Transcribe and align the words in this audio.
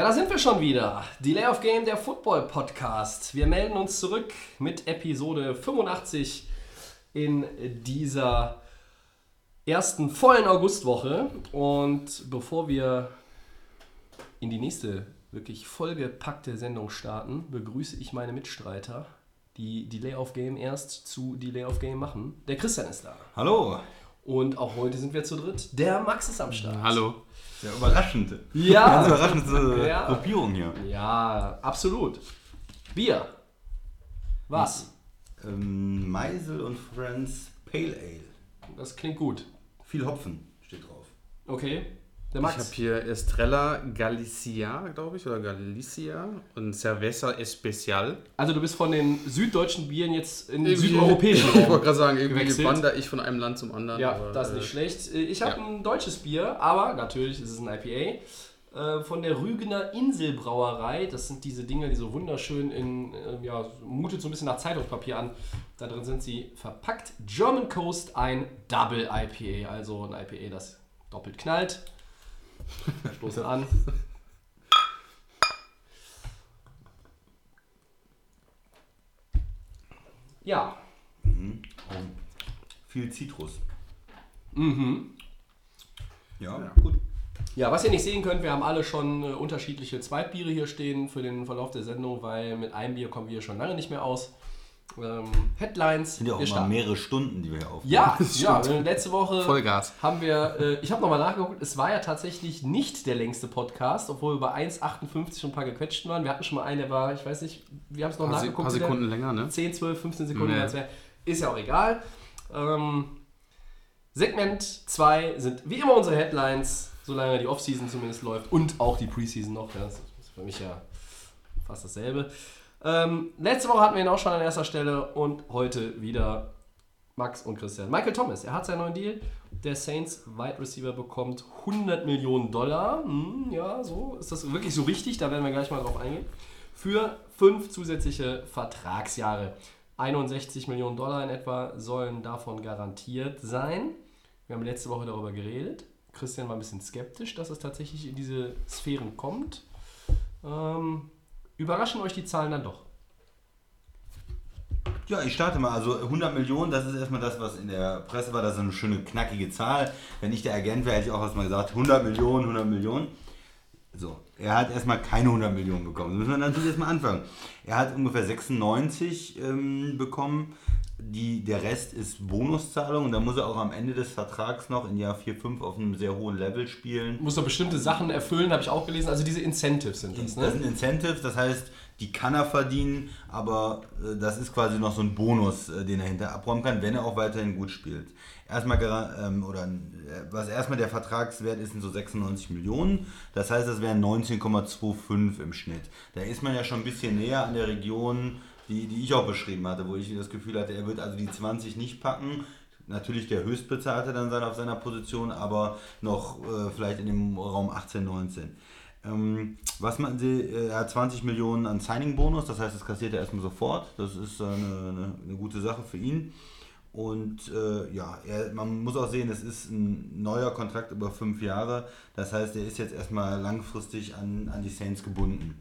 Ja, 0.00 0.06
da 0.06 0.12
sind 0.14 0.30
wir 0.30 0.38
schon 0.38 0.62
wieder. 0.62 1.04
Delay 1.18 1.46
of 1.46 1.60
Game, 1.60 1.84
der 1.84 1.98
Football 1.98 2.48
Podcast. 2.48 3.34
Wir 3.34 3.46
melden 3.46 3.76
uns 3.76 4.00
zurück 4.00 4.32
mit 4.58 4.88
Episode 4.88 5.54
85 5.54 6.48
in 7.12 7.44
dieser 7.84 8.62
ersten 9.66 10.08
vollen 10.08 10.46
Augustwoche. 10.46 11.30
Und 11.52 12.30
bevor 12.30 12.66
wir 12.66 13.10
in 14.38 14.48
die 14.48 14.58
nächste 14.58 15.06
wirklich 15.32 15.66
vollgepackte 15.66 16.56
Sendung 16.56 16.88
starten, 16.88 17.50
begrüße 17.50 17.98
ich 18.00 18.14
meine 18.14 18.32
Mitstreiter, 18.32 19.04
die 19.58 19.86
Delay 19.86 20.14
of 20.14 20.32
Game 20.32 20.56
erst 20.56 21.08
zu 21.08 21.36
Delay 21.36 21.64
of 21.64 21.78
Game 21.78 21.98
machen. 21.98 22.42
Der 22.48 22.56
Christian 22.56 22.88
ist 22.88 23.04
da. 23.04 23.18
Hallo. 23.36 23.80
Und 24.30 24.58
auch 24.58 24.76
heute 24.76 24.96
sind 24.96 25.12
wir 25.12 25.24
zu 25.24 25.34
dritt. 25.34 25.76
Der 25.76 26.02
Max 26.02 26.28
ist 26.28 26.40
am 26.40 26.52
Start. 26.52 26.80
Hallo. 26.84 27.14
Sehr 27.60 27.72
überraschend. 27.72 28.32
Ja. 28.54 28.86
Ganz 29.02 29.08
überraschende 29.08 29.88
Ja. 29.88 30.06
Gruppierung 30.06 30.54
hier. 30.54 30.72
Ja, 30.88 31.58
absolut. 31.62 32.20
Bier. 32.94 33.26
Was? 34.46 34.94
Ähm, 35.42 36.08
Meisel 36.08 36.60
und 36.60 36.78
Friends 36.78 37.48
Pale 37.68 37.96
Ale. 37.96 38.20
Das 38.76 38.94
klingt 38.94 39.16
gut. 39.16 39.46
Viel 39.82 40.06
Hopfen 40.06 40.46
steht 40.60 40.84
drauf. 40.84 41.06
Okay. 41.48 41.86
Der 42.32 42.40
Ich 42.40 42.46
habe 42.46 42.58
Max. 42.58 42.72
hier 42.72 43.04
Estrella 43.06 43.82
Galicia, 43.92 44.86
glaube 44.94 45.16
ich, 45.16 45.26
oder 45.26 45.40
Galicia 45.40 46.28
und 46.54 46.74
Cerveza 46.74 47.32
Especial. 47.32 48.18
Also 48.36 48.52
du 48.52 48.60
bist 48.60 48.76
von 48.76 48.92
den 48.92 49.18
süddeutschen 49.26 49.88
Bieren 49.88 50.12
jetzt 50.14 50.48
in 50.48 50.62
den 50.64 50.76
südeuropäischen 50.76 51.48
Ich 51.60 51.68
wollte 51.68 51.84
gerade 51.86 51.98
sagen, 51.98 52.18
irgendwie 52.18 52.42
gewechselt. 52.44 52.68
wandere 52.68 52.94
ich 52.94 53.08
von 53.08 53.18
einem 53.18 53.40
Land 53.40 53.58
zum 53.58 53.72
anderen. 53.74 54.00
Ja, 54.00 54.12
aber, 54.14 54.30
das 54.30 54.48
ist 54.48 54.54
äh, 54.54 54.58
nicht 54.58 54.68
schlecht. 54.68 55.14
Ich 55.14 55.42
habe 55.42 55.60
ja. 55.60 55.66
ein 55.66 55.82
deutsches 55.82 56.18
Bier, 56.18 56.60
aber 56.60 56.94
natürlich 56.94 57.42
ist 57.42 57.50
es 57.50 57.58
ein 57.58 57.66
IPA. 57.66 58.20
äh, 59.00 59.02
Von 59.02 59.22
der 59.22 59.36
Rügener 59.40 59.92
Inselbrauerei. 59.92 61.06
Das 61.06 61.26
sind 61.26 61.42
diese 61.44 61.64
Dinger, 61.64 61.88
die 61.88 61.96
so 61.96 62.12
wunderschön 62.12 62.70
in, 62.70 63.12
äh, 63.12 63.44
ja, 63.44 63.72
mutet 63.84 64.22
so 64.22 64.28
ein 64.28 64.30
bisschen 64.30 64.46
nach 64.46 64.58
Zeitungspapier 64.58 65.18
an. 65.18 65.30
Da 65.78 65.88
drin 65.88 66.04
sind 66.04 66.22
sie 66.22 66.52
verpackt. 66.54 67.12
German 67.26 67.68
Coast, 67.68 68.16
ein 68.16 68.46
Double 68.68 69.08
IPA, 69.12 69.68
also 69.68 70.04
ein 70.04 70.12
IPA, 70.12 70.50
das 70.50 70.78
doppelt 71.10 71.36
knallt. 71.36 71.82
Stoßen 73.16 73.44
an. 73.44 73.66
Ja, 80.44 80.76
Viel 82.90 83.08
Zitrus. 83.12 83.60
mhm. 84.52 85.12
Ja, 86.40 86.72
gut. 86.82 86.94
Ja, 87.54 87.70
was 87.70 87.84
ihr 87.84 87.90
nicht 87.90 88.02
sehen 88.02 88.22
könnt, 88.22 88.42
wir 88.42 88.50
haben 88.50 88.64
alle 88.64 88.82
schon 88.82 89.22
äh, 89.22 89.26
unterschiedliche 89.26 90.00
Zweitbiere 90.00 90.50
hier 90.50 90.66
stehen 90.66 91.08
für 91.08 91.22
den 91.22 91.46
Verlauf 91.46 91.70
der 91.70 91.84
Sendung, 91.84 92.20
weil 92.22 92.56
mit 92.56 92.72
einem 92.72 92.96
Bier 92.96 93.08
kommen 93.08 93.28
wir 93.28 93.42
schon 93.42 93.58
lange 93.58 93.76
nicht 93.76 93.90
mehr 93.90 94.02
aus. 94.04 94.32
Ähm, 94.98 95.30
Headlines. 95.56 96.16
Sind 96.16 96.26
ja 96.26 96.34
auch 96.34 96.40
immer 96.40 96.66
mehrere 96.66 96.96
Stunden, 96.96 97.42
die 97.42 97.50
wir 97.52 97.58
hier 97.58 97.70
aufnehmen. 97.70 97.92
Ja, 97.92 98.18
ja, 98.34 98.60
letzte 98.80 99.12
Woche 99.12 99.42
Vollgas. 99.44 99.92
haben 100.02 100.20
wir, 100.20 100.56
äh, 100.58 100.74
ich 100.82 100.90
habe 100.90 101.00
nochmal 101.00 101.18
nachgeguckt, 101.20 101.62
es 101.62 101.76
war 101.76 101.90
ja 101.90 102.00
tatsächlich 102.00 102.62
nicht 102.64 103.06
der 103.06 103.14
längste 103.14 103.46
Podcast, 103.46 104.10
obwohl 104.10 104.34
wir 104.36 104.40
bei 104.40 104.66
1,58 104.66 105.40
schon 105.40 105.50
ein 105.50 105.54
paar 105.54 105.64
gequetscht 105.64 106.06
waren. 106.08 106.24
Wir 106.24 106.30
hatten 106.32 106.42
schon 106.44 106.56
mal 106.56 106.64
einen, 106.64 106.80
der 106.80 106.90
war, 106.90 107.14
ich 107.14 107.24
weiß 107.24 107.42
nicht, 107.42 107.62
wir 107.88 108.04
haben 108.04 108.12
es 108.12 108.18
noch 108.18 108.26
Ein 108.26 108.32
paar, 108.32 108.40
nachgeguckt. 108.40 108.66
paar 108.66 108.74
wie 108.74 108.78
der- 108.78 108.88
Sekunden 108.88 109.08
länger, 109.08 109.32
ne? 109.32 109.48
10, 109.48 109.74
12, 109.74 110.00
15 110.00 110.26
Sekunden. 110.26 110.54
Nee. 110.54 110.82
Ist 111.24 111.40
ja 111.40 111.50
auch 111.50 111.56
egal. 111.56 112.02
Ähm, 112.52 113.04
Segment 114.12 114.62
2 114.62 115.34
sind 115.38 115.62
wie 115.66 115.76
immer 115.76 115.94
unsere 115.96 116.16
Headlines, 116.16 116.90
solange 117.04 117.38
die 117.38 117.46
Offseason 117.46 117.88
zumindest 117.88 118.22
läuft 118.22 118.50
und 118.52 118.74
auch 118.78 118.98
die 118.98 119.06
Preseason 119.06 119.52
noch. 119.54 119.72
Ja, 119.74 119.82
das 119.82 119.94
ist 120.18 120.30
für 120.34 120.42
mich 120.42 120.58
ja 120.58 120.80
fast 121.66 121.84
dasselbe. 121.84 122.30
Ähm, 122.82 123.32
letzte 123.38 123.68
Woche 123.68 123.80
hatten 123.80 123.94
wir 123.94 124.02
ihn 124.02 124.08
auch 124.08 124.18
schon 124.18 124.32
an 124.32 124.40
erster 124.40 124.64
Stelle 124.64 125.12
und 125.12 125.44
heute 125.50 126.00
wieder 126.00 126.54
Max 127.16 127.42
und 127.42 127.56
Christian. 127.56 127.90
Michael 127.90 128.14
Thomas, 128.14 128.44
er 128.44 128.54
hat 128.54 128.64
seinen 128.64 128.78
neuen 128.78 128.94
Deal. 128.94 129.20
Der 129.50 129.76
Saints 129.76 130.22
Wide 130.26 130.58
Receiver 130.58 130.92
bekommt 130.92 131.44
100 131.66 132.06
Millionen 132.06 132.50
Dollar. 132.50 133.04
Hm, 133.04 133.48
ja, 133.50 133.84
so 133.84 134.16
ist 134.18 134.32
das 134.32 134.50
wirklich 134.50 134.74
so 134.74 134.84
richtig. 134.84 135.18
Da 135.18 135.30
werden 135.30 135.44
wir 135.44 135.52
gleich 135.52 135.70
mal 135.70 135.82
drauf 135.82 135.98
eingehen. 135.98 136.24
Für 136.74 137.18
fünf 137.36 137.68
zusätzliche 137.68 138.44
Vertragsjahre. 138.46 139.52
61 139.98 140.66
Millionen 140.66 140.96
Dollar 140.96 141.22
in 141.22 141.28
etwa 141.28 141.74
sollen 141.76 142.22
davon 142.22 142.62
garantiert 142.62 143.40
sein. 143.40 143.90
Wir 144.46 144.56
haben 144.56 144.64
letzte 144.64 144.88
Woche 144.88 145.04
darüber 145.04 145.30
geredet. 145.30 145.84
Christian 146.12 146.48
war 146.48 146.56
ein 146.56 146.60
bisschen 146.60 146.80
skeptisch, 146.80 147.34
dass 147.34 147.50
es 147.50 147.58
tatsächlich 147.58 148.08
in 148.08 148.14
diese 148.14 148.54
Sphären 148.66 149.16
kommt. 149.18 149.64
Ähm, 150.42 151.10
überraschen 151.60 152.00
euch 152.00 152.14
die 152.14 152.24
Zahlen 152.24 152.50
dann 152.50 152.64
doch. 152.64 152.80
Ja, 155.08 155.22
ich 155.22 155.34
starte 155.34 155.58
mal. 155.58 155.70
Also 155.70 155.98
100 155.98 156.32
Millionen, 156.32 156.70
das 156.70 156.86
ist 156.86 156.96
erstmal 156.96 157.20
das, 157.20 157.38
was 157.38 157.58
in 157.58 157.68
der 157.68 158.00
Presse 158.00 158.32
war. 158.32 158.42
Das 158.42 158.54
ist 158.54 158.60
eine 158.60 158.72
schöne, 158.72 159.00
knackige 159.02 159.50
Zahl. 159.50 159.92
Wenn 160.20 160.32
ich 160.32 160.42
der 160.42 160.54
Agent 160.54 160.86
wäre, 160.86 160.96
hätte 160.96 161.08
ich 161.08 161.12
auch 161.12 161.20
erstmal 161.20 161.44
gesagt, 161.44 161.70
100 161.70 162.02
Millionen, 162.04 162.44
100 162.44 162.66
Millionen. 162.66 163.08
So, 163.92 164.18
er 164.38 164.56
hat 164.56 164.70
erstmal 164.70 165.02
keine 165.02 165.28
100 165.28 165.52
Millionen 165.52 165.84
bekommen. 165.84 166.10
Das 166.10 166.18
müssen 166.20 166.40
wir 166.40 166.46
natürlich 166.46 166.68
erstmal 166.68 166.90
anfangen. 166.90 167.22
Er 167.64 167.76
hat 167.76 167.94
ungefähr 167.94 168.24
96 168.24 169.42
ähm, 169.42 169.98
bekommen. 169.98 170.54
Die, 171.02 171.42
der 171.44 171.62
Rest 171.62 171.92
ist 171.92 172.26
Bonuszahlung. 172.26 173.06
Und 173.06 173.12
da 173.12 173.20
muss 173.20 173.36
er 173.36 173.46
auch 173.46 173.56
am 173.56 173.72
Ende 173.72 173.94
des 173.94 174.10
Vertrags 174.10 174.68
noch 174.68 174.88
in 174.88 174.96
Jahr 174.96 175.14
4, 175.14 175.36
5 175.36 175.62
auf 175.62 175.76
einem 175.76 175.94
sehr 175.94 176.16
hohen 176.16 176.38
Level 176.38 176.66
spielen. 176.68 177.18
Muss 177.20 177.34
doch 177.34 177.44
bestimmte 177.44 177.78
Sachen 177.78 178.10
erfüllen, 178.10 178.52
habe 178.52 178.62
ich 178.62 178.68
auch 178.68 178.86
gelesen. 178.86 179.08
Also 179.08 179.24
diese 179.24 179.40
Incentives 179.40 180.00
sind 180.00 180.18
das, 180.18 180.34
Das 180.34 180.52
sind 180.52 180.62
ne? 180.62 180.68
Incentives, 180.68 181.22
das 181.22 181.36
heißt, 181.36 181.70
die 182.00 182.12
kann 182.12 182.34
er 182.34 182.46
verdienen, 182.46 183.10
aber 183.28 183.82
äh, 184.02 184.16
das 184.16 184.38
ist 184.38 184.54
quasi 184.54 184.78
noch 184.78 184.94
so 184.94 185.02
ein 185.02 185.14
Bonus, 185.14 185.68
äh, 185.68 185.84
den 185.84 186.00
er 186.00 186.06
hinter 186.06 186.32
abräumen 186.32 186.62
kann, 186.62 186.80
wenn 186.80 186.94
er 186.94 187.04
auch 187.04 187.14
weiterhin 187.14 187.56
gut 187.56 187.70
spielt. 187.70 188.08
Erstmal, 188.48 188.80
ähm, 189.22 189.44
oder 189.44 189.64
äh, 189.64 190.24
was 190.30 190.48
erstmal 190.48 190.78
der 190.78 190.88
Vertragswert 190.88 191.60
ist, 191.60 191.72
sind 191.72 191.82
so 191.82 191.90
96 191.90 192.50
Millionen. 192.50 193.06
Das 193.34 193.50
heißt, 193.50 193.68
das 193.68 193.80
wären 193.80 194.02
19,25 194.02 195.40
im 195.40 195.52
Schnitt. 195.52 195.82
Da 196.14 196.22
ist 196.22 196.42
man 196.42 196.54
ja 196.54 196.64
schon 196.64 196.80
ein 196.80 196.84
bisschen 196.84 197.18
näher 197.18 197.44
an 197.44 197.54
der 197.54 197.68
Region, 197.68 198.40
die, 198.70 198.86
die 198.86 199.02
ich 199.02 199.12
auch 199.12 199.26
beschrieben 199.26 199.66
hatte, 199.66 199.86
wo 199.86 199.96
ich 199.96 200.14
das 200.16 200.30
Gefühl 200.30 200.58
hatte, 200.58 200.72
er 200.72 200.86
wird 200.86 201.00
also 201.00 201.16
die 201.16 201.30
20 201.30 201.76
nicht 201.76 202.00
packen. 202.00 202.44
Natürlich 202.86 203.28
der 203.28 203.44
höchstbezahlte 203.44 204.12
dann 204.12 204.30
sein 204.30 204.42
auf 204.42 204.54
seiner 204.56 204.76
Position, 204.76 205.30
aber 205.30 205.78
noch 206.00 206.38
äh, 206.42 206.70
vielleicht 206.74 207.00
in 207.00 207.06
dem 207.06 207.38
Raum 207.38 207.70
18, 207.70 208.04
19. 208.04 208.56
Ähm, 209.04 209.58
was 209.78 209.98
man 209.98 210.18
sie, 210.18 210.40
äh, 210.42 210.68
er 210.68 210.80
hat 210.80 210.90
20 210.90 211.22
Millionen 211.24 211.66
an 211.66 211.80
Signing-Bonus, 211.80 212.46
das 212.46 212.58
heißt, 212.58 212.74
das 212.74 212.84
kassiert 212.84 213.14
er 213.14 213.20
erstmal 213.20 213.42
sofort. 213.42 213.86
Das 213.96 214.16
ist 214.16 214.40
eine, 214.40 214.54
eine, 214.54 215.14
eine 215.24 215.36
gute 215.36 215.60
Sache 215.60 215.82
für 215.82 215.96
ihn. 215.98 216.32
Und 216.92 217.48
äh, 217.54 217.92
ja, 217.92 218.18
er, 218.26 218.52
man 218.52 218.82
muss 218.82 218.96
auch 218.96 219.08
sehen, 219.08 219.30
es 219.30 219.42
ist 219.44 219.70
ein 219.70 220.22
neuer 220.22 220.52
Kontrakt 220.52 220.90
über 220.90 221.10
fünf 221.10 221.40
Jahre. 221.40 221.88
Das 222.16 222.32
heißt, 222.32 222.56
er 222.56 222.66
ist 222.66 222.78
jetzt 222.78 222.92
erstmal 222.92 223.40
langfristig 223.40 224.16
an, 224.16 224.50
an 224.52 224.62
die 224.62 224.68
Saints 224.68 225.02
gebunden. 225.02 225.54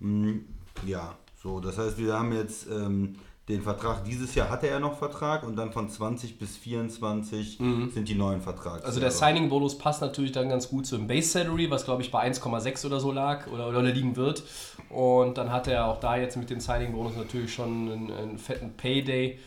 Mm, 0.00 0.38
Ja, 0.86 1.14
so, 1.42 1.60
das 1.60 1.78
heißt, 1.78 1.98
wir 1.98 2.12
haben 2.12 2.32
jetzt 2.32 2.66
ähm, 2.70 3.16
den 3.48 3.62
Vertrag, 3.62 4.04
dieses 4.04 4.34
Jahr 4.34 4.50
hatte 4.50 4.68
er 4.68 4.78
noch 4.78 4.98
Vertrag 4.98 5.42
und 5.42 5.56
dann 5.56 5.72
von 5.72 5.88
20 5.88 6.38
bis 6.38 6.56
24 6.56 7.58
sind 7.92 8.08
die 8.08 8.14
neuen 8.14 8.40
Vertrags. 8.40 8.84
Also 8.84 9.00
der 9.00 9.10
Signing-Bonus 9.10 9.78
passt 9.78 10.02
natürlich 10.02 10.32
dann 10.32 10.48
ganz 10.48 10.68
gut 10.68 10.86
zum 10.86 11.06
Base-Salary, 11.06 11.70
was 11.70 11.84
glaube 11.84 12.02
ich 12.02 12.10
bei 12.10 12.30
1,6 12.30 12.86
oder 12.86 13.00
so 13.00 13.10
lag 13.10 13.46
oder, 13.48 13.68
oder 13.68 13.82
liegen 13.82 14.16
wird. 14.16 14.44
Und 14.88 15.38
dann 15.38 15.50
hat 15.50 15.66
er 15.66 15.86
auch 15.86 15.98
da 15.98 16.16
jetzt 16.16 16.36
mit 16.36 16.50
dem 16.50 16.60
Signing-Bonus 16.60 17.16
natürlich 17.16 17.52
schon 17.52 17.90
einen, 17.90 18.12
einen 18.12 18.38
fetten 18.38 18.76
Payday 18.76 19.38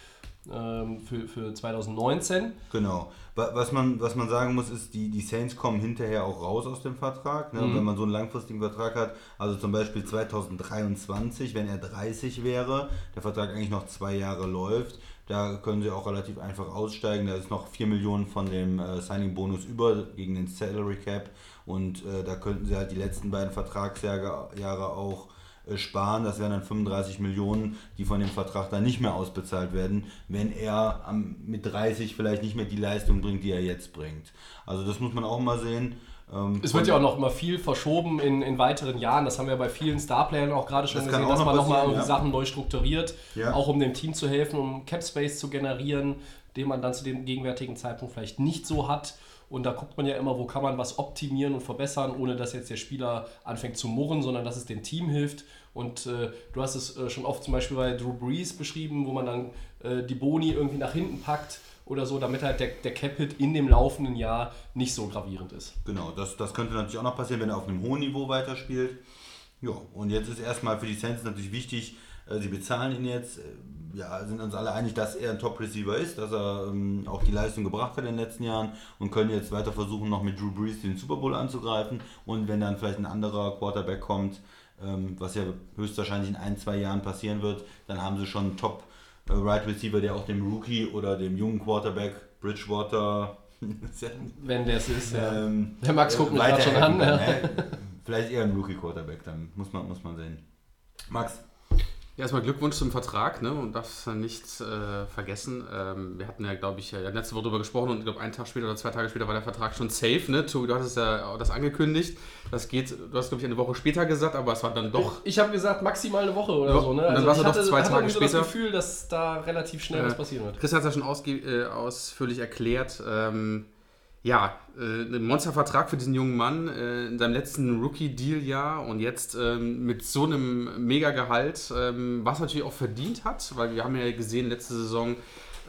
für, 0.45 1.27
für 1.27 1.53
2019. 1.53 2.51
Genau. 2.71 3.11
Wa- 3.35 3.51
Was 3.53 3.71
man, 3.71 3.99
was 4.01 4.15
man 4.15 4.27
sagen 4.29 4.53
muss, 4.55 4.69
ist, 4.69 4.93
die, 4.93 5.09
die 5.09 5.21
Saints 5.21 5.55
kommen 5.55 5.79
hinterher 5.79 6.25
auch 6.25 6.41
raus 6.41 6.65
aus 6.67 6.81
dem 6.81 6.95
Vertrag. 6.95 7.53
Ne? 7.53 7.61
Mhm. 7.61 7.75
Wenn 7.75 7.83
man 7.83 7.95
so 7.95 8.03
einen 8.03 8.11
langfristigen 8.11 8.59
Vertrag 8.59 8.95
hat, 8.95 9.15
also 9.37 9.55
zum 9.55 9.71
Beispiel 9.71 10.03
2023, 10.03 11.53
wenn 11.55 11.67
er 11.67 11.77
30 11.77 12.43
wäre, 12.43 12.89
der 13.15 13.21
Vertrag 13.21 13.49
eigentlich 13.51 13.69
noch 13.69 13.87
zwei 13.87 14.15
Jahre 14.15 14.45
läuft, 14.47 14.99
da 15.27 15.55
können 15.55 15.81
sie 15.81 15.89
auch 15.89 16.05
relativ 16.07 16.37
einfach 16.37 16.67
aussteigen. 16.75 17.27
Da 17.27 17.35
ist 17.35 17.49
noch 17.49 17.67
4 17.67 17.87
Millionen 17.87 18.27
von 18.27 18.45
dem 18.45 18.79
äh, 18.79 18.99
Signing-Bonus 19.01 19.65
über 19.65 20.03
gegen 20.15 20.35
den 20.35 20.47
Salary 20.47 20.97
Cap 20.97 21.29
und 21.65 22.05
äh, 22.05 22.23
da 22.25 22.35
könnten 22.35 22.65
sie 22.65 22.75
halt 22.75 22.91
die 22.91 22.97
letzten 22.97 23.31
beiden 23.31 23.51
Vertragsjahre 23.53 24.49
Jahre 24.59 24.87
auch 24.89 25.29
sparen. 25.75 26.23
Das 26.23 26.39
wären 26.39 26.51
dann 26.51 26.63
35 26.63 27.19
Millionen, 27.19 27.77
die 27.97 28.05
von 28.05 28.19
dem 28.19 28.29
Vertrag 28.29 28.69
dann 28.69 28.83
nicht 28.83 28.99
mehr 29.01 29.13
ausbezahlt 29.13 29.73
werden, 29.73 30.05
wenn 30.27 30.51
er 30.51 31.01
am, 31.05 31.35
mit 31.45 31.65
30 31.65 32.15
vielleicht 32.15 32.43
nicht 32.43 32.55
mehr 32.55 32.65
die 32.65 32.75
Leistung 32.77 33.21
bringt, 33.21 33.43
die 33.43 33.51
er 33.51 33.61
jetzt 33.61 33.93
bringt. 33.93 34.31
Also 34.65 34.85
das 34.85 34.99
muss 34.99 35.13
man 35.13 35.23
auch 35.23 35.39
mal 35.39 35.59
sehen. 35.59 35.95
Ähm, 36.33 36.59
Es 36.63 36.73
wird 36.73 36.87
ja 36.87 36.95
auch 36.97 37.01
noch 37.01 37.17
immer 37.17 37.29
viel 37.29 37.59
verschoben 37.59 38.19
in, 38.19 38.41
in 38.41 38.57
weiteren 38.57 38.97
Jahren. 38.97 39.25
Das 39.25 39.39
haben 39.39 39.47
wir 39.47 39.55
bei 39.55 39.69
vielen 39.69 39.99
Starplayern 39.99 40.51
auch 40.51 40.65
gerade 40.65 40.87
schon 40.87 41.01
Das 41.05 41.09
gesehen, 41.11 41.27
dass 41.27 41.39
noch 41.39 41.45
man 41.45 41.55
nochmal 41.55 41.91
ja. 41.93 42.03
Sachen 42.03 42.31
neu 42.31 42.45
strukturiert, 42.45 43.13
Ja. 43.35 43.53
auch 43.53 43.67
um 43.67 43.79
dem 43.79 43.93
Team 43.93 44.13
zu 44.13 44.27
helfen, 44.27 44.59
um 44.59 44.85
Cap 44.85 45.03
Space 45.03 45.39
zu 45.39 45.49
generieren, 45.49 46.15
den 46.55 46.67
man 46.67 46.81
dann 46.81 46.93
zu 46.93 47.03
dem 47.03 47.25
gegenwärtigen 47.25 47.75
Zeitpunkt 47.75 48.13
vielleicht 48.13 48.39
nicht 48.39 48.67
so 48.67 48.87
hat. 48.87 49.15
Und 49.53 49.67
da 49.67 49.71
guckt 49.71 49.97
man 49.97 50.07
ja 50.07 50.15
immer, 50.15 50.35
wo 50.39 50.45
kann 50.45 50.63
man 50.63 50.79
was 50.79 50.97
optimieren 50.97 51.53
und 51.53 51.61
verbessern, 51.61 52.15
ohne 52.17 52.35
dass 52.35 52.53
jetzt 52.53 52.71
der 52.71 52.75
Spieler 52.75 53.27
anfängt 53.43 53.77
zu 53.77 53.87
murren, 53.87 54.23
sondern 54.23 54.43
dass 54.43 54.57
es 54.57 54.65
dem 54.65 54.81
Team 54.81 55.09
hilft. 55.09 55.45
Und 55.75 56.07
äh, 56.07 56.31
du 56.53 56.61
hast 56.63 56.73
es 56.73 56.97
äh, 56.97 57.07
schon 57.11 57.23
oft 57.23 57.43
zum 57.43 57.53
Beispiel 57.53 57.77
bei 57.77 57.93
Drew 57.93 58.13
Brees 58.13 58.53
beschrieben, 58.53 59.05
wo 59.05 59.11
man 59.11 59.27
dann 59.27 59.51
äh, 59.83 60.01
die 60.01 60.15
Boni 60.15 60.49
irgendwie 60.49 60.79
nach 60.79 60.93
hinten 60.93 61.21
packt 61.21 61.59
oder 61.85 62.07
so, 62.07 62.17
damit 62.17 62.41
halt 62.41 62.59
der, 62.61 62.69
der 62.83 62.95
Cap-Hit 62.95 63.33
in 63.39 63.53
dem 63.53 63.69
laufenden 63.69 64.15
Jahr 64.15 64.55
nicht 64.73 64.95
so 64.95 65.05
gravierend 65.05 65.51
ist. 65.51 65.75
Genau, 65.85 66.09
das, 66.09 66.35
das 66.35 66.51
könnte 66.55 66.73
natürlich 66.73 66.97
auch 66.97 67.03
noch 67.03 67.15
passieren, 67.15 67.41
wenn 67.41 67.49
er 67.49 67.57
auf 67.57 67.67
einem 67.67 67.83
hohen 67.83 67.99
Niveau 67.99 68.27
weiterspielt. 68.27 68.97
Ja, 69.61 69.73
und 69.93 70.09
jetzt 70.09 70.29
ist 70.29 70.39
erstmal 70.39 70.79
für 70.79 70.87
die 70.87 70.95
Saints 70.95 71.23
natürlich 71.23 71.51
wichtig, 71.51 71.95
sie 72.39 72.49
bezahlen 72.49 72.95
ihn 72.95 73.05
jetzt. 73.05 73.39
Äh, 73.39 73.41
Ja, 73.95 74.25
sind 74.25 74.41
uns 74.41 74.55
alle 74.55 74.71
einig, 74.73 74.95
dass 74.95 75.13
er 75.15 75.29
ein 75.29 75.37
Top-Receiver 75.37 75.95
ist, 75.97 76.17
dass 76.17 76.31
er 76.31 76.65
ähm, 76.67 77.03
auch 77.05 77.21
die 77.23 77.31
Leistung 77.31 77.63
gebracht 77.63 77.91
hat 77.91 78.05
in 78.05 78.15
den 78.15 78.17
letzten 78.17 78.43
Jahren 78.43 78.71
und 78.97 79.11
können 79.11 79.29
jetzt 79.29 79.51
weiter 79.51 79.71
versuchen, 79.71 80.09
noch 80.09 80.23
mit 80.23 80.39
Drew 80.39 80.49
Brees 80.49 80.81
den 80.81 80.97
Super 80.97 81.17
Bowl 81.17 81.35
anzugreifen. 81.35 82.01
Und 82.25 82.47
wenn 82.47 82.59
dann 82.59 82.77
vielleicht 82.77 82.97
ein 82.97 83.05
anderer 83.05 83.55
Quarterback 83.59 84.01
kommt, 84.01 84.41
ähm, 84.83 85.15
was 85.19 85.35
ja 85.35 85.43
höchstwahrscheinlich 85.75 86.31
in 86.31 86.35
ein, 86.35 86.57
zwei 86.57 86.77
Jahren 86.77 87.03
passieren 87.03 87.43
wird, 87.43 87.63
dann 87.85 88.01
haben 88.01 88.17
sie 88.17 88.25
schon 88.25 88.45
einen 88.45 88.57
Top-Right 88.57 89.67
Receiver, 89.67 90.01
der 90.01 90.15
auch 90.15 90.25
dem 90.25 90.41
Rookie 90.51 90.87
oder 90.87 91.15
dem 91.15 91.37
jungen 91.37 91.59
Quarterback 91.63 92.15
Bridgewater 92.41 93.37
Wenn 94.41 94.65
der 94.65 94.77
es 94.77 94.89
ist, 94.89 95.13
ja. 95.13 95.45
ähm, 95.45 95.77
Der 95.81 95.93
Max 95.93 96.17
guckt 96.17 96.33
mich 96.33 96.41
äh, 96.41 96.49
grad 96.49 96.63
schon 96.63 96.75
an, 96.75 96.99
weiterhelfen 96.99 97.57
ja. 97.57 97.57
kann, 97.57 97.67
ne? 97.67 97.77
Vielleicht 98.03 98.31
eher 98.31 98.43
ein 98.43 98.51
Rookie-Quarterback, 98.51 99.23
dann 99.23 99.51
muss 99.55 99.71
man, 99.71 99.87
muss 99.87 100.03
man 100.03 100.17
sehen. 100.17 100.37
Max, 101.09 101.39
Ja, 102.15 102.21
erstmal 102.25 102.43
Glückwunsch 102.43 102.75
zum 102.75 102.91
Vertrag, 102.91 103.41
ne? 103.41 103.51
Und 103.51 103.73
darfst 103.73 104.05
nicht 104.05 104.43
äh, 104.61 105.07
vergessen. 105.07 105.65
Ähm, 105.73 106.19
wir 106.19 106.27
hatten 106.27 106.45
ja, 106.45 106.53
glaube 106.53 106.79
ich, 106.79 106.91
ja 106.91 106.99
letzte 106.99 107.33
Woche 107.33 107.45
darüber 107.45 107.57
gesprochen 107.57 107.89
und 107.89 107.97
ich 107.97 108.03
glaube, 108.03 108.19
einen 108.19 108.31
Tag 108.31 108.47
später 108.47 108.67
oder 108.67 108.75
zwei 108.75 108.91
Tage 108.91 109.09
später 109.09 109.25
war 109.25 109.33
der 109.33 109.41
Vertrag 109.41 109.73
schon 109.73 109.89
safe, 109.89 110.21
ne? 110.31 110.45
Tobi, 110.45 110.67
du 110.67 110.75
hattest 110.75 110.95
ja 110.95 111.25
auch 111.25 111.39
das 111.39 111.49
angekündigt. 111.49 112.15
Das 112.51 112.67
geht, 112.67 112.91
du 112.91 113.17
hast, 113.17 113.29
glaube 113.29 113.41
ich, 113.41 113.45
eine 113.47 113.57
Woche 113.57 113.73
später 113.73 114.05
gesagt, 114.05 114.35
aber 114.35 114.53
es 114.53 114.61
war 114.61 114.75
dann 114.75 114.91
doch. 114.91 115.21
Ich 115.23 115.39
habe 115.39 115.51
gesagt, 115.51 115.81
maximal 115.81 116.21
eine 116.21 116.35
Woche 116.35 116.51
oder 116.51 116.75
Ja, 116.75 116.81
so. 116.81 116.93
Ne? 116.93 117.01
dann 117.01 117.15
Also 117.15 117.25
war's 117.27 117.37
ich 117.39 117.43
ja 117.43 117.49
doch 117.49 117.55
hatte, 117.57 117.67
zwei 117.67 117.79
hatte 117.81 117.89
Tage 117.89 118.09
so 118.09 118.19
später. 118.19 118.37
das 118.37 118.45
Gefühl, 118.47 118.71
dass 118.71 119.07
da 119.07 119.39
relativ 119.39 119.83
schnell 119.83 120.05
was 120.05 120.13
Äh, 120.13 120.17
passieren 120.17 120.45
wird. 120.45 120.59
Chris 120.59 120.71
hat 120.71 120.85
es 120.85 120.95
ja 120.95 121.01
schon 121.01 121.25
äh, 121.25 121.65
ausführlich 121.65 122.37
erklärt. 122.37 123.01
Ähm, 123.07 123.65
ja, 124.23 124.57
äh, 124.77 125.03
ein 125.03 125.23
Monstervertrag 125.23 125.89
für 125.89 125.97
diesen 125.97 126.13
jungen 126.13 126.37
Mann 126.37 126.69
äh, 126.69 127.07
in 127.07 127.19
seinem 127.19 127.33
letzten 127.33 127.81
Rookie-Deal-Jahr 127.81 128.85
und 128.85 128.99
jetzt 128.99 129.35
ähm, 129.35 129.85
mit 129.85 130.05
so 130.05 130.23
einem 130.23 130.87
Mega-Gehalt, 130.87 131.73
ähm, 131.77 132.21
was 132.23 132.39
er 132.39 132.45
natürlich 132.45 132.65
auch 132.65 132.73
verdient 132.73 133.25
hat, 133.25 133.51
weil 133.57 133.75
wir 133.75 133.83
haben 133.83 133.95
ja 133.97 134.09
gesehen, 134.11 134.47
letzte 134.47 134.75
Saison 134.75 135.17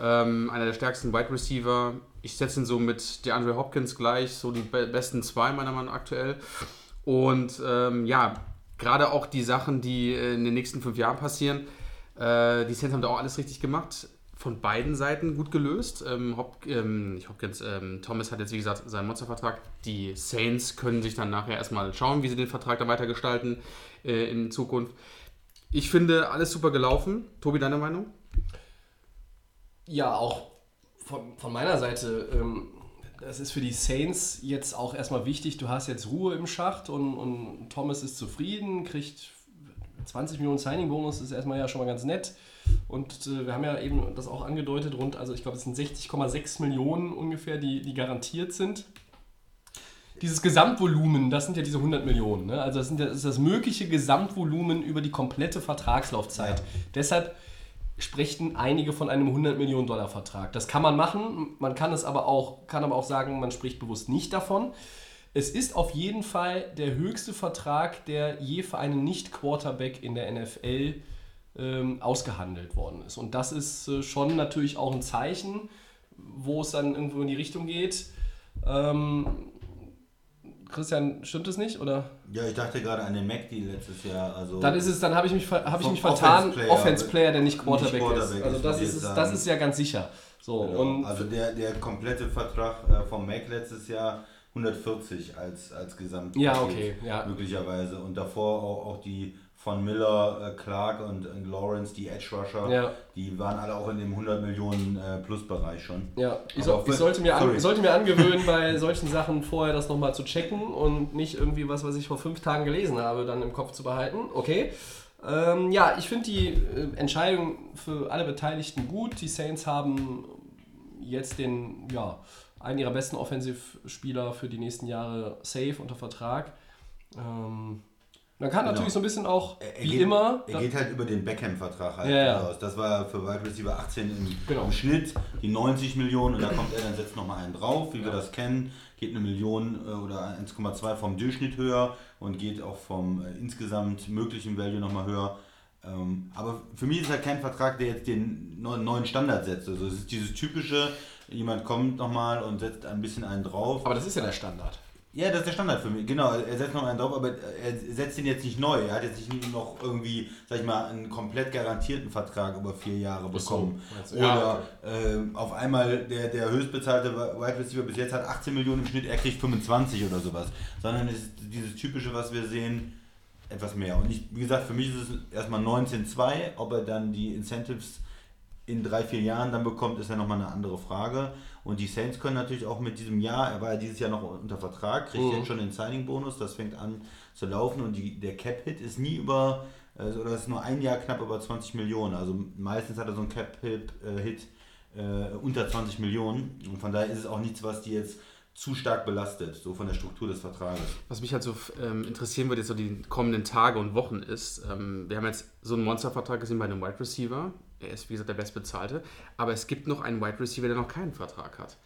ähm, 0.01 0.51
einer 0.51 0.67
der 0.67 0.73
stärksten 0.73 1.13
Wide 1.13 1.31
Receiver. 1.33 1.95
Ich 2.23 2.37
setze 2.37 2.61
ihn 2.61 2.67
so 2.67 2.79
mit 2.79 3.27
DeAndre 3.27 3.57
Hopkins 3.57 3.97
gleich, 3.97 4.33
so 4.33 4.53
die 4.53 4.63
be 4.63 4.87
besten 4.87 5.23
zwei 5.25 5.53
meiner 5.53 5.73
Meinung 5.73 5.87
nach 5.87 5.95
aktuell. 5.95 6.37
Und 7.05 7.61
ähm, 7.65 8.07
ja, 8.07 8.35
gerade 8.79 9.11
auch 9.11 9.27
die 9.27 9.43
Sachen, 9.43 9.81
die 9.81 10.15
äh, 10.15 10.35
in 10.35 10.45
den 10.45 10.55
nächsten 10.55 10.81
fünf 10.81 10.97
Jahren 10.97 11.17
passieren, 11.17 11.67
äh, 12.17 12.65
die 12.67 12.75
Saints 12.75 12.95
haben 12.95 13.03
da 13.03 13.09
auch 13.09 13.19
alles 13.19 13.37
richtig 13.37 13.61
gemacht. 13.61 14.09
Von 14.45 14.61
beiden 14.61 14.95
Seiten 14.95 15.39
gut 15.39 15.51
gelöst. 15.51 16.05
Ähm, 16.07 16.37
Hop, 16.37 16.67
ähm, 16.67 17.15
nicht 17.15 17.31
Hopkins, 17.31 17.63
ähm, 17.63 18.03
Thomas 18.03 18.31
hat 18.31 18.41
jetzt 18.41 18.53
wie 18.53 18.59
gesagt 18.59 18.83
seinen 18.85 19.07
Monstervertrag. 19.07 19.59
Die 19.87 20.15
Saints 20.17 20.77
können 20.77 21.01
sich 21.01 21.15
dann 21.15 21.31
nachher 21.31 21.57
erstmal 21.57 21.95
schauen, 21.95 22.23
wie 22.23 22.29
sie 22.29 22.37
den 22.37 22.47
Vertrag 22.47 22.79
dann 22.79 22.87
weitergestalten 22.87 23.63
äh, 24.05 24.31
in 24.31 24.51
Zukunft. 24.51 24.93
Ich 25.73 25.91
finde 25.91 26.29
alles 26.29 26.51
super 26.51 26.71
gelaufen. 26.71 27.25
Tobi, 27.41 27.59
deine 27.59 27.79
Meinung? 27.79 28.13
Ja, 29.87 30.15
auch 30.15 30.51
von, 30.99 31.39
von 31.39 31.51
meiner 31.51 31.79
Seite. 31.79 32.29
Ähm, 32.35 32.67
das 33.21 33.41
ist 33.41 33.51
für 33.51 33.63
die 33.63 33.73
Saints 33.73 34.41
jetzt 34.43 34.75
auch 34.75 34.95
erstmal 34.95 35.25
wichtig. 35.25 35.57
Du 35.57 35.71
hast 35.71 35.89
jetzt 35.89 36.09
Ruhe 36.09 36.35
im 36.35 36.47
Schacht 36.47 36.91
und, 36.91 37.15
und 37.15 37.71
Thomas 37.71 38.03
ist 38.03 38.19
zufrieden, 38.19 38.85
kriegt 38.85 39.31
20 40.05 40.39
Millionen 40.39 40.59
Signing-Bonus, 40.59 41.23
ist 41.23 41.33
erstmal 41.33 41.59
ja 41.59 41.67
schon 41.67 41.81
mal 41.81 41.87
ganz 41.87 42.05
nett. 42.05 42.35
Und 42.89 43.27
äh, 43.27 43.47
wir 43.47 43.55
haben 43.55 43.65
ja 43.65 43.79
eben 43.81 44.15
das 44.15 44.29
auch 44.29 44.43
angedeutet, 44.43 44.95
rund, 44.97 45.17
also 45.17 45.35
ich 45.35 45.43
glaube, 45.43 45.57
es 45.57 45.65
sind 45.65 45.77
60,6 45.77 46.63
Millionen 46.63 47.13
ungefähr, 47.13 47.59
die, 47.59 47.83
die 47.83 47.95
garantiert 47.95 48.53
sind. 48.53 48.85
Dieses 50.23 50.43
Gesamtvolumen, 50.43 51.29
das 51.29 51.47
sind 51.47 51.57
ja 51.57 51.63
diese 51.63 51.79
100 51.79 52.07
Millionen. 52.07 52.47
Ne? 52.47 52.63
Also 52.63 52.79
das, 52.79 52.89
sind 52.89 53.01
ja, 53.01 53.07
das 53.07 53.17
ist 53.17 53.25
das 53.25 53.39
mögliche 53.39 53.89
Gesamtvolumen 53.89 54.83
über 54.83 55.01
die 55.01 55.11
komplette 55.11 55.61
Vertragslaufzeit. 55.61 56.63
Deshalb 56.95 57.35
sprechen 57.99 58.57
einige 58.57 58.93
von 58.93 59.11
einem 59.11 59.29
100 59.29 59.59
Millionen 59.59 59.87
Dollar 59.87 60.09
Vertrag. 60.09 60.53
Das 60.53 60.69
kann 60.69 60.83
man 60.83 60.97
machen, 60.97 61.57
man 61.59 61.75
kann 61.75 61.93
es 61.93 62.05
aber 62.05 62.27
auch, 62.27 62.67
kann 62.67 62.85
aber 62.85 62.95
auch 62.95 63.05
sagen, 63.05 63.41
man 63.41 63.51
spricht 63.51 63.79
bewusst 63.79 64.09
nicht 64.09 64.33
davon. 64.33 64.73
Es 65.33 65.51
ist 65.51 65.75
auf 65.75 65.91
jeden 65.91 66.23
Fall 66.23 66.73
der 66.77 66.95
höchste 66.95 67.33
Vertrag, 67.33 68.05
der 68.07 68.41
je 68.41 68.63
für 68.63 68.79
einen 68.79 69.03
Nicht-Quarterback 69.03 70.03
in 70.03 70.15
der 70.15 70.31
NFL 70.31 70.95
ähm, 71.57 72.03
ausgehandelt 72.03 72.77
worden 72.77 73.03
ist. 73.07 73.17
Und 73.17 73.35
das 73.35 73.53
ist 73.53 73.89
äh, 73.89 74.03
schon 74.03 74.37
natürlich 74.37 74.77
auch 74.77 74.93
ein 74.95 75.03
Zeichen, 75.03 75.69
wo 76.17 76.61
es 76.63 76.71
dann 76.71 76.95
irgendwo 76.95 77.23
in 77.23 77.29
die 77.29 77.37
Richtung 77.37 77.67
geht. 77.67 78.07
Ähm, 78.67 79.27
Christian, 80.71 81.25
stimmt 81.25 81.47
es 81.47 81.57
nicht? 81.57 81.81
Oder? 81.81 82.11
ja, 82.33 82.45
ich 82.47 82.55
dachte 82.55 82.83
gerade 82.83 83.03
an 83.05 83.15
den 83.15 83.27
McD 83.27 83.61
letztes 83.61 84.03
Jahr. 84.05 84.35
Also 84.35 84.59
Dann 84.59 84.75
ist 84.75 84.87
es, 84.87 84.99
dann 84.99 85.15
habe 85.15 85.27
ich 85.29 85.33
mich, 85.33 85.49
habe 85.51 85.83
ich 85.83 85.89
mich 85.89 86.01
vertan. 86.01 86.49
Offense-Player, 86.51 86.73
Offense-Player, 86.73 87.33
der 87.33 87.43
nicht 87.43 87.59
Quarterback, 87.59 87.93
nicht 87.93 88.03
Quarterback 88.03 88.37
ist. 88.39 88.43
Also 88.43 88.59
das 88.59 88.81
ist, 88.81 89.03
das 89.05 89.33
ist 89.33 89.47
ja 89.47 89.57
ganz 89.57 89.77
sicher. 89.77 90.11
So, 90.41 90.67
Genau. 90.67 90.81
und 90.81 91.05
also 91.05 91.25
der, 91.25 91.53
der 91.53 91.75
komplette 91.75 92.29
Vertrag 92.29 92.89
äh, 92.89 93.07
vom 93.07 93.25
Mac 93.25 93.49
letztes 93.49 93.89
Jahr 93.89 94.25
140 94.55 95.37
als, 95.37 95.73
als 95.73 95.97
Gesamt. 95.97 96.37
Ja, 96.37 96.61
okay, 96.61 96.97
ja. 97.05 97.25
Möglicherweise. 97.27 97.99
Und 97.99 98.15
davor 98.15 98.63
auch, 98.63 98.87
auch 98.87 99.01
die 99.01 99.37
von 99.65 99.83
Miller, 99.83 100.53
äh, 100.53 100.61
Clark 100.63 101.01
und, 101.01 101.27
und 101.27 101.51
Lawrence, 101.51 101.95
die 101.95 102.07
Edge 102.07 102.37
Rusher, 102.37 102.69
Ja. 102.69 102.93
die 103.17 103.39
waren 103.39 103.59
alle 103.59 103.75
auch 103.75 103.89
in 103.89 103.99
dem 103.99 104.11
100 104.11 104.43
Millionen 104.43 104.99
äh, 104.99 105.17
Plus-Bereich 105.25 105.83
schon. 105.83 106.09
Ja, 106.17 106.41
ich, 106.55 106.65
so, 106.65 106.85
ich 106.87 106.95
sollte, 106.97 107.23
mir 107.23 107.35
an, 107.35 107.59
sollte 107.59 107.81
mir 107.81 107.95
angewöhnen, 107.95 108.45
bei 108.45 108.77
solchen 108.77 109.09
Sachen 109.09 109.43
vorher 109.43 109.73
das 109.73 109.89
nochmal 109.89 110.15
zu 110.15 110.23
checken 110.23 110.61
und 110.61 111.15
nicht 111.15 111.37
irgendwie 111.39 111.67
was, 111.67 111.83
was 111.83 111.97
ich 111.97 112.07
vor 112.07 112.19
fünf 112.19 112.41
Tagen 112.41 112.67
gelesen 112.67 112.99
habe, 112.99 113.25
dann 113.25 113.41
im 113.41 113.55
Kopf 113.55 113.73
zu 113.73 113.83
behalten. 113.83 114.19
Okay. 114.35 114.71
Ähm, 115.27 115.73
ja, 115.73 115.95
ich 115.99 116.11
finde 116.11 116.27
die 116.27 116.49
äh, 116.49 116.95
Entscheidung 116.97 117.57
für 117.75 118.13
alle 118.13 118.25
Beteiligten 118.25 118.87
gut. 118.87 119.19
Die 119.23 119.29
Saints 119.29 119.67
haben 119.67 120.27
jetzt 121.01 121.39
den, 121.39 121.89
ja, 121.91 122.19
einen 122.61 122.79
ihrer 122.79 122.91
besten 122.91 123.17
Offensivspieler 123.17 124.35
für 124.35 124.51
die 124.51 124.59
nächsten 124.59 124.87
Jahre 124.89 125.39
safe 125.41 125.77
unter 125.79 125.95
Vertrag. 125.95 126.53
Ähm, 127.17 127.83
man 128.45 128.51
kann 128.53 128.61
Genau. 128.65 128.73
natürlich 128.73 128.93
so 128.93 128.99
ein 128.99 129.03
bisschen 129.03 129.25
auch, 129.27 129.59
Er- 129.61 129.79
er 129.79 129.85
wie 129.85 129.89
geht, 129.89 130.01
immer, 130.03 130.43
Er 130.47 130.61
geht 130.61 130.75
halt 130.75 130.91
über 130.93 131.05
den 131.07 131.25
Beckham-Vertrag 131.25 131.97
halt 131.97 132.11
Ja, 132.11 132.17
ja. 132.25 132.41
raus. 132.41 132.57
Das 132.61 132.77
war 132.77 133.07
für 133.07 133.23
Wide 133.27 133.41
Receiver 133.45 133.79
18 133.79 134.11
im, 134.11 134.37
Genau. 134.47 134.65
im 134.67 134.73
Schnitt, 134.73 135.15
die 135.41 135.49
90 135.49 135.97
Millionen 135.97 136.35
und 136.37 136.43
da 136.43 136.49
kommt 136.49 136.75
er 136.75 136.83
dann 136.83 136.95
setzt 136.95 137.17
nochmal 137.17 137.43
einen 137.43 137.55
drauf, 137.55 137.95
wie 137.95 138.05
wir 138.05 138.13
das 138.13 138.31
kennen. 138.33 138.71
Geht 138.99 139.11
eine 139.11 139.21
Million 139.21 139.81
äh, 139.87 139.91
oder 139.93 140.37
1,2 140.39 140.95
vom 140.97 141.17
Durchschnitt 141.17 141.57
höher 141.57 141.97
und 142.21 142.39
geht 142.39 142.61
auch 142.63 142.77
vom 142.77 143.25
äh, 143.25 143.31
insgesamt 143.39 144.09
möglichen 144.11 144.59
Value 144.59 144.79
nochmal 144.79 145.07
höher. 145.07 145.39
Ähm, 145.83 146.31
aber 146.35 146.61
für 146.77 146.87
mich 146.87 147.01
ist 147.01 147.11
halt 147.11 147.23
kein 147.23 147.41
Vertrag, 147.41 147.79
der 147.79 147.89
jetzt 147.89 148.07
den 148.07 148.61
neu- 148.61 148.77
neuen 148.77 149.07
Standard 149.07 149.45
setzt. 149.47 149.69
Also 149.69 149.87
es 149.87 149.95
ist 149.95 150.11
dieses 150.11 150.35
typische, 150.35 150.89
jemand 151.29 151.65
kommt 151.65 151.97
nochmal 151.97 152.43
und 152.43 152.59
setzt 152.59 152.85
ein 152.87 153.01
bisschen 153.01 153.25
einen 153.25 153.43
drauf. 153.43 153.85
aber 153.87 153.95
das 153.95 154.07
ist 154.07 154.15
ja 154.17 154.23
der 154.23 154.33
Standard. 154.33 154.79
Ja, 155.15 155.29
das 155.29 155.41
ist 155.41 155.47
der 155.47 155.53
Standard 155.53 155.81
für 155.81 155.91
mich. 155.91 156.07
Genau, 156.07 156.33
er 156.33 156.59
setzt 156.59 156.75
noch 156.75 156.83
einen 156.83 156.99
drauf, 156.99 157.15
aber 157.15 157.29
er 157.29 157.95
setzt 157.95 158.19
ihn 158.19 158.27
jetzt 158.27 158.45
nicht 158.45 158.59
neu. 158.59 158.81
Er 158.81 158.97
hat 158.97 159.05
jetzt 159.05 159.33
nicht 159.33 159.53
noch 159.53 159.77
irgendwie, 159.81 160.29
sag 160.49 160.59
ich 160.59 160.65
mal, 160.65 160.87
einen 160.87 161.09
komplett 161.09 161.53
garantierten 161.53 162.11
Vertrag 162.11 162.57
über 162.57 162.75
vier 162.75 162.99
Jahre 162.99 163.29
bekommen. 163.29 163.81
du? 164.11 164.17
Oder 164.17 164.63
ähm, 164.85 165.37
auf 165.37 165.53
einmal 165.53 165.99
der, 165.99 166.29
der 166.29 166.51
höchstbezahlte 166.51 167.15
Wide 167.15 167.59
Receiver 167.59 167.83
bis 167.83 167.97
jetzt 167.97 168.13
hat 168.13 168.25
18 168.25 168.55
Millionen 168.55 168.83
im 168.83 168.89
Schnitt, 168.89 169.07
er 169.07 169.17
kriegt 169.17 169.41
25 169.41 170.05
oder 170.05 170.19
sowas. 170.19 170.49
Sondern 170.83 171.07
es 171.07 171.15
ist 171.15 171.31
dieses 171.39 171.77
typische, 171.77 172.13
was 172.13 172.33
wir 172.33 172.49
sehen, 172.49 173.01
etwas 173.49 173.77
mehr. 173.77 173.97
Und 173.97 174.11
ich, 174.11 174.25
wie 174.33 174.41
gesagt, 174.41 174.67
für 174.67 174.75
mich 174.75 174.89
ist 174.89 175.11
es 175.11 175.33
erstmal 175.33 175.61
19,2. 175.61 176.57
Ob 176.57 176.73
er 176.73 176.81
dann 176.81 177.13
die 177.13 177.35
Incentives 177.35 178.01
in 178.67 178.83
drei, 178.83 179.05
vier 179.05 179.21
Jahren 179.21 179.53
dann 179.53 179.63
bekommt, 179.63 180.01
ist 180.01 180.11
ja 180.11 180.17
nochmal 180.17 180.39
eine 180.39 180.51
andere 180.51 180.79
Frage. 180.79 181.33
Und 181.65 181.81
die 181.81 181.87
Saints 181.87 182.21
können 182.21 182.35
natürlich 182.35 182.67
auch 182.67 182.79
mit 182.81 182.99
diesem 182.99 183.21
Jahr, 183.21 183.51
er 183.51 183.61
war 183.61 183.73
ja 183.73 183.79
dieses 183.79 183.99
Jahr 183.99 184.11
noch 184.11 184.23
unter 184.23 184.59
Vertrag, 184.59 185.09
kriegt 185.11 185.25
Mhm. 185.25 185.31
jetzt 185.39 185.47
schon 185.47 185.59
den 185.59 185.73
Signing-Bonus, 185.73 186.37
das 186.39 186.55
fängt 186.55 186.75
an 186.75 187.01
zu 187.35 187.47
laufen 187.47 187.81
und 187.83 187.95
die, 187.97 188.21
der 188.21 188.37
Cap-Hit 188.37 188.81
ist 188.83 188.99
nie 188.99 189.17
über, 189.17 189.65
also, 189.97 190.21
oder 190.21 190.35
ist 190.35 190.47
nur 190.49 190.61
ein 190.63 190.83
Jahr 190.83 190.99
knapp 190.99 191.21
über 191.23 191.41
20 191.41 191.75
Millionen. 191.75 192.15
Also 192.15 192.39
meistens 192.59 192.99
hat 192.99 193.09
er 193.09 193.15
so 193.15 193.21
einen 193.23 193.31
Cap-Hit 193.31 193.93
äh, 194.97 195.35
unter 195.43 195.69
20 195.69 195.99
Millionen. 196.01 196.59
Und 196.69 196.79
von 196.79 196.93
daher 196.93 197.11
ist 197.11 197.21
es 197.21 197.27
auch 197.27 197.41
nichts, 197.41 197.63
was 197.63 197.83
die 197.83 197.93
jetzt 197.93 198.19
zu 198.55 198.75
stark 198.77 199.05
belastet, 199.05 199.57
so 199.57 199.75
von 199.75 199.89
der 199.89 199.95
Struktur 199.95 200.29
des 200.29 200.41
Vertrages. 200.41 200.81
Was 201.09 201.21
mich 201.21 201.33
halt 201.33 201.43
so 201.43 201.57
ähm, 201.83 202.05
interessieren 202.05 202.49
würde, 202.49 202.61
jetzt 202.61 202.69
so 202.69 202.75
die 202.75 203.03
kommenden 203.09 203.43
Tage 203.43 203.81
und 203.81 203.95
Wochen 203.95 204.21
ist, 204.21 204.63
ähm, 204.71 205.07
wir 205.09 205.17
haben 205.17 205.27
jetzt 205.27 205.47
so 205.63 205.75
einen 205.75 205.83
Monstervertrag 205.83 206.39
gesehen 206.41 206.59
bei 206.61 206.67
einem 206.67 206.81
Wide 206.81 207.01
Receiver. 207.01 207.53
Er 207.81 207.91
ist, 207.91 208.09
wie 208.09 208.15
gesagt, 208.15 208.29
der 208.29 208.35
bestbezahlte. 208.35 209.03
Aber 209.37 209.53
es 209.53 209.67
gibt 209.67 209.87
noch 209.87 210.01
einen 210.01 210.21
Wide 210.21 210.41
Receiver, 210.41 210.67
der 210.67 210.77
noch 210.77 210.89
keinen 210.89 211.13
Vertrag 211.13 211.59
hat. 211.59 211.77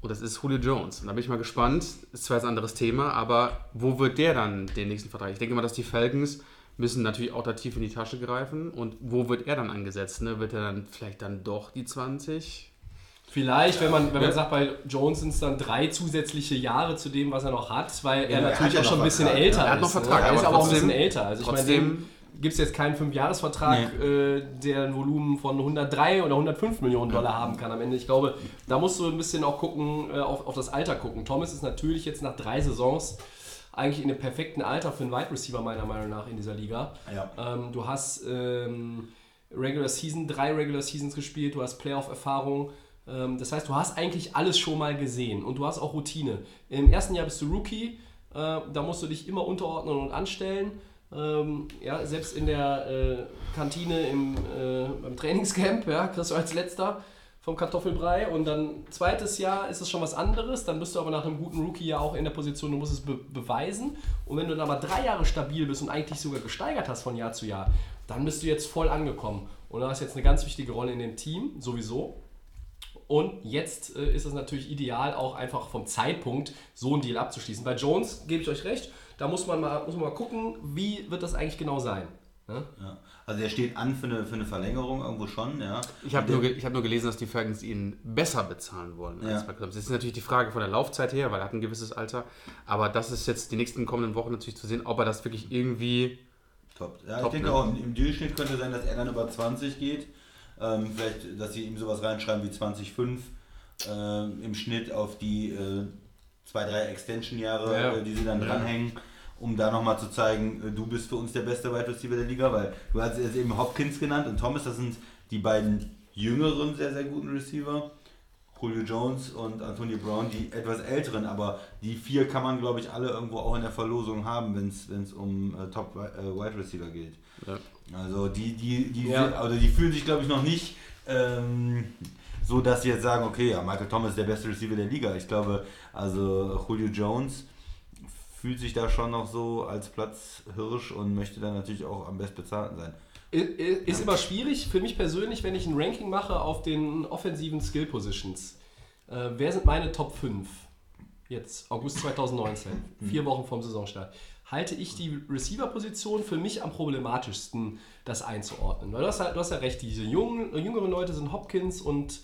Und 0.00 0.10
das 0.10 0.20
ist 0.20 0.40
Julio 0.42 0.58
Jones. 0.58 1.00
Und 1.00 1.08
da 1.08 1.12
bin 1.12 1.22
ich 1.22 1.28
mal 1.28 1.38
gespannt. 1.38 1.84
Ist 2.12 2.24
zwar 2.24 2.36
jetzt 2.36 2.44
ein 2.44 2.50
anderes 2.50 2.74
Thema, 2.74 3.12
aber 3.12 3.66
wo 3.72 3.98
wird 3.98 4.18
der 4.18 4.34
dann 4.34 4.66
den 4.66 4.88
nächsten 4.88 5.10
Vertrag? 5.10 5.32
Ich 5.32 5.38
denke 5.38 5.54
mal, 5.54 5.62
dass 5.62 5.72
die 5.72 5.82
Falcons 5.82 6.40
müssen 6.76 7.02
natürlich 7.02 7.32
auch 7.32 7.42
da 7.42 7.52
tief 7.52 7.76
in 7.76 7.82
die 7.82 7.88
Tasche 7.88 8.18
greifen. 8.20 8.70
Und 8.70 8.96
wo 9.00 9.28
wird 9.28 9.46
er 9.46 9.56
dann 9.56 9.70
angesetzt? 9.70 10.22
Ne? 10.22 10.38
Wird 10.38 10.52
er 10.52 10.60
dann 10.60 10.86
vielleicht 10.90 11.22
dann 11.22 11.42
doch 11.42 11.72
die 11.72 11.84
20? 11.84 12.72
Vielleicht, 13.30 13.80
wenn 13.82 13.90
man, 13.90 14.14
wenn 14.14 14.22
man 14.22 14.32
sagt, 14.32 14.50
bei 14.50 14.70
Jones 14.88 15.20
sind 15.20 15.30
es 15.30 15.40
dann 15.40 15.58
drei 15.58 15.88
zusätzliche 15.88 16.54
Jahre 16.54 16.96
zu 16.96 17.10
dem, 17.10 17.30
was 17.30 17.44
er 17.44 17.50
noch 17.50 17.68
hat, 17.68 17.92
weil 18.02 18.24
er 18.24 18.30
Ja, 18.30 18.36
er 18.36 18.42
natürlich 18.50 18.72
ja 18.72 18.80
auch 18.80 18.84
schon 18.84 19.00
ein 19.00 19.04
bisschen 19.04 19.26
Vertrag, 19.26 19.42
älter 19.42 19.58
ja. 19.58 19.64
Er 19.64 19.72
hat 19.72 19.80
noch 19.80 19.88
ist. 19.88 19.92
Vertrag, 19.92 20.20
ne? 20.20 20.28
Er 20.28 20.34
ist 20.34 20.44
aber 20.44 20.56
auch 20.56 20.64
ein 20.64 20.70
bisschen 20.70 20.90
älter. 20.90 21.26
Also 21.26 21.42
ich 21.42 21.52
meine, 21.52 21.96
gibt 22.40 22.52
es 22.52 22.58
jetzt 22.58 22.74
keinen 22.74 22.94
Fünfjahresvertrag, 22.94 24.00
äh, 24.00 24.42
der 24.62 24.84
ein 24.84 24.94
Volumen 24.94 25.38
von 25.38 25.58
103 25.58 26.22
oder 26.22 26.34
105 26.34 26.80
Millionen 26.80 27.10
Dollar 27.10 27.34
haben 27.34 27.56
kann 27.56 27.72
am 27.72 27.80
Ende. 27.80 27.96
Ich 27.96 28.06
glaube, 28.06 28.34
da 28.68 28.78
musst 28.78 29.00
du 29.00 29.06
ein 29.08 29.16
bisschen 29.16 29.44
auch 29.44 29.58
gucken, 29.58 30.10
äh, 30.12 30.18
auf, 30.18 30.46
auf 30.46 30.54
das 30.54 30.68
Alter 30.68 30.94
gucken. 30.94 31.24
Thomas 31.24 31.52
ist 31.52 31.62
natürlich 31.62 32.04
jetzt 32.04 32.22
nach 32.22 32.36
drei 32.36 32.60
Saisons 32.60 33.18
eigentlich 33.72 34.02
in 34.02 34.08
dem 34.08 34.18
perfekten 34.18 34.62
Alter 34.62 34.92
für 34.92 35.04
einen 35.04 35.12
Wide 35.12 35.30
Receiver 35.30 35.60
meiner 35.60 35.84
Meinung 35.84 36.10
nach 36.10 36.28
in 36.28 36.36
dieser 36.36 36.54
Liga. 36.54 36.94
Ja. 37.14 37.30
Ähm, 37.38 37.70
du 37.72 37.86
hast 37.86 38.24
ähm, 38.28 39.08
Regular 39.50 39.88
Season, 39.88 40.26
drei 40.26 40.52
Regular 40.52 40.82
Seasons 40.82 41.14
gespielt, 41.14 41.54
du 41.54 41.62
hast 41.62 41.78
Playoff-Erfahrung. 41.78 42.70
Ähm, 43.06 43.38
das 43.38 43.52
heißt, 43.52 43.68
du 43.68 43.74
hast 43.74 43.96
eigentlich 43.96 44.36
alles 44.36 44.58
schon 44.58 44.78
mal 44.78 44.96
gesehen 44.96 45.44
und 45.44 45.58
du 45.58 45.66
hast 45.66 45.78
auch 45.78 45.94
Routine. 45.94 46.38
Im 46.68 46.90
ersten 46.92 47.14
Jahr 47.14 47.24
bist 47.24 47.40
du 47.40 47.46
Rookie, 47.46 47.98
äh, 48.34 48.60
da 48.72 48.82
musst 48.82 49.02
du 49.02 49.06
dich 49.06 49.28
immer 49.28 49.46
unterordnen 49.46 49.96
und 49.96 50.12
anstellen. 50.12 50.72
Ähm, 51.10 51.68
ja, 51.80 52.04
selbst 52.04 52.36
in 52.36 52.46
der 52.46 52.86
äh, 52.86 53.16
Kantine 53.54 54.08
im, 54.08 54.34
äh, 54.36 54.88
beim 55.02 55.16
Trainingscamp, 55.16 55.86
ja, 55.86 56.08
kriegst 56.08 56.30
du 56.30 56.34
als 56.34 56.52
letzter 56.52 57.02
vom 57.40 57.56
Kartoffelbrei 57.56 58.28
und 58.28 58.44
dann 58.44 58.84
zweites 58.90 59.38
Jahr 59.38 59.70
ist 59.70 59.80
es 59.80 59.88
schon 59.88 60.02
was 60.02 60.12
anderes, 60.12 60.66
dann 60.66 60.78
bist 60.78 60.94
du 60.94 61.00
aber 61.00 61.10
nach 61.10 61.24
einem 61.24 61.38
guten 61.38 61.64
Rookie 61.64 61.86
ja 61.86 61.98
auch 61.98 62.14
in 62.14 62.24
der 62.24 62.30
Position, 62.30 62.72
du 62.72 62.76
musst 62.76 62.92
es 62.92 63.00
be 63.00 63.14
beweisen 63.14 63.96
und 64.26 64.36
wenn 64.36 64.48
du 64.48 64.54
dann 64.54 64.68
aber 64.68 64.86
drei 64.86 65.06
Jahre 65.06 65.24
stabil 65.24 65.64
bist 65.64 65.80
und 65.80 65.88
eigentlich 65.88 66.20
sogar 66.20 66.40
gesteigert 66.40 66.88
hast 66.90 67.02
von 67.02 67.16
Jahr 67.16 67.32
zu 67.32 67.46
Jahr, 67.46 67.70
dann 68.06 68.26
bist 68.26 68.42
du 68.42 68.46
jetzt 68.46 68.66
voll 68.66 68.90
angekommen 68.90 69.48
und 69.70 69.80
du 69.80 69.86
hast 69.86 70.00
jetzt 70.00 70.14
eine 70.14 70.22
ganz 70.22 70.44
wichtige 70.44 70.72
Rolle 70.72 70.92
in 70.92 70.98
dem 70.98 71.16
Team, 71.16 71.52
sowieso. 71.58 72.22
Und 73.06 73.42
jetzt 73.42 73.96
äh, 73.96 74.14
ist 74.14 74.26
es 74.26 74.34
natürlich 74.34 74.70
ideal, 74.70 75.14
auch 75.14 75.34
einfach 75.34 75.68
vom 75.68 75.86
Zeitpunkt 75.86 76.52
so 76.74 76.92
einen 76.92 77.00
Deal 77.00 77.16
abzuschließen. 77.16 77.64
Bei 77.64 77.74
Jones 77.74 78.26
gebe 78.26 78.42
ich 78.42 78.48
euch 78.50 78.64
recht, 78.64 78.90
da 79.18 79.28
muss 79.28 79.46
man 79.46 79.60
mal, 79.60 79.84
muss 79.84 79.94
man 79.94 80.04
mal 80.04 80.14
gucken, 80.14 80.54
wie 80.62 81.04
wird 81.10 81.22
das 81.22 81.34
eigentlich 81.34 81.58
genau 81.58 81.78
sein. 81.78 82.08
Ne? 82.46 82.62
Ja. 82.80 82.96
Also 83.26 83.42
er 83.42 83.50
steht 83.50 83.76
an 83.76 83.94
für 83.94 84.06
eine, 84.06 84.24
für 84.24 84.36
eine 84.36 84.46
Verlängerung 84.46 85.02
irgendwo 85.02 85.26
schon, 85.26 85.60
ja. 85.60 85.82
Ich 86.06 86.14
habe 86.16 86.32
nur, 86.32 86.40
ge- 86.40 86.52
ich 86.52 86.64
hab 86.64 86.72
nur 86.72 86.80
gelesen, 86.82 87.04
dass 87.06 87.18
die 87.18 87.26
Falcons 87.26 87.62
ihn 87.62 87.98
besser 88.02 88.42
bezahlen 88.44 88.96
wollen 88.96 89.20
als 89.20 89.42
Ja. 89.42 89.46
bei 89.46 89.52
Clemson. 89.52 89.76
Das 89.76 89.84
ist 89.84 89.90
natürlich 89.90 90.14
die 90.14 90.22
Frage 90.22 90.50
von 90.50 90.60
der 90.62 90.70
Laufzeit 90.70 91.12
her, 91.12 91.30
weil 91.30 91.40
er 91.40 91.44
hat 91.44 91.52
ein 91.52 91.60
gewisses 91.60 91.92
Alter. 91.92 92.24
Aber 92.64 92.88
das 92.88 93.10
ist 93.10 93.26
jetzt 93.26 93.52
die 93.52 93.56
nächsten 93.56 93.84
kommenden 93.84 94.14
Wochen 94.14 94.32
natürlich 94.32 94.56
zu 94.56 94.66
sehen, 94.66 94.80
ob 94.86 94.98
er 94.98 95.04
das 95.04 95.22
wirklich 95.26 95.52
irgendwie. 95.52 96.18
Top. 96.74 96.98
Ja, 97.06 97.18
Top, 97.18 97.26
ich 97.26 97.32
denke 97.32 97.48
ne? 97.48 97.54
auch, 97.54 97.66
im, 97.68 97.92
Durchschnitt 97.94 98.34
könnte 98.34 98.56
sein, 98.56 98.72
dass 98.72 98.86
er 98.86 98.96
dann 98.96 99.08
über 99.08 99.28
20 99.28 99.78
geht. 99.78 100.06
Ähm, 100.58 100.90
vielleicht, 100.96 101.38
dass 101.38 101.52
sie 101.52 101.64
ihm 101.64 101.76
sowas 101.76 102.02
reinschreiben 102.02 102.42
wie 102.42 102.54
20,5 102.56 103.18
ähm, 103.90 104.42
im 104.42 104.54
Schnitt 104.54 104.90
auf 104.90 105.18
die 105.18 105.50
äh, 105.50 105.84
zwei, 106.46 106.64
drei 106.64 106.86
Extension-Jahre, 106.86 107.74
Ja. 107.80 107.92
äh, 107.94 108.02
die 108.02 108.14
sie 108.14 108.24
dann 108.24 108.40
Ja. 108.40 108.46
dranhängen, 108.46 108.92
um 109.40 109.56
da 109.56 109.70
nochmal 109.70 109.98
zu 109.98 110.10
zeigen, 110.10 110.62
äh, 110.66 110.70
du 110.70 110.86
bist 110.86 111.08
für 111.08 111.16
uns 111.16 111.32
der 111.32 111.42
beste 111.42 111.72
Wide 111.72 111.88
Receiver 111.88 112.16
der 112.16 112.26
Liga, 112.26 112.52
weil 112.52 112.72
du 112.92 113.00
hast 113.00 113.18
jetzt 113.18 113.36
eben 113.36 113.56
Hopkins 113.56 113.98
genannt 114.00 114.26
und 114.26 114.38
Thomas, 114.38 114.64
das 114.64 114.76
sind 114.76 114.96
die 115.30 115.38
beiden 115.38 115.90
jüngeren, 116.12 116.74
sehr, 116.76 116.92
sehr 116.92 117.04
guten 117.04 117.28
Receiver. 117.30 117.90
Julio 118.60 118.82
Jones 118.82 119.30
und 119.30 119.62
Antonio 119.62 119.98
Brown, 119.98 120.26
die 120.30 120.50
etwas 120.52 120.80
älteren, 120.80 121.24
aber 121.26 121.60
die 121.80 121.94
vier 121.94 122.26
kann 122.26 122.42
man, 122.42 122.58
glaube 122.58 122.80
ich, 122.80 122.90
alle 122.90 123.08
irgendwo 123.10 123.38
auch 123.38 123.54
in 123.54 123.62
der 123.62 123.70
Verlosung 123.70 124.24
haben, 124.24 124.56
wenn 124.56 125.02
es 125.02 125.12
um 125.12 125.54
äh, 125.54 125.70
Top 125.70 125.94
äh, 125.94 126.20
Wide 126.24 126.58
Receiver 126.58 126.88
geht. 126.90 127.14
Ja. 127.46 127.56
Also 127.96 128.26
die, 128.26 128.54
die, 128.54 128.90
die, 128.90 129.10
Ja. 129.10 129.30
also 129.30 129.56
die 129.56 129.68
fühlen 129.68 129.92
sich, 129.92 130.04
glaube 130.04 130.22
ich, 130.22 130.28
noch 130.28 130.42
nicht 130.42 130.74
ähm, 131.06 131.84
so, 132.44 132.60
dass 132.60 132.82
sie 132.82 132.88
jetzt 132.88 133.02
sagen, 133.02 133.24
okay, 133.24 133.50
ja, 133.50 133.62
Michael 133.62 133.86
Thomas 133.88 134.10
ist 134.10 134.18
der 134.18 134.24
beste 134.24 134.48
Receiver 134.48 134.74
der 134.74 134.86
Liga. 134.86 135.14
Ich 135.14 135.28
glaube, 135.28 135.64
also 135.92 136.64
Julio 136.68 136.88
Jones 136.88 137.44
fühlt 138.48 138.60
sich 138.60 138.72
da 138.72 138.88
schon 138.88 139.10
noch 139.10 139.30
so 139.30 139.64
als 139.64 139.90
Platzhirsch 139.90 140.92
und 140.92 141.14
möchte 141.14 141.38
dann 141.38 141.52
natürlich 141.52 141.84
auch 141.84 142.08
am 142.08 142.16
bestbezahlten 142.16 142.78
sein. 142.78 142.94
Ist 143.30 144.00
immer 144.00 144.16
schwierig 144.16 144.68
für 144.68 144.80
mich 144.80 144.96
persönlich, 144.96 145.42
wenn 145.42 145.54
ich 145.54 145.66
ein 145.66 145.74
Ranking 145.78 146.08
mache 146.08 146.40
auf 146.40 146.62
den 146.62 147.04
offensiven 147.04 147.60
Skill 147.60 147.84
Positions. 147.84 148.56
Äh, 149.06 149.32
wer 149.36 149.52
sind 149.52 149.66
meine 149.66 149.92
Top 149.92 150.16
5? 150.16 150.48
Jetzt, 151.28 151.70
August 151.70 151.98
2019, 151.98 152.72
vier 153.06 153.26
Wochen 153.26 153.46
vom 153.46 153.60
Saisonstart. 153.60 154.14
Halte 154.46 154.74
ich 154.76 154.94
die 154.94 155.20
Receiver-Position 155.28 156.22
für 156.22 156.38
mich 156.38 156.62
am 156.62 156.70
problematischsten, 156.70 157.78
das 158.06 158.22
einzuordnen. 158.22 158.94
Weil 158.94 159.02
du 159.02 159.08
hast, 159.08 159.20
halt, 159.20 159.36
du 159.36 159.40
hast 159.40 159.50
ja 159.50 159.58
recht, 159.58 159.82
diese 159.82 160.04
jungen, 160.04 160.56
jüngeren 160.56 160.90
Leute 160.90 161.12
sind 161.12 161.32
Hopkins 161.32 161.82
und 161.82 162.20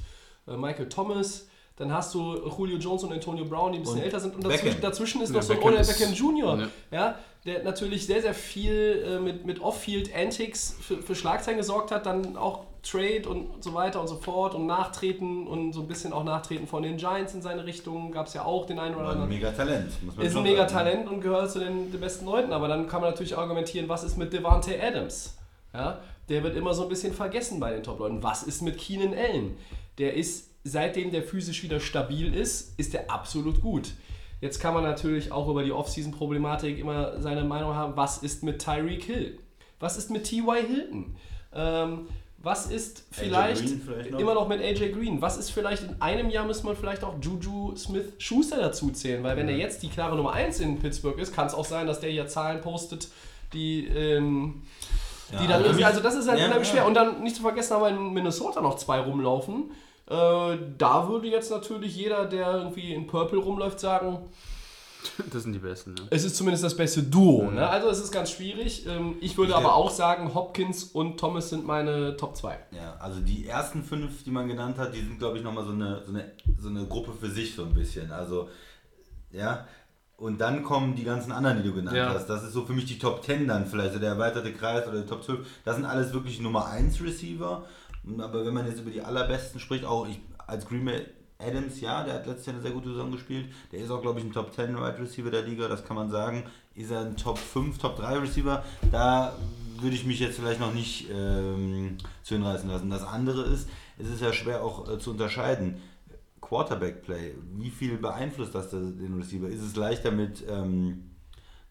äh, 0.47 0.57
Michael 0.57 0.89
Thomas. 0.89 1.49
Dann 1.77 1.93
hast 1.93 2.15
du 2.15 2.37
Julio 2.57 2.77
Jones 2.79 3.03
und 3.03 3.13
Antonio 3.13 3.45
Brown, 3.45 3.73
die 3.73 3.79
ein 3.79 3.83
bisschen 3.83 3.99
Und 3.99 4.05
älter 4.05 4.21
sind. 4.21 4.37
Und 4.37 4.45
dazwischen, 4.45 4.81
dazwischen 4.81 5.23
ist 5.23 5.31
Ja, 5.31 5.37
noch 5.37 5.43
so 5.43 5.53
ein 5.55 5.59
Beckham 5.59 5.73
Odell 5.75 5.87
Beckham 5.87 6.13
Jr., 6.13 6.59
Ja. 6.59 6.69
ja, 6.93 7.19
der 7.45 7.65
natürlich 7.65 8.07
sehr, 8.07 8.23
sehr 8.23 8.33
viel 8.35 9.05
äh, 9.05 9.19
mit, 9.19 9.45
mit 9.45 9.61
Off-Field-Antics 9.61 10.77
für, 10.81 10.99
für 11.03 11.15
Schlagzeilen 11.15 11.59
gesorgt 11.59 11.91
hat, 11.91 12.07
dann 12.07 12.37
auch 12.37 12.65
Trade 12.83 13.29
und 13.29 13.65
so 13.65 13.73
weiter 13.75 14.01
und 14.01 14.09
so 14.09 14.17
fort 14.17 14.55
und 14.55 14.67
Nachtreten 14.67 15.47
und 15.47 15.73
so 15.73 15.81
ein 15.81 15.89
bisschen 15.89 16.13
auch 16.13 16.23
Nachtreten 16.23 16.67
von 16.67 16.83
den 16.83 16.97
Giants 16.99 17.33
in 17.35 17.41
seine 17.43 17.65
Richtung. 17.65 18.13
Gab 18.13 18.27
es 18.27 18.35
ja 18.35 18.45
auch 18.45 18.67
den 18.67 18.79
einen 18.79 18.95
oder 18.95 19.05
Aber 19.05 19.13
ein 19.13 19.23
anderen. 19.23 19.31
mega 19.31 19.51
Talent, 19.53 19.91
muss 20.05 20.17
man 20.17 20.27
Ist 20.27 20.37
ein 20.37 20.43
mega 20.43 20.69
sagen. 20.69 20.73
Talent 20.91 21.09
und 21.09 21.21
gehört 21.23 21.51
zu 21.51 21.61
den, 21.61 21.91
den 21.91 22.01
besten 22.01 22.27
Leuten, 22.27 22.53
aber 22.53 22.69
dann 22.69 22.87
kann 22.87 23.01
man 23.01 23.11
natürlich 23.11 23.37
argumentieren, 23.37 23.89
was 23.89 24.05
ist 24.05 24.17
mit 24.19 24.33
Devante 24.33 24.79
Adams? 24.81 25.37
Ja, 25.73 25.99
der 26.29 26.43
wird 26.45 26.57
immer 26.57 26.73
so 26.75 26.83
ein 26.85 26.89
bisschen 26.91 27.13
vergessen 27.15 27.59
bei 27.59 27.73
den 27.73 27.83
Top-Leuten. 27.83 28.23
Was 28.23 28.43
ist 28.45 28.61
mit 28.63 28.77
Keenan 28.79 29.15
Allen? 29.15 29.57
Der 29.99 30.15
ist, 30.15 30.51
seitdem 30.65 31.11
der 31.11 31.23
physisch 31.23 31.63
wieder 31.63 31.79
stabil 31.81 32.35
ist, 32.35 32.79
ist 32.79 32.95
der 32.95 33.11
absolut 33.11 33.61
gut. 33.61 33.93
Jetzt 34.41 34.59
kann 34.61 34.75
man 34.75 34.83
natürlich 34.83 35.31
auch 35.33 35.49
über 35.49 35.63
die 35.63 35.73
Offseason-Problematik 35.73 36.79
immer 36.79 37.21
seine 37.21 37.45
Meinung 37.45 37.75
haben, 37.75 37.97
was 37.97 38.19
ist 38.19 38.43
mit 38.43 38.63
Tyreek 38.63 39.05
Hill? 39.05 39.39
Was 39.81 39.97
ist 39.97 40.11
mit 40.11 40.25
T.Y. 40.25 40.57
Hilton? 40.67 41.17
Ähm, 41.55 42.07
was 42.39 42.67
ist 42.67 43.05
vielleicht, 43.11 43.67
vielleicht 43.69 44.11
noch? 44.11 44.19
immer 44.19 44.35
noch 44.35 44.49
mit 44.49 44.61
AJ 44.61 44.93
Green? 44.93 45.23
Was 45.23 45.39
ist 45.39 45.51
vielleicht 45.51 45.83
in 45.85 46.01
einem 46.03 46.29
Jahr 46.29 46.45
müssen 46.45 46.67
wir 46.67 46.77
vielleicht 46.77 47.03
auch 47.03 47.15
Juju 47.23 47.75
Smith 47.77 48.13
Schuster 48.19 48.59
dazu 48.59 48.91
zählen, 48.91 49.23
weil 49.23 49.37
wenn 49.39 49.49
er 49.49 49.57
jetzt 49.57 49.83
die 49.83 49.89
klare 49.89 50.15
Nummer 50.15 50.33
1 50.35 50.61
in 50.61 50.79
Pittsburgh 50.79 51.19
ist, 51.19 51.35
kann 51.35 51.47
es 51.47 51.55
auch 51.55 51.65
sein, 51.65 51.87
dass 51.87 52.01
der 52.01 52.11
hier 52.11 52.27
Zahlen 52.27 52.61
postet, 52.61 53.09
die, 53.55 53.87
ähm, 53.87 54.63
Ja, 55.33 55.39
die 55.41 55.47
dann 55.47 55.61
irgendwie, 55.63 55.77
mich- 55.77 55.87
also 55.87 56.01
das 56.01 56.17
ist 56.17 56.29
halt 56.29 56.39
Ja, 56.39 56.49
ja. 56.55 56.65
schwer. 56.65 56.87
Und 56.87 56.93
dann 56.95 57.23
nicht 57.23 57.37
zu 57.37 57.43
vergessen 57.43 57.75
haben 57.75 57.83
wir 57.83 57.89
in 57.89 58.13
Minnesota 58.13 58.61
noch 58.61 58.77
zwei 58.77 59.01
rumlaufen. 59.01 59.71
Äh, 60.07 60.59
da 60.79 61.09
würde 61.09 61.29
jetzt 61.29 61.51
natürlich 61.51 61.97
jeder, 61.97 62.27
der 62.27 62.53
irgendwie 62.55 62.93
in 62.93 63.07
Purple 63.07 63.39
rumläuft, 63.39 63.81
sagen, 63.81 64.19
Das 65.33 65.43
sind 65.43 65.53
die 65.53 65.59
besten. 65.59 65.95
Ne? 65.95 66.03
es 66.11 66.25
ist 66.25 66.37
zumindest 66.37 66.65
das 66.65 66.77
beste 66.77 67.03
Duo. 67.03 67.51
Ne? 67.51 67.67
Also 67.69 67.89
es 67.89 67.99
ist 68.01 68.11
ganz 68.13 68.31
schwierig. 68.31 68.87
Ähm, 68.87 69.17
ich 69.21 69.37
würde 69.37 69.53
Ich 69.53 69.57
aber 69.57 69.75
auch 69.75 69.91
sagen, 69.91 70.35
Hopkins 70.35 70.85
und 70.85 71.19
Thomas 71.19 71.51
sind 71.51 71.67
meine 71.67 72.17
Top 72.17 72.37
2. 72.37 72.59
Ja, 72.73 72.97
also 73.01 73.21
die 73.21 73.47
ersten 73.47 73.83
fünf, 73.83 74.25
die 74.25 74.31
man 74.31 74.49
genannt 74.49 74.79
hat, 74.79 74.95
die 74.95 75.01
sind, 75.01 75.19
glaube 75.19 75.39
ich, 75.39 75.45
nochmal 75.45 75.65
so 75.65 75.73
eine, 75.73 76.03
so, 76.05 76.11
eine, 76.13 76.33
so 76.59 76.69
eine 76.69 76.87
Gruppe 76.87 77.13
für 77.19 77.31
sich 77.31 77.55
so 77.55 77.65
ein 77.65 77.75
bisschen. 77.75 78.11
Also, 78.13 78.49
ja. 79.31 79.67
Und 80.17 80.41
dann 80.41 80.63
kommen 80.63 80.95
die 80.95 81.03
ganzen 81.05 81.33
anderen, 81.33 81.59
die 81.63 81.69
du 81.69 81.75
genannt 81.75 81.97
Ja. 81.97 82.15
hast. 82.15 82.27
Das 82.27 82.45
ist 82.45 82.53
so 82.53 82.65
für 82.65 82.73
mich 82.73 82.87
die 82.87 82.99
Top 82.99 83.25
10 83.25 83.49
dann 83.49 83.67
vielleicht, 83.67 83.95
so 83.95 83.99
der 83.99 84.11
erweiterte 84.11 84.53
Kreis 84.53 84.87
oder 84.87 85.01
die 85.03 85.09
Top 85.09 85.25
12. 85.25 85.45
Das 85.65 85.77
sind 85.77 85.85
alles 85.85 86.13
wirklich 86.13 86.41
Nummer 86.41 86.67
1 86.67 87.03
Receiver. 87.03 87.65
Aber 88.19 88.45
wenn 88.45 88.55
man 88.55 88.67
jetzt 88.67 88.81
über 88.81 88.91
die 88.91 89.03
allerbesten 89.03 89.61
spricht, 89.61 89.85
auch 89.85 90.07
ich 90.07 90.21
als 90.47 90.67
Green 90.67 90.85
Bay 90.85 91.07
Adams, 91.39 91.81
ja, 91.81 92.05
der 92.05 92.15
hat 92.15 92.27
letztes 92.27 92.47
Jahr 92.47 92.55
eine 92.55 92.63
sehr 92.63 92.73
gute 92.73 92.91
Saison 92.91 93.11
gespielt. 93.11 93.47
Der 93.73 93.81
ist 93.81 93.91
auch, 93.91 94.01
glaube 94.01 94.21
ich, 94.21 94.25
ein 94.25 94.33
Top 94.33 94.55
10 94.55 94.77
Wide 94.77 94.99
Receiver 94.99 95.31
der 95.31 95.43
Liga, 95.43 95.69
das 95.69 95.85
kann 95.85 95.97
man 95.97 96.11
sagen. 96.11 96.45
Ist 96.75 96.91
er 96.91 97.01
ein 97.01 97.17
Top 97.17 97.39
5, 97.39 97.79
Top 97.79 97.97
3 97.97 98.19
Receiver? 98.19 98.65
Da 98.93 99.35
würde 99.81 99.97
ich 99.97 100.07
mich 100.07 100.21
jetzt 100.21 100.39
vielleicht 100.39 100.61
noch 100.61 100.73
nicht 100.73 101.09
ähm, 101.11 101.99
zu 102.23 102.35
hinreißen 102.35 102.69
lassen. 102.69 102.91
Das 102.91 103.05
andere 103.05 103.43
ist, 103.43 103.69
es 103.99 104.09
ist 104.09 104.23
ja 104.23 104.33
schwer 104.33 104.63
auch 104.63 104.89
äh, 104.89 104.99
zu 104.99 105.11
unterscheiden. 105.11 105.81
Quarterback-Play. 106.41 107.35
Wie 107.57 107.71
viel 107.71 107.97
beeinflusst 107.97 108.55
das 108.55 108.71
den 108.71 109.15
Receiver? 109.17 109.49
Ist 109.49 109.63
es 109.63 109.77
leichter 109.77 110.11
mit 110.11 110.45
ähm, 110.49 111.11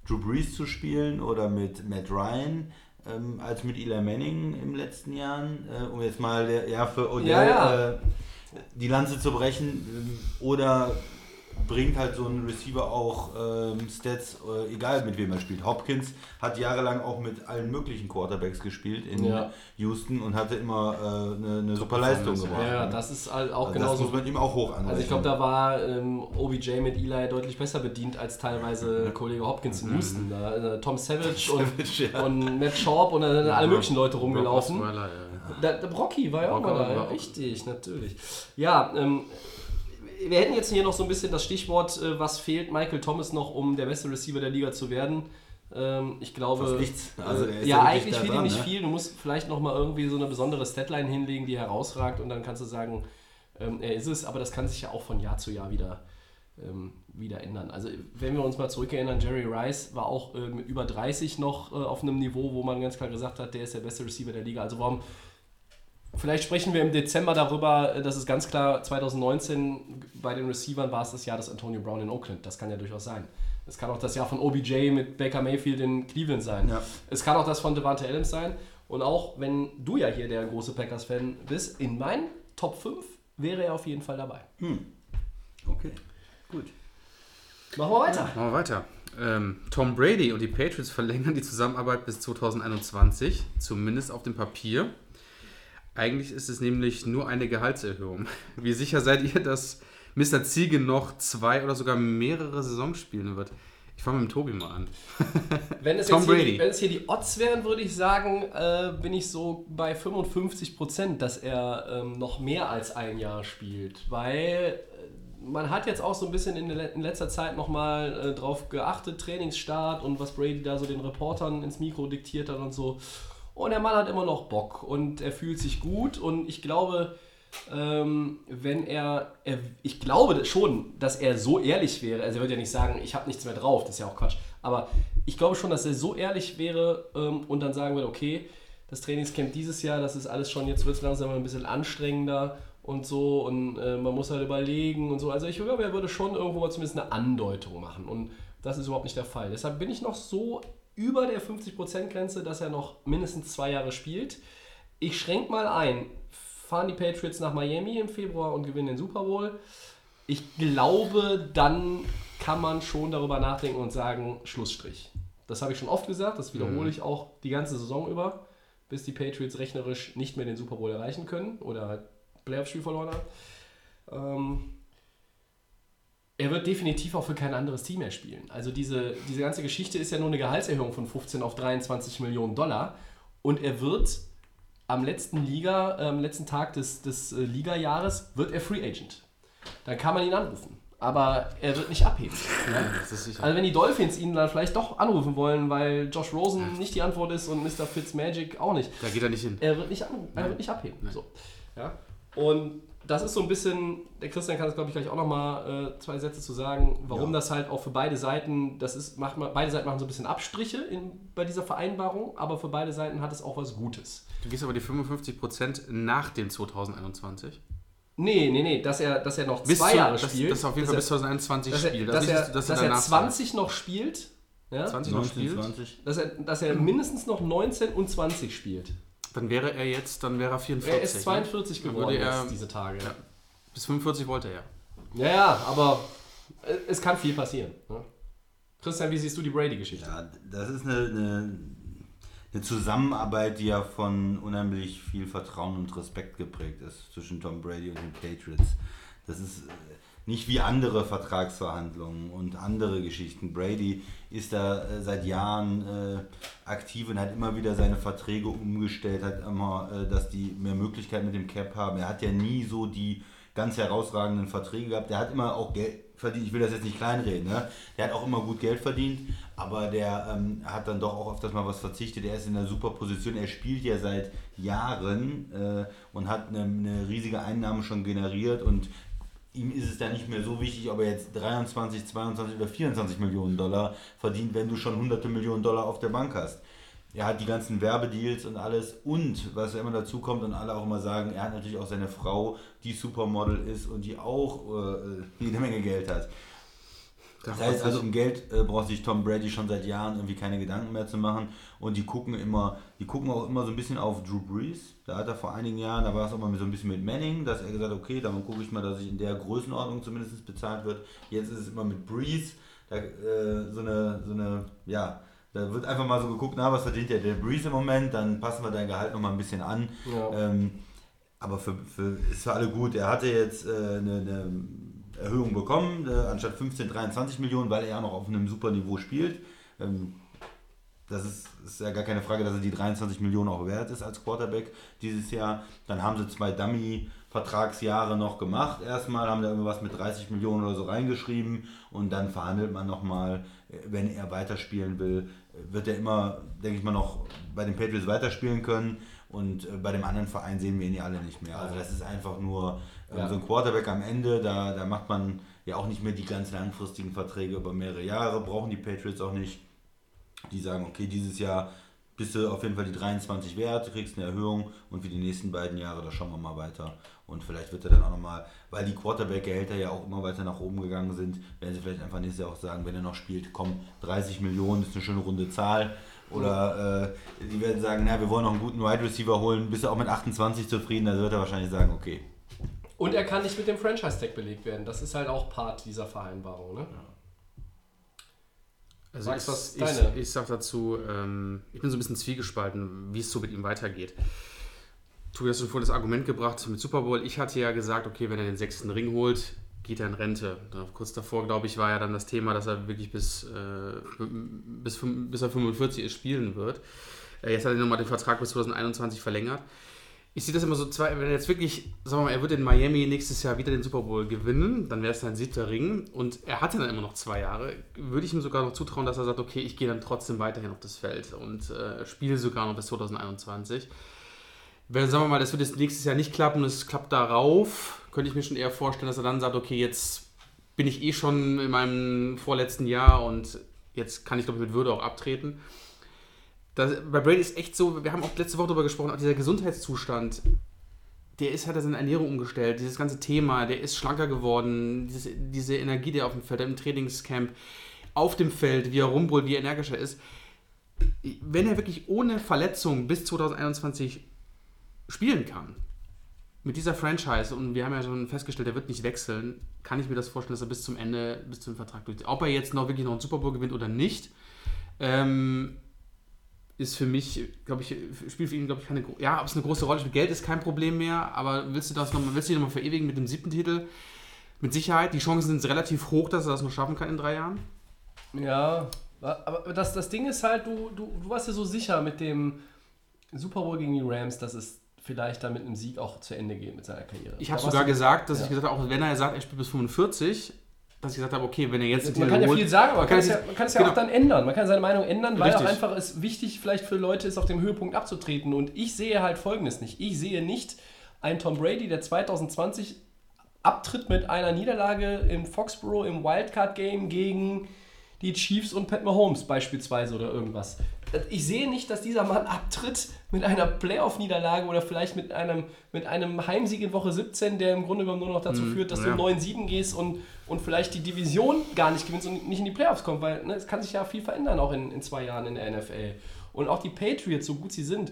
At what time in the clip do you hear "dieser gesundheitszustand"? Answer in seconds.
439.17-440.41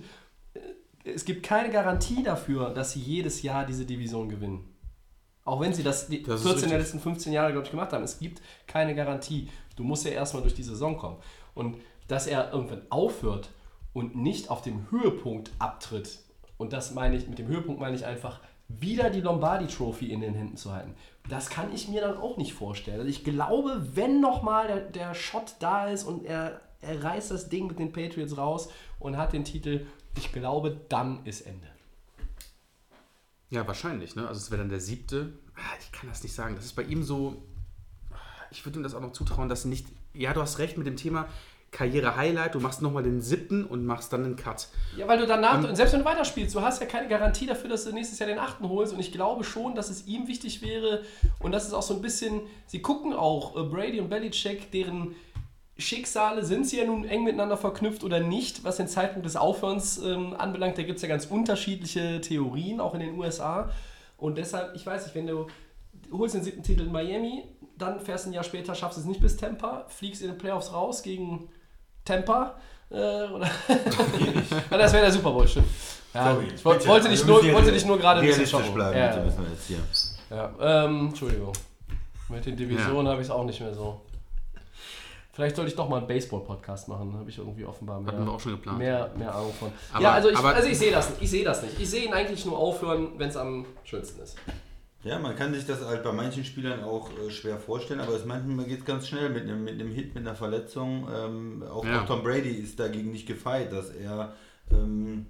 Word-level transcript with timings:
äh, 0.54 0.60
es 1.04 1.26
gibt 1.26 1.44
keine 1.44 1.72
Garantie 1.72 2.24
dafür, 2.24 2.70
dass 2.70 2.92
sie 2.92 3.00
jedes 3.00 3.42
Jahr 3.42 3.66
diese 3.66 3.86
Division 3.86 4.30
gewinnen. 4.30 4.68
Auch 5.44 5.60
wenn 5.60 5.74
sie 5.74 5.84
das 5.84 6.08
die 6.08 6.22
das 6.22 6.44
14 6.44 6.70
der 6.70 6.78
letzten 6.78 7.00
15 7.00 7.34
Jahre, 7.34 7.52
glaube 7.52 7.66
ich, 7.66 7.72
gemacht 7.72 7.94
haben. 7.94 8.04
Es 8.04 8.20
gibt 8.20 8.42
keine 8.68 8.94
Garantie. 8.94 9.50
Du 9.76 9.84
musst 9.84 10.06
ja 10.06 10.12
erstmal 10.12 10.44
durch 10.44 10.54
die 10.54 10.64
Saison 10.64 10.98
kommen. 10.98 11.18
Und 11.56 11.78
dass 12.12 12.28
er 12.28 12.52
irgendwann 12.52 12.82
aufhört 12.90 13.52
und 13.94 14.18
nicht 14.18 14.50
auf 14.50 14.62
dem 14.62 14.92
Höhepunkt 14.92 15.52
abtritt, 15.60 16.20
und 16.58 16.74
das 16.74 16.94
meine 16.94 17.16
ich, 17.16 17.28
mit 17.28 17.40
dem 17.40 17.48
Höhepunkt 17.48 17.80
meine 17.80 17.96
ich 17.96 18.06
einfach, 18.06 18.42
wieder 18.68 19.10
die 19.10 19.22
Lombardi 19.22 19.68
Trophy 19.68 20.12
in 20.12 20.20
den 20.20 20.34
Händen 20.34 20.58
zu 20.58 20.74
halten. 20.74 20.94
Das 21.30 21.50
kann 21.50 21.74
ich 21.74 21.88
mir 21.88 22.02
dann 22.02 22.18
auch 22.18 22.36
nicht 22.38 22.54
vorstellen. 22.54 23.00
Also 23.00 23.10
ich 23.10 23.24
glaube, 23.24 23.88
wenn 23.96 24.20
nochmal 24.20 24.68
der, 24.68 24.80
der 24.82 25.14
Shot 25.14 25.56
da 25.60 25.88
ist 25.88 26.04
und 26.04 26.26
er, 26.26 26.60
er 26.82 27.02
reißt 27.02 27.32
das 27.32 27.48
Ding 27.48 27.68
mit 27.68 27.80
den 27.80 27.94
Patriots 27.94 28.38
raus 28.38 28.70
und 29.00 29.18
hat 29.18 29.32
den 29.34 29.46
Titel, 29.46 29.86
ich 30.18 30.34
glaube, 30.34 30.82
dann 30.90 31.26
ist 31.26 31.42
Ende. 31.42 31.68
Ja, 33.50 33.66
wahrscheinlich. 33.68 34.16
Ne? 34.16 34.28
Also 34.28 34.40
es 34.40 34.52
wäre 34.52 34.62
dann 34.62 34.70
der 34.70 34.82
siebte. 34.82 35.34
Ah, 35.56 35.78
ich 35.80 35.92
kann 35.92 36.10
das 36.10 36.24
nicht 36.24 36.34
sagen. 36.34 36.56
Das 36.56 36.66
ist 36.66 36.74
bei 36.74 36.84
ihm 36.84 37.04
so. 37.04 37.42
Ich 38.52 38.66
würde 38.66 38.80
ihm 38.80 38.84
das 38.84 38.96
auch 38.96 39.02
noch 39.02 39.14
zutrauen, 39.14 39.50
dass 39.50 39.66
nicht. 39.66 39.88
Ja, 40.14 40.34
du 40.34 40.42
hast 40.42 40.60
recht 40.60 40.78
mit 40.78 40.88
dem 40.88 40.98
Thema 40.98 41.28
Karriere-Highlight. 41.72 42.56
Du 42.56 42.60
machst 42.60 42.82
nochmal 42.82 43.04
den 43.04 43.22
siebten 43.22 43.66
und 43.66 43.86
machst 43.86 44.12
dann 44.14 44.26
einen 44.26 44.36
Cut. 44.36 44.68
Ja, 44.98 45.08
weil 45.08 45.18
du 45.18 45.26
danach, 45.26 45.64
ähm, 45.64 45.76
selbst 45.76 45.94
wenn 45.94 46.02
du 46.02 46.06
weiterspielst, 46.06 46.54
du 46.54 46.62
hast 46.62 46.82
ja 46.82 46.88
keine 46.88 47.08
Garantie 47.08 47.46
dafür, 47.46 47.70
dass 47.70 47.86
du 47.86 47.92
nächstes 47.92 48.20
Jahr 48.20 48.28
den 48.28 48.40
achten 48.40 48.68
holst. 48.68 48.94
Und 48.94 49.00
ich 49.00 49.12
glaube 49.12 49.44
schon, 49.44 49.76
dass 49.76 49.90
es 49.90 50.06
ihm 50.06 50.28
wichtig 50.28 50.62
wäre. 50.62 51.04
Und 51.40 51.54
das 51.54 51.66
ist 51.66 51.74
auch 51.74 51.82
so 51.82 51.96
ein 51.96 52.02
bisschen. 52.02 52.42
Sie 52.68 52.82
gucken 52.82 53.14
auch 53.14 53.56
äh, 53.56 53.64
Brady 53.64 54.00
und 54.00 54.10
Belichick, 54.10 54.72
deren 54.72 55.16
Schicksale, 55.78 56.46
sind 56.46 56.68
sie 56.68 56.78
ja 56.78 56.86
nun 56.86 57.06
eng 57.06 57.24
miteinander 57.24 57.58
verknüpft 57.58 58.04
oder 58.04 58.20
nicht, 58.20 58.64
was 58.64 58.78
den 58.78 58.88
Zeitpunkt 58.88 59.26
des 59.26 59.36
Aufhörens 59.36 59.98
ähm, 59.98 60.36
anbelangt. 60.38 60.78
Da 60.78 60.84
gibt 60.84 60.98
es 60.98 61.02
ja 61.02 61.10
ganz 61.10 61.26
unterschiedliche 61.26 62.22
Theorien, 62.22 62.80
auch 62.80 62.94
in 62.94 63.00
den 63.00 63.18
USA. 63.18 63.72
Und 64.18 64.38
deshalb, 64.38 64.76
ich 64.76 64.86
weiß 64.86 65.06
nicht, 65.06 65.16
wenn 65.16 65.26
du 65.26 65.48
holst 66.12 66.36
den 66.36 66.44
siebten 66.44 66.64
Titel 66.64 66.82
in 66.82 66.92
Miami, 66.92 67.44
dann 67.78 68.00
fährst 68.00 68.26
du 68.26 68.30
ein 68.30 68.34
Jahr 68.34 68.44
später, 68.44 68.76
schaffst 68.76 69.00
es 69.00 69.06
nicht 69.06 69.22
bis 69.22 69.38
Tampa, 69.38 69.86
fliegst 69.88 70.22
in 70.22 70.28
den 70.28 70.38
Playoffs 70.38 70.74
raus 70.74 71.02
gegen 71.02 71.50
Tampa. 72.06 72.56
Äh, 72.90 72.96
oder 72.96 73.50
das 74.70 74.92
wäre 74.94 75.04
der 75.04 75.12
Super 75.12 75.32
Bowl, 75.32 75.48
stimmt. 75.48 75.68
Ja, 76.14 76.34
Sorry, 76.34 76.48
ich 76.54 76.66
wollte 76.66 77.08
dich 77.10 77.20
Wir 77.26 77.28
nur, 77.28 77.54
wollte 77.54 77.72
dich 77.72 77.86
nur 77.86 77.98
gerade 77.98 78.20
ein 78.20 78.28
bisschen 78.28 78.74
bleiben, 78.74 78.98
Ja, 78.98 79.08
bitte 79.08 79.26
müssen 79.26 79.44
wir 79.46 79.52
jetzt 79.52 79.66
hier. 79.68 79.78
ja, 80.30 80.52
ähm, 80.86 81.08
Entschuldigung. 81.08 81.54
Mit 82.28 82.46
den 82.46 82.58
Divisionen 82.58 83.06
Ja. 83.06 83.12
habe 83.14 83.22
ich 83.22 83.28
es 83.28 83.32
auch 83.32 83.46
nicht 83.46 83.62
mehr 83.62 83.74
so. 83.74 84.02
Vielleicht 85.34 85.56
sollte 85.56 85.72
ich 85.72 85.78
doch 85.78 85.88
mal 85.88 85.98
einen 86.00 86.08
Baseball-Podcast 86.08 86.90
machen, 86.90 87.16
habe 87.18 87.30
ich 87.30 87.38
irgendwie 87.38 87.64
offenbar 87.64 88.02
mehr, 88.02 88.12
Hatten 88.12 88.26
wir 88.26 88.34
auch 88.34 88.40
schon 88.42 88.52
geplant. 88.52 88.78
mehr, 88.78 89.10
mehr 89.16 89.34
Ahnung 89.34 89.54
von. 89.58 89.72
Aber- 89.94 90.04
ja, 90.04 90.12
also 90.12 90.30
ich, 90.30 90.38
also 90.38 90.68
ich 90.68 90.78
sehe 90.78 90.92
das 90.92 91.10
nicht. 91.12 91.22
Ich 91.22 91.30
sehe 91.30 91.46
das 91.46 91.64
nicht. 91.64 91.80
Ich 91.80 91.90
sehe 91.90 92.04
ihn 92.04 92.14
eigentlich 92.14 92.46
nur 92.46 92.58
aufhören, 92.58 93.08
wenn 93.18 93.30
es 93.30 93.38
am 93.38 93.66
schönsten 93.86 94.22
ist. 94.22 94.36
Ja, 95.04 95.18
man 95.18 95.36
kann 95.36 95.54
sich 95.54 95.66
das 95.66 95.84
halt 95.84 96.04
bei 96.04 96.12
manchen 96.12 96.46
Spielern 96.46 96.84
auch 96.84 97.10
äh, 97.18 97.32
schwer 97.32 97.58
vorstellen, 97.58 98.02
aber 98.02 98.14
es 98.16 98.24
manchmal 98.26 98.66
geht 98.66 98.80
es 98.82 98.86
ganz 98.86 99.08
schnell 99.08 99.30
mit 99.32 99.44
einem, 99.44 99.64
mit 99.64 99.74
einem 99.74 99.90
Hit, 99.92 100.14
mit 100.14 100.28
einer 100.28 100.36
Verletzung. 100.36 101.08
Ähm, 101.14 101.64
auch, 101.64 101.84
Ja. 101.84 102.02
auch 102.04 102.06
Tom 102.06 102.22
Brady 102.24 102.52
ist 102.52 102.80
dagegen 102.80 103.12
nicht 103.12 103.26
gefeit, 103.28 103.72
dass 103.72 103.90
er 103.90 104.36
ähm, 104.72 105.26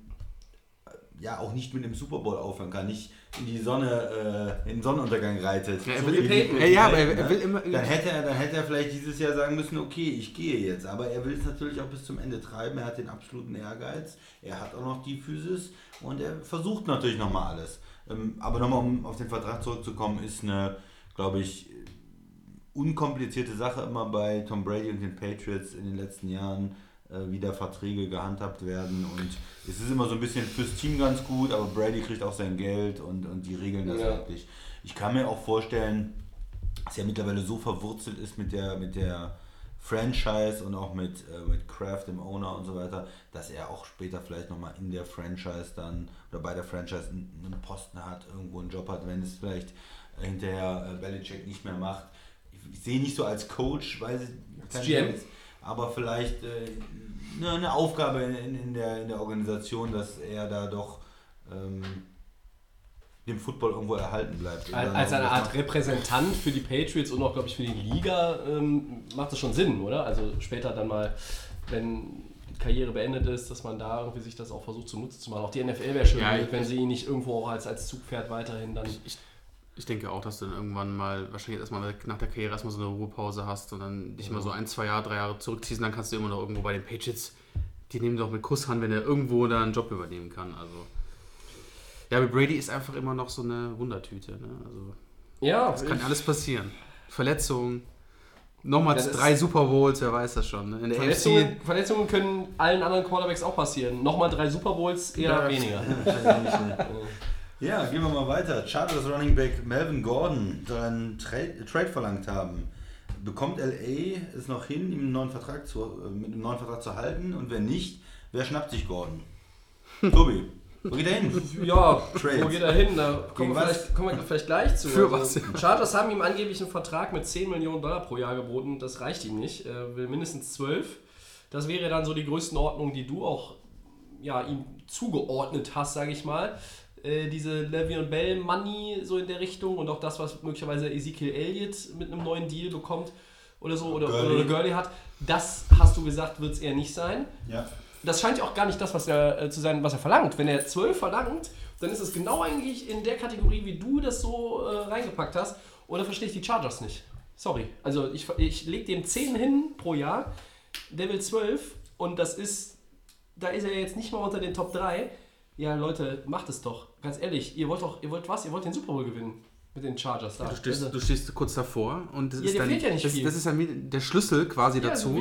ja 1.22 1.40
auch 1.40 1.54
nicht 1.54 1.74
mit 1.74 1.86
dem 1.86 1.94
Super 1.94 2.20
Bowl 2.20 2.36
aufhören 2.36 2.70
kann, 2.72 2.88
nicht 2.88 3.12
in 3.40 3.46
die 3.46 3.60
Sonne, 3.60 4.60
äh, 4.66 4.70
in 4.70 4.78
den 4.78 4.84
Sonnenuntergang 4.84 5.40
reitet. 5.40 5.86
Ja, 5.86 5.94
er 5.94 6.02
So 6.02 6.08
will- 6.08 6.28
Peyton. 6.28 6.58
wie 6.58 6.62
Ja, 6.62 6.66
ja, 6.68 6.86
aber 6.88 6.98
er- 6.98 7.18
er 7.18 7.30
will 7.30 7.40
immer- 7.40 7.62
Dann 7.62 7.86
hätte, 7.86 8.10
er, 8.10 8.24
dann 8.24 8.34
hätte 8.36 8.58
er 8.58 8.64
vielleicht 8.64 8.92
dieses 8.92 9.20
Jahr 9.20 9.34
sagen 9.34 9.56
müssen, 9.56 9.78
okay, 9.78 10.10
ich 10.10 10.34
gehe 10.34 10.58
jetzt. 10.60 10.86
Aber 10.86 11.08
er 11.08 11.24
will 11.24 11.34
es 11.40 11.46
natürlich 11.46 11.80
auch 11.80 11.86
bis 11.88 12.04
zum 12.04 12.20
Ende 12.20 12.42
treiben. 12.42 12.78
Er 12.80 12.86
hat 12.88 12.98
den 12.98 13.08
absoluten 13.08 13.56
Ehrgeiz. 13.56 14.18
Er 14.42 14.60
hat 14.60 14.76
auch 14.76 14.82
noch 14.84 15.04
die 15.04 15.22
Physis 15.22 15.72
und 16.02 16.20
er 16.20 16.42
versucht 16.42 16.88
natürlich 16.88 17.18
nochmal 17.18 17.54
alles. 17.56 17.80
Ähm, 18.12 18.36
aber 18.40 18.60
nochmal, 18.60 18.80
um 18.80 19.06
auf 19.06 19.18
den 19.18 19.30
Vertrag 19.30 19.64
zurückzukommen, 19.64 20.24
ist 20.24 20.44
eine, 20.44 20.78
glaube 21.16 21.40
ich, 21.40 21.70
unkomplizierte 22.74 23.56
Sache 23.56 23.82
immer 23.82 24.06
bei 24.06 24.40
Tom 24.42 24.64
Brady 24.64 24.90
und 24.90 25.02
den 25.02 25.16
Patriots 25.16 25.74
in 25.74 25.84
den 25.86 25.98
letzten 25.98 26.30
Jahren, 26.30 26.72
äh, 27.10 27.20
wie 27.30 27.40
da 27.40 27.52
Verträge 27.52 28.08
gehandhabt 28.10 28.66
werden. 28.66 29.06
Und 29.18 29.30
es 29.68 29.82
ist 29.82 29.92
immer 29.92 30.08
so 30.08 30.14
ein 30.16 30.20
bisschen 30.22 30.46
fürs 30.46 30.76
Team 30.76 30.98
ganz 30.98 31.24
gut, 31.24 31.52
aber 31.52 31.66
Brady 31.66 32.02
kriegt 32.02 32.24
auch 32.24 32.34
sein 32.34 32.58
Geld 32.58 33.00
und, 33.02 33.26
und 33.26 33.46
die 33.46 33.56
regeln 33.56 33.88
das 33.88 34.00
Ja. 34.00 34.08
wirklich. 34.18 34.48
Ich 34.84 34.96
kann 34.96 35.14
mir 35.14 35.28
auch 35.28 35.44
vorstellen, 35.44 36.14
dass 36.86 36.98
er 36.98 37.06
mittlerweile 37.06 37.42
so 37.42 37.58
verwurzelt 37.58 38.18
ist 38.18 38.38
mit 38.38 38.52
der, 38.54 38.78
mit 38.78 38.96
der 38.96 39.36
Franchise 39.82 40.64
und 40.64 40.76
auch 40.76 40.94
mit, 40.94 41.24
äh, 41.30 41.40
mit 41.50 41.68
Kraft, 41.68 42.08
dem 42.08 42.20
Owner 42.20 42.56
und 42.56 42.66
so 42.66 42.76
weiter, 42.76 43.08
dass 43.34 43.50
er 43.50 43.70
auch 43.70 43.86
später 43.86 44.22
vielleicht 44.22 44.50
nochmal 44.50 44.76
in 44.80 44.92
der 44.92 45.06
Franchise 45.06 45.72
dann 45.76 46.08
oder 46.32 46.40
bei 46.40 46.54
der 46.54 46.64
Franchise 46.64 47.10
einen 47.10 47.62
Posten 47.62 48.06
hat, 48.06 48.26
irgendwo 48.28 48.60
einen 48.60 48.70
Job 48.70 48.88
hat, 48.88 49.06
wenn 49.08 49.24
es 49.24 49.36
vielleicht 49.36 49.74
äh, 50.22 50.26
hinterher 50.26 50.88
äh, 50.88 51.02
Belichick 51.02 51.48
nicht 51.48 51.66
mehr 51.66 51.74
macht. 51.74 52.06
Ich, 52.54 52.74
ich 52.74 52.84
sehe 52.84 52.98
ihn 52.98 53.04
nicht 53.04 53.16
so 53.16 53.26
als 53.26 53.48
Coach, 53.48 53.96
ich 53.96 54.72
kein 54.72 54.84
GM. 54.84 55.08
Chance, 55.10 55.26
aber 55.62 55.90
vielleicht 55.90 56.44
äh, 56.44 56.70
eine, 57.38 57.52
eine 57.52 57.74
Aufgabe 57.74 58.22
in, 58.22 58.56
in, 58.56 58.74
der, 58.76 59.02
in 59.02 59.08
der 59.08 59.20
Organisation, 59.20 59.92
dass 59.92 60.20
er 60.20 60.48
da 60.48 60.68
doch 60.68 61.00
ähm, 61.52 61.82
dem 63.28 63.38
Football 63.40 63.72
irgendwo 63.72 63.96
erhalten 63.96 64.38
bleibt. 64.40 64.74
Als, 64.74 64.94
als 64.96 65.14
eine 65.14 65.30
Art 65.30 65.54
Repräsentant 65.54 66.36
für 66.36 66.52
die 66.52 66.60
Patriots 66.62 67.12
und 67.12 67.22
auch, 67.22 67.34
glaube 67.34 67.48
ich, 67.48 67.56
für 67.56 67.64
die 67.64 67.72
Liga 67.74 68.40
ähm, 68.48 69.04
macht 69.16 69.32
das 69.32 69.40
schon 69.40 69.54
Sinn, 69.54 69.82
oder? 69.82 70.06
Also 70.06 70.24
später 70.40 70.72
dann 70.72 70.88
mal, 70.88 71.14
wenn 71.70 72.24
die 72.50 72.58
Karriere 72.60 72.92
beendet 72.92 73.28
ist, 73.28 73.50
dass 73.52 73.64
man 73.64 73.78
da 73.78 74.02
irgendwie 74.02 74.22
sich 74.22 74.36
das 74.36 74.52
auch 74.52 74.64
versucht 74.64 74.90
zunutze 74.90 75.20
zu 75.20 75.30
machen. 75.30 75.44
Auch 75.44 75.52
die 75.52 75.64
NFL 75.64 75.94
wäre 75.94 76.06
schön, 76.06 76.22
Ja, 76.22 76.34
wenn- 76.34 76.46
ich- 76.46 76.52
wenn 76.52 76.66
sie 76.66 76.76
ihn 76.78 76.88
nicht 76.88 77.08
irgendwo 77.08 77.44
auch 77.44 77.50
als, 77.50 77.68
als 77.68 77.88
Zugpferd 77.88 78.30
weiterhin 78.32 78.74
dann. 78.74 78.88
Ich, 78.88 79.18
ich 79.76 79.86
denke 79.86 80.10
auch, 80.12 80.22
dass 80.22 80.40
du 80.40 80.46
dann 80.48 80.56
irgendwann 80.56 80.96
mal, 80.98 81.32
wahrscheinlich 81.32 81.60
erstmal 81.60 81.94
nach 82.06 82.18
der 82.18 82.28
Karriere 82.28 82.52
erstmal 82.54 82.74
so 82.74 82.80
eine 82.80 82.88
Ruhepause 82.88 83.46
hast 83.46 83.72
und 83.74 83.80
dann 83.82 84.18
dich 84.18 84.32
mal 84.32 84.42
so 84.42 84.50
ein, 84.50 84.66
zwei 84.66 84.86
Jahre, 84.88 85.04
drei 85.08 85.16
Jahre 85.16 85.38
zurückziehst 85.38 85.80
dann 85.82 85.92
kannst 85.92 86.12
du 86.12 86.18
immer 86.18 86.28
noch 86.30 86.40
irgendwo 86.40 86.62
bei 86.64 86.74
den 86.74 86.84
Patriots, 86.84 87.34
die 87.92 88.00
nehmen 88.00 88.18
doch 88.18 88.32
mit 88.32 88.42
Kusshand, 88.42 88.82
wenn 88.82 88.92
er 88.92 89.04
irgendwo 89.04 89.46
da 89.48 89.62
einen 89.62 89.74
Job 89.74 89.92
übernehmen 89.92 90.30
kann. 90.32 90.54
Also. 90.56 90.88
Ja, 92.12 92.18
aber 92.18 92.28
Brady 92.28 92.56
ist 92.56 92.70
einfach 92.70 92.94
immer 92.96 93.14
noch 93.16 93.30
so 93.30 93.42
eine 93.42 93.74
Wundertüte. 93.80 94.34
Ne? 94.34 94.50
Also, 94.66 94.94
Ja, 95.40 95.74
es 95.74 95.86
kann 95.86 96.00
alles 96.02 96.22
passieren. 96.22 96.70
Verletzungen, 97.08 97.84
nochmal 98.64 98.96
drei 98.98 99.34
Super 99.36 99.64
Bowls, 99.66 100.02
wer 100.02 100.12
weiß 100.14 100.36
das 100.36 100.48
schon. 100.48 100.70
Ne? 100.72 100.80
In 100.80 100.90
der 100.90 100.98
Verletzungen, 101.00 101.46
AFC, 101.46 101.66
Verletzungen 101.66 102.08
können 102.08 102.48
allen 102.58 102.84
anderen 102.84 103.04
Quarterbacks 103.06 103.42
auch 103.44 103.56
passieren. 103.56 104.04
Nochmal 104.04 104.30
drei 104.30 104.50
Super 104.50 104.74
Bowls, 104.74 105.12
eher 105.12 105.32
Ja. 105.32 105.50
weniger. 105.50 105.82
Ja, 107.62 107.86
gehen 107.86 108.02
wir 108.02 108.10
mal 108.10 108.28
weiter. 108.28 108.66
Chargers 108.66 109.08
Running 109.08 109.36
Back 109.36 109.64
Melvin 109.68 110.02
Gordon 110.02 110.66
soll 110.68 110.80
einen 110.80 111.20
Trade, 111.20 111.64
Trade 111.64 111.86
verlangt 111.90 112.28
haben. 112.28 112.64
Bekommt 113.24 113.60
LA 113.60 114.18
es 114.36 114.48
noch 114.48 114.66
hin, 114.66 114.92
ihm 114.92 115.00
einen 115.02 115.12
neuen 115.12 115.30
Vertrag 115.30 115.68
zu, 115.68 116.02
äh, 116.04 116.10
mit 116.10 116.34
einem 116.34 116.42
neuen 116.42 116.58
Vertrag 116.58 116.82
zu 116.82 116.96
halten? 116.96 117.36
Und 117.36 117.52
wenn 117.52 117.66
nicht, 117.66 118.02
wer 118.32 118.44
schnappt 118.46 118.72
sich 118.72 118.88
Gordon? 118.88 119.22
Tobi, 120.02 120.50
wo 120.84 120.90
geht 120.96 121.08
er 121.08 121.14
hin? 121.14 121.42
Ja, 121.64 122.02
Trades. 122.20 122.44
wo 122.44 122.48
geht 122.48 122.62
er 122.62 122.72
hin? 122.74 122.96
Da 122.98 123.26
kommen 123.36 123.54
wir, 123.54 123.62
vielleicht, 123.62 123.96
kommen 123.96 124.10
wir 124.10 124.24
vielleicht 124.24 124.46
gleich 124.48 124.78
zu. 124.78 124.90
Für 124.90 125.12
Also, 125.14 125.42
was? 125.54 125.60
Chargers 125.62 125.94
haben 125.96 126.12
ihm 126.12 126.22
angeblich 126.22 126.60
einen 126.62 126.72
Vertrag 126.72 127.14
mit 127.14 127.26
10 127.26 127.50
Millionen 127.50 127.82
Dollar 127.82 128.02
pro 128.02 128.18
Jahr 128.18 128.36
geboten. 128.36 128.80
Das 128.80 129.00
reicht 129.02 129.26
ihm 129.26 129.40
nicht. 129.40 129.66
Er 129.66 129.96
will 129.96 130.08
mindestens 130.08 130.54
12. 130.54 130.98
Das 131.50 131.68
wäre 131.68 131.90
dann 131.90 132.06
so 132.06 132.14
die 132.14 132.26
Größenordnung, 132.26 132.94
die 132.94 133.06
du 133.06 133.26
auch 133.26 133.56
ja, 134.22 134.42
ihm 134.46 134.66
zugeordnet 134.88 135.72
hast, 135.76 135.94
sage 135.94 136.12
ich 136.12 136.24
mal. 136.26 136.58
Äh, 137.04 137.30
diese 137.30 137.50
Le'Veon 137.72 138.04
Bell 138.10 138.40
Money 138.40 139.02
so 139.04 139.18
in 139.18 139.28
der 139.28 139.40
Richtung 139.40 139.78
und 139.78 139.90
auch 139.90 140.00
das, 140.00 140.20
was 140.20 140.42
möglicherweise 140.44 140.90
Ezekiel 140.92 141.34
Elliott 141.34 141.76
mit 141.98 142.12
einem 142.12 142.24
neuen 142.24 142.48
Deal 142.48 142.70
bekommt 142.72 143.12
oder 143.60 143.76
so 143.76 143.88
oder 143.88 144.08
Gurley. 144.08 144.36
oder 144.36 144.44
Gurley 144.46 144.70
hat. 144.72 144.92
Das 145.20 145.66
hast 145.80 145.98
du 145.98 146.04
gesagt, 146.04 146.40
wird 146.40 146.54
es 146.54 146.60
eher 146.60 146.76
nicht 146.76 146.94
sein 146.94 147.26
Ja. 147.48 147.68
Das 148.04 148.22
scheint 148.22 148.38
ja 148.38 148.44
auch 148.44 148.54
gar 148.54 148.66
nicht 148.66 148.80
das, 148.80 148.94
was 148.94 149.08
er 149.08 149.42
äh, 149.42 149.50
zu 149.50 149.62
sein, 149.62 149.84
was 149.84 149.94
er 149.94 150.00
verlangt. 150.00 150.38
Wenn 150.38 150.48
er 150.48 150.66
12 150.66 150.98
verlangt, 150.98 151.52
dann 151.80 151.90
ist 151.90 152.00
es 152.00 152.14
genau 152.14 152.42
eigentlich 152.42 152.90
in 152.90 153.04
der 153.04 153.18
Kategorie, 153.18 153.66
wie 153.66 153.78
du 153.78 154.00
das 154.00 154.22
so 154.22 154.66
äh, 154.66 154.78
reingepackt 154.88 155.36
hast. 155.36 155.58
Oder 155.88 156.06
verstehe 156.06 156.28
ich 156.28 156.34
die 156.34 156.44
Chargers 156.44 156.82
nicht? 156.82 157.04
Sorry. 157.36 157.68
Also 157.84 158.12
ich, 158.14 158.28
ich 158.38 158.66
lege 158.66 158.86
dem 158.86 159.04
10 159.04 159.36
hin 159.36 159.64
pro 159.78 159.94
Jahr, 159.94 160.34
der 160.90 161.10
will 161.10 161.22
12 161.22 161.76
und 161.98 162.18
das 162.18 162.36
ist, 162.36 162.78
da 163.36 163.50
ist 163.50 163.64
er 163.64 163.78
jetzt 163.78 163.98
nicht 163.98 164.12
mal 164.12 164.20
unter 164.20 164.40
den 164.40 164.54
Top 164.54 164.74
3. 164.74 165.10
Ja, 165.58 165.76
Leute, 165.76 166.24
macht 166.26 166.50
es 166.50 166.62
doch. 166.62 166.88
Ganz 167.02 167.22
ehrlich, 167.22 167.58
ihr 167.58 167.68
wollt 167.68 167.82
doch, 167.82 168.02
ihr 168.02 168.10
wollt 168.10 168.28
was? 168.30 168.46
Ihr 168.46 168.52
wollt 168.52 168.66
den 168.66 168.74
Super 168.74 168.94
Bowl 168.94 169.06
gewinnen 169.06 169.44
mit 169.74 169.84
den 169.84 169.98
Chargers 169.98 170.38
da. 170.38 170.46
du, 170.50 170.56
stehst, 170.56 170.84
Also, 170.84 170.98
du 170.98 171.04
stehst 171.04 171.34
kurz 171.34 171.54
davor 171.54 172.08
und 172.12 172.34
das 172.34 172.42
Ja, 172.42 172.48
ist 172.48 172.60
dann, 172.60 172.70
ja 172.70 172.90
nicht 172.92 173.06
das, 173.06 173.22
das 173.22 173.36
ist 173.36 173.46
dann 173.46 173.90
der 173.90 174.02
Schlüssel 174.02 174.48
quasi 174.48 174.80
ja, 174.80 174.90
dazu. 174.90 175.18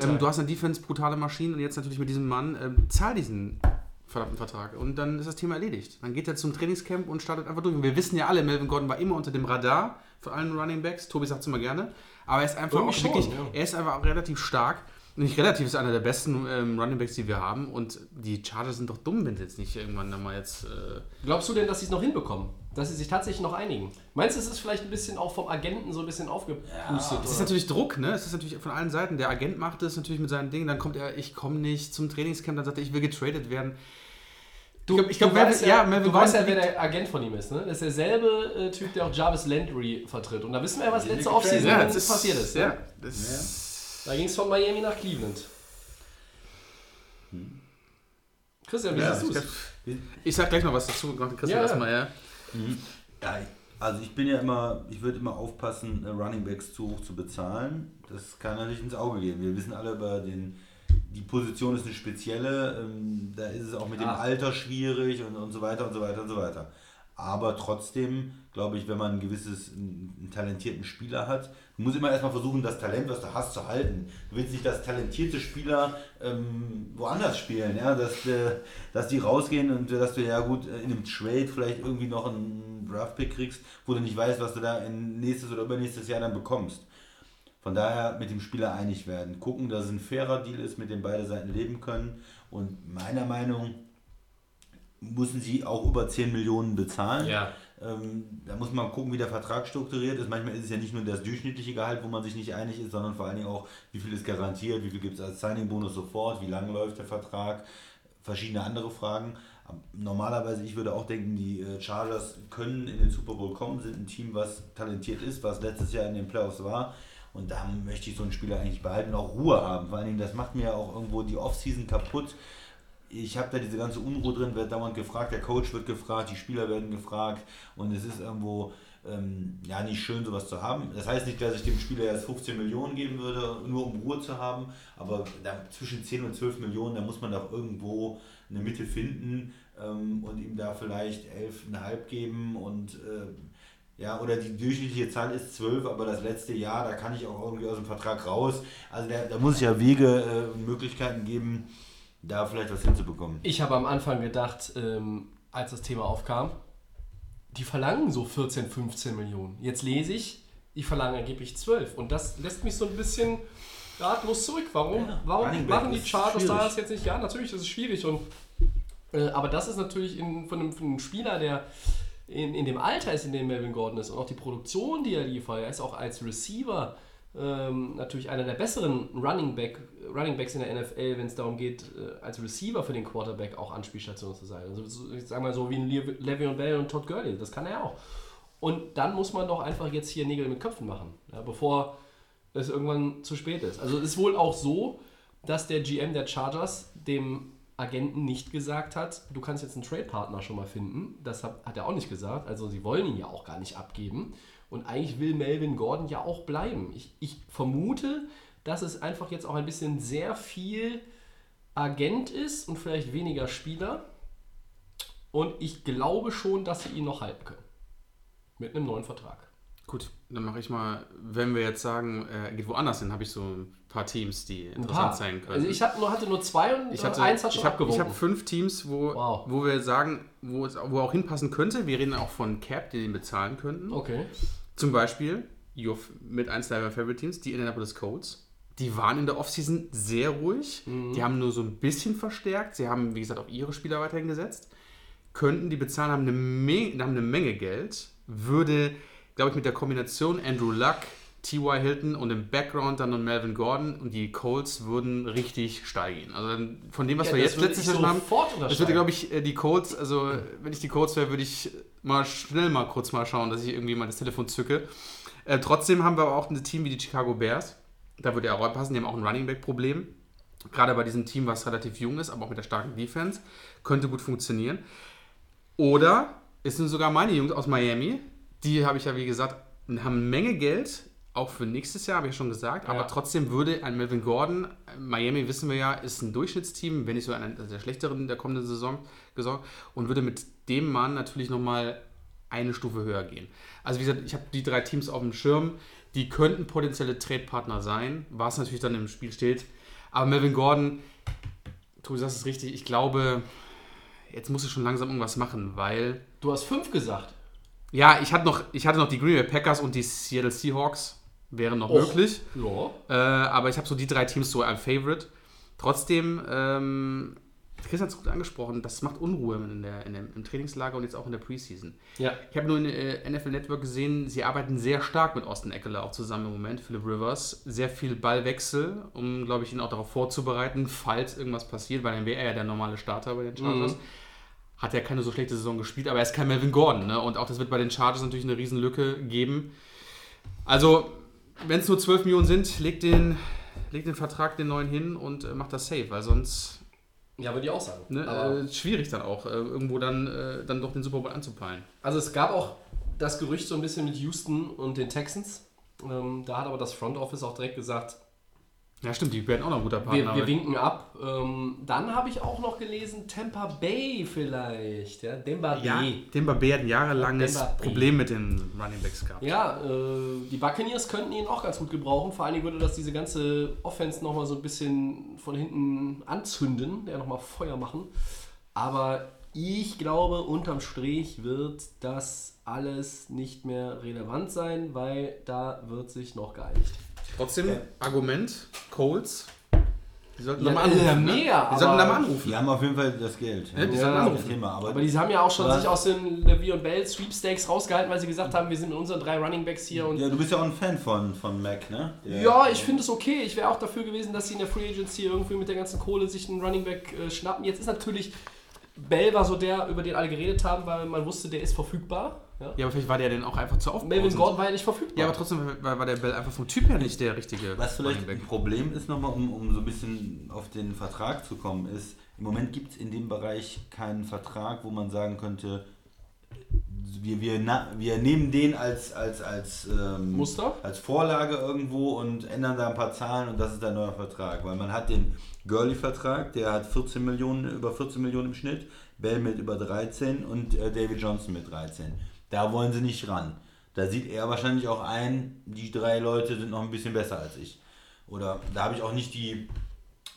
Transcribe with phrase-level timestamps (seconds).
[0.00, 3.14] Ähm, du hast eine Defense, brutale Maschinen und jetzt natürlich mit diesem Mann, ähm, zahl
[3.14, 3.60] diesen
[4.06, 4.76] verdammten Vertrag.
[4.76, 5.98] Und dann ist das Thema erledigt.
[6.00, 7.74] Dann geht er zum Trainingscamp und startet einfach durch.
[7.74, 10.80] Und wir wissen ja alle, Melvin Gordon war immer unter dem Radar von allen Running
[10.82, 11.08] Backs.
[11.08, 11.92] Tobi sagt es immer gerne.
[12.26, 13.46] Aber er ist einfach Irgendwie auch schon, wirklich, ja.
[13.52, 14.82] er ist einfach auch relativ stark.
[15.18, 17.72] Nicht relativ, ist einer der besten ähm, Running Backs, die wir haben.
[17.72, 20.64] Und die Chargers sind doch dumm, wenn sie jetzt nicht irgendwann mal jetzt.
[20.64, 22.50] Äh, Glaubst du denn, dass sie es noch hinbekommen?
[22.74, 23.90] Dass sie sich tatsächlich noch einigen?
[24.14, 27.18] Meinst du, es ist vielleicht ein bisschen auch vom Agenten so ein bisschen aufgepustet?
[27.24, 28.12] Es ist natürlich Druck, ne?
[28.12, 29.16] Es ist natürlich von allen Seiten.
[29.18, 30.68] Der Agent macht es natürlich mit seinen Dingen.
[30.68, 32.56] Dann kommt er, ich komme nicht zum Trainingscamp.
[32.56, 33.72] Dann sagt er, ich will getradet werden.
[34.86, 36.54] Du, Ich glaub- ich glaub, du Melvin- weißt ja, ja, Melvin du weißt ja, wer
[36.54, 37.50] der Agent von ihm ist.
[37.50, 37.58] Ne?
[37.66, 38.26] Das ist derselbe
[38.56, 40.44] äh, Typ, der auch Jarvis Landry vertritt.
[40.44, 42.54] Und da wissen wir ja, was letzte Offseason dann passiert ist.
[42.54, 42.60] Ne?
[42.62, 43.67] Ja, das
[44.08, 45.36] Da ging es von Miami nach Cleveland.
[48.66, 49.96] Christian, wie Ja, siehst du es?
[50.24, 51.14] Ich sag gleich noch was dazu.
[51.14, 52.08] Christian Ja, erstmal, ja.
[53.22, 53.38] Ja,
[53.78, 57.14] also ich bin ja immer, ich würde immer aufpassen, äh, Running Backs zu hoch zu
[57.14, 57.92] bezahlen.
[58.10, 59.42] Das kann natürlich ins Auge gehen.
[59.42, 60.58] Wir wissen alle über den,
[61.10, 64.16] die Position ist eine spezielle, ähm, da ist es auch mit dem Ah.
[64.20, 66.72] Alter schwierig und, und so weiter und so weiter und so weiter.
[67.18, 72.12] Aber trotzdem, glaube ich, wenn man ein gewisses, einen, talentierten Spieler hat, du musst immer
[72.12, 74.06] erstmal versuchen, das Talent, was du hast, zu halten.
[74.30, 77.96] Du willst nicht, dass talentierte Spieler ähm, woanders spielen, ja?
[77.96, 78.60] dass, äh,
[78.92, 82.26] dass die rausgehen und dass du ja gut äh, in einem Trade vielleicht irgendwie noch
[82.26, 86.20] einen Draftpick kriegst, wo du nicht weißt, was du da in nächstes oder übernächstes Jahr
[86.20, 86.86] dann bekommst.
[87.62, 89.40] Von daher mit dem Spieler einig werden.
[89.40, 92.22] Gucken, dass es ein fairer Deal ist, mit dem beide Seiten leben können.
[92.52, 93.74] Und meiner Meinung
[95.00, 97.28] müssen sie auch über 10 Millionen bezahlen.
[97.28, 97.52] Ja.
[97.80, 100.28] Ähm, da muss man gucken, wie der Vertrag strukturiert ist.
[100.28, 102.90] Manchmal ist es ja nicht nur das durchschnittliche Gehalt, wo man sich nicht einig ist,
[102.90, 105.94] sondern vor allen Dingen auch, wie viel ist garantiert, wie viel gibt es als Signing-Bonus
[105.94, 107.64] sofort, wie lange läuft der Vertrag,
[108.22, 109.34] verschiedene andere Fragen.
[109.64, 113.80] Aber Normalerweise, ich würde auch denken, die äh, Chargers können in den Super Bowl kommen,
[113.80, 116.94] sind ein Team, was talentiert ist, was letztes Jahr in den Playoffs war.
[117.34, 119.88] Und da möchte ich so einen Spieler eigentlich behalten, auch Ruhe haben.
[119.88, 122.34] Vor allen Dingen, das macht mir ja auch irgendwo die Offseason kaputt.
[123.10, 126.36] Ich habe da diese ganze Unruhe drin, wird dauernd gefragt, der Coach wird gefragt, die
[126.36, 127.42] Spieler werden gefragt
[127.76, 128.72] und es ist irgendwo
[129.06, 130.90] ähm, ja nicht schön, sowas zu haben.
[130.94, 134.20] Das heißt nicht, dass ich dem Spieler jetzt 15 Millionen geben würde, nur um Ruhe
[134.20, 134.66] zu haben,
[134.96, 139.54] aber da, zwischen 10 und 12 Millionen, da muss man doch irgendwo eine Mitte finden
[139.80, 145.56] ähm, und ihm da vielleicht 11,5 geben und äh, ja, oder die durchschnittliche Zahl ist
[145.56, 148.62] 12, aber das letzte Jahr, da kann ich auch irgendwie aus dem Vertrag raus.
[148.92, 151.64] Also da, da muss es ja Wege äh, und Möglichkeiten geben,
[152.22, 153.40] da vielleicht was hinzubekommen.
[153.42, 156.50] Ich habe am Anfang gedacht, ähm, als das Thema aufkam,
[157.56, 159.58] die verlangen so 14, 15 Millionen.
[159.62, 160.42] Jetzt lese ich,
[160.74, 161.96] die verlangen angeblich 12.
[161.96, 163.38] Und das lässt mich so ein bisschen
[163.98, 164.66] ratlos zurück.
[164.72, 167.04] Warum, Ja, warum machen die Chargers da das jetzt nicht?
[167.04, 168.04] Ja, natürlich, das ist schwierig.
[168.04, 168.20] Und,
[169.12, 171.64] äh, aber das ist natürlich in, von, einem, von einem Spieler, der
[172.26, 175.14] in, in dem Alter ist, in dem Melvin Gordon ist und auch die Produktion, die
[175.14, 176.96] er liefert, er ist auch als Receiver
[177.36, 179.80] ähm, natürlich einer der besseren Running, Back,
[180.14, 183.58] Running Backs in der NFL, wenn es darum geht, äh, als Receiver für den Quarterback
[183.58, 184.62] auch Anspielstation zu sein.
[184.62, 187.52] Also so, ich sag mal so wie ein Le- Le'Veon Bell und Todd Gurley, das
[187.52, 187.96] kann er auch.
[188.60, 191.96] Und dann muss man doch einfach jetzt hier Nägel mit Köpfen machen, ja, bevor
[192.54, 193.78] es irgendwann zu spät ist.
[193.80, 194.98] Also es ist wohl auch so,
[195.46, 200.42] dass der GM der Chargers dem Agenten nicht gesagt hat, du kannst jetzt einen Trade-Partner
[200.42, 201.16] schon mal finden.
[201.22, 202.48] Das hat, hat er auch nicht gesagt.
[202.48, 204.34] Also sie wollen ihn ja auch gar nicht abgeben.
[204.70, 206.92] Und eigentlich will Melvin Gordon ja auch bleiben.
[206.94, 208.28] Ich, ich vermute,
[208.64, 211.00] dass es einfach jetzt auch ein bisschen sehr viel
[211.74, 214.04] Agent ist und vielleicht weniger Spieler.
[215.30, 217.62] Und ich glaube schon, dass sie ihn noch halten können.
[218.58, 219.38] Mit einem neuen Vertrag.
[219.86, 223.30] Gut, dann mache ich mal, wenn wir jetzt sagen, er geht woanders hin, habe ich
[223.30, 225.54] so ein paar Teams, die interessant sein können.
[225.54, 227.80] Also ich hab nur, hatte nur zwei und Ich hatte, eins hat schon ich hab,
[227.80, 229.44] ich habe fünf Teams, wo, Wow.
[229.48, 231.86] wo wir sagen, wo es wo auch hinpassen könnte.
[231.86, 233.90] Wir reden auch von Cap, die den bezahlen könnten.
[233.90, 234.26] Okay.
[234.78, 235.42] Zum Beispiel
[235.76, 238.48] your, mit eins deiner Favorite Teams, die Indianapolis Colts.
[238.78, 240.82] Die waren in der Offseason sehr ruhig.
[240.86, 241.12] Mhm.
[241.12, 242.76] Die haben nur so ein bisschen verstärkt.
[242.76, 244.68] Sie haben, wie gesagt, auch ihre Spieler weiterhin gesetzt.
[245.32, 248.08] Könnten die bezahlen, haben eine, Menge, haben eine Menge Geld.
[248.28, 248.92] Würde,
[249.34, 250.98] glaube ich, mit der Kombination Andrew Luck,
[251.42, 251.80] T.Y.
[251.80, 256.32] Hilton und im Background dann noch Melvin Gordon und die Colts würden richtig steigen.
[256.34, 258.20] Also von dem, was Ja, wir jetzt letztes Jahr haben,
[258.60, 261.70] das würde, glaube ich, äh, die Colts, also wenn ich die Colts wäre, würde ich
[262.02, 264.88] mal schnell mal kurz mal schauen, dass ich irgendwie mal das Telefon zücke.
[265.44, 267.76] Äh, trotzdem haben wir aber auch ein Team wie die Chicago Bears.
[268.18, 268.94] Da würde er auch reinpassen.
[268.94, 270.08] Die haben auch ein Running Back-Problem.
[270.72, 273.40] Gerade bei diesem Team, was relativ jung ist, aber auch mit der starken Defense.
[273.84, 274.80] Könnte gut funktionieren.
[275.76, 278.20] Oder es sind sogar meine Jungs aus Miami.
[278.64, 279.54] Die habe ich ja, wie gesagt,
[279.88, 281.07] haben eine Menge Geld.
[281.38, 282.88] Auch für nächstes Jahr, habe ich ja schon gesagt.
[282.88, 282.94] Ja.
[282.94, 284.66] Aber trotzdem würde ein Melvin Gordon,
[284.98, 288.66] Miami wissen wir ja, ist ein Durchschnittsteam, wenn nicht so einer der schlechteren der kommenden
[288.66, 288.98] Saison
[289.36, 289.64] gesorgt.
[289.94, 292.02] Und würde mit dem Mann natürlich nochmal
[292.50, 293.46] eine Stufe höher gehen.
[293.84, 295.74] Also wie gesagt, ich habe die drei Teams auf dem Schirm.
[296.14, 299.64] Die könnten potenzielle Trade-Partner sein, was natürlich dann im Spiel steht.
[300.10, 300.98] Aber Melvin Gordon,
[302.02, 303.42] du sagst es richtig, ich glaube,
[304.32, 307.32] jetzt muss ich schon langsam irgendwas machen, weil Du hast fünf gesagt.
[307.92, 311.17] ja, ich hatte noch, ich hatte noch die Green Bay Packers und die Seattle Seahawks,
[311.50, 312.08] wären noch Och.
[312.08, 312.40] möglich.
[312.54, 312.90] Ja.
[313.08, 315.26] Äh, aber ich habe so die drei Teams so ein Favorite.
[315.78, 317.36] Trotzdem, ähm,
[317.88, 321.04] Chris hat es gut angesprochen, das macht Unruhe in der, in dem, im Trainingslager und
[321.04, 321.94] jetzt auch in der Preseason.
[322.18, 322.32] Ja.
[322.50, 326.02] Ich habe nur in äh, NFL Network gesehen, sie arbeiten sehr stark mit Austin Eckler
[326.02, 327.62] auch zusammen im Moment, Philip Rivers.
[327.64, 332.26] Sehr viel Ballwechsel, um, glaube ich, ihn auch darauf vorzubereiten, falls irgendwas passiert, weil dann
[332.26, 333.96] wäre er ja der normale Starter bei den Chargers.
[334.76, 337.06] Hat ja keine so schlechte Saison gespielt, aber er ist kein Melvin Gordon.
[337.06, 337.20] Ne?
[337.20, 339.72] Und auch das wird bei den Chargers natürlich eine Riesenlücke geben.
[340.64, 341.10] Also,
[341.66, 343.36] wenn es nur 12 Millionen sind, legt den,
[343.90, 346.80] legt den Vertrag den neuen hin und äh, macht das safe, weil sonst
[347.38, 348.02] Ja, würde ich auch sagen.
[348.08, 351.82] ne, äh, schwierig dann auch, äh, irgendwo dann, äh, dann doch den Super Bowl anzupeilen.
[352.02, 352.76] also es gab auch
[353.18, 355.66] das Gerücht so ein bisschen mit Houston und den Texans.
[356.04, 358.16] Ähm, da hat aber das Front Office auch direkt gesagt,
[359.02, 360.34] Ja, stimmt, die werden auch noch ein guter Wir, Partner.
[360.34, 361.14] wir winken ab.
[361.22, 365.22] Ähm, dann habe ich auch noch gelesen, Tampa Bay vielleicht.
[365.22, 366.24] Ja, Demba ja, Bay.
[366.34, 367.86] den Barbier hat ein jahrelanges Demba Bay.
[367.86, 369.42] Problem mit den Running Backs gehabt.
[369.44, 372.32] Ja, äh, die Buccaneers könnten ihn auch ganz gut gebrauchen.
[372.32, 377.06] Vor allen Dingen würde das diese ganze Offense nochmal so ein bisschen von hinten anzünden,
[377.06, 378.06] ja nochmal Feuer machen.
[378.74, 386.10] Aber ich glaube, unterm Strich wird das alles nicht mehr relevant sein, weil da wird
[386.10, 386.92] sich noch geeinigt.
[387.38, 388.52] Trotzdem, Argument,
[388.90, 389.46] Colts,
[390.38, 391.06] die sollten Ja, da mal anrufen.
[391.08, 391.32] äh, ne?
[391.32, 392.42] mega, Die sollten da mal anrufen.
[392.46, 393.72] Die haben auf jeden Fall das Geld.
[393.76, 394.36] Ja, die das sollen ist anrufen.
[394.36, 394.70] das Thema.
[394.72, 398.10] Aber, Aber die haben ja auch schon sich aus den Levy und Bell Sweepstakes rausgehalten,
[398.10, 400.36] weil sie gesagt haben, wir sind mit unseren drei Running Backs hier und ja, du
[400.36, 402.14] bist ja auch ein Fan von, von Mac, ne?
[402.24, 403.42] Der- Ja, ich finde es okay.
[403.44, 405.98] Ich wäre auch dafür gewesen, dass sie in der Free Agency irgendwie mit der ganzen
[405.98, 407.64] Kohle sich einen Running Back äh, schnappen.
[407.64, 408.32] Jetzt ist natürlich
[408.96, 412.40] Bell war so der, über den alle geredet haben, weil man wusste, der ist verfügbar.
[412.60, 412.74] Ja?
[412.76, 414.08] Ja, aber vielleicht war der denn auch einfach zu aufbauen.
[414.08, 415.18] Melvin Gordon war ja nicht verfügbar.
[415.18, 417.96] Ja, aber trotzdem war, war der Bell einfach vom Typ her nicht der richtige Was
[417.96, 418.46] vielleicht Running ein.
[418.46, 422.44] Problem ist, nochmal, um, um so ein bisschen auf den Vertrag zu kommen, ist, im
[422.44, 425.84] Moment gibt es in dem Bereich keinen Vertrag, wo man sagen könnte,
[427.20, 430.74] wir, wir, na, wir nehmen den als, als, als, ähm, Muster?
[430.82, 434.64] als Vorlage irgendwo und ändern da ein paar Zahlen und das ist der neue Vertrag.
[434.64, 435.36] Weil man hat den
[435.66, 438.86] Gurley-Vertrag, der hat 14 Millionen, über 14 Millionen im Schnitt,
[439.18, 442.12] Bell mit über 13 und äh, David Johnson mit 13.
[442.50, 443.56] Da wollen sie nicht ran.
[443.94, 447.56] Da sieht er wahrscheinlich auch ein, die drei Leute sind noch ein bisschen besser als
[447.56, 447.80] ich.
[448.28, 449.68] Oder da habe ich auch nicht die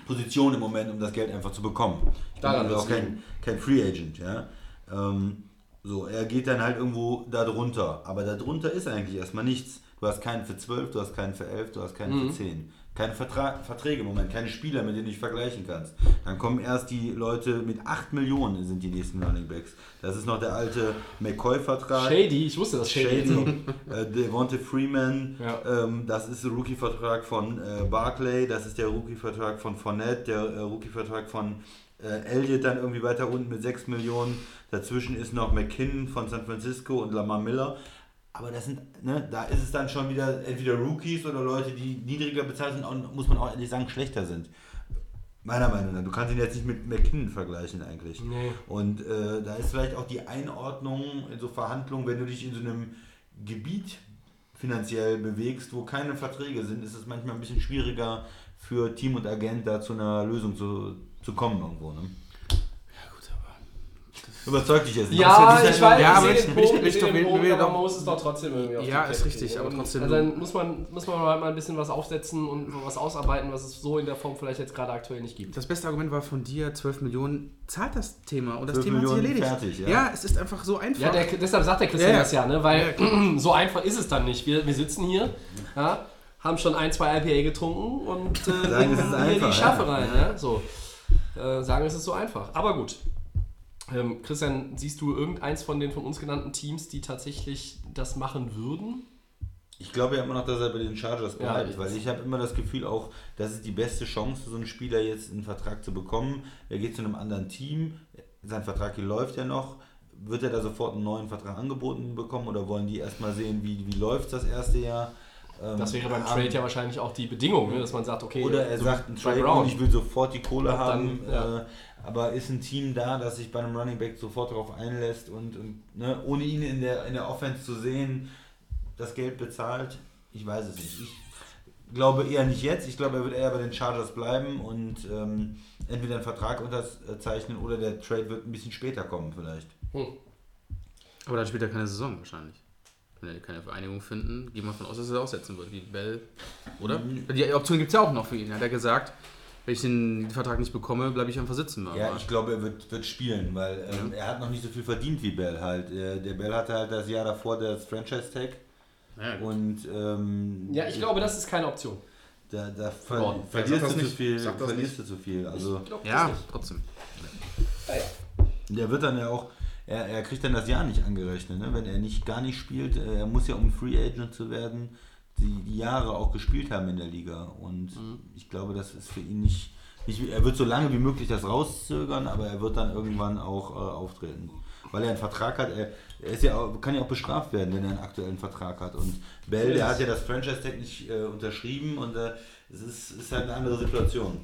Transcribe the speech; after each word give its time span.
Position 0.07 0.53
im 0.53 0.59
Moment, 0.59 0.89
um 0.89 0.99
das 0.99 1.14
Geld 1.14 1.32
einfach 1.32 1.51
zu 1.51 1.62
bekommen. 1.62 2.01
Ich 2.36 2.41
bin 2.41 2.41
Daran 2.41 2.66
also 2.66 2.78
auch 2.78 2.88
kein, 2.88 3.22
kein 3.41 3.59
Free 3.59 3.84
Agent, 3.84 4.18
ja. 4.18 4.47
Ähm, 4.91 5.43
so, 5.84 6.05
er 6.05 6.26
geht 6.26 6.47
dann 6.47 6.62
halt 6.62 6.78
irgendwo 6.78 7.26
da 7.30 7.43
drunter. 7.43 8.01
Aber 8.05 8.24
da 8.24 8.36
drunter 8.36 8.72
ist 8.72 8.88
eigentlich 8.88 9.18
erstmal 9.18 9.43
nichts. 9.43 9.82
Du 9.99 10.07
hast 10.07 10.22
keinen 10.22 10.45
für 10.45 10.57
12, 10.57 10.91
du 10.91 10.99
hast 10.99 11.16
keinen 11.16 11.34
für 11.34 11.47
11, 11.47 11.72
du 11.74 11.82
hast 11.82 11.95
keinen 11.95 12.30
für 12.30 12.34
10. 12.34 12.72
Keine 13.01 13.13
Vertra 13.15 13.59
Verträge 13.63 14.01
im 14.01 14.07
Moment, 14.07 14.31
keine 14.31 14.47
Spieler, 14.47 14.83
mit 14.83 14.95
denen 14.95 15.05
du 15.05 15.09
dich 15.11 15.19
vergleichen 15.19 15.65
kannst. 15.65 15.93
Dann 16.23 16.37
kommen 16.37 16.59
erst 16.59 16.91
die 16.91 17.11
Leute 17.11 17.57
mit 17.57 17.79
8 17.83 18.13
Millionen 18.13 18.63
sind 18.63 18.83
die 18.83 18.89
nächsten 18.89 19.23
Running 19.23 19.47
Backs. 19.47 19.73
Das 20.03 20.15
ist 20.15 20.27
noch 20.27 20.39
der 20.39 20.53
alte 20.53 20.93
McCoy-Vertrag. 21.19 22.11
Shady, 22.11 22.45
ich 22.45 22.57
wusste 22.57 22.77
das 22.77 22.91
Shady. 22.91 23.27
Shady, 23.27 23.63
äh, 23.89 24.05
Devonta 24.05 24.57
Freeman, 24.57 25.35
Ja. 25.39 25.83
ähm, 25.83 26.03
das 26.05 26.29
ist 26.29 26.43
der 26.43 26.51
Rookie-Vertrag 26.51 27.23
von 27.25 27.57
äh, 27.59 27.83
Barclay, 27.89 28.45
das 28.47 28.65
ist 28.65 28.77
der 28.77 28.87
Rookie-Vertrag 28.87 29.59
von 29.59 29.75
Fournette, 29.75 30.23
der 30.25 30.37
äh, 30.41 30.59
Rookie-Vertrag 30.59 31.29
von 31.29 31.55
äh, 32.03 32.07
Elliott 32.25 32.63
dann 32.63 32.77
irgendwie 32.77 33.01
weiter 33.03 33.29
unten 33.29 33.49
mit 33.49 33.61
6 33.63 33.87
Millionen. 33.87 34.37
Dazwischen 34.71 35.15
ist 35.15 35.33
noch 35.33 35.53
McKinnon 35.53 36.07
von 36.07 36.29
San 36.29 36.45
Francisco 36.45 37.01
und 37.01 37.13
Lamar 37.13 37.39
Miller. 37.39 37.77
Aber 38.34 38.51
das 38.51 38.65
sind, 38.65 39.03
ne, 39.03 39.27
da 39.29 39.43
ist 39.45 39.61
es 39.61 39.71
dann 39.71 39.89
schon 39.89 40.09
wieder 40.09 40.45
entweder 40.45 40.75
Rookies 40.75 41.25
oder 41.25 41.41
Leute, 41.41 41.71
die 41.71 41.95
niedriger 41.95 42.43
bezahlt 42.43 42.73
sind 42.73 42.86
und 42.86 43.13
muss 43.13 43.27
man 43.27 43.38
auch 43.38 43.51
ehrlich 43.51 43.69
sagen, 43.69 43.89
schlechter 43.89 44.25
sind. 44.25 44.49
Meiner 45.43 45.69
Meinung 45.69 45.93
nach. 45.93 46.03
Du 46.03 46.11
kannst 46.11 46.34
ihn 46.34 46.39
jetzt 46.39 46.55
nicht 46.55 46.67
mit 46.67 46.88
McKinnon 46.88 47.29
vergleichen 47.29 47.82
eigentlich. 47.82 48.23
Nee. 48.23 48.51
Und 48.67 49.01
äh, 49.01 49.41
da 49.41 49.55
ist 49.55 49.71
vielleicht 49.71 49.95
auch 49.95 50.05
die 50.05 50.27
Einordnung 50.27 51.29
in 51.32 51.39
so 51.39 51.47
Verhandlungen, 51.47 52.05
wenn 52.05 52.19
du 52.19 52.25
dich 52.25 52.45
in 52.45 52.53
so 52.53 52.59
einem 52.59 52.91
Gebiet 53.43 53.97
finanziell 54.53 55.17
bewegst, 55.17 55.73
wo 55.73 55.84
keine 55.84 56.15
Verträge 56.15 56.63
sind, 56.63 56.84
ist 56.84 56.93
es 56.93 57.07
manchmal 57.07 57.36
ein 57.36 57.41
bisschen 57.41 57.59
schwieriger 57.59 58.25
für 58.57 58.93
Team 58.93 59.15
und 59.15 59.25
Agent 59.25 59.65
da 59.65 59.82
zu 59.82 59.93
einer 59.93 60.23
Lösung 60.23 60.55
zu, 60.55 60.95
zu 61.23 61.34
kommen 61.34 61.59
irgendwo. 61.59 61.91
Ne? 61.91 62.01
Überzeugt 64.45 64.87
dich 64.87 64.95
jetzt 64.95 65.11
nicht. 65.11 65.21
Ja, 65.21 65.53
Außer 65.55 65.69
ich 65.69 65.81
weiß, 65.81 65.81
Ja, 65.81 65.97
ich 65.99 66.05
aber 66.07 66.21
sehe 66.27 66.33
ich- 66.33 66.41
den 66.45 66.49
ich- 66.49 66.55
Punkt, 66.69 66.87
ich 66.87 66.95
ich 66.95 67.03
den 67.03 67.23
Punkt, 67.25 67.51
aber 67.51 67.71
man 67.71 67.81
muss 67.81 67.97
es 67.97 68.03
doch 68.05 68.19
trotzdem 68.19 68.53
irgendwie 68.55 68.77
auf 68.77 68.87
Ja, 68.87 69.03
ist 69.03 69.17
Kette 69.23 69.25
richtig, 69.35 69.59
aber 69.59 69.67
Und 69.69 69.75
trotzdem- 69.77 70.01
Also 70.03 70.15
dann 70.15 70.39
muss 70.39 70.53
man, 70.55 70.87
muss 70.89 71.05
man 71.07 71.19
halt 71.19 71.39
mal 71.41 71.49
ein 71.49 71.55
bisschen 71.55 71.77
was 71.77 71.89
aufsetzen 71.91 72.47
und 72.49 72.73
was 72.83 72.97
ausarbeiten, 72.97 73.51
was 73.51 73.63
es 73.63 73.81
so 73.81 73.99
in 73.99 74.07
der 74.07 74.15
Form 74.15 74.35
vielleicht 74.35 74.59
jetzt 74.59 74.73
gerade 74.73 74.91
aktuell 74.93 75.21
nicht 75.21 75.35
gibt. 75.37 75.55
Das 75.55 75.67
beste 75.67 75.85
Argument 75.87 76.11
war 76.11 76.21
von 76.23 76.43
dir, 76.43 76.73
12 76.73 77.01
Millionen 77.01 77.55
zahlt 77.67 77.95
das 77.95 78.21
Thema 78.23 78.55
und 78.55 78.65
das 78.67 78.75
12 78.75 78.85
Thema 78.85 78.97
hat 78.97 79.01
sich 79.07 79.15
Millionen 79.15 79.25
erledigt. 79.39 79.47
fertig, 79.47 79.79
ja. 79.87 80.09
es 80.13 80.23
ist 80.25 80.37
einfach 80.37 80.63
so 80.63 80.77
einfach. 80.79 81.01
Ja, 81.01 81.09
der, 81.11 81.25
deshalb 81.25 81.63
sagt 81.63 81.81
der 81.81 81.87
Christian 81.87 82.09
Ja, 82.11 82.17
ja. 82.17 82.23
das 82.23 82.31
ja, 82.31 82.45
ne? 82.47 82.63
weil 82.63 82.95
so 83.37 83.51
einfach 83.51 83.83
ist 83.83 83.99
es 83.99 84.07
dann 84.07 84.25
nicht. 84.25 84.47
Wir, 84.47 84.65
wir 84.65 84.73
sitzen 84.73 85.05
hier, 85.05 85.29
ja, 85.75 86.05
haben 86.39 86.57
schon 86.57 86.73
ein, 86.73 86.91
zwei 86.91 87.17
IPA 87.17 87.43
getrunken 87.43 88.07
und 88.07 88.39
äh, 88.47 88.51
Sagen, 88.51 88.69
bringen 88.75 88.93
es 88.93 88.99
ist 88.99 89.07
hier 89.09 89.17
einfach, 89.17 89.47
die 89.49 89.53
Schaffe 89.53 89.83
ja. 89.83 89.93
rein. 89.93 90.09
Ja. 90.15 90.35
So. 90.37 90.63
Äh, 91.39 91.61
sagen, 91.63 91.85
es 91.85 91.93
ist 91.93 92.03
so 92.05 92.13
einfach. 92.13 92.49
Aber 92.53 92.73
gut. 92.75 92.95
Ähm, 93.93 94.21
Christian, 94.21 94.77
siehst 94.77 95.01
du 95.01 95.15
irgendeins 95.15 95.63
von 95.63 95.79
den 95.79 95.91
von 95.91 96.05
uns 96.05 96.19
genannten 96.19 96.53
Teams, 96.53 96.87
die 96.87 97.01
tatsächlich 97.01 97.79
das 97.93 98.15
machen 98.15 98.55
würden? 98.55 99.03
Ich 99.79 99.91
glaube 99.91 100.15
ja 100.17 100.23
immer 100.23 100.35
noch, 100.35 100.45
dass 100.45 100.59
er 100.61 100.69
bei 100.69 100.77
den 100.79 100.95
Chargers 100.95 101.33
Ja, 101.39 101.53
bleibt, 101.53 101.71
ich- 101.71 101.77
weil 101.77 101.95
ich 101.95 102.07
habe 102.07 102.21
immer 102.21 102.37
das 102.37 102.53
Gefühl 102.53 102.85
auch, 102.85 103.09
das 103.35 103.51
ist 103.53 103.65
die 103.65 103.71
beste 103.71 104.05
Chance, 104.05 104.49
so 104.49 104.55
einen 104.55 104.67
Spieler 104.67 105.01
jetzt 105.01 105.31
einen 105.31 105.41
Vertrag 105.43 105.83
zu 105.83 105.91
bekommen. 105.93 106.43
Er 106.69 106.77
geht 106.77 106.95
zu 106.95 107.01
einem 107.03 107.15
anderen 107.15 107.49
Team, 107.49 107.95
sein 108.43 108.63
Vertrag 108.63 108.95
hier 108.95 109.05
läuft 109.05 109.37
ja 109.37 109.45
noch. 109.45 109.77
Wird 110.23 110.43
er 110.43 110.51
da 110.51 110.61
sofort 110.61 110.93
einen 110.93 111.03
neuen 111.03 111.29
Vertrag 111.29 111.57
angeboten 111.57 112.13
bekommen 112.13 112.47
oder 112.47 112.67
wollen 112.67 112.85
die 112.85 112.99
erstmal 112.99 113.33
sehen, 113.33 113.63
wie, 113.63 113.87
wie 113.87 113.97
läuft 113.97 114.31
das 114.33 114.43
erste 114.43 114.77
Jahr? 114.77 115.13
Ähm, 115.62 115.78
Das 115.78 115.93
wäre 115.93 116.09
beim 116.09 116.24
haben- 116.24 116.34
Trade 116.41 116.49
ja 116.53 116.62
wahrscheinlich 116.62 116.99
auch 116.99 117.14
die 117.14 117.28
Bedingung, 117.28 117.72
ne? 117.72 117.80
dass 117.80 117.93
man 117.93 118.03
sagt, 118.03 118.24
okay, 118.24 118.43
Oder 118.43 118.66
er 118.68 118.78
so 118.78 118.84
sagt, 118.86 119.09
ein 119.09 119.16
Trade 119.16 119.41
Brown. 119.41 119.59
und 119.59 119.68
ich 119.68 119.80
will 119.80 119.91
sofort 119.91 120.34
die 120.34 120.41
Kohle 120.41 120.70
dann, 120.70 120.80
haben. 120.80 121.20
ja. 121.30 121.59
Äh, 121.59 121.66
aber 122.03 122.32
ist 122.32 122.49
ein 122.49 122.62
Team 122.62 122.95
da, 122.95 123.20
das 123.20 123.38
sich 123.38 123.51
bei 123.51 123.59
einem 123.59 123.76
Running 123.78 123.99
Back 123.99 124.18
sofort 124.18 124.49
darauf 124.49 124.74
einlässt 124.74 125.30
und, 125.30 125.55
und 125.55 125.84
ne, 125.95 126.20
ohne 126.26 126.43
ihn 126.43 126.64
in 126.64 126.82
der, 126.82 127.05
in 127.05 127.14
der 127.14 127.30
Offense 127.30 127.64
zu 127.64 127.76
sehen, 127.76 128.30
das 128.97 129.14
Geld 129.14 129.38
bezahlt? 129.38 129.99
Ich 130.34 130.43
weiß 130.43 130.66
es 130.66 130.76
nicht. 130.78 130.99
Ich 131.01 131.93
glaube 131.93 132.24
eher 132.24 132.43
nicht 132.45 132.64
jetzt. 132.64 132.88
Ich 132.88 132.97
glaube, 132.97 133.18
er 133.18 133.24
wird 133.26 133.36
eher 133.36 133.51
bei 133.51 133.59
den 133.59 133.72
Chargers 133.72 134.16
bleiben 134.16 134.62
und 134.62 135.05
ähm, 135.12 135.57
entweder 135.89 136.16
einen 136.16 136.24
Vertrag 136.24 136.62
unterzeichnen 136.62 137.57
oder 137.59 137.78
der 137.78 137.99
Trade 138.01 138.30
wird 138.30 138.47
ein 138.47 138.51
bisschen 138.51 138.72
später 138.72 139.03
kommen 139.03 139.32
vielleicht. 139.34 139.68
Hm. 139.91 140.07
Aber 141.28 141.38
dann 141.38 141.45
spielt 141.45 141.62
er 141.62 141.70
keine 141.70 141.86
Saison 141.86 142.18
wahrscheinlich. 142.18 142.55
Wenn 143.22 143.36
er 143.36 143.39
keine 143.39 143.61
Vereinigung 143.61 144.01
finden, 144.01 144.51
gehen 144.53 144.63
wir 144.63 144.72
davon 144.72 144.88
aus, 144.88 144.97
dass 144.97 145.09
er 145.09 145.15
es 145.15 145.22
aussetzen 145.22 145.57
wird, 145.57 145.72
wie 145.72 145.82
Bell. 145.82 146.22
Oder? 146.80 146.99
Mhm. 146.99 147.28
Die 147.34 147.53
Option 147.53 147.78
gibt 147.78 147.89
es 147.89 147.93
ja 147.93 148.01
auch 148.01 148.11
noch 148.13 148.26
für 148.26 148.36
ihn. 148.36 148.53
Hat 148.53 148.61
er 148.61 148.69
gesagt, 148.69 149.13
wenn 149.65 149.74
ich 149.74 149.82
den 149.82 150.30
Vertrag 150.32 150.57
nicht 150.59 150.74
bekomme, 150.74 151.11
bleibe 151.11 151.30
ich 151.30 151.38
einfach 151.38 151.53
sitzen. 151.53 151.88
Ja, 151.95 152.15
ich 152.17 152.28
glaube, 152.28 152.53
er 152.53 152.61
wird, 152.63 152.91
wird 152.91 153.05
spielen, 153.05 153.53
weil 153.53 153.88
ähm, 153.91 154.11
er 154.11 154.28
hat 154.28 154.39
noch 154.39 154.49
nicht 154.49 154.63
so 154.63 154.69
viel 154.69 154.82
verdient 154.84 155.22
wie 155.22 155.32
Bell 155.32 155.59
halt. 155.61 155.91
Äh, 155.91 156.19
der 156.19 156.34
Bell 156.34 156.51
hatte 156.53 156.74
halt 156.74 156.91
das 156.91 157.07
Jahr 157.07 157.24
davor 157.26 157.59
das 157.59 157.86
Franchise-Tag 157.86 158.49
ja, 159.22 159.36
gut. 159.36 159.47
und 159.47 159.78
ähm, 159.93 160.69
Ja, 160.72 160.88
ich 160.88 160.95
glaube, 160.97 161.19
das 161.19 161.38
ist 161.38 161.47
keine 161.47 161.67
Option. 161.67 161.97
Da, 162.49 162.69
da 162.69 162.89
ver 162.89 163.19
Gordon, 163.19 163.47
verlierst, 163.47 163.84
du 163.84 163.88
zu 163.89 163.97
nicht. 163.97 164.15
viel, 164.15 164.39
verlierst 164.39 164.99
du 164.99 165.03
zu 165.03 165.15
viel. 165.15 165.47
Also 165.47 165.78
Ich 165.78 165.86
glaube, 165.86 166.07
ja 166.07 166.28
das 166.28 166.38
nicht. 166.38 166.49
trotzdem. 166.49 166.82
der 168.69 168.89
wird 168.89 169.03
dann 169.03 169.17
ja 169.17 169.30
auch, 169.30 169.47
er, 169.91 170.05
er 170.07 170.23
kriegt 170.23 170.43
dann 170.43 170.53
das 170.53 170.67
Jahr 170.67 170.83
nicht 170.83 171.03
angerechnet, 171.03 171.59
ne? 171.59 171.73
wenn 171.73 171.85
er 171.85 171.97
nicht 171.99 172.25
gar 172.25 172.41
nicht 172.41 172.57
spielt. 172.57 172.97
äh, 172.97 173.15
Er 173.19 173.25
muss 173.25 173.47
ja, 173.47 173.55
um 173.55 173.71
Free 173.71 173.97
Agent 173.97 174.33
zu 174.33 174.49
werden, 174.49 174.97
die, 175.37 175.61
die 175.63 175.77
Jahre 175.77 176.11
auch 176.15 176.31
gespielt 176.31 176.71
haben 176.71 176.87
in 176.89 176.97
der 176.97 177.07
Liga. 177.07 177.43
Und 177.59 177.95
Mhm. 177.95 178.19
ich 178.35 178.49
glaube, 178.49 178.73
das 178.73 178.93
ist 178.93 179.11
für 179.11 179.19
ihn 179.21 179.41
nicht, 179.41 179.73
nicht, 180.07 180.29
er 180.29 180.43
wird 180.43 180.55
so 180.57 180.65
lange 180.65 180.91
wie 180.91 180.97
möglich 180.99 181.27
das 181.27 181.43
rauszögern, 181.43 182.27
aber 182.27 182.47
er 182.47 182.59
wird 182.61 182.77
dann 182.77 182.91
irgendwann 182.93 183.37
auch 183.37 183.71
äh, 183.71 183.73
auftreten. 183.93 184.49
Weil 184.91 185.03
er 185.03 185.09
einen 185.09 185.17
Vertrag 185.17 185.57
hat, 185.57 185.69
er, 185.71 185.91
er 186.21 186.31
ist 186.31 186.43
ja 186.43 186.55
auch, 186.57 186.81
kann 186.81 186.95
ja 186.95 187.01
auch 187.01 187.07
bestraft 187.07 187.53
werden, 187.53 187.73
wenn 187.73 187.83
er 187.83 187.91
einen 187.91 187.99
aktuellen 187.99 188.37
Vertrag 188.37 188.81
hat. 188.81 188.95
Und 188.95 189.21
Bell, 189.47 189.73
der 189.73 189.87
hat 189.87 189.99
ja 189.99 190.05
das 190.07 190.21
Franchise-Tag 190.23 190.79
nicht 190.79 191.09
äh, 191.09 191.23
unterschrieben 191.23 191.97
und 191.97 192.15
äh, 192.15 192.33
es 192.73 192.81
ist, 192.81 193.11
ist 193.11 193.31
halt 193.31 193.43
eine 193.43 193.53
andere 193.55 193.77
Situation. 193.77 194.39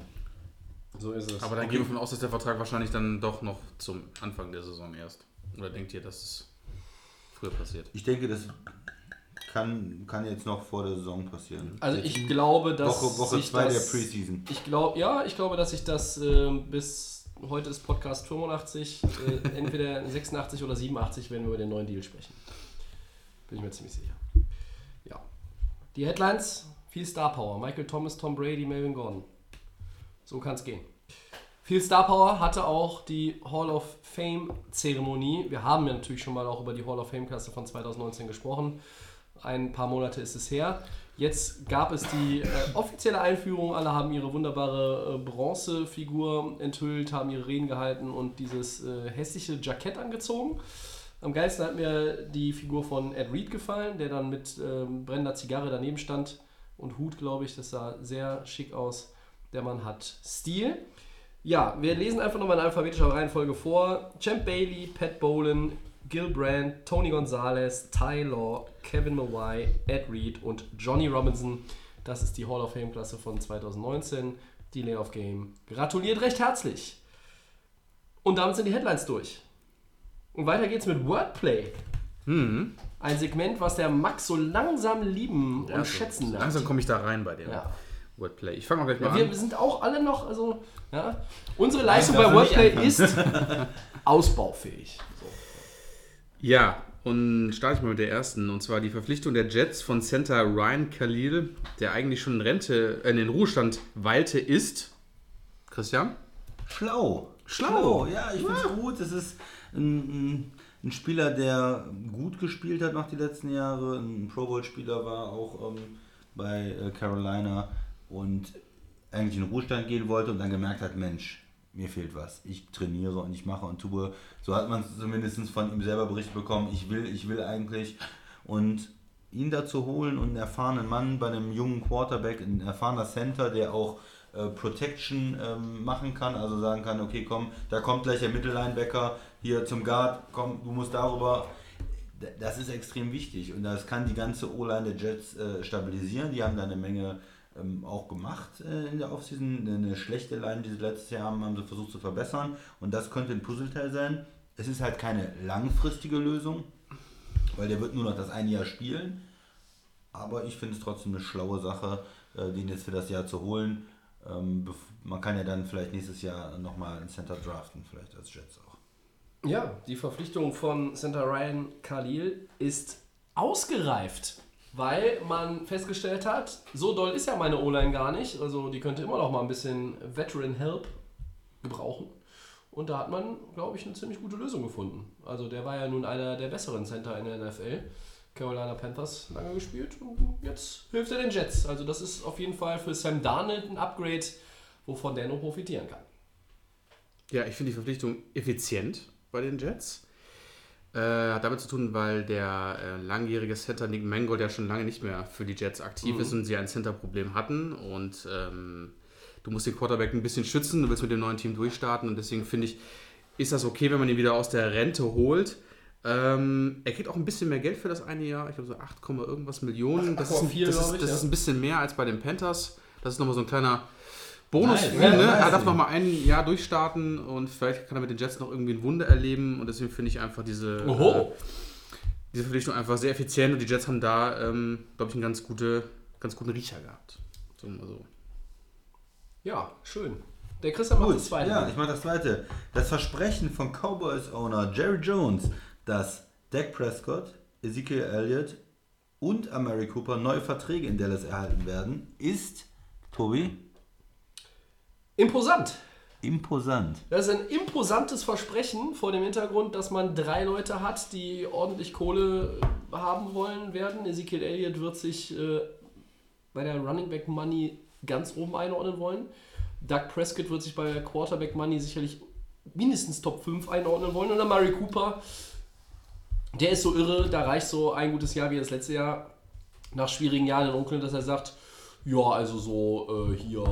So 0.98 1.12
ist 1.12 1.30
es. 1.30 1.42
Aber 1.42 1.54
dann 1.56 1.66
gehen 1.68 1.78
wir 1.80 1.84
davon 1.84 1.96
aus, 1.98 2.10
dass 2.10 2.20
der 2.20 2.28
Vertrag 2.30 2.58
wahrscheinlich 2.58 2.90
dann 2.90 3.20
doch 3.20 3.42
noch 3.42 3.58
zum 3.78 4.02
Anfang 4.20 4.50
der 4.52 4.62
Saison 4.62 4.94
erst. 4.94 5.24
Oder 5.58 5.70
denkt 5.70 5.92
ihr, 5.94 6.00
dass 6.00 6.22
es 6.22 6.48
früher 7.34 7.50
passiert? 7.50 7.88
Ich 7.92 8.04
denke, 8.04 8.28
das 8.28 8.48
kann, 9.52 10.04
kann 10.06 10.24
jetzt 10.26 10.46
noch 10.46 10.62
vor 10.62 10.84
der 10.84 10.96
Saison 10.96 11.26
passieren. 11.26 11.76
Also 11.80 11.98
ich 11.98 12.26
glaube, 12.26 12.74
dass 12.74 13.02
Woche, 13.02 13.18
Woche 13.18 13.36
sich 13.36 13.50
2 13.50 13.64
der 13.64 13.72
das, 13.74 13.90
Preseason. 13.90 14.44
Ich 14.50 14.64
glaube, 14.64 14.98
ja, 14.98 15.24
ich 15.24 15.34
glaube, 15.36 15.56
dass 15.56 15.70
sich 15.70 15.84
das 15.84 16.18
ähm, 16.18 16.70
bis 16.70 17.28
heute 17.48 17.70
ist 17.70 17.80
Podcast 17.80 18.26
85, 18.26 19.02
äh, 19.04 19.56
entweder 19.56 20.06
86 20.08 20.62
oder 20.62 20.76
87, 20.76 21.30
wenn 21.30 21.42
wir 21.42 21.48
über 21.48 21.58
den 21.58 21.68
neuen 21.68 21.86
Deal 21.86 22.02
sprechen. 22.02 22.32
Bin 23.48 23.58
ich 23.58 23.64
mir 23.64 23.70
ziemlich 23.70 23.94
sicher. 23.94 24.14
Ja. 25.04 25.20
Die 25.96 26.06
Headlines, 26.06 26.66
viel 26.90 27.06
Star 27.06 27.32
Power. 27.32 27.58
Michael 27.58 27.86
Thomas, 27.86 28.16
Tom 28.16 28.34
Brady, 28.34 28.66
Melvin 28.66 28.94
Gordon. 28.94 29.24
So 30.24 30.38
kann 30.38 30.54
es 30.54 30.64
gehen. 30.64 30.80
Viel 31.68 31.82
Star 31.82 32.06
Power 32.06 32.40
hatte 32.40 32.66
auch 32.66 33.04
die 33.04 33.42
Hall 33.44 33.68
of 33.68 33.98
Fame 34.00 34.50
Zeremonie. 34.70 35.44
Wir 35.50 35.64
haben 35.64 35.86
ja 35.86 35.92
natürlich 35.92 36.22
schon 36.22 36.32
mal 36.32 36.46
auch 36.46 36.62
über 36.62 36.72
die 36.72 36.82
Hall 36.82 36.98
of 36.98 37.10
Fame 37.10 37.26
Klasse 37.26 37.50
von 37.50 37.66
2019 37.66 38.26
gesprochen. 38.26 38.80
Ein 39.42 39.72
paar 39.72 39.86
Monate 39.86 40.22
ist 40.22 40.34
es 40.34 40.50
her. 40.50 40.82
Jetzt 41.18 41.68
gab 41.68 41.92
es 41.92 42.06
die 42.08 42.40
äh, 42.40 42.46
offizielle 42.72 43.20
Einführung. 43.20 43.74
Alle 43.74 43.92
haben 43.92 44.10
ihre 44.14 44.32
wunderbare 44.32 45.16
äh, 45.16 45.18
Bronzefigur 45.18 46.56
enthüllt, 46.58 47.12
haben 47.12 47.28
ihre 47.28 47.46
Reden 47.46 47.68
gehalten 47.68 48.10
und 48.10 48.38
dieses 48.38 48.82
äh, 48.82 49.10
hässliche 49.10 49.58
Jackett 49.60 49.98
angezogen. 49.98 50.60
Am 51.20 51.34
geilsten 51.34 51.66
hat 51.66 51.76
mir 51.76 52.22
die 52.30 52.54
Figur 52.54 52.82
von 52.82 53.14
Ed 53.14 53.30
Reed 53.30 53.50
gefallen, 53.50 53.98
der 53.98 54.08
dann 54.08 54.30
mit 54.30 54.56
ähm, 54.56 55.04
brennender 55.04 55.34
Zigarre 55.34 55.68
daneben 55.68 55.98
stand 55.98 56.40
und 56.78 56.96
Hut, 56.96 57.18
glaube 57.18 57.44
ich. 57.44 57.56
Das 57.56 57.68
sah 57.68 57.98
sehr 58.00 58.46
schick 58.46 58.72
aus. 58.72 59.12
Der 59.52 59.60
Mann 59.60 59.84
hat 59.84 60.02
Stil. 60.24 60.78
Ja, 61.42 61.76
wir 61.80 61.94
lesen 61.94 62.20
einfach 62.20 62.38
nochmal 62.38 62.58
in 62.58 62.64
alphabetischer 62.64 63.12
Reihenfolge 63.12 63.54
vor. 63.54 64.10
Champ 64.18 64.44
Bailey, 64.44 64.88
Pat 64.88 65.20
Bolan, 65.20 65.72
Gil 66.08 66.30
Brandt, 66.30 66.84
Tony 66.84 67.10
Gonzalez, 67.10 67.90
Ty 67.90 68.22
Law, 68.24 68.66
Kevin 68.82 69.14
Mawai, 69.14 69.68
Ed 69.86 70.06
Reed 70.10 70.42
und 70.42 70.64
Johnny 70.78 71.06
Robinson. 71.06 71.64
Das 72.04 72.22
ist 72.22 72.38
die 72.38 72.46
Hall 72.46 72.60
of 72.60 72.72
Fame-Klasse 72.72 73.18
von 73.18 73.40
2019. 73.40 74.36
Die 74.74 74.82
Lay 74.82 74.96
of 74.96 75.10
Game 75.10 75.54
gratuliert 75.66 76.20
recht 76.20 76.38
herzlich. 76.38 77.00
Und 78.22 78.36
damit 78.36 78.56
sind 78.56 78.66
die 78.66 78.72
Headlines 78.72 79.06
durch. 79.06 79.40
Und 80.32 80.46
weiter 80.46 80.68
geht's 80.68 80.86
mit 80.86 81.06
Wordplay. 81.06 81.72
Hm. 82.26 82.74
Ein 83.00 83.18
Segment, 83.18 83.60
was 83.60 83.76
der 83.76 83.88
Max 83.88 84.26
so 84.26 84.36
langsam 84.36 85.02
lieben 85.02 85.64
und 85.64 85.86
schätzen 85.86 86.30
lernt. 86.30 86.42
Langsam 86.42 86.64
komme 86.64 86.80
ich 86.80 86.86
da 86.86 86.98
rein 86.98 87.24
bei 87.24 87.34
dem 87.34 87.50
Ja. 87.50 87.72
Wordplay. 88.18 88.54
Ich 88.54 88.66
fange 88.66 88.82
mal 88.82 88.86
gleich 88.86 89.00
mal 89.00 89.16
Ja, 89.16 89.24
an. 89.24 89.30
wir 89.30 89.36
sind 89.36 89.54
auch 89.54 89.82
alle 89.82 90.02
noch, 90.02 90.26
also, 90.28 90.62
ja. 90.92 91.20
Unsere 91.56 91.84
Leistung 91.84 92.16
bei 92.16 92.32
Wordplay 92.32 92.86
ist 92.86 93.16
ausbaufähig. 94.04 94.98
Ja, 96.40 96.82
und 97.04 97.52
starte 97.52 97.78
ich 97.78 97.82
mal 97.82 97.90
mit 97.90 97.98
der 97.98 98.10
ersten. 98.10 98.50
Und 98.50 98.62
zwar 98.62 98.80
die 98.80 98.90
Verpflichtung 98.90 99.34
der 99.34 99.48
Jets 99.48 99.82
von 99.82 100.02
Center 100.02 100.42
Ryan 100.42 100.90
Khalil, 100.90 101.50
der 101.80 101.92
eigentlich 101.92 102.20
schon 102.20 102.34
in 102.34 102.40
Rente, 102.40 103.00
äh, 103.04 103.10
in 103.10 103.16
den 103.16 103.28
Ruhestand 103.28 103.80
weilte, 103.94 104.38
ist. 104.38 104.92
Christian? 105.70 106.16
Schlau. 106.66 107.34
Schlau. 107.46 108.06
Ja, 108.06 108.32
ich 108.34 108.40
finde 108.42 108.56
es 108.56 108.82
gut. 108.82 109.00
Es 109.00 109.12
ist 109.12 109.36
ein, 109.74 110.52
ein, 110.84 110.92
Spieler, 110.92 111.30
der 111.30 111.86
gut 112.12 112.38
gespielt 112.38 112.82
hat 112.82 112.92
noch 112.92 113.08
die 113.08 113.16
letzten 113.16 113.50
Jahre. 113.50 113.98
Ein 113.98 114.28
Pro 114.28 114.46
Bowl-Spieler 114.46 115.04
war 115.04 115.32
auch 115.32 115.72
ähm, 115.72 115.82
bei 116.34 116.72
äh, 116.72 116.90
Carolina 116.90 117.68
und 118.08 118.52
eigentlich 119.10 119.36
in 119.36 119.44
den 119.44 119.50
Ruhestand 119.50 119.88
gehen 119.88 120.08
wollte 120.08 120.32
und 120.32 120.38
dann 120.38 120.50
gemerkt 120.50 120.80
hat, 120.80 120.96
Mensch, 120.96 121.42
mir 121.72 121.88
fehlt 121.88 122.14
was. 122.14 122.40
Ich 122.44 122.68
trainiere 122.70 123.20
und 123.20 123.32
ich 123.32 123.46
mache 123.46 123.66
und 123.66 123.80
tue. 123.80 124.12
So 124.42 124.54
hat 124.54 124.68
man 124.68 124.80
es 124.80 124.98
zumindest 124.98 125.38
von 125.50 125.72
ihm 125.72 125.82
selber 125.82 126.06
berichtet 126.06 126.34
bekommen. 126.34 126.68
Ich 126.72 126.90
will, 126.90 127.06
ich 127.06 127.28
will 127.28 127.42
eigentlich. 127.42 127.96
Und 128.44 128.88
ihn 129.30 129.50
dazu 129.50 129.84
holen 129.86 130.18
und 130.18 130.28
einen 130.28 130.36
erfahrenen 130.36 130.88
Mann 130.88 131.18
bei 131.18 131.28
einem 131.28 131.52
jungen 131.52 131.82
Quarterback, 131.82 132.40
ein 132.40 132.60
erfahrener 132.60 133.04
Center, 133.04 133.50
der 133.50 133.74
auch 133.74 134.00
äh, 134.32 134.46
Protection 134.48 135.38
ähm, 135.40 135.84
machen 135.84 136.14
kann, 136.14 136.34
also 136.34 136.60
sagen 136.60 136.82
kann, 136.82 137.00
okay, 137.00 137.24
komm, 137.24 137.52
da 137.70 137.80
kommt 137.80 138.04
gleich 138.04 138.20
der 138.20 138.30
Mittellinebacker 138.30 139.16
hier 139.42 139.64
zum 139.64 139.84
Guard, 139.84 140.22
komm, 140.32 140.60
du 140.64 140.72
musst 140.72 140.94
darüber. 140.94 141.46
Das 142.40 142.58
ist 142.58 142.68
extrem 142.68 143.12
wichtig 143.12 143.54
und 143.54 143.62
das 143.62 143.86
kann 143.86 144.08
die 144.08 144.14
ganze 144.14 144.52
O-Line 144.52 144.92
der 144.92 144.96
Jets 144.96 145.36
äh, 145.36 145.62
stabilisieren. 145.62 146.32
Die 146.32 146.42
haben 146.42 146.56
da 146.56 146.64
eine 146.64 146.74
Menge 146.74 147.20
ähm, 147.60 147.84
auch 147.84 148.08
gemacht 148.08 148.60
äh, 148.60 148.86
in 148.88 148.98
der 148.98 149.12
Offseason. 149.12 149.66
Eine 149.66 149.96
schlechte 149.96 150.36
Line, 150.36 150.62
die 150.62 150.70
sie 150.70 150.76
letztes 150.76 151.10
Jahr 151.10 151.24
haben, 151.24 151.44
haben 151.44 151.56
sie 151.56 151.62
versucht 151.62 151.92
zu 151.92 151.98
verbessern 151.98 152.56
und 152.80 152.92
das 152.92 153.10
könnte 153.10 153.32
ein 153.32 153.42
Puzzleteil 153.42 153.90
sein. 153.90 154.26
Es 154.56 154.68
ist 154.68 154.80
halt 154.80 154.98
keine 154.98 155.32
langfristige 155.42 156.18
Lösung, 156.18 156.64
weil 157.56 157.68
der 157.68 157.80
wird 157.80 157.94
nur 157.94 158.04
noch 158.04 158.16
das 158.16 158.30
eine 158.30 158.50
Jahr 158.50 158.64
spielen. 158.64 159.22
Aber 160.12 160.44
ich 160.44 160.56
finde 160.56 160.74
es 160.74 160.80
trotzdem 160.80 161.14
eine 161.14 161.22
schlaue 161.22 161.60
Sache, 161.60 162.04
äh, 162.34 162.52
den 162.52 162.68
jetzt 162.68 162.84
für 162.84 162.90
das 162.90 163.08
Jahr 163.08 163.26
zu 163.26 163.40
holen. 163.40 163.86
Ähm, 164.26 164.68
man 165.04 165.20
kann 165.20 165.36
ja 165.36 165.44
dann 165.44 165.64
vielleicht 165.64 165.92
nächstes 165.92 166.22
Jahr 166.22 166.58
nochmal 166.58 166.98
einen 166.98 167.08
Center 167.08 167.36
draften, 167.36 167.84
vielleicht 167.88 168.16
als 168.16 168.32
Jets 168.32 168.58
auch. 168.58 169.48
Ja, 169.48 169.80
die 169.86 169.96
Verpflichtung 169.96 170.52
von 170.52 170.96
Center 170.96 171.24
Ryan 171.24 171.68
Khalil 171.82 172.48
ist 172.58 173.04
ausgereift, 173.34 174.42
weil 174.72 175.20
man 175.26 175.66
festgestellt 175.66 176.26
hat, 176.26 176.58
so 176.74 176.94
doll 176.94 177.12
ist 177.12 177.26
ja 177.26 177.36
meine 177.36 177.60
O-Line 177.60 177.92
gar 177.92 178.12
nicht. 178.12 178.40
Also 178.40 178.68
die 178.68 178.80
könnte 178.80 179.02
immer 179.02 179.18
noch 179.18 179.30
mal 179.30 179.40
ein 179.40 179.48
bisschen 179.48 179.96
Veteran 180.14 180.54
Help 180.54 180.86
gebrauchen. 181.62 182.08
Und 182.70 182.90
da 182.90 182.98
hat 182.98 183.10
man, 183.10 183.38
glaube 183.54 183.76
ich, 183.76 183.84
eine 183.86 183.94
ziemlich 183.94 184.20
gute 184.20 184.36
Lösung 184.36 184.62
gefunden. 184.62 185.10
Also 185.24 185.48
der 185.48 185.64
war 185.64 185.76
ja 185.76 185.88
nun 185.88 186.04
einer 186.04 186.36
der 186.36 186.48
besseren 186.48 186.84
Center 186.84 187.18
in 187.18 187.24
der 187.24 187.38
NFL. 187.38 187.82
Carolina 188.34 188.74
Panthers 188.74 189.30
lange 189.34 189.54
gespielt 189.54 189.96
und 190.00 190.38
jetzt 190.42 190.84
hilft 190.92 191.10
er 191.10 191.18
den 191.18 191.30
Jets. 191.30 191.66
Also 191.66 191.84
das 191.84 192.00
ist 192.00 192.24
auf 192.24 192.38
jeden 192.38 192.54
Fall 192.54 192.78
für 192.78 192.94
Sam 192.94 193.20
Darnold 193.20 193.68
ein 193.68 193.76
Upgrade, 193.76 194.24
wovon 194.86 195.16
der 195.16 195.26
nur 195.26 195.40
profitieren 195.40 195.88
kann. 195.88 195.98
Ja, 197.32 197.44
ich 197.44 197.56
finde 197.56 197.70
die 197.70 197.74
Verpflichtung 197.74 198.22
effizient 198.34 199.08
bei 199.32 199.40
den 199.40 199.58
Jets. 199.58 200.06
Äh, 200.98 201.32
hat 201.32 201.44
damit 201.44 201.60
zu 201.60 201.68
tun, 201.68 201.94
weil 201.94 202.24
der 202.24 202.76
äh, 202.82 203.02
langjährige 203.02 203.54
Center 203.54 203.86
Nick 203.86 204.02
Mangold 204.02 204.40
ja 204.40 204.48
schon 204.48 204.66
lange 204.66 204.82
nicht 204.84 205.04
mehr 205.04 205.24
für 205.24 205.44
die 205.44 205.52
Jets 205.52 205.80
aktiv 205.80 206.18
ist 206.18 206.32
und 206.32 206.44
sie 206.44 206.56
ein 206.56 206.66
Center-Problem 206.66 207.34
hatten. 207.34 207.72
Und 207.72 208.26
ähm, 208.28 208.90
du 209.44 209.52
musst 209.52 209.66
den 209.68 209.76
Quarterback 209.76 210.12
ein 210.12 210.24
bisschen 210.24 210.44
schützen, 210.44 210.82
du 210.82 210.88
willst 210.88 211.02
mit 211.02 211.12
dem 211.12 211.20
neuen 211.20 211.36
Team 211.36 211.54
durchstarten. 211.54 212.08
Und 212.08 212.16
deswegen 212.16 212.44
finde 212.44 212.66
ich, 212.66 212.80
ist 213.36 213.52
das 213.52 213.64
okay, 213.64 213.92
wenn 213.92 214.00
man 214.00 214.08
ihn 214.08 214.16
wieder 214.16 214.32
aus 214.32 214.48
der 214.48 214.72
Rente 214.72 215.04
holt. 215.04 215.58
Ähm, 216.02 216.80
er 216.82 216.92
kriegt 216.92 217.08
auch 217.08 217.16
ein 217.16 217.24
bisschen 217.24 217.48
mehr 217.48 217.60
Geld 217.60 217.76
für 217.76 217.88
das 217.88 218.02
eine 218.02 218.24
Jahr. 218.24 218.48
Ich 218.48 218.56
glaube 218.56 218.68
so 218.68 218.76
8, 218.76 218.96
irgendwas 219.08 219.62
Millionen. 219.62 220.16
Das, 220.16 220.32
ist, 220.32 220.42
ein, 220.42 220.48
8,4, 220.48 220.66
das, 220.66 220.78
glaub 220.78 220.88
ist, 220.88 220.94
ich, 220.94 221.00
das 221.00 221.10
ja. 221.10 221.16
ist 221.16 221.22
ein 221.22 221.30
bisschen 221.30 221.60
mehr 221.60 221.78
als 221.78 221.94
bei 221.94 222.06
den 222.06 222.18
Panthers. 222.18 222.76
Das 223.02 223.12
ist 223.12 223.20
nochmal 223.20 223.36
so 223.36 223.42
ein 223.42 223.46
kleiner 223.46 223.84
Bonus. 224.50 224.80
Nice, 224.80 224.94
ne? 224.94 225.22
Er 225.22 225.50
darf 225.50 225.64
nochmal 225.64 225.88
ein 225.88 226.24
Jahr 226.24 226.44
durchstarten 226.44 227.18
und 227.18 227.48
vielleicht 227.48 227.86
kann 227.86 227.98
er 227.98 228.00
mit 228.00 228.10
den 228.10 228.16
Jets 228.16 228.40
noch 228.40 228.50
irgendwie 228.50 228.72
ein 228.72 228.82
Wunder 228.82 229.06
erleben. 229.06 229.60
Und 229.60 229.66
deswegen 229.66 229.90
finde 229.90 230.10
ich 230.10 230.20
einfach 230.20 230.42
diese, 230.42 230.86
Oho. 230.86 231.10
äh, 231.10 231.26
diese 232.32 232.44
Verpflichtung 232.44 232.74
einfach 232.74 232.96
sehr 232.96 233.10
effizient. 233.10 233.52
Und 233.52 233.60
die 233.60 233.66
Jets 233.66 233.86
haben 233.88 234.00
da, 234.00 234.48
ähm, 234.48 234.84
glaube 234.96 235.10
ich, 235.10 235.14
einen 235.16 235.22
ganz, 235.22 235.44
gute, 235.44 235.84
ganz 236.18 236.34
guten 236.34 236.50
Riecher 236.50 236.80
gehabt. 236.80 237.18
So, 237.60 237.68
mal 237.68 237.86
so. 237.86 238.04
Ja, 239.44 239.70
schön. 239.82 240.16
Der 240.62 240.72
Christian 240.72 241.00
macht 241.00 241.14
das 241.14 241.26
zweite. 241.26 241.50
ja, 241.50 241.68
ich 241.68 241.76
mache 241.76 241.88
das 241.88 242.00
zweite. 242.00 242.46
Das 242.74 242.88
Versprechen 242.88 243.50
von 243.50 243.72
Cowboys-Owner 243.72 244.72
Jerry 244.74 244.98
Jones, 244.98 245.50
dass 245.84 246.26
Dak 246.50 246.72
Prescott, 246.72 247.34
Ezekiel 247.62 248.02
Elliott 248.02 248.56
und 249.20 249.50
Amari 249.52 249.86
Cooper 249.86 250.16
neue 250.16 250.40
Verträge 250.40 250.86
in 250.86 250.98
Dallas 250.98 251.24
erhalten 251.24 251.66
werden, 251.66 252.14
ist, 252.18 252.66
Tobi, 253.12 253.56
Imposant. 255.18 255.74
imposant. 256.22 256.96
Das 257.10 257.26
ist 257.26 257.34
ein 257.34 257.48
imposantes 257.48 258.22
Versprechen 258.22 258.94
vor 258.94 259.10
dem 259.10 259.24
Hintergrund, 259.24 259.74
dass 259.74 259.90
man 259.90 260.14
drei 260.14 260.44
Leute 260.44 260.80
hat, 260.80 261.12
die 261.12 261.44
ordentlich 261.50 261.92
Kohle 261.92 262.60
haben 262.92 263.34
wollen 263.34 263.74
werden. 263.74 264.06
Ezekiel 264.06 264.44
Elliott 264.44 264.78
wird 264.78 264.96
sich 264.96 265.36
äh, 265.36 265.60
bei 266.54 266.62
der 266.62 266.78
Running 266.78 267.08
Back 267.10 267.26
Money 267.26 267.78
ganz 268.06 268.36
oben 268.36 268.54
einordnen 268.54 269.00
wollen. 269.00 269.26
Doug 269.80 270.08
Prescott 270.14 270.48
wird 270.50 270.62
sich 270.62 270.76
bei 270.76 270.92
der 270.92 271.04
Quarterback 271.04 271.56
Money 271.56 271.80
sicherlich 271.80 272.20
mindestens 272.74 273.20
Top 273.20 273.42
5 273.42 273.68
einordnen 273.68 274.14
wollen. 274.14 274.30
Und 274.30 274.38
dann 274.38 274.48
Murray 274.48 274.70
Cooper, 274.70 275.20
der 276.60 276.70
ist 276.70 276.82
so 276.82 276.94
irre, 276.94 277.28
da 277.28 277.42
reicht 277.42 277.66
so 277.66 277.92
ein 277.92 278.12
gutes 278.12 278.34
Jahr 278.34 278.52
wie 278.52 278.58
das 278.58 278.70
letzte 278.70 278.94
Jahr 278.94 279.30
nach 279.94 280.08
schwierigen 280.08 280.46
Jahren 280.46 280.68
in 280.68 280.74
Oakland, 280.74 281.02
dass 281.02 281.12
er 281.12 281.22
sagt, 281.22 281.54
ja, 282.04 282.22
also 282.30 282.58
so 282.58 283.30
äh, 283.32 283.36
hier 283.36 283.62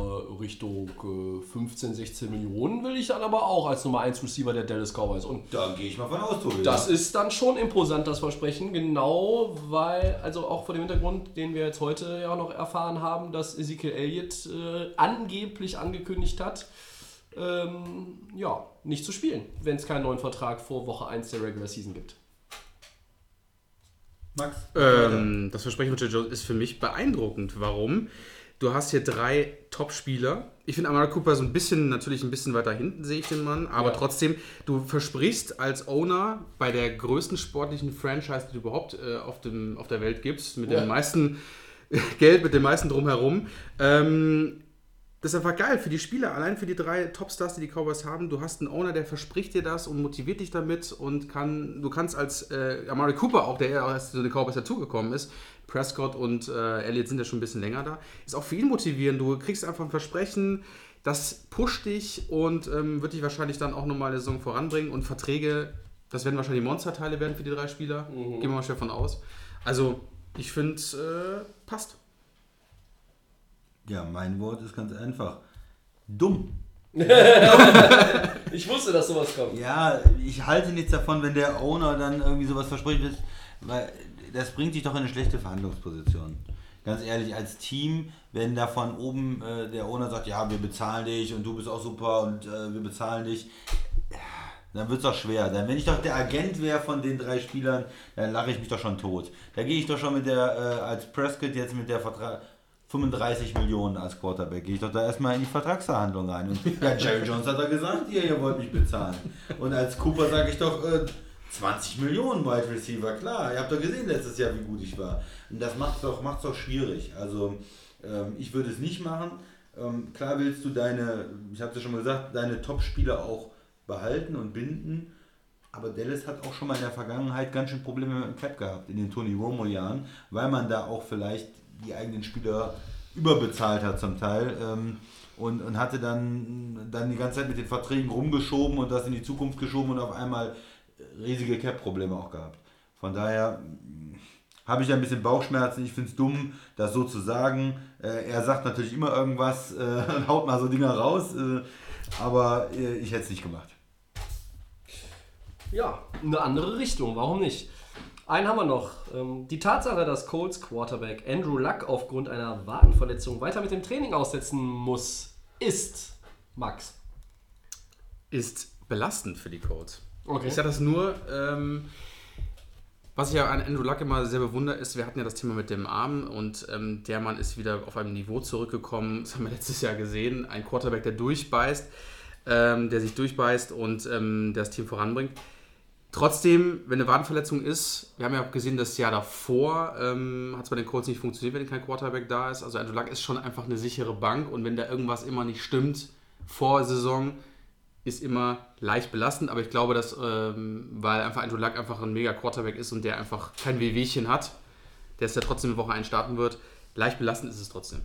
Richtung 0.40 0.90
äh, 0.90 1.42
15, 1.42 1.94
16 1.94 2.30
Millionen 2.30 2.84
will 2.84 2.96
ich 2.96 3.06
dann 3.06 3.22
aber 3.22 3.46
auch 3.46 3.66
als 3.66 3.84
Nummer 3.84 4.00
1 4.00 4.22
Receiver 4.22 4.52
der 4.52 4.64
Dallas 4.64 4.92
Cowboys. 4.92 5.24
Und 5.24 5.52
Da 5.54 5.74
gehe 5.74 5.86
ich 5.86 5.96
mal 5.96 6.08
von 6.08 6.20
aus, 6.20 6.42
Tobi. 6.42 6.62
das 6.62 6.88
ist 6.88 7.14
dann 7.14 7.30
schon 7.30 7.56
imposant, 7.56 8.06
das 8.06 8.18
Versprechen, 8.18 8.72
genau 8.72 9.56
weil, 9.68 10.20
also 10.22 10.46
auch 10.48 10.66
vor 10.66 10.74
dem 10.74 10.82
Hintergrund, 10.82 11.36
den 11.36 11.54
wir 11.54 11.64
jetzt 11.64 11.80
heute 11.80 12.20
ja 12.20 12.36
noch 12.36 12.50
erfahren 12.50 13.00
haben, 13.00 13.32
dass 13.32 13.58
Ezekiel 13.58 13.92
Elliott 13.92 14.46
äh, 14.46 14.90
angeblich 14.96 15.78
angekündigt 15.78 16.40
hat, 16.40 16.66
ähm, 17.36 18.18
ja, 18.34 18.66
nicht 18.84 19.04
zu 19.04 19.12
spielen, 19.12 19.46
wenn 19.62 19.76
es 19.76 19.86
keinen 19.86 20.02
neuen 20.02 20.18
Vertrag 20.18 20.60
vor 20.60 20.86
Woche 20.86 21.06
1 21.06 21.30
der 21.30 21.42
Regular 21.42 21.68
Season 21.68 21.94
gibt. 21.94 22.16
Max? 24.36 24.56
Ähm, 24.74 25.50
das 25.52 25.62
Versprechen 25.62 25.90
von 25.90 25.98
Jerry 25.98 26.12
Jones 26.12 26.32
ist 26.32 26.42
für 26.44 26.54
mich 26.54 26.78
beeindruckend. 26.80 27.58
Warum? 27.58 28.08
Du 28.58 28.72
hast 28.72 28.90
hier 28.90 29.04
drei 29.04 29.52
Top-Spieler. 29.70 30.50
Ich 30.64 30.74
finde 30.76 30.88
Amara 30.90 31.06
Cooper 31.08 31.36
so 31.36 31.42
ein 31.42 31.52
bisschen, 31.52 31.88
natürlich 31.88 32.22
ein 32.22 32.30
bisschen 32.30 32.54
weiter 32.54 32.72
hinten 32.72 33.04
sehe 33.04 33.18
ich 33.20 33.28
den 33.28 33.44
Mann, 33.44 33.66
aber 33.66 33.90
Ja. 33.90 33.96
trotzdem, 33.96 34.34
du 34.64 34.80
versprichst 34.84 35.60
als 35.60 35.86
Owner 35.88 36.44
bei 36.58 36.72
der 36.72 36.90
größten 36.96 37.36
sportlichen 37.36 37.92
Franchise, 37.92 38.46
die 38.48 38.54
du 38.54 38.58
überhaupt 38.60 38.94
äh, 38.94 39.16
auf, 39.18 39.40
dem, 39.42 39.76
auf 39.78 39.88
der 39.88 40.00
Welt 40.00 40.22
gibst, 40.22 40.56
mit 40.56 40.70
Ja. 40.70 40.80
dem 40.80 40.88
meisten 40.88 41.38
Geld, 42.18 42.42
mit 42.42 42.52
dem 42.54 42.62
meisten 42.62 42.88
drumherum, 42.88 43.46
ähm, 43.78 44.62
das 45.26 45.34
ist 45.34 45.44
einfach 45.44 45.56
geil 45.56 45.80
für 45.80 45.88
die 45.88 45.98
Spieler, 45.98 46.36
allein 46.36 46.56
für 46.56 46.66
die 46.66 46.76
drei 46.76 47.06
Topstars, 47.06 47.56
die 47.56 47.60
die 47.60 47.66
Cowboys 47.66 48.04
haben. 48.04 48.30
Du 48.30 48.40
hast 48.40 48.60
einen 48.60 48.70
Owner, 48.70 48.92
der 48.92 49.04
verspricht 49.04 49.54
dir 49.54 49.62
das 49.64 49.88
und 49.88 50.00
motiviert 50.00 50.38
dich 50.38 50.52
damit 50.52 50.92
und 50.92 51.28
kann, 51.28 51.82
du 51.82 51.90
kannst 51.90 52.14
als 52.14 52.52
äh, 52.52 52.84
Amari 52.88 53.12
Cooper 53.16 53.44
auch, 53.44 53.58
der 53.58 53.70
ja 53.70 53.92
erst 53.92 54.12
zu 54.12 54.22
den 54.22 54.30
Cowboys 54.30 54.54
dazugekommen 54.54 55.12
ist, 55.12 55.32
Prescott 55.66 56.14
und 56.14 56.46
äh, 56.46 56.82
Elliott 56.82 57.08
sind 57.08 57.18
ja 57.18 57.24
schon 57.24 57.38
ein 57.38 57.40
bisschen 57.40 57.60
länger 57.60 57.82
da, 57.82 57.98
ist 58.24 58.36
auch 58.36 58.44
für 58.44 58.54
ihn 58.54 58.68
motivierend. 58.68 59.20
Du 59.20 59.36
kriegst 59.36 59.64
einfach 59.64 59.84
ein 59.84 59.90
Versprechen, 59.90 60.62
das 61.02 61.34
pusht 61.50 61.86
dich 61.86 62.30
und 62.30 62.68
ähm, 62.68 63.02
wird 63.02 63.12
dich 63.12 63.22
wahrscheinlich 63.22 63.58
dann 63.58 63.74
auch 63.74 63.86
nochmal 63.86 64.12
eine 64.12 64.20
Saison 64.20 64.38
voranbringen 64.38 64.92
und 64.92 65.02
Verträge, 65.02 65.74
das 66.08 66.24
werden 66.24 66.36
wahrscheinlich 66.36 66.62
Monsterteile 66.62 67.18
werden 67.18 67.34
für 67.34 67.42
die 67.42 67.50
drei 67.50 67.66
Spieler, 67.66 68.06
gehen 68.14 68.42
wir 68.42 68.48
mal 68.50 68.62
schwer 68.62 68.76
von 68.76 68.90
aus. 68.90 69.20
Also, 69.64 70.02
ich 70.38 70.52
finde, 70.52 70.80
äh, 70.80 71.44
passt. 71.66 71.96
Ja, 73.88 74.04
mein 74.04 74.38
Wort 74.40 74.62
ist 74.62 74.74
ganz 74.74 74.92
einfach. 74.92 75.38
Dumm. 76.08 76.52
Ich 78.52 78.68
wusste, 78.68 78.92
dass 78.92 79.08
sowas 79.08 79.34
kommt. 79.36 79.58
Ja, 79.58 80.00
ich 80.24 80.46
halte 80.46 80.70
nichts 80.70 80.92
davon, 80.92 81.22
wenn 81.22 81.34
der 81.34 81.60
Owner 81.60 81.98
dann 81.98 82.22
irgendwie 82.22 82.46
sowas 82.46 82.68
verspricht, 82.68 83.04
das- 83.04 83.18
weil 83.60 83.92
das 84.32 84.50
bringt 84.52 84.74
dich 84.74 84.82
doch 84.82 84.92
in 84.92 84.98
eine 84.98 85.08
schlechte 85.08 85.38
Verhandlungsposition. 85.38 86.36
Ganz 86.84 87.02
ehrlich, 87.02 87.34
als 87.34 87.58
Team, 87.58 88.10
wenn 88.32 88.54
da 88.54 88.66
von 88.66 88.96
oben 88.96 89.42
äh, 89.42 89.68
der 89.68 89.84
Owner 89.86 90.08
sagt, 90.08 90.26
ja, 90.28 90.48
wir 90.48 90.58
bezahlen 90.58 91.04
dich 91.04 91.34
und 91.34 91.42
du 91.44 91.54
bist 91.56 91.68
auch 91.68 91.82
super 91.82 92.22
und 92.22 92.46
äh, 92.46 92.72
wir 92.72 92.80
bezahlen 92.80 93.24
dich, 93.24 93.50
dann 94.72 94.88
wird 94.88 94.98
es 94.98 95.02
doch 95.04 95.14
schwer. 95.14 95.50
Dann, 95.50 95.66
wenn 95.68 95.76
ich 95.76 95.84
doch 95.84 96.00
der 96.00 96.14
Agent 96.14 96.62
wäre 96.62 96.80
von 96.80 97.02
den 97.02 97.18
drei 97.18 97.40
Spielern, 97.40 97.84
dann 98.14 98.32
lache 98.32 98.52
ich 98.52 98.58
mich 98.58 98.68
doch 98.68 98.78
schon 98.78 98.96
tot. 98.96 99.30
Da 99.54 99.64
gehe 99.64 99.78
ich 99.78 99.86
doch 99.86 99.98
schon 99.98 100.14
mit 100.14 100.26
der, 100.26 100.36
äh, 100.36 100.80
als 100.82 101.10
Prescott 101.12 101.54
jetzt 101.54 101.74
mit 101.74 101.88
der 101.88 102.00
Vertrag 102.00 102.40
35 102.88 103.54
Millionen 103.54 103.96
als 103.96 104.18
Quarterback, 104.20 104.64
gehe 104.64 104.74
ich 104.74 104.80
doch 104.80 104.92
da 104.92 105.04
erstmal 105.04 105.34
in 105.34 105.40
die 105.40 105.46
Vertragsverhandlung 105.46 106.30
rein. 106.30 106.50
Und 106.50 106.60
ja, 106.80 106.94
Jerry 106.96 107.24
Jones 107.26 107.46
hat 107.46 107.58
da 107.58 107.64
gesagt, 107.64 108.08
ihr, 108.10 108.24
ihr 108.24 108.40
wollt 108.40 108.58
mich 108.58 108.70
bezahlen. 108.70 109.16
Und 109.58 109.72
als 109.72 109.98
Cooper 109.98 110.28
sage 110.28 110.50
ich 110.50 110.58
doch, 110.58 110.84
äh, 110.84 111.04
20 111.50 112.00
Millionen 112.00 112.44
Wide 112.44 112.68
Receiver, 112.70 113.12
klar. 113.14 113.52
Ihr 113.52 113.60
habt 113.60 113.72
doch 113.72 113.80
gesehen 113.80 114.06
letztes 114.06 114.38
Jahr, 114.38 114.54
wie 114.54 114.64
gut 114.64 114.82
ich 114.82 114.96
war. 114.98 115.22
Und 115.50 115.60
das 115.60 115.76
macht 115.76 116.02
doch, 116.04 116.22
macht's 116.22 116.42
doch 116.42 116.54
schwierig. 116.54 117.12
Also 117.18 117.56
ähm, 118.04 118.34
ich 118.38 118.52
würde 118.52 118.70
es 118.70 118.78
nicht 118.78 119.04
machen. 119.04 119.32
Ähm, 119.76 120.12
klar 120.12 120.38
willst 120.38 120.64
du 120.64 120.70
deine, 120.70 121.26
ich 121.52 121.60
habe 121.60 121.70
es 121.70 121.76
ja 121.76 121.82
schon 121.82 121.92
mal 121.92 121.98
gesagt, 121.98 122.34
deine 122.34 122.60
Top-Spieler 122.60 123.24
auch 123.24 123.50
behalten 123.86 124.36
und 124.36 124.52
binden. 124.52 125.12
Aber 125.72 125.90
Dallas 125.90 126.26
hat 126.26 126.46
auch 126.46 126.54
schon 126.54 126.68
mal 126.68 126.74
in 126.74 126.80
der 126.80 126.90
Vergangenheit 126.90 127.52
ganz 127.52 127.70
schön 127.70 127.82
Probleme 127.82 128.14
mit 128.14 128.24
dem 128.28 128.36
Cap 128.36 128.56
gehabt, 128.56 128.88
in 128.88 128.96
den 128.96 129.10
Tony 129.10 129.34
Romo-Jahren, 129.34 130.06
weil 130.30 130.48
man 130.48 130.68
da 130.68 130.86
auch 130.86 131.02
vielleicht 131.02 131.48
die 131.84 131.94
eigenen 131.94 132.22
Spieler 132.22 132.74
überbezahlt 133.14 133.82
hat 133.82 133.98
zum 133.98 134.18
Teil. 134.18 134.56
Ähm, 134.60 134.98
und, 135.36 135.60
und 135.60 135.76
hatte 135.76 135.98
dann, 135.98 136.88
dann 136.90 137.10
die 137.10 137.16
ganze 137.16 137.40
Zeit 137.40 137.48
mit 137.48 137.58
den 137.58 137.66
Verträgen 137.66 138.10
rumgeschoben 138.10 138.78
und 138.78 138.90
das 138.90 139.06
in 139.06 139.12
die 139.12 139.22
Zukunft 139.22 139.58
geschoben 139.58 139.90
und 139.90 139.98
auf 139.98 140.12
einmal 140.12 140.56
riesige 141.18 141.58
Cap-Probleme 141.58 142.14
auch 142.14 142.30
gehabt. 142.30 142.58
Von 142.98 143.14
daher 143.14 143.60
mh, 143.60 144.18
habe 144.66 144.82
ich 144.82 144.92
ein 144.92 145.00
bisschen 145.00 145.22
Bauchschmerzen. 145.22 145.84
Ich 145.84 145.92
finde 145.92 146.10
es 146.10 146.16
dumm, 146.16 146.54
das 146.76 146.92
so 146.92 147.04
zu 147.04 147.20
sagen. 147.20 147.78
Äh, 148.02 148.30
er 148.30 148.42
sagt 148.42 148.64
natürlich 148.64 148.92
immer 148.92 149.14
irgendwas 149.14 149.72
äh, 149.72 150.04
und 150.16 150.28
haut 150.28 150.46
mal 150.46 150.58
so 150.58 150.68
Dinger 150.68 150.92
raus, 150.92 151.34
äh, 151.34 151.60
aber 152.20 152.70
äh, 152.72 152.96
ich 152.96 153.12
hätte 153.12 153.24
es 153.24 153.30
nicht 153.30 153.42
gemacht. 153.42 153.68
Ja, 155.72 156.02
eine 156.22 156.40
andere 156.40 156.78
Richtung, 156.78 157.16
warum 157.16 157.40
nicht? 157.40 157.68
Einen 158.26 158.48
haben 158.48 158.56
wir 158.56 158.64
noch. 158.64 158.90
Ähm, 159.14 159.46
Die 159.46 159.60
Tatsache, 159.60 160.04
dass 160.04 160.26
Colts 160.26 160.60
Quarterback 160.60 161.22
Andrew 161.28 161.58
Luck 161.58 161.88
aufgrund 161.88 162.28
einer 162.28 162.66
Wadenverletzung 162.66 163.40
weiter 163.40 163.60
mit 163.60 163.70
dem 163.70 163.84
Training 163.84 164.14
aussetzen 164.14 164.58
muss, 164.58 165.34
ist, 165.60 166.14
Max. 166.56 166.94
ist 168.30 168.88
belastend 168.88 169.38
für 169.38 169.48
die 169.48 169.60
Colts. 169.60 170.02
Okay. 170.24 170.48
Ich 170.48 170.54
sage 170.54 170.66
das 170.66 170.80
nur, 170.80 171.14
ähm, 171.30 171.84
was 173.14 173.28
ich 173.28 173.36
ja 173.36 173.48
an 173.48 173.62
Andrew 173.62 173.84
Luck 173.84 174.00
immer 174.00 174.26
sehr 174.26 174.40
bewundere, 174.40 174.76
ist, 174.76 174.96
wir 174.96 175.06
hatten 175.06 175.20
ja 175.20 175.24
das 175.24 175.34
Thema 175.34 175.54
mit 175.54 175.70
dem 175.70 175.86
Arm 175.86 176.26
und 176.26 176.66
ähm, 176.68 177.04
der 177.04 177.20
Mann 177.20 177.38
ist 177.38 177.56
wieder 177.56 177.82
auf 177.86 177.96
einem 177.96 178.12
Niveau 178.12 178.40
zurückgekommen, 178.40 179.22
das 179.22 179.36
haben 179.36 179.44
wir 179.44 179.52
letztes 179.52 179.80
Jahr 179.82 179.94
gesehen, 179.94 180.46
ein 180.46 180.64
Quarterback, 180.64 181.04
der 181.04 181.12
durchbeißt, 181.12 181.86
ähm, 182.46 182.90
der 182.90 183.00
sich 183.00 183.14
durchbeißt 183.14 183.70
und 183.70 184.04
ähm, 184.06 184.52
der 184.52 184.64
das 184.64 184.70
Team 184.70 184.88
voranbringt. 184.88 185.30
Trotzdem, 186.12 186.80
wenn 186.86 187.00
eine 187.00 187.08
Wadenverletzung 187.08 187.62
ist, 187.62 188.14
wir 188.16 188.24
haben 188.24 188.34
ja 188.34 188.42
auch 188.42 188.50
gesehen, 188.50 188.76
das 188.76 188.96
Jahr 188.96 189.10
davor 189.10 189.94
ähm, 190.00 190.54
hat 190.56 190.64
es 190.64 190.70
bei 190.70 190.76
den 190.76 190.86
Colts 190.86 191.08
nicht 191.08 191.20
funktioniert, 191.20 191.54
wenn 191.54 191.68
kein 191.68 191.84
Quarterback 191.84 192.28
da 192.28 192.50
ist. 192.50 192.62
Also 192.62 192.78
Andrew 192.78 192.94
Luck 192.94 193.10
ist 193.10 193.20
schon 193.20 193.36
einfach 193.36 193.64
eine 193.64 193.76
sichere 193.76 194.14
Bank 194.14 194.50
und 194.50 194.64
wenn 194.64 194.76
da 194.76 194.88
irgendwas 194.88 195.24
immer 195.24 195.44
nicht 195.44 195.62
stimmt 195.62 196.08
vor 196.46 196.84
Saison, 196.84 197.34
ist 198.04 198.22
immer 198.22 198.58
leicht 198.78 199.10
belastend, 199.10 199.50
aber 199.50 199.60
ich 199.60 199.68
glaube, 199.68 199.92
dass, 199.92 200.16
ähm, 200.22 200.88
weil 200.92 201.20
einfach 201.20 201.42
Andrew 201.42 201.56
Luck 201.56 201.76
einfach 201.76 202.00
ein 202.00 202.12
mega 202.12 202.32
Quarterback 202.32 202.76
ist 202.76 202.92
und 202.92 203.04
der 203.04 203.18
einfach 203.18 203.52
kein 203.56 203.80
Wehwehchen 203.80 204.28
hat, 204.28 204.52
der 205.18 205.26
es 205.26 205.34
ja 205.34 205.40
trotzdem 205.40 205.72
eine 205.72 205.76
Woche 205.76 205.92
einstarten 205.92 206.36
wird, 206.36 206.56
leicht 206.94 207.18
belastend 207.18 207.52
ist 207.52 207.60
es 207.60 207.68
trotzdem. 207.68 208.02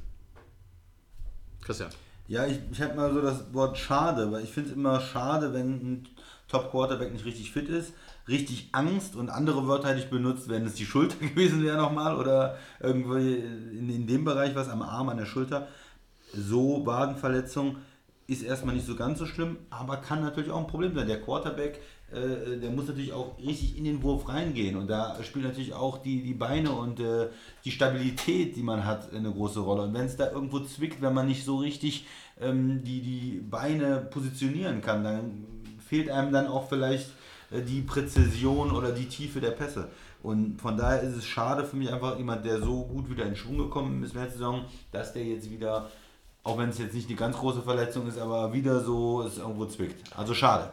Christian. 1.61 1.91
Ja, 2.27 2.47
ich, 2.47 2.59
ich 2.71 2.81
habe 2.81 2.95
mal 2.95 3.13
so 3.13 3.21
das 3.21 3.53
Wort 3.53 3.77
schade, 3.77 4.31
weil 4.31 4.43
ich 4.43 4.49
finde 4.49 4.69
es 4.69 4.75
immer 4.75 4.99
schade, 4.99 5.53
wenn 5.53 5.69
ein 5.69 6.07
Top-Quarterback 6.51 7.13
nicht 7.13 7.25
richtig 7.25 7.51
fit 7.51 7.69
ist. 7.69 7.93
Richtig 8.27 8.69
Angst 8.73 9.15
und 9.15 9.29
andere 9.29 9.67
Wörter 9.67 9.89
hätte 9.89 10.01
ich 10.01 10.09
benutzt, 10.09 10.49
wenn 10.49 10.65
es 10.65 10.75
die 10.75 10.85
Schulter 10.85 11.15
gewesen 11.25 11.63
wäre 11.63 11.77
nochmal 11.77 12.15
oder 12.17 12.57
irgendwie 12.79 13.35
in, 13.35 13.89
in 13.89 14.07
dem 14.07 14.25
Bereich 14.25 14.53
was 14.53 14.69
am 14.69 14.81
Arm, 14.81 15.09
an 15.09 15.17
der 15.17 15.25
Schulter. 15.25 15.67
So 16.33 16.85
Wadenverletzung 16.85 17.77
ist 18.27 18.43
erstmal 18.43 18.75
nicht 18.75 18.85
so 18.85 18.95
ganz 18.95 19.19
so 19.19 19.25
schlimm, 19.25 19.57
aber 19.69 19.97
kann 19.97 20.21
natürlich 20.21 20.51
auch 20.51 20.59
ein 20.59 20.67
Problem 20.67 20.93
sein. 20.95 21.07
Der 21.07 21.21
Quarterback, 21.21 21.81
äh, 22.11 22.57
der 22.57 22.69
muss 22.69 22.87
natürlich 22.87 23.11
auch 23.11 23.37
richtig 23.39 23.77
in 23.77 23.83
den 23.83 24.03
Wurf 24.03 24.29
reingehen 24.29 24.75
und 24.77 24.87
da 24.87 25.21
spielt 25.23 25.45
natürlich 25.45 25.73
auch 25.73 25.97
die, 25.97 26.21
die 26.21 26.33
Beine 26.33 26.71
und 26.71 26.99
äh, 26.99 27.27
die 27.65 27.71
Stabilität, 27.71 28.55
die 28.55 28.63
man 28.63 28.85
hat, 28.85 29.13
eine 29.13 29.31
große 29.31 29.59
Rolle. 29.59 29.83
Und 29.83 29.93
wenn 29.93 30.05
es 30.05 30.15
da 30.15 30.31
irgendwo 30.31 30.59
zwickt, 30.61 31.01
wenn 31.01 31.13
man 31.13 31.27
nicht 31.27 31.43
so 31.43 31.57
richtig 31.57 32.05
ähm, 32.39 32.83
die, 32.83 33.01
die 33.01 33.41
Beine 33.49 33.97
positionieren 33.97 34.81
kann, 34.81 35.03
dann 35.03 35.45
fehlt 35.91 36.09
einem 36.09 36.31
dann 36.31 36.47
auch 36.47 36.69
vielleicht 36.69 37.09
äh, 37.51 37.61
die 37.61 37.81
Präzision 37.81 38.71
oder 38.71 38.93
die 38.93 39.07
Tiefe 39.07 39.41
der 39.41 39.51
Pässe. 39.51 39.89
Und 40.23 40.61
von 40.61 40.77
daher 40.77 41.01
ist 41.01 41.17
es 41.17 41.25
schade 41.25 41.65
für 41.65 41.75
mich 41.75 41.91
einfach 41.91 42.17
jemand, 42.17 42.45
der 42.45 42.61
so 42.61 42.83
gut 42.83 43.09
wieder 43.09 43.25
in 43.25 43.35
Schwung 43.35 43.57
gekommen 43.57 44.01
ist 44.01 44.13
in 44.13 44.21
der 44.21 44.29
Saison, 44.29 44.63
dass 44.93 45.11
der 45.11 45.25
jetzt 45.25 45.51
wieder, 45.51 45.89
auch 46.43 46.57
wenn 46.57 46.69
es 46.69 46.77
jetzt 46.77 46.93
nicht 46.93 47.09
eine 47.09 47.17
ganz 47.17 47.35
große 47.35 47.61
Verletzung 47.61 48.07
ist, 48.07 48.17
aber 48.17 48.53
wieder 48.53 48.79
so 48.79 49.23
es 49.23 49.37
irgendwo 49.37 49.65
zwickt. 49.65 50.01
Also 50.15 50.33
schade. 50.33 50.71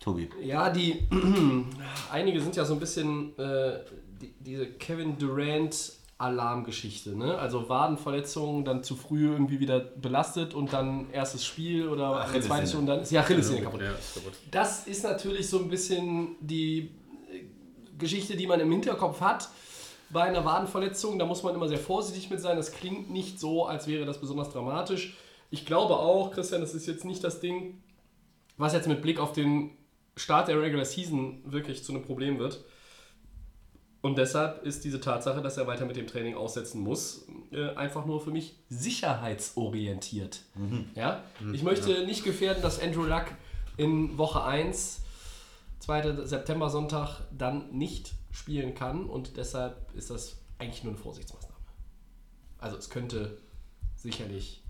Tobi. 0.00 0.30
Ja, 0.42 0.70
die 0.70 1.06
einige 2.10 2.40
sind 2.40 2.56
ja 2.56 2.64
so 2.64 2.72
ein 2.74 2.80
bisschen 2.80 3.38
äh, 3.38 3.80
die, 4.22 4.32
diese 4.40 4.66
Kevin 4.68 5.18
Durant 5.18 5.92
Alarmgeschichte, 6.18 7.14
ne? 7.16 7.36
Also 7.36 7.68
Wadenverletzungen, 7.68 8.64
dann 8.64 8.82
zu 8.82 8.96
früh 8.96 9.30
irgendwie 9.30 9.60
wieder 9.60 9.80
belastet 9.80 10.54
und 10.54 10.72
dann 10.72 11.10
erstes 11.10 11.44
Spiel 11.44 11.88
oder 11.88 12.26
zweites 12.40 12.74
und 12.74 12.86
dann 12.86 13.00
ist 13.00 13.12
ja 13.12 13.20
Achillessehne 13.20 13.62
kaputt. 13.62 13.82
Ja, 13.82 13.92
kaputt. 14.14 14.32
Das 14.50 14.86
ist 14.86 15.04
natürlich 15.04 15.48
so 15.48 15.58
ein 15.58 15.68
bisschen 15.68 16.36
die 16.40 16.90
äh, 17.30 17.44
Geschichte, 17.98 18.34
die 18.34 18.46
man 18.46 18.60
im 18.60 18.72
Hinterkopf 18.72 19.20
hat 19.20 19.50
bei 20.08 20.22
einer 20.22 20.44
Wadenverletzung. 20.44 21.18
Da 21.18 21.26
muss 21.26 21.42
man 21.42 21.54
immer 21.54 21.68
sehr 21.68 21.78
vorsichtig 21.78 22.30
mit 22.30 22.40
sein. 22.40 22.56
Das 22.56 22.72
klingt 22.72 23.10
nicht 23.10 23.38
so, 23.38 23.66
als 23.66 23.86
wäre 23.86 24.06
das 24.06 24.18
besonders 24.18 24.48
dramatisch. 24.48 25.18
Ich 25.50 25.66
glaube 25.66 25.96
auch, 25.98 26.30
Christian, 26.30 26.62
das 26.62 26.74
ist 26.74 26.86
jetzt 26.86 27.04
nicht 27.04 27.22
das 27.22 27.40
Ding, 27.40 27.82
was 28.56 28.72
jetzt 28.72 28.88
mit 28.88 29.02
Blick 29.02 29.20
auf 29.20 29.32
den 29.32 29.72
Start 30.16 30.48
der 30.48 30.62
Regular 30.62 30.86
Season 30.86 31.42
wirklich 31.44 31.84
zu 31.84 31.92
einem 31.92 32.02
Problem 32.02 32.38
wird. 32.38 32.64
Und 34.02 34.18
deshalb 34.18 34.64
ist 34.64 34.84
diese 34.84 35.00
Tatsache, 35.00 35.42
dass 35.42 35.56
er 35.56 35.66
weiter 35.66 35.84
mit 35.84 35.96
dem 35.96 36.06
Training 36.06 36.34
aussetzen 36.34 36.80
muss, 36.80 37.26
äh, 37.50 37.70
einfach 37.70 38.06
nur 38.06 38.20
für 38.20 38.30
mich 38.30 38.54
sicherheitsorientiert. 38.68 40.40
Ja? 40.94 41.24
Ich 41.52 41.62
möchte 41.62 42.04
nicht 42.04 42.22
gefährden, 42.22 42.62
dass 42.62 42.80
Andrew 42.80 43.04
Luck 43.04 43.26
in 43.76 44.16
Woche 44.16 44.44
1, 44.44 45.00
2. 45.80 46.24
September 46.26 46.70
Sonntag, 46.70 47.20
dann 47.36 47.70
nicht 47.72 48.12
spielen 48.30 48.74
kann 48.74 49.06
und 49.06 49.36
deshalb 49.36 49.92
ist 49.94 50.10
das 50.10 50.36
eigentlich 50.58 50.84
nur 50.84 50.92
eine 50.92 51.02
Vorsichtsmaßnahme. 51.02 51.56
Also 52.58 52.76
es 52.76 52.90
könnte 52.90 53.38
sicherlich 53.96 54.62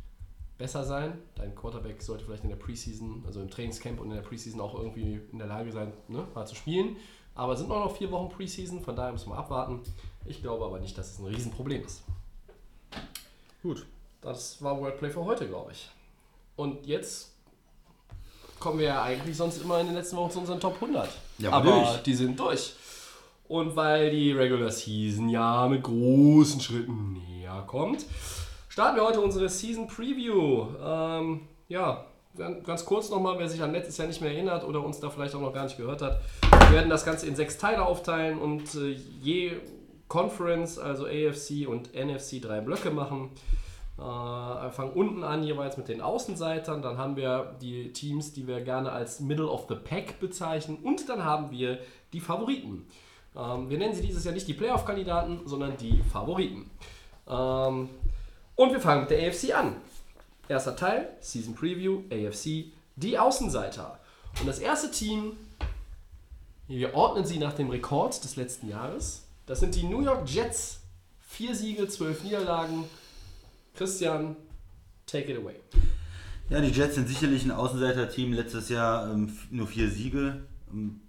besser 0.59 0.85
sein. 0.85 1.19
Dein 1.35 1.55
Quarterback 1.55 2.03
sollte 2.03 2.25
vielleicht 2.25 2.45
in 2.45 2.49
der 2.51 2.57
Preseason, 2.57 3.25
also 3.27 3.41
im 3.41 3.51
Trainingscamp 3.51 4.01
und 4.01 4.11
in 4.11 4.17
der 4.17 4.23
Preseason 4.23 4.61
auch 4.61 4.75
irgendwie 4.75 5.21
in 5.31 5.39
der 5.39 5.47
Lage 5.47 5.73
sein, 5.73 5.93
ne, 6.09 6.27
mal 6.35 6.47
zu 6.47 6.55
spielen. 6.55 6.97
Aber 7.37 7.53
es 7.53 7.61
sind 7.61 7.71
auch 7.71 7.85
noch 7.85 7.97
vier 7.97 8.11
Wochen 8.11 8.29
Preseason, 8.35 8.81
von 8.83 8.97
daher 8.97 9.13
müssen 9.13 9.31
wir 9.31 9.37
abwarten. 9.37 9.81
Ich 10.25 10.41
glaube 10.43 10.65
aber 10.65 10.79
nicht, 10.81 10.97
dass 10.99 11.13
es 11.13 11.19
ein 11.19 11.27
Riesenproblem 11.27 11.85
ist. 11.85 12.03
Gut. 13.63 13.87
Das 14.23 14.63
war 14.63 14.81
Wordplay 14.81 15.11
für 15.11 15.25
heute, 15.25 15.47
glaube 15.47 15.73
ich. 15.73 15.89
Und 16.57 16.87
jetzt 16.87 17.33
kommen 18.59 18.79
wir 18.79 18.87
ja 18.87 19.03
eigentlich 19.03 19.37
sonst 19.37 19.61
immer 19.63 19.79
in 19.81 19.87
den 19.87 19.95
letzten 19.95 20.17
Wochen 20.17 20.31
zu 20.31 20.39
unseren 20.41 20.59
Top 20.59 20.75
100. 20.77 21.09
Ja, 21.39 21.53
aber 21.53 21.71
durch. 21.71 22.03
die 22.03 22.15
sind 22.15 22.41
durch. 22.41 22.75
Und 23.49 23.77
weil 23.77 24.11
die 24.11 24.33
Regular 24.33 24.71
Season 24.71 25.29
ja 25.29 25.69
mit 25.69 25.83
großen 25.85 26.61
Schritten 26.61 27.13
näher 27.13 27.63
kommt, 27.67 28.05
starten 28.69 28.97
wir 28.97 29.05
heute 29.05 29.21
unsere 29.21 29.49
Season 29.49 29.87
Preview. 29.87 30.67
Ähm, 30.83 31.43
ja, 31.69 32.05
gan- 32.37 32.63
ganz 32.65 32.85
kurz 32.85 33.11
nochmal, 33.11 33.39
wer 33.39 33.49
sich 33.49 33.63
an 33.63 33.71
letztes 33.73 33.99
Jahr 33.99 34.09
nicht 34.09 34.21
mehr 34.21 34.33
erinnert 34.33 34.65
oder 34.65 34.83
uns 34.83 34.99
da 34.99 35.11
vielleicht 35.11 35.35
auch 35.37 35.41
noch 35.41 35.53
gar 35.53 35.65
nicht 35.65 35.77
gehört 35.77 36.03
hat. 36.03 36.21
Wir 36.67 36.73
werden 36.73 36.91
das 36.91 37.05
Ganze 37.05 37.27
in 37.29 37.37
sechs 37.37 37.59
Teile 37.59 37.87
aufteilen 37.87 38.39
und 38.39 38.75
äh, 38.75 38.91
je 39.23 39.53
Conference, 40.09 40.79
also 40.79 41.07
AFC 41.07 41.69
und 41.69 41.95
NFC, 41.95 42.43
drei 42.43 42.61
Blöcke 42.61 42.91
machen. 42.91 43.31
Äh, 43.99 44.03
wir 44.03 44.73
fangen 44.73 44.93
unten 44.93 45.23
an, 45.23 45.45
jeweils 45.45 45.77
mit 45.77 45.87
den 45.87 46.01
Außenseitern. 46.01 46.83
Dann 46.83 46.99
haben 46.99 47.17
wir 47.17 47.55
die 47.63 47.93
Teams, 47.93 48.33
die 48.33 48.49
wir 48.49 48.61
gerne 48.63 48.91
als 48.91 49.21
Middle 49.21 49.49
of 49.49 49.67
the 49.69 49.77
Pack 49.77 50.19
bezeichnen. 50.19 50.79
Und 50.83 51.09
dann 51.09 51.25
haben 51.25 51.53
wir 51.53 51.79
die 52.13 52.21
Favoriten. 52.21 52.87
Ähm, 53.37 53.71
wir 53.71 53.79
nennen 53.79 53.95
sie 53.95 54.03
dieses 54.03 54.25
Jahr 54.25 54.35
nicht 54.35 54.49
die 54.49 54.55
Playoff-Kandidaten, 54.55 55.43
sondern 55.45 55.77
die 55.77 56.03
Favoriten. 56.13 56.69
Ähm, 57.29 57.89
und 58.57 58.73
wir 58.73 58.81
fangen 58.81 59.03
mit 59.03 59.11
der 59.11 59.29
AFC 59.29 59.55
an. 59.55 59.77
Erster 60.49 60.75
Teil, 60.75 61.11
Season 61.21 61.55
Preview, 61.55 62.03
AFC, 62.11 62.73
die 62.97 63.17
Außenseiter. 63.17 64.01
Und 64.41 64.49
das 64.49 64.59
erste 64.59 64.91
Team, 64.91 65.37
wir 66.69 66.95
ordnen 66.95 67.25
sie 67.25 67.39
nach 67.39 67.53
dem 67.53 67.71
Rekord 67.71 68.23
des 68.25 68.37
letzten 68.37 68.69
Jahres. 68.69 69.25
Das 69.47 69.61
sind 69.61 69.75
die 69.75 69.85
New 69.85 70.01
York 70.01 70.29
Jets. 70.29 70.81
Vier 71.21 71.55
Siege, 71.55 71.87
zwölf 71.89 72.25
Niederlagen. 72.25 72.85
Christian, 73.75 74.37
take 75.07 75.33
it 75.33 75.39
away. 75.39 75.55
Ja, 76.49 76.61
die 76.61 76.71
Jets 76.71 76.95
sind 76.95 77.09
sicherlich 77.09 77.45
ein 77.45 77.51
Außenseiter-Team. 77.51 78.33
Letztes 78.33 78.69
Jahr 78.69 79.13
ähm, 79.13 79.37
nur 79.51 79.67
vier 79.67 79.91
Siege. 79.91 80.45
Ähm, 80.73 81.01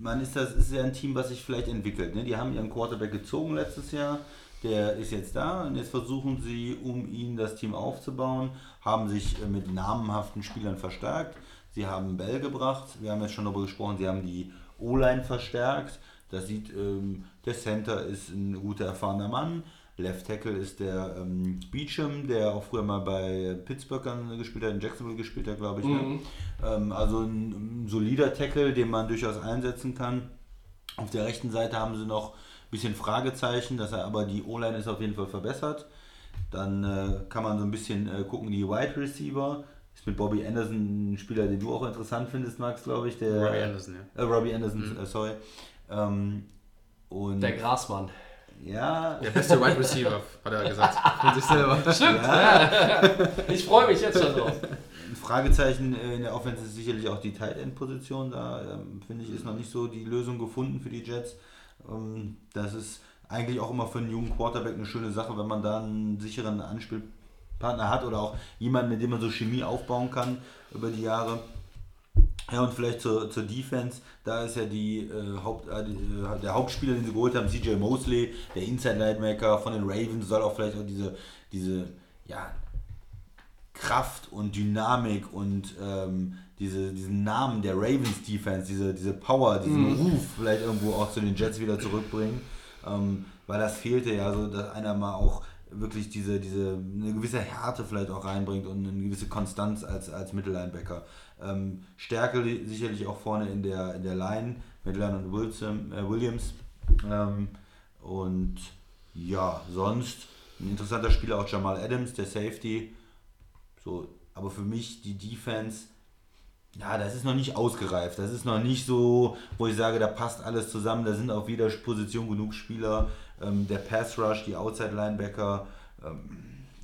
man 0.00 0.20
ist 0.20 0.34
das 0.36 0.54
ist 0.54 0.72
ja 0.72 0.82
ein 0.82 0.92
Team, 0.92 1.14
was 1.14 1.28
sich 1.28 1.42
vielleicht 1.42 1.68
entwickelt. 1.68 2.14
Ne? 2.14 2.24
Die 2.24 2.36
haben 2.36 2.54
ihren 2.54 2.70
Quarterback 2.70 3.12
gezogen 3.12 3.54
letztes 3.54 3.92
Jahr. 3.92 4.18
Der 4.62 4.94
ist 4.94 5.12
jetzt 5.12 5.36
da 5.36 5.64
und 5.66 5.76
jetzt 5.76 5.90
versuchen 5.90 6.40
sie, 6.42 6.78
um 6.82 7.06
ihn 7.12 7.36
das 7.36 7.56
Team 7.56 7.74
aufzubauen, 7.74 8.50
haben 8.80 9.08
sich 9.08 9.40
äh, 9.42 9.46
mit 9.46 9.72
namenhaften 9.72 10.42
Spielern 10.42 10.78
verstärkt. 10.78 11.36
Sie 11.72 11.86
haben 11.86 12.16
Bell 12.16 12.40
gebracht. 12.40 12.88
Wir 13.00 13.12
haben 13.12 13.20
jetzt 13.20 13.32
schon 13.32 13.44
darüber 13.44 13.62
gesprochen. 13.62 13.98
Sie 13.98 14.08
haben 14.08 14.24
die 14.24 14.52
O-Line 14.78 15.22
verstärkt. 15.22 15.98
Das 16.30 16.46
sieht, 16.46 16.70
ähm, 16.70 17.24
der 17.44 17.54
Center 17.54 18.04
ist 18.04 18.30
ein 18.30 18.54
guter, 18.54 18.86
erfahrener 18.86 19.28
Mann. 19.28 19.62
Left 19.96 20.26
Tackle 20.26 20.52
ist 20.52 20.80
der 20.80 21.14
ähm, 21.18 21.60
Beecham, 21.70 22.26
der 22.26 22.52
auch 22.52 22.64
früher 22.64 22.82
mal 22.82 22.98
bei 22.98 23.56
Pittsburgh 23.64 24.02
gespielt 24.36 24.64
hat, 24.64 24.72
in 24.72 24.80
Jacksonville 24.80 25.16
gespielt 25.16 25.46
hat, 25.46 25.58
glaube 25.58 25.82
ich. 25.82 25.86
Ne? 25.86 26.18
Ähm, 26.64 26.90
also 26.90 27.20
ein, 27.20 27.84
ein 27.84 27.88
solider 27.88 28.34
Tackle, 28.34 28.72
den 28.72 28.90
man 28.90 29.06
durchaus 29.06 29.40
einsetzen 29.40 29.94
kann. 29.94 30.30
Auf 30.96 31.10
der 31.10 31.24
rechten 31.24 31.50
Seite 31.50 31.78
haben 31.78 31.96
sie 31.96 32.06
noch 32.06 32.32
ein 32.32 32.70
bisschen 32.70 32.94
Fragezeichen, 32.96 33.76
dass 33.76 33.92
er 33.92 34.04
aber 34.04 34.24
die 34.24 34.42
O-Line 34.42 34.76
ist 34.76 34.88
auf 34.88 35.00
jeden 35.00 35.14
Fall 35.14 35.26
verbessert. 35.26 35.86
Dann 36.50 36.82
äh, 36.82 37.20
kann 37.28 37.44
man 37.44 37.58
so 37.58 37.64
ein 37.64 37.70
bisschen 37.70 38.08
äh, 38.08 38.24
gucken, 38.24 38.50
die 38.50 38.66
Wide 38.66 38.96
Receiver. 38.96 39.62
Mit 40.06 40.16
Bobby 40.16 40.46
Anderson 40.46 41.12
ein 41.12 41.18
Spieler, 41.18 41.46
den 41.46 41.58
du 41.58 41.74
auch 41.74 41.86
interessant 41.86 42.28
findest, 42.30 42.58
Max, 42.58 42.84
glaube 42.84 43.08
ich. 43.08 43.18
Der, 43.18 43.46
Robbie 43.46 43.62
Anderson, 43.62 43.94
ja. 43.94 44.22
Äh, 44.22 44.26
Robbie 44.26 44.54
Anderson, 44.54 44.96
äh, 45.02 45.06
sorry. 45.06 45.30
Ähm, 45.90 46.44
und 47.08 47.40
Der 47.40 47.52
Grasmann. 47.52 48.10
ja, 48.64 49.14
Der 49.22 49.30
beste 49.30 49.60
Wide 49.60 49.78
Receiver, 49.78 50.20
hat 50.44 50.52
er 50.52 50.68
gesagt. 50.68 50.98
Von 51.20 51.34
sich 51.34 51.44
selber. 51.44 51.78
Ich 53.48 53.64
freue 53.64 53.86
mich 53.88 54.00
jetzt 54.00 54.22
schon 54.22 54.32
drauf. 54.34 54.52
Ein 54.62 55.16
Fragezeichen 55.16 55.94
äh, 55.94 56.14
in 56.16 56.22
der 56.22 56.34
Offense 56.34 56.64
ist 56.64 56.74
sicherlich 56.74 57.08
auch 57.08 57.20
die 57.20 57.32
Tight 57.32 57.58
End 57.58 57.74
Position. 57.74 58.30
Da 58.30 58.60
ähm, 58.74 59.00
finde 59.06 59.24
ich 59.24 59.34
ist 59.34 59.44
noch 59.44 59.54
nicht 59.54 59.70
so 59.70 59.86
die 59.86 60.04
Lösung 60.04 60.38
gefunden 60.38 60.80
für 60.80 60.88
die 60.88 61.02
Jets. 61.02 61.36
Ähm, 61.88 62.36
das 62.52 62.74
ist 62.74 63.00
eigentlich 63.28 63.60
auch 63.60 63.70
immer 63.70 63.86
für 63.86 63.98
einen 63.98 64.10
jungen 64.10 64.36
Quarterback 64.36 64.74
eine 64.74 64.86
schöne 64.86 65.10
Sache, 65.10 65.36
wenn 65.38 65.46
man 65.46 65.62
da 65.62 65.82
einen 65.82 66.18
sicheren 66.20 66.60
Anspielpartner 67.54 67.90
hat 67.90 68.04
oder 68.04 68.20
auch 68.20 68.36
jemanden, 68.58 68.90
mit 68.90 69.02
dem 69.02 69.10
man 69.10 69.20
so 69.20 69.30
Chemie 69.30 69.62
aufbauen 69.62 70.10
kann 70.10 70.38
über 70.72 70.90
die 70.90 71.02
Jahre. 71.02 71.40
Ja, 72.52 72.60
und 72.60 72.74
vielleicht 72.74 73.00
zur, 73.00 73.30
zur 73.30 73.44
Defense, 73.44 74.02
da 74.22 74.44
ist 74.44 74.56
ja 74.56 74.66
die, 74.66 75.08
äh, 75.08 75.42
Haupt, 75.42 75.66
äh, 75.68 75.80
äh, 75.80 76.40
der 76.42 76.54
Hauptspieler, 76.54 76.94
den 76.94 77.06
sie 77.06 77.12
geholt 77.12 77.34
haben, 77.34 77.48
CJ 77.48 77.76
Mosley, 77.76 78.34
der 78.54 78.62
Inside 78.62 78.98
Lightmaker 78.98 79.58
von 79.58 79.72
den 79.72 79.84
Ravens, 79.84 80.28
soll 80.28 80.42
auch 80.42 80.54
vielleicht 80.54 80.76
auch 80.76 80.86
diese, 80.86 81.16
diese 81.52 81.88
ja, 82.26 82.50
Kraft 83.72 84.30
und 84.30 84.54
Dynamik 84.54 85.32
und 85.32 85.74
ähm, 85.82 86.34
diese, 86.58 86.92
diesen 86.92 87.24
Namen 87.24 87.62
der 87.62 87.76
Ravens 87.76 88.22
Defense, 88.28 88.66
diese, 88.68 88.92
diese 88.92 89.14
Power, 89.14 89.58
diesen 89.58 89.94
Ruf 89.94 90.22
vielleicht 90.38 90.62
irgendwo 90.62 90.92
auch 90.92 91.10
zu 91.12 91.20
den 91.20 91.34
Jets 91.34 91.58
wieder 91.58 91.80
zurückbringen. 91.80 92.42
Ähm, 92.86 93.24
weil 93.46 93.58
das 93.58 93.76
fehlte 93.76 94.14
ja 94.14 94.32
so, 94.32 94.46
dass 94.46 94.70
einer 94.72 94.94
mal 94.94 95.14
auch 95.14 95.42
wirklich 95.80 96.10
diese, 96.10 96.40
diese 96.40 96.74
eine 96.74 97.12
gewisse 97.14 97.38
Härte 97.38 97.84
vielleicht 97.84 98.10
auch 98.10 98.24
reinbringt 98.24 98.66
und 98.66 98.86
eine 98.86 99.02
gewisse 99.02 99.28
Konstanz 99.28 99.84
als, 99.84 100.10
als 100.10 100.32
Mittellinebacker. 100.32 101.04
Ähm, 101.42 101.84
Stärke 101.96 102.40
li- 102.40 102.64
sicherlich 102.66 103.06
auch 103.06 103.18
vorne 103.18 103.48
in 103.48 103.62
der, 103.62 103.94
in 103.94 104.02
der 104.02 104.14
Line 104.14 104.56
mit 104.84 104.96
Leonard 104.96 105.26
äh, 105.26 106.08
Williams. 106.08 106.54
Ähm, 107.10 107.48
und 108.02 108.56
ja, 109.14 109.60
sonst 109.72 110.28
ein 110.60 110.70
interessanter 110.70 111.10
Spieler 111.10 111.38
auch 111.38 111.48
Jamal 111.48 111.76
Adams, 111.76 112.14
der 112.14 112.26
Safety. 112.26 112.94
So, 113.82 114.08
aber 114.34 114.50
für 114.50 114.62
mich 114.62 115.02
die 115.02 115.14
Defense, 115.14 115.86
ja, 116.78 116.98
das 116.98 117.14
ist 117.14 117.24
noch 117.24 117.34
nicht 117.34 117.56
ausgereift. 117.56 118.18
Das 118.18 118.32
ist 118.32 118.44
noch 118.44 118.62
nicht 118.62 118.86
so, 118.86 119.36
wo 119.58 119.66
ich 119.66 119.76
sage, 119.76 119.98
da 119.98 120.08
passt 120.08 120.42
alles 120.42 120.70
zusammen. 120.70 121.04
Da 121.04 121.14
sind 121.14 121.30
auf 121.30 121.48
jeder 121.48 121.68
Position 121.68 122.28
genug 122.28 122.54
Spieler. 122.54 123.10
Ähm, 123.42 123.66
der 123.68 123.78
Pass 123.78 124.18
Rush, 124.18 124.44
die 124.44 124.56
Outside 124.56 124.94
Linebacker. 124.94 125.66
Ähm, 126.04 126.40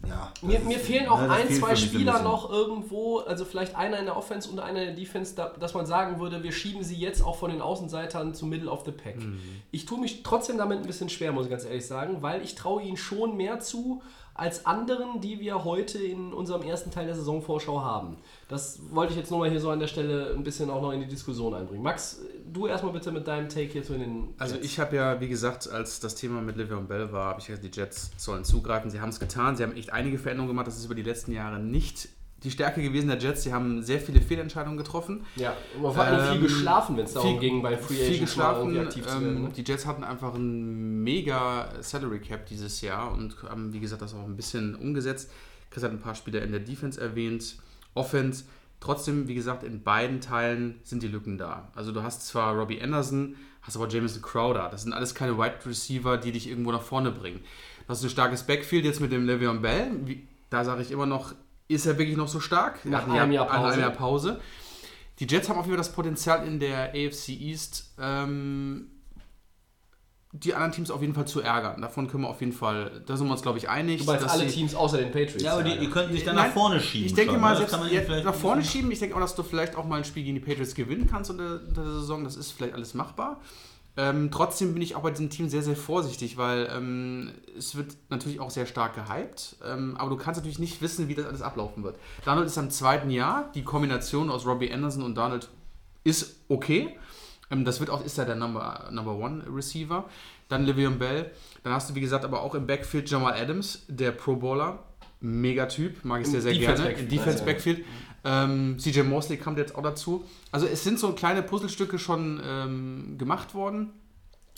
ja, 0.09 0.33
Mir, 0.41 0.59
ist- 0.59 0.67
mir 0.67 0.79
fehlen 0.79 1.09
auch 1.09 1.21
ne, 1.21 1.29
das 1.29 1.37
ein, 1.37 1.47
fehlt 1.49 1.61
zwei 1.61 1.69
ein 1.71 1.77
Spieler 1.77 2.23
noch 2.23 2.49
irgendwo, 2.51 3.19
also 3.19 3.45
vielleicht 3.45 3.77
einer 3.77 3.99
in 3.99 4.07
der 4.07 4.17
Offense 4.17 4.49
und 4.49 4.59
einer 4.59 4.81
in 4.81 4.87
der 4.87 4.95
Defense, 4.95 5.35
da, 5.35 5.49
dass 5.61 5.75
man 5.75 5.85
sagen 5.85 6.19
würde, 6.19 6.43
wir 6.43 6.53
schieben 6.53 6.83
sie 6.83 6.97
jetzt 6.97 7.23
auch 7.23 7.37
von 7.37 7.51
den 7.51 7.61
Außenseitern 7.61 8.33
zu 8.35 8.47
Middle 8.47 8.71
of 8.71 8.85
the 8.87 8.93
Pack. 8.93 9.17
Ich 9.71 9.85
tue 9.85 10.01
mich 10.01 10.23
trotzdem 10.23 10.57
damit 10.57 10.79
ein 10.81 10.87
bisschen 10.87 11.11
schwer, 11.11 11.33
muss 11.33 11.45
ich 11.45 11.51
ganz 11.51 11.67
ehrlich 11.67 11.87
sagen, 11.87 12.23
weil 12.23 12.41
ich 12.43 12.55
traue 12.55 12.83
ihnen 12.83 12.97
schon 12.97 13.37
mehr 13.37 13.61
zu 13.61 14.03
als 14.35 14.65
anderen, 14.67 15.21
die 15.21 15.41
wir 15.41 15.65
heute 15.65 15.99
in 15.99 16.33
unserem 16.33 16.63
ersten 16.63 16.91
Teil 16.91 17.07
der 17.07 17.15
Saisonvorschau 17.15 17.83
haben. 17.83 18.17
Das 18.49 18.81
wollte 18.91 19.13
ich 19.13 19.19
jetzt 19.19 19.31
nur 19.31 19.41
mal 19.41 19.51
hier 19.51 19.61
so 19.61 19.71
an 19.71 19.81
der 19.81 19.87
Stelle 19.87 20.33
ein 20.35 20.43
bisschen 20.45 20.71
auch 20.71 20.81
noch 20.81 20.93
in 20.93 21.01
die 21.01 21.07
Diskussion 21.09 21.53
einbringen. 21.55 21.83
Max, 21.83 22.21
du 22.53 22.67
erstmal 22.67 22.93
bitte 22.93 23.13
mit 23.13 23.27
deinem 23.27 23.49
Take 23.49 23.67
hier 23.69 23.83
zu 23.83 23.93
den 23.99 24.35
Also 24.39 24.55
Jets. 24.55 24.67
ich 24.67 24.81
habe 24.81 24.97
ja, 24.97 25.21
wie 25.21 25.29
gesagt, 25.29 25.71
als 25.71 26.01
das 26.01 26.15
Thema 26.15 26.41
mit 26.41 26.57
Le'Veon 26.57 26.87
Bell 26.87 27.13
war, 27.13 27.27
habe 27.31 27.41
ich 27.41 27.47
gesagt, 27.47 27.65
die 27.65 27.71
Jets 27.79 28.11
sollen 28.17 28.45
zugreifen. 28.45 28.91
Sie 28.91 29.01
haben 29.01 29.11
es 29.11 29.21
getan. 29.21 29.57
Sie 29.57 29.63
haben 29.63 29.77
echt 29.77 29.93
einige 29.93 30.19
Veränderungen 30.19 30.51
gemacht. 30.53 30.67
Das 30.67 30.77
ist 30.79 30.85
über 30.87 30.95
die 30.95 31.03
letzten 31.03 31.33
Jahre 31.33 31.59
nicht 31.59 32.09
die 32.43 32.51
Stärke 32.51 32.83
gewesen 32.83 33.09
der 33.09 33.19
Jets. 33.19 33.43
Sie 33.43 33.53
haben 33.53 33.83
sehr 33.83 34.01
viele 34.01 34.21
Fehlentscheidungen 34.21 34.79
getroffen. 34.79 35.25
Ja, 35.37 35.55
aber 35.79 35.93
vor 35.93 36.03
allem 36.05 36.27
viel 36.27 36.37
Ähm, 36.37 36.43
geschlafen, 36.43 36.97
wenn 36.97 37.05
es 37.05 37.13
darum 37.13 37.39
viel- 37.39 37.41
ging, 37.41 37.63
bei 37.63 37.77
Free 37.77 37.95
viel 37.95 38.15
Agents 38.17 38.37
mal 38.37 38.53
geschlafen. 38.55 38.79
aktiv 38.79 39.07
zu 39.07 39.13
werden. 39.21 39.37
Ähm, 39.37 39.43
Ne? 39.45 39.49
Die 39.57 39.63
Jets 39.63 39.87
hatten 39.87 40.05
einfach 40.05 40.35
ein 40.35 41.03
mega 41.03 41.69
Salary 41.81 42.21
Cap 42.21 42.47
dieses 42.47 42.81
Jahr 42.81 43.13
und 43.13 43.37
haben, 43.43 43.73
wie 43.73 43.81
gesagt, 43.81 44.03
das 44.03 44.15
auch 44.15 44.25
ein 44.25 44.37
bisschen 44.37 44.75
umgesetzt. 44.75 45.31
Chris 45.71 45.83
hat 45.85 45.91
ein 45.93 46.01
paar 46.01 46.15
Spieler 46.15 46.43
in 46.43 46.51
der 46.51 46.61
Defense 46.61 47.01
erwähnt. 47.01 47.57
Offense. 47.95 48.45
Trotzdem, 48.81 49.29
wie 49.29 49.35
gesagt, 49.35 49.63
in 49.63 49.83
beiden 49.83 50.21
Teilen 50.23 50.81
sind 50.85 51.03
die 51.03 51.09
Lücken 51.09 51.37
da. 51.37 51.71
Also 51.75 51.93
du 51.93 52.03
hast 52.03 52.27
zwar 52.27 52.55
Robbie 52.55 52.81
Anderson, 52.81 53.37
hast 53.61 53.77
aber 53.77 53.87
Jameson 53.89 54.23
Crowder. 54.23 54.69
Das 54.71 54.83
sind 54.85 54.95
alles 54.95 55.15
keine 55.15 55.37
Wide 55.37 55.59
Receiver, 55.67 56.17
die 56.17 56.33
dich 56.33 56.49
irgendwo 56.49 56.73
nach 56.73 56.81
vorne 56.83 57.11
bringen. 57.11 57.41
Du 57.87 57.89
hast 57.89 58.03
ein 58.03 58.09
starkes 58.09 58.45
Backfield 58.45 58.85
jetzt 58.87 59.01
mit 59.01 59.13
dem 59.13 59.27
Le'Veon 59.27 59.61
Bell. 59.61 59.91
Wie, 60.07 60.27
da 60.49 60.65
sage 60.65 60.81
ich 60.81 60.91
immer 60.93 61.05
noch, 61.07 61.35
ist 61.71 61.87
er 61.87 61.99
wirklich 61.99 62.17
noch 62.17 62.29
so 62.29 62.41
stark? 62.41 62.85
Nach 62.85 63.07
Nach 63.07 63.15
einem 63.15 63.33
Jahr 63.33 63.47
Nach 63.47 63.55
Pause. 63.57 63.73
einem 63.73 63.81
Jahr 63.83 63.91
Pause. 63.91 64.41
Die 65.19 65.27
Jets 65.27 65.49
haben 65.49 65.59
auf 65.59 65.67
jeden 65.67 65.77
Fall 65.77 65.85
das 65.85 65.93
Potenzial 65.93 66.47
in 66.47 66.59
der 66.61 66.91
AFC 66.95 67.29
East, 67.31 67.93
ähm, 68.01 68.87
die 70.33 70.55
anderen 70.55 70.73
Teams 70.73 70.91
auf 70.93 71.01
jeden 71.01 71.13
Fall 71.13 71.27
zu 71.27 71.41
ärgern. 71.41 71.83
Davon 71.83 72.07
können 72.09 72.23
wir 72.23 72.29
auf 72.31 72.41
jeden 72.41 72.53
Fall, 72.53 73.03
da 73.05 73.17
sind 73.17 73.27
wir 73.27 73.33
uns, 73.33 73.43
glaube 73.43 73.59
ich, 73.59 73.69
einig. 73.69 74.05
Du 74.07 74.11
alle 74.13 74.49
sie- 74.49 74.55
Teams 74.55 74.75
außer 74.77 74.99
den 74.99 75.11
Patriots. 75.11 75.43
Ja, 75.43 75.55
aber 75.55 75.65
die, 75.65 75.77
die 75.79 75.91
könnten 75.91 76.13
sich 76.13 76.25
dann 76.25 76.37
Nein, 76.37 76.47
nach 76.47 76.55
vorne 76.55 76.81
schieben. 76.81 77.07
Ich 77.07 77.15
denke 77.15 77.33
schon, 77.33 77.41
mal, 77.41 77.51
ne? 77.59 77.67
Selbst 77.67 77.75
vielleicht- 78.07 78.25
nach 78.25 78.35
vorne 78.35 78.65
schieben. 78.65 78.91
Ich 78.93 79.01
denke 79.01 79.17
auch, 79.17 79.21
dass 79.21 79.35
du 79.35 79.43
vielleicht 79.43 79.75
auch 79.75 79.85
mal 79.85 79.97
ein 79.97 80.05
Spiel 80.05 80.23
gegen 80.23 80.37
die 80.37 80.41
Patriots 80.41 80.75
gewinnen 80.75 81.09
kannst 81.11 81.31
unter, 81.31 81.61
unter 81.67 81.83
der 81.83 81.93
Saison. 81.95 82.23
Das 82.25 82.37
ist 82.37 82.53
vielleicht 82.53 82.75
alles 82.75 82.95
machbar. 82.95 83.41
Ähm, 83.97 84.31
trotzdem 84.31 84.73
bin 84.73 84.83
ich 84.83 84.95
auch 84.95 85.03
bei 85.03 85.11
diesem 85.11 85.31
Team 85.31 85.49
sehr, 85.49 85.63
sehr 85.63 85.77
vorsichtig, 85.77 86.37
weil 86.37 86.71
ähm, 86.75 87.33
es 87.59 87.75
wird 87.75 87.97
natürlich 88.09 88.41
auch 88.41 88.51
sehr 88.51 88.67
stark 88.67 88.95
gehypt, 88.95 89.57
ähm, 89.67 89.97
aber 89.99 90.11
du 90.11 90.17
kannst 90.17 90.39
natürlich 90.41 90.61
nicht 90.61 90.81
wissen, 90.81 91.09
wie 91.09 91.15
das 91.15 91.27
alles 91.27 91.43
ablaufen 91.43 91.83
wird. 91.83 91.97
Donald 92.25 92.47
ist 92.47 92.57
am 92.57 92.71
zweiten 92.71 93.11
Jahr, 93.11 93.51
die 93.55 93.65
Kombination 93.65 94.31
aus 94.31 94.47
Robbie 94.47 94.73
Anderson 94.73 95.03
und 95.03 95.17
Donald 95.17 95.49
ist 96.05 96.37
okay, 96.49 96.97
Ähm, 97.51 97.65
das 97.65 97.81
wird 97.81 97.91
auch, 97.91 98.05
ist 98.05 98.17
ja 98.17 98.25
der 98.25 98.37
Number, 98.37 98.89
Number 98.93 99.17
One 99.17 99.45
Receiver. 99.53 100.05
Dann 100.49 100.65
Livion 100.65 100.99
Bell. 100.99 101.31
Dann 101.63 101.73
hast 101.73 101.91
du, 101.91 101.95
wie 101.95 102.01
gesagt, 102.01 102.25
aber 102.25 102.43
auch 102.43 102.55
im 102.55 102.67
Backfield 102.67 103.11
Jamal 103.11 103.35
Adams, 103.35 103.85
der 103.89 104.13
Pro 104.13 104.37
Bowler. 104.37 104.85
Mega 105.21 105.67
Typ, 105.67 106.03
mag 106.05 106.23
ich 106.23 106.29
sehr, 106.29 106.41
sehr 106.41 106.53
Defense 106.53 106.83
gerne. 106.83 106.97
Backfield, 106.97 107.13
Defense 107.13 107.45
also. 107.45 107.45
Ähm, 108.25 108.77
CJ 108.79 109.03
Mosley 109.03 109.39
kommt 109.39 109.59
jetzt 109.59 109.75
auch 109.75 109.83
dazu. 109.83 110.25
Also 110.53 110.67
es 110.67 110.85
sind 110.85 110.99
so 110.99 111.13
kleine 111.13 111.43
Puzzlestücke 111.43 111.99
schon 111.99 112.41
ähm, 112.45 113.17
gemacht 113.19 113.55
worden. 113.55 113.93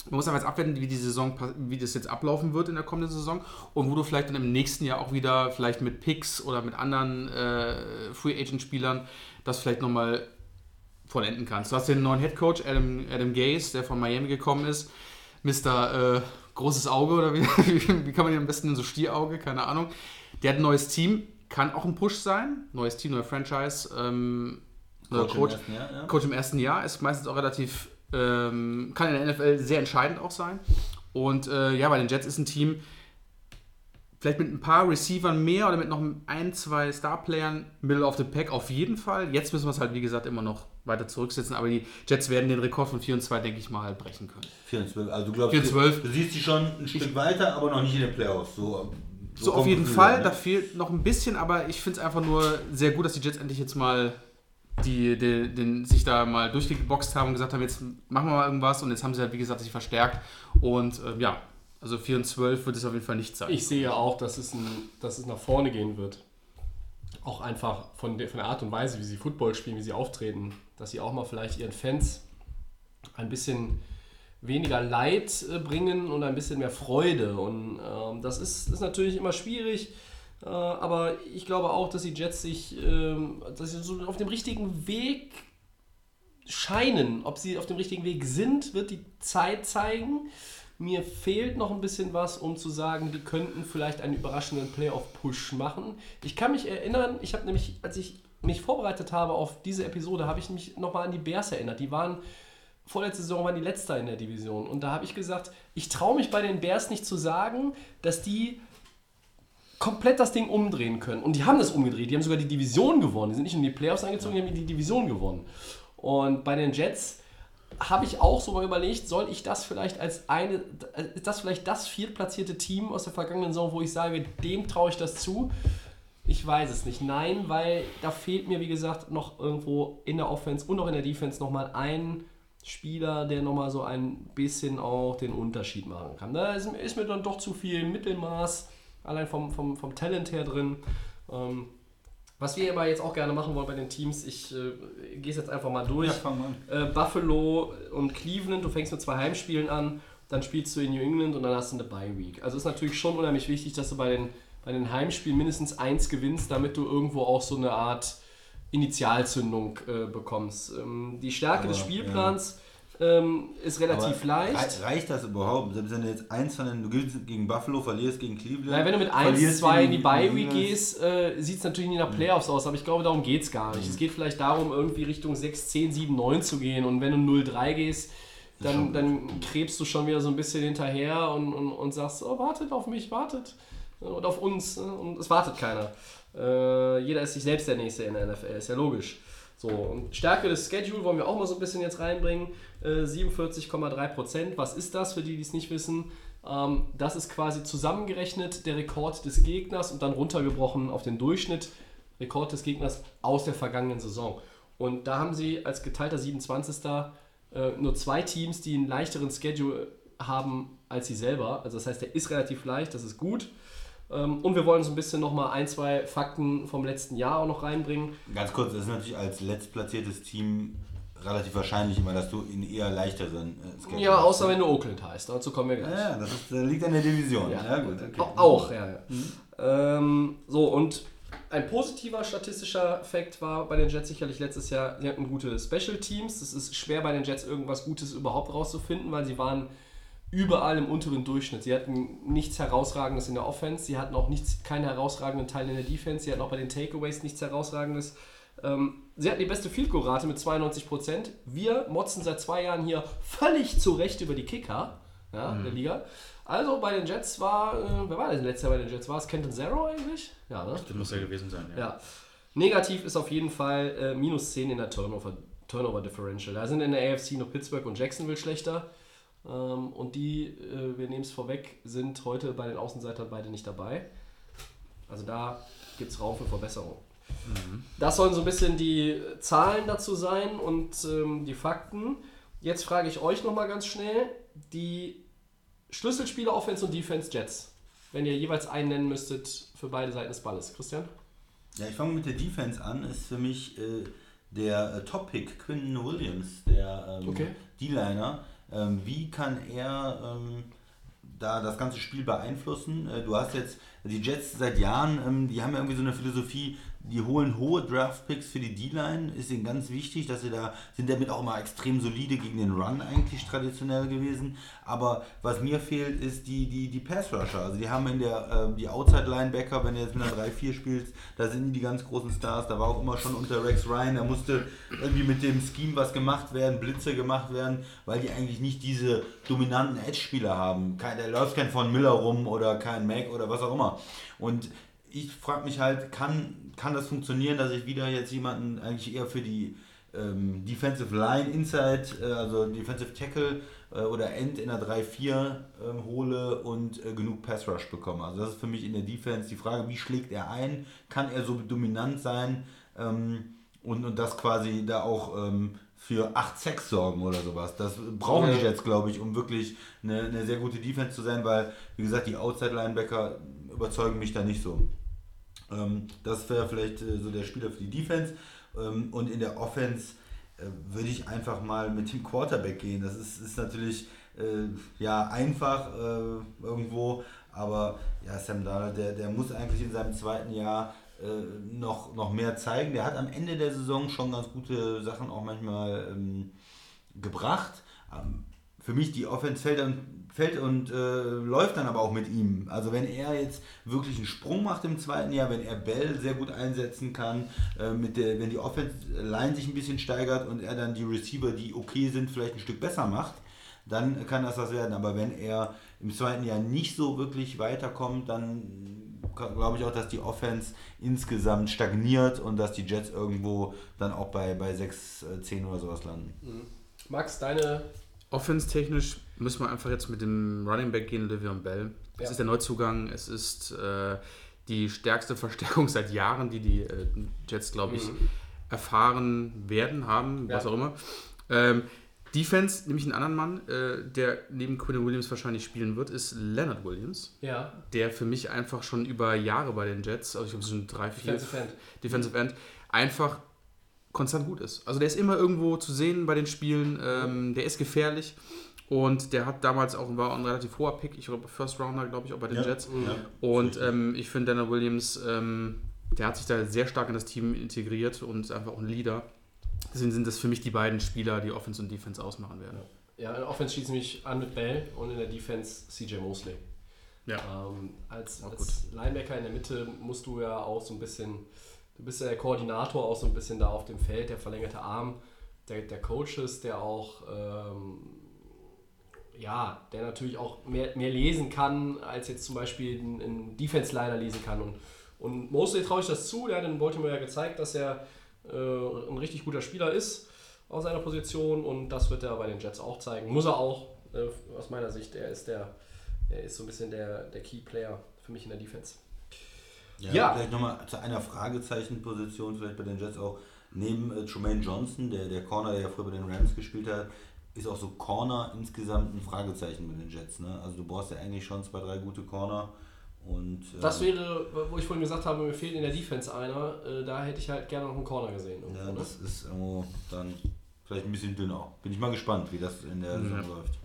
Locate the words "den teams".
143.75-144.25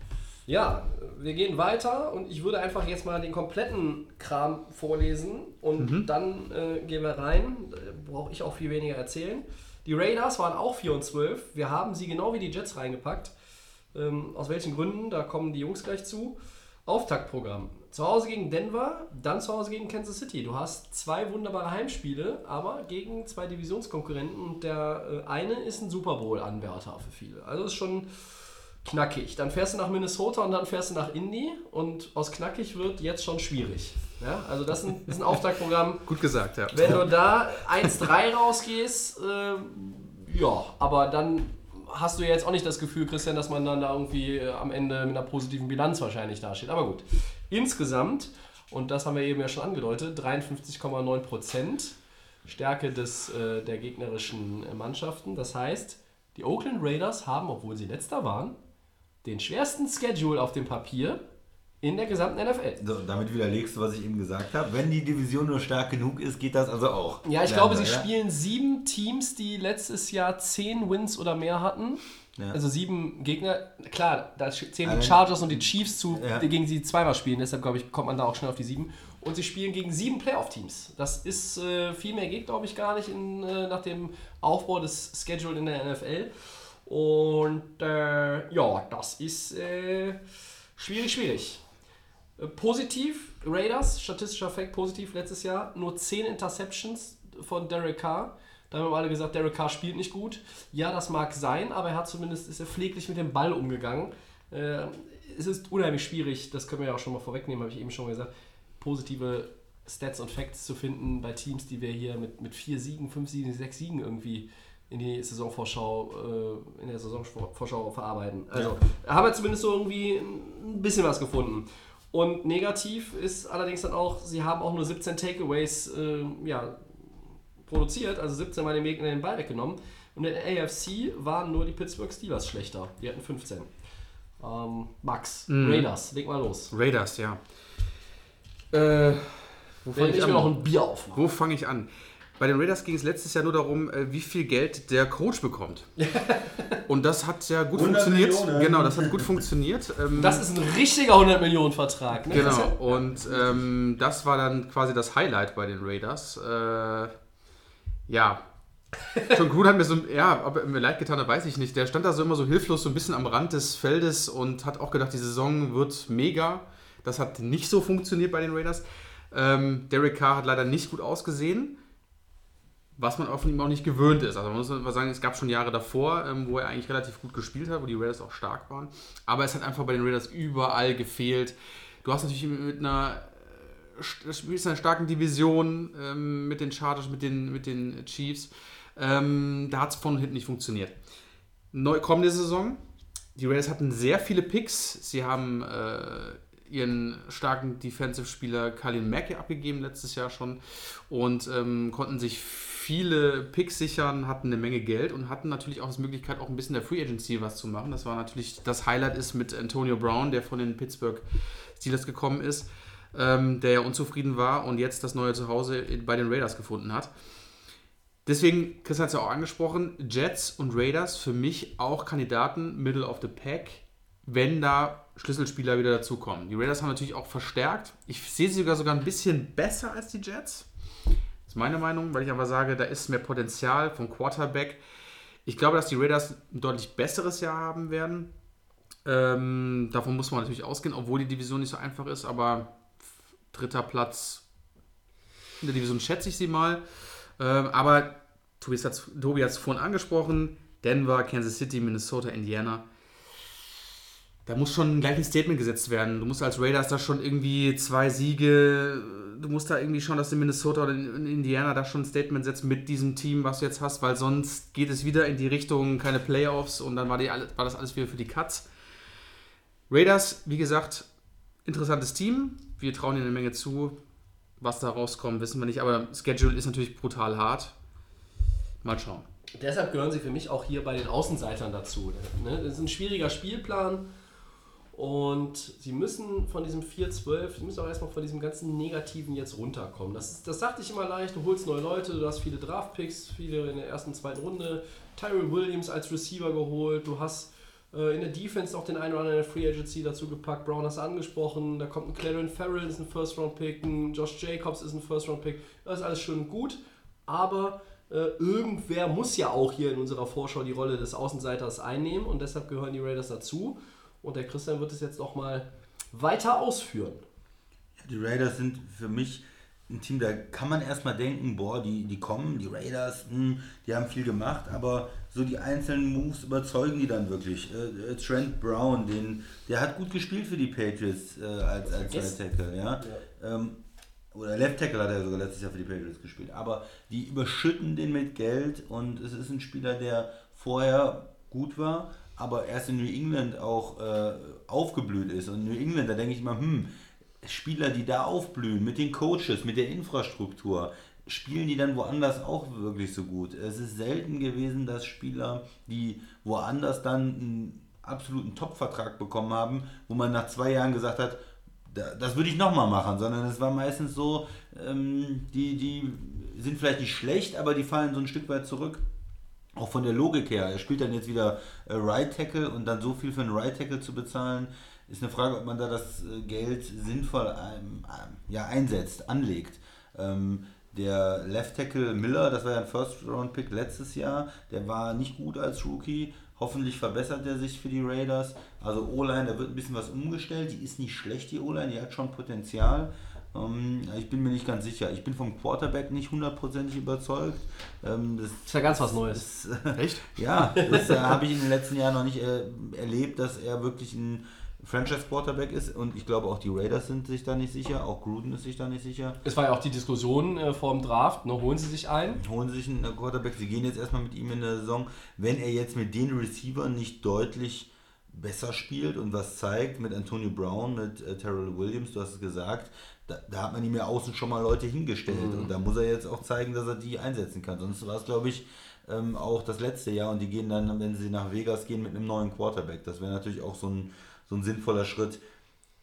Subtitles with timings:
[0.49, 0.81] Ja,
[1.19, 6.51] wir gehen weiter und ich würde einfach jetzt mal den kompletten Kram vorlesen und dann
[6.51, 7.71] äh, gehen wir rein.
[8.07, 9.43] Brauche ich auch viel weniger erzählen.
[9.85, 11.55] Die Raiders waren auch 4 und 12.
[11.55, 13.29] Wir haben sie genau wie die Jets reingepackt.
[13.95, 15.11] Ähm, aus welchen Gründen?
[15.11, 16.39] Da kommen die Jungs gleich zu.
[16.87, 17.69] Auftaktprogramm.
[17.91, 20.43] Zu Hause gegen Denver, dann zu Hause gegen Kansas City.
[20.43, 25.91] Du hast zwei wunderbare Heimspiele, aber gegen zwei Divisionskonkurrenten und der äh, eine ist ein
[25.91, 27.43] Super Bowl-Anwärter für viele.
[27.45, 28.07] Also ist schon
[28.85, 29.35] knackig.
[29.35, 33.01] Dann fährst du nach Minnesota und dann fährst du nach Indy und aus knackig wird
[33.01, 33.93] jetzt schon schwierig.
[34.21, 35.99] Ja, also das ist ein, ist ein Auftaktprogramm.
[36.05, 36.67] Gut gesagt, ja.
[36.75, 41.49] Wenn du da 1-3 rausgehst, äh, ja, aber dann
[41.87, 44.51] hast du ja jetzt auch nicht das Gefühl, Christian, dass man dann da irgendwie äh,
[44.51, 46.69] am Ende mit einer positiven Bilanz wahrscheinlich dasteht.
[46.69, 47.03] Aber gut.
[47.49, 48.29] Insgesamt,
[48.71, 51.91] und das haben wir eben ja schon angedeutet, 53,9 Prozent
[52.45, 55.35] Stärke des, äh, der gegnerischen Mannschaften.
[55.35, 55.99] Das heißt,
[56.37, 58.55] die Oakland Raiders haben, obwohl sie letzter waren,
[59.25, 61.19] den schwersten Schedule auf dem Papier
[61.81, 62.85] in der gesamten NFL.
[62.85, 64.73] So, damit widerlegst du, was ich eben gesagt habe.
[64.73, 67.25] Wenn die Division nur stark genug ist, geht das also auch.
[67.27, 71.97] Ja, ich glaube, sie spielen sieben Teams, die letztes Jahr zehn Wins oder mehr hatten.
[72.37, 72.51] Ja.
[72.51, 73.55] Also sieben Gegner.
[73.91, 76.39] Klar, da zählen die Chargers und die Chiefs zu, Ja.
[76.39, 77.39] die gegen sie zweimal spielen.
[77.39, 78.93] Deshalb, glaube ich, kommt man da auch schnell auf die sieben.
[79.21, 80.93] Und sie spielen gegen sieben Playoff-Teams.
[80.97, 84.79] Das ist äh, viel mehr geht, glaube ich, gar nicht in, äh, nach dem Aufbau
[84.79, 86.31] des Schedule in der NFL.
[86.89, 90.15] Und äh, ja, das ist äh,
[90.75, 91.59] schwierig, schwierig.
[92.39, 98.39] Äh, Positiv, Raiders, statistischer Fact positiv letztes Jahr, nur 10 Interceptions von Derek Carr.
[98.71, 100.41] Da haben wir alle gesagt, Derek Carr spielt nicht gut.
[100.71, 104.11] Ja, das mag sein, aber er hat zumindest ist er pfleglich mit dem Ball umgegangen.
[104.49, 104.87] Äh,
[105.37, 107.91] es ist unheimlich schwierig, das können wir ja auch schon mal vorwegnehmen, habe ich eben
[107.91, 108.33] schon mal gesagt,
[108.79, 109.47] positive
[109.87, 113.29] Stats und Facts zu finden bei Teams, die wir hier mit, mit vier Siegen, fünf
[113.29, 114.49] Siegen, sechs Siegen irgendwie
[114.89, 116.11] in die Saisonvorschau,
[116.79, 118.45] äh, in der Saisonvorschau verarbeiten.
[118.49, 118.77] Also
[119.07, 121.69] haben wir zumindest so irgendwie ein bisschen was gefunden.
[122.11, 126.75] Und negativ ist allerdings dann auch, sie haben auch nur 17 Takeaways äh, ja,
[127.67, 129.75] produziert, also 17 Mal dem Gegner den Ball weggenommen.
[130.15, 132.89] Und in der AFC waren nur die Pittsburgh Steelers schlechter.
[133.01, 133.59] Die hatten 15.
[134.43, 136.71] Ähm, Max, Raiders, leg mal los.
[136.73, 137.37] Raiders, ja.
[138.71, 139.13] Äh,
[139.85, 140.53] wo fange ich ich mir noch an?
[140.53, 141.21] ein Bier aufmache.
[141.21, 141.89] Wo fange ich an?
[142.39, 145.41] Bei den Raiders ging es letztes Jahr nur darum, äh, wie viel Geld der Coach
[145.41, 145.83] bekommt.
[146.87, 148.31] Und das hat ja gut 100 funktioniert.
[148.31, 148.61] Millionen.
[148.61, 149.93] Genau, das hat gut funktioniert.
[149.99, 152.25] Ähm, Das ist ein richtiger 100 Millionen Vertrag.
[152.27, 152.35] Ne?
[152.35, 156.37] Genau, und ähm, das war dann quasi das Highlight bei den Raiders.
[156.37, 157.09] Äh,
[158.07, 158.41] ja,
[159.37, 161.75] John Gruden hat mir so, ja, ob er mir leid getan hat, weiß ich nicht.
[161.75, 164.65] Der stand da so immer so hilflos, so ein bisschen am Rand des Feldes und
[164.65, 166.61] hat auch gedacht, die Saison wird mega.
[167.03, 168.83] Das hat nicht so funktioniert bei den Raiders.
[169.35, 171.77] Ähm, Derek Carr hat leider nicht gut ausgesehen,
[172.99, 174.35] was man auch von ihm auch nicht gewöhnt ist.
[174.35, 177.21] Also man muss mal sagen, es gab schon Jahre davor, ähm, wo er eigentlich relativ
[177.21, 178.89] gut gespielt hat, wo die Raiders auch stark waren.
[179.25, 181.55] Aber es hat einfach bei den Raiders überall gefehlt.
[182.03, 183.21] Du hast natürlich mit einer
[183.97, 188.49] äh, spielst in einer starken Division ähm, mit den Chargers, mit den, mit den Chiefs.
[188.97, 190.91] Ähm, da hat es von hinten nicht funktioniert.
[191.71, 192.75] Neu kommende Saison,
[193.35, 195.09] die Raiders hatten sehr viele Picks.
[195.09, 196.33] Sie haben äh,
[196.69, 200.59] ihren starken Defensive-Spieler Kalin Mack abgegeben letztes Jahr schon
[201.09, 202.39] und ähm, konnten sich
[202.89, 206.55] viele Picks sichern, hatten eine Menge Geld und hatten natürlich auch die Möglichkeit, auch ein
[206.55, 207.91] bisschen der Free Agency was zu machen.
[207.91, 211.21] Das war natürlich das Highlight ist mit Antonio Brown, der von den Pittsburgh
[211.77, 212.67] Steelers gekommen ist,
[213.15, 217.11] ähm, der ja unzufrieden war und jetzt das neue Zuhause bei den Raiders gefunden hat.
[218.25, 223.07] Deswegen, Chris hat es ja auch angesprochen, Jets und Raiders für mich auch Kandidaten Middle
[223.07, 223.69] of the Pack,
[224.25, 226.49] wenn da Schlüsselspieler wieder dazukommen.
[226.49, 227.93] Die Raiders haben natürlich auch verstärkt.
[228.07, 230.68] Ich sehe sie sogar sogar ein bisschen besser als die Jets.
[231.59, 234.77] Meine Meinung, weil ich einfach sage, da ist mehr Potenzial vom Quarterback.
[235.43, 238.33] Ich glaube, dass die Raiders ein deutlich besseres Jahr haben werden.
[239.05, 242.77] Ähm, davon muss man natürlich ausgehen, obwohl die Division nicht so einfach ist, aber
[243.51, 244.43] dritter Platz
[245.61, 246.81] in der Division schätze ich sie mal.
[247.41, 248.15] Ähm, aber
[248.61, 250.55] Tobi hat es vorhin angesprochen:
[250.85, 252.85] Denver, Kansas City, Minnesota, Indiana.
[254.49, 256.19] Da muss schon gleich ein Statement gesetzt werden.
[256.19, 258.99] Du musst als Raiders da schon irgendwie zwei Siege,
[259.39, 262.43] du musst da irgendwie schon, dass in Minnesota oder in Indiana da schon ein Statement
[262.43, 265.45] setzt mit diesem Team, was du jetzt hast, weil sonst geht es wieder in die
[265.45, 268.67] Richtung keine Playoffs und dann war, die, war das alles wieder für die Cuts.
[269.91, 271.05] Raiders, wie gesagt,
[271.65, 272.53] interessantes Team.
[272.79, 273.99] Wir trauen ihnen eine Menge zu.
[274.61, 275.79] Was da rauskommt, wissen wir nicht.
[275.79, 277.71] Aber Schedule ist natürlich brutal hart.
[278.81, 279.21] Mal schauen.
[279.61, 282.13] Deshalb gehören sie für mich auch hier bei den Außenseitern dazu.
[282.43, 282.59] Ne?
[282.63, 284.07] Das ist ein schwieriger Spielplan
[284.99, 289.57] und sie müssen von diesem 4-12, sie müssen auch erstmal von diesem ganzen Negativen jetzt
[289.57, 290.13] runterkommen.
[290.13, 293.29] Das, ist, das sagte ich immer leicht, du holst neue Leute, du hast viele Draftpicks,
[293.37, 294.83] viele in der ersten, zweiten Runde,
[295.15, 297.53] Tyrell Williams als Receiver geholt, du hast
[297.93, 300.65] äh, in der Defense noch den einen oder anderen in der Free Agency dazu gepackt,
[300.65, 304.81] Brown hast du angesprochen, da kommt ein Clarence Farrell, ist ein First-Round-Pick, ein Josh Jacobs
[304.81, 306.77] ist ein First-Round-Pick, das ist alles schön und gut,
[307.25, 307.79] aber
[308.11, 312.41] äh, irgendwer muss ja auch hier in unserer Vorschau die Rolle des Außenseiters einnehmen und
[312.41, 313.77] deshalb gehören die Raiders dazu.
[314.21, 315.71] Und der Christian wird es jetzt noch mal
[316.11, 317.13] weiter ausführen.
[318.09, 319.43] Die Raiders sind für mich
[319.89, 323.95] ein Team, da kann man erstmal denken, boah, die, die kommen, die Raiders, hm, die
[323.95, 327.73] haben viel gemacht, aber so die einzelnen Moves überzeugen die dann wirklich.
[327.73, 332.15] Äh, äh, Trent Brown, den, der hat gut gespielt für die Patriots äh, als, als.
[332.15, 333.01] Right Tackle, ja.
[333.43, 333.77] Ähm,
[334.33, 336.51] oder Left Tackle hat er sogar letztes Jahr für die Patriots gespielt.
[336.51, 342.11] Aber die überschütten den mit Geld und es ist ein Spieler, der vorher gut war,
[342.39, 344.33] aber erst in New England auch äh,
[344.67, 345.49] aufgeblüht ist.
[345.49, 346.87] Und New England, da denke ich mal, hm,
[347.45, 350.93] Spieler, die da aufblühen, mit den Coaches, mit der Infrastruktur,
[351.27, 353.53] spielen die dann woanders auch wirklich so gut?
[353.53, 360.15] Es ist selten gewesen, dass Spieler, die woanders dann ein absoluten Top-Vertrag bekommen haben, wo
[360.15, 361.37] man nach zwei Jahren gesagt hat,
[361.93, 364.47] da- das würde ich nochmal machen, sondern es war meistens so,
[364.79, 366.13] ähm, die, die
[366.61, 368.99] sind vielleicht nicht schlecht, aber die fallen so ein Stück weit zurück.
[369.79, 370.65] Auch von der Logik her.
[370.65, 373.77] Er spielt dann jetzt wieder äh, Right Tackle und dann so viel für einen Right
[373.77, 374.67] Tackle zu bezahlen,
[375.07, 379.79] ist eine Frage, ob man da das äh, Geld sinnvoll ähm, ähm, ja, einsetzt, anlegt.
[380.17, 380.65] Ähm,
[380.97, 385.13] der Left Tackle Miller, das war ja ein First Round Pick letztes Jahr, der war
[385.13, 386.33] nicht gut als Rookie.
[386.59, 388.53] Hoffentlich verbessert er sich für die Raiders.
[388.81, 390.73] Also O-Line, da wird ein bisschen was umgestellt.
[390.73, 393.13] Die ist nicht schlecht, die O-Line, die hat schon Potenzial.
[393.55, 395.11] Ähm, ich bin mir nicht ganz sicher.
[395.11, 397.59] Ich bin vom Quarterback nicht hundertprozentig überzeugt.
[398.03, 399.65] Ähm, das ist ja ganz was Neues.
[399.65, 400.21] ist, Echt?
[400.37, 402.63] ja, das äh, habe ich in den letzten Jahren noch nicht äh,
[402.97, 404.45] erlebt, dass er wirklich ein
[404.83, 405.95] Franchise-Quarterback ist.
[405.95, 408.05] Und ich glaube, auch die Raiders sind sich da nicht sicher.
[408.05, 409.35] Auch Gruden ist sich da nicht sicher.
[409.43, 412.35] Es war ja auch die Diskussion äh, vor dem Draft, ne, holen sie sich ein.
[412.49, 413.55] Holen sie sich einen Quarterback.
[413.57, 415.07] Sie gehen jetzt erstmal mit ihm in der Saison.
[415.37, 417.91] Wenn er jetzt mit den Receivern nicht deutlich
[418.31, 422.39] besser spielt und was zeigt, mit Antonio Brown, mit äh, Terrell Williams, du hast es
[422.39, 422.89] gesagt,
[423.29, 425.53] da, da hat man ihm ja außen schon mal Leute hingestellt.
[425.53, 427.79] Und da muss er jetzt auch zeigen, dass er die einsetzen kann.
[427.79, 428.65] Sonst war es, glaube ich,
[429.07, 432.15] ähm, auch das letzte Jahr und die gehen dann, wenn sie nach Vegas gehen, mit
[432.15, 433.03] einem neuen Quarterback.
[433.03, 434.13] Das wäre natürlich auch so ein,
[434.49, 435.39] so ein sinnvoller Schritt.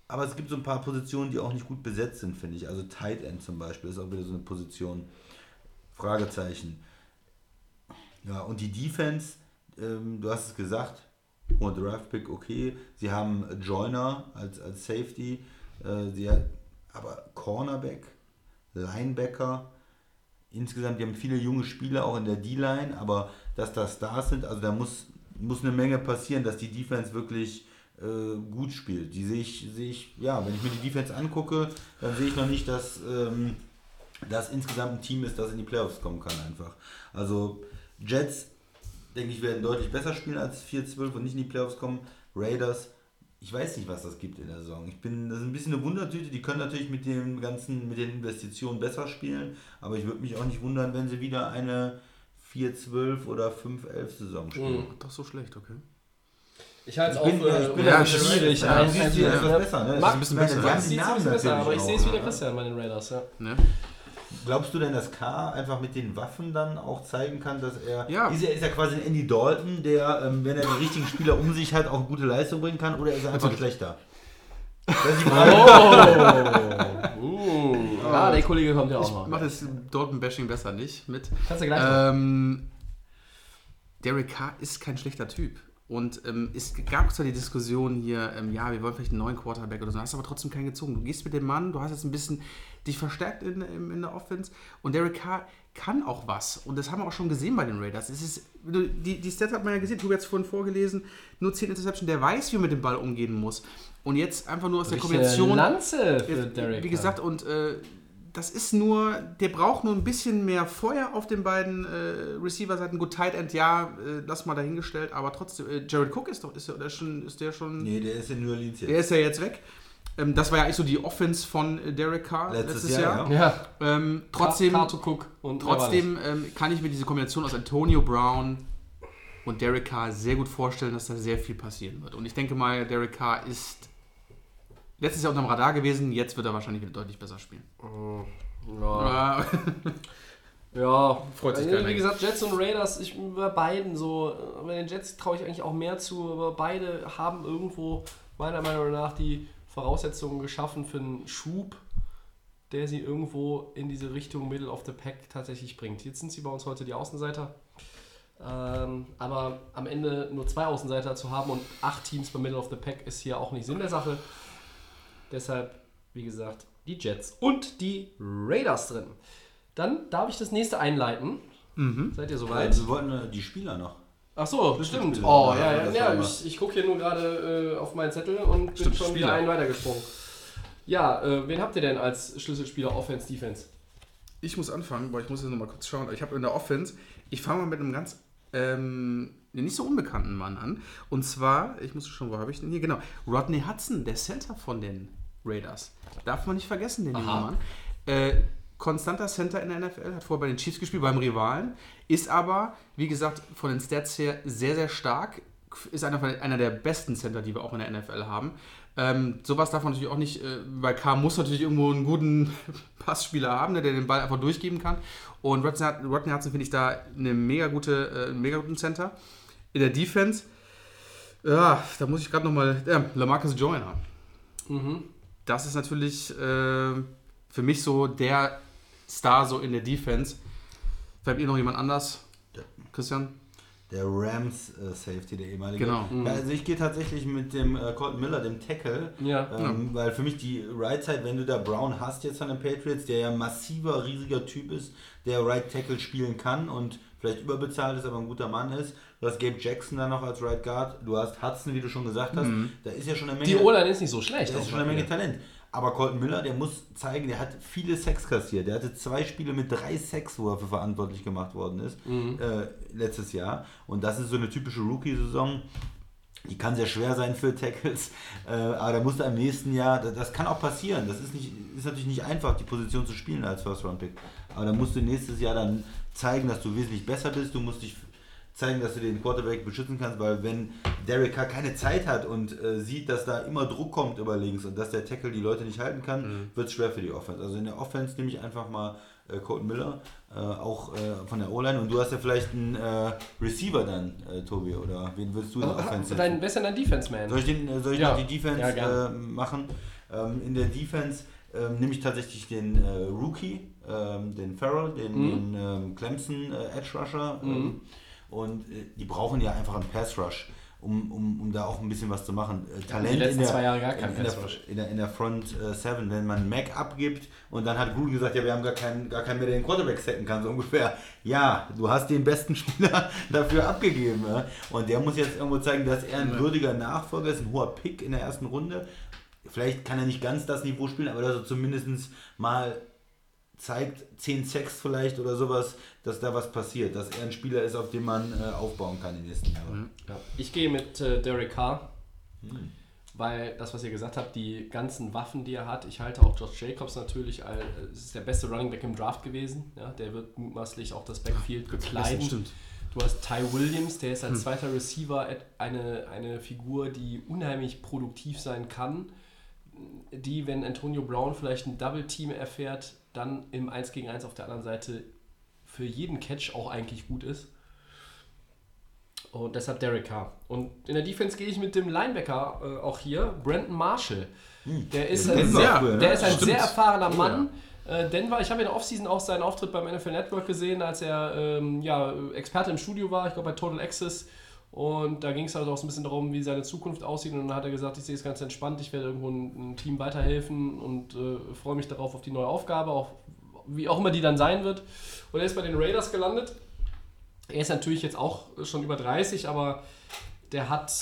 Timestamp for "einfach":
36.46-36.74, 65.50-65.80, 73.34-73.54, 104.48-104.68, 214.20-214.40, 272.24-272.56, 288.40-288.70, 309.52-309.74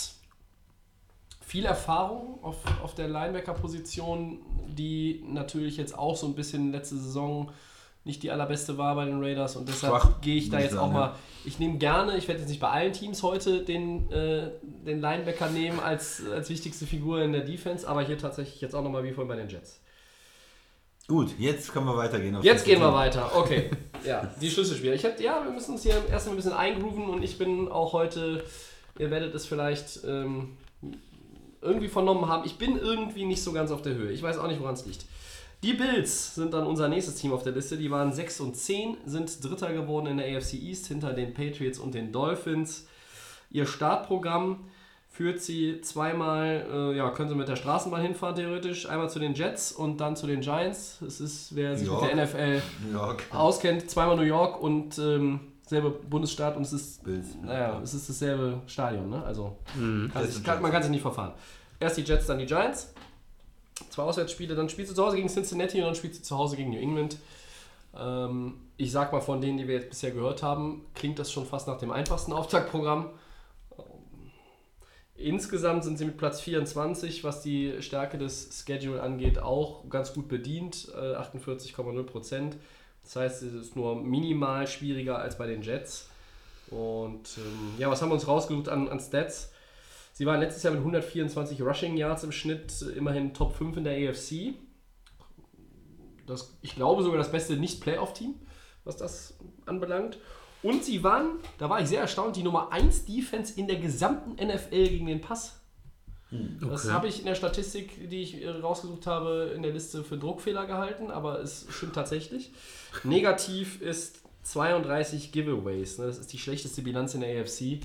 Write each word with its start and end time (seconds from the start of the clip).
viel 1.45 1.65
Erfahrung 1.65 2.45
auf, 2.45 2.59
auf 2.81 2.95
der 2.95 3.09
Linebacker-Position, 3.09 4.39
die 4.69 5.25
natürlich 5.27 5.79
jetzt 5.79 5.99
auch 5.99 6.15
so 6.15 6.29
ein 6.29 6.37
bisschen 6.37 6.71
letzte 6.71 6.97
Saison 6.97 7.51
nicht 8.05 8.23
die 8.23 8.31
allerbeste 8.31 8.77
war 8.77 8.95
bei 8.95 9.07
den 9.07 9.23
Raiders 9.23 9.57
und 9.57 9.69
deshalb 9.69 10.21
gehe 10.23 10.37
ich 10.37 10.51
da 10.51 10.61
jetzt 10.61 10.77
auch 10.77 10.91
mal. 10.93 11.15
Ich 11.47 11.59
nehme 11.59 11.79
gerne, 11.79 12.17
ich 12.17 12.29
werde 12.29 12.41
jetzt 12.41 12.49
nicht 12.51 12.61
bei 12.61 12.69
allen 12.71 12.93
Teams 12.93 13.23
heute 13.23 13.65
den, 13.65 14.11
äh, 14.11 14.51
den 14.63 15.01
Linebacker 15.01 15.49
nehmen 15.49 15.81
als, 15.81 16.23
als 16.31 16.49
wichtigste 16.51 16.87
Figur 16.87 17.23
in 17.23 17.33
der 17.33 17.43
Defense, 17.43 17.89
aber 17.89 18.03
hier 18.03 18.19
tatsächlich 18.19 18.61
jetzt 18.61 18.75
auch 18.75 18.83
nochmal 18.83 19.05
wie 19.05 19.13
vorhin 19.13 19.29
bei 19.29 19.37
den 19.37 19.49
Jets. 19.49 19.81
Gut, 21.07 21.39
jetzt 21.39 21.71
können 21.73 21.87
wir 21.87 21.97
weitergehen. 21.97 22.35
auf 22.35 22.45
Jetzt 22.45 22.65
gehen 22.65 22.81
wir 22.81 22.87
Team. 22.89 22.95
weiter. 22.95 23.31
Okay. 23.37 23.71
Ja, 24.07 24.31
die 24.39 24.51
Schlüsselspieler. 24.51 24.93
Ich 24.93 25.03
hab, 25.07 25.19
ja, 25.19 25.43
wir 25.43 25.51
müssen 25.51 25.73
uns 25.73 25.83
hier 25.83 25.95
erstmal 26.11 26.35
ein 26.35 26.37
bisschen 26.37 26.53
eingrooven 26.53 27.07
und 27.09 27.23
ich 27.23 27.39
bin 27.39 27.69
auch 27.69 27.95
heute, 27.95 28.45
ihr 28.99 29.11
werdet 29.11 29.35
es 29.35 29.47
vielleicht 29.47 30.05
ähm, 30.07 30.59
irgendwie 31.63 31.89
vernommen 31.89 32.29
haben, 32.29 32.45
ich 32.45 32.59
bin 32.59 32.79
irgendwie 32.79 33.25
nicht 33.25 33.43
so 33.43 33.53
ganz 33.53 33.71
auf 33.71 33.81
der 33.81 33.95
Höhe. 33.95 34.13
Ich 34.13 34.23
weiß 34.23 34.37
auch 34.37 34.47
nicht, 34.47 34.61
woran 34.61 34.75
es 34.75 34.85
liegt. 34.85 35.07
Die 35.65 35.73
Bills 35.73 36.35
sind 36.35 36.53
dann 36.53 36.67
unser 36.67 36.89
nächstes 36.89 37.15
Team 37.15 37.33
auf 37.33 37.43
der 37.43 37.53
Liste. 37.53 37.79
Die 37.79 37.91
waren 37.91 38.13
6 38.13 38.41
und 38.41 38.55
10, 38.55 38.99
sind 39.07 39.43
Dritter 39.43 39.73
geworden 39.73 40.07
in 40.09 40.19
der 40.19 40.37
AFC 40.37 40.55
East 40.55 40.89
hinter 40.89 41.15
den 41.15 41.33
Patriots 41.33 41.79
und 41.79 41.95
den 41.95 42.13
Dolphins. 42.13 42.87
Ihr 43.51 43.65
Startprogramm 43.67 44.65
führt 45.09 45.41
sie 45.41 45.81
zweimal, 45.81 46.67
äh, 46.71 46.97
ja, 46.99 47.09
können 47.11 47.31
sie 47.31 47.35
mit 47.35 47.49
der 47.49 47.57
Straßenbahn 47.57 48.03
hinfahren 48.03 48.37
theoretisch, 48.37 48.87
einmal 48.91 49.09
zu 49.09 49.19
den 49.19 49.33
Jets 49.33 49.73
und 49.73 49.99
dann 50.03 50.17
zu 50.17 50.27
den 50.27 50.43
Giants. 50.43 51.01
Es 51.01 51.21
ist, 51.23 51.55
wer 51.57 51.79
sich 51.79 51.89
Ja. 51.89 51.95
mit 52.01 52.11
der 52.11 52.27
NFL 52.27 52.63
York. 52.93 53.23
auskennt, 53.33 53.89
zweimal 53.91 54.17
New 54.17 54.23
York 54.23 54.61
und 54.61 54.99
ähm, 54.99 55.41
selbe 55.67 55.91
Bundesstaat 55.91 56.57
und 56.59 56.63
es 56.65 56.75
ist, 56.75 57.05
Bills. 57.05 57.29
naja, 57.43 57.81
es 57.83 57.95
ist 57.95 58.07
dasselbe 58.11 58.61
Stadion, 58.67 59.09
ne? 59.09 59.23
Also 59.25 59.57
kann 59.75 60.11
Das 60.13 60.35
sich, 60.35 60.45
kann, 60.45 60.61
man 60.61 60.71
kann 60.71 60.83
sich 60.83 60.91
nicht 60.91 61.01
verfahren. 61.03 61.33
Erst 61.81 61.97
die 61.97 62.03
Jets, 62.03 62.27
dann 62.27 62.39
die 62.39 62.47
Giants. 62.47 62.93
Zwei 63.91 64.03
Auswärtsspiele, 64.03 64.55
dann 64.55 64.69
spielst 64.69 64.93
du 64.93 64.97
zu 64.97 65.05
Hause 65.05 65.17
gegen 65.17 65.29
Cincinnati 65.29 65.79
und 65.79 65.87
dann 65.87 65.95
spielst 65.95 66.21
du 66.21 66.25
zu 66.25 66.39
Hause 66.39 66.57
gegen 66.57 66.71
New 66.71 66.79
England. 66.79 67.17
Ähm, 67.97 68.61
ich 68.77 68.93
sag 68.93 69.13
mal, 69.13 69.21
von 69.21 69.41
denen, 69.41 69.59
die 69.59 69.69
wir 69.69 69.75
jetzt 69.75 69.91
bisher 69.91 70.11
gehört 70.11 70.43
haben, 70.43 70.85
klingt 70.95 71.19
das 71.19 71.31
schon 71.31 71.47
fast 71.47 71.67
nach 71.67 71.79
dem 71.79 71.91
einfachsten 71.91 72.33
Auftaktprogramm. 72.33 73.11
Insgesamt 75.17 75.85
sind 75.85 75.97
sie 75.97 76.05
mit 76.07 76.17
Platz 76.17 76.41
24, 76.41 77.23
was 77.23 77.41
die 77.41 77.81
Stärke 77.83 78.19
des 78.19 78.65
Schedule 78.65 79.01
angeht, 79.01 79.39
auch 79.39 79.89
ganz 79.89 80.13
gut 80.13 80.29
bedient. 80.29 80.89
Äh, 80.95 81.15
48,0 81.15 82.03
Prozent. 82.03 82.57
Das 83.05 83.17
heißt, 83.17 83.43
es 83.43 83.55
ist 83.55 83.77
nur 83.77 83.97
minimal 83.97 84.67
schwieriger 84.67 85.19
als 85.19 85.39
bei 85.39 85.47
den 85.47 85.63
Jets. 85.63 86.09
Und 86.71 87.39
ähm, 87.39 87.75
ja, 87.79 87.91
was 87.91 88.03
haben 88.03 88.09
wir 88.09 88.15
uns 88.15 88.27
rausgesucht 88.27 88.69
an, 88.69 88.89
an 88.89 88.99
Stats? 88.99 89.53
Sie 90.17 90.27
waren 90.27 90.39
letztes 90.39 90.63
Jahr 90.63 90.73
mit 90.73 90.79
124 90.81 91.61
Rushing 91.61 91.97
Yards 91.97 92.23
im 92.23 92.31
Schnitt 92.33 92.73
äh, 92.83 92.91
immerhin 92.97 93.35
Top 93.35 93.55
5 93.57 93.77
in 93.79 93.85
der 93.85 94.11
AFC. 94.11 94.55
Das, 96.27 96.57
ich 96.63 96.75
glaube 96.77 97.03
sogar 97.03 97.19
das 97.19 97.31
beste 97.33 97.57
Nicht-Playoff-Team, 97.57 98.35
was 98.85 98.97
das 98.97 99.37
anbelangt. 99.67 100.19
Und 100.63 100.85
sie 100.85 101.03
waren, 101.03 101.39
da 101.59 101.69
war 101.69 101.81
ich 101.81 101.89
sehr 101.89 102.01
erstaunt, 102.01 102.37
die 102.37 102.43
Nummer 102.45 102.73
1 102.73 103.05
Defense 103.05 103.59
in 103.61 103.67
der 103.67 103.77
gesamten 103.77 104.35
NFL 104.35 104.89
gegen 104.89 105.07
den 105.07 105.21
Pass. 105.21 105.61
Das 106.61 106.85
Okay. 106.85 106.93
habe 106.95 107.09
ich 107.09 107.19
in 107.19 107.27
der 107.27 107.35
Statistik, 107.35 108.09
die 108.09 108.23
ich 108.23 108.43
äh, 108.43 108.49
rausgesucht 108.49 109.07
habe, 109.07 109.53
in 109.55 109.63
der 109.63 109.73
Liste 109.73 110.05
für 110.05 110.17
Druckfehler 110.17 110.65
gehalten, 110.67 111.11
aber 111.11 111.41
es 111.41 111.67
stimmt 111.71 111.95
tatsächlich. 111.97 112.53
Negativ 113.03 113.81
ist 113.83 114.23
32 114.45 115.33
Giveaways. 115.33 115.99
Ne? 115.99 116.07
Das 116.07 116.19
ist 116.19 116.33
die 116.33 116.39
schlechteste 116.39 116.83
Bilanz 116.83 117.15
in 117.15 117.21
der 117.21 117.41
AFC. 117.43 117.81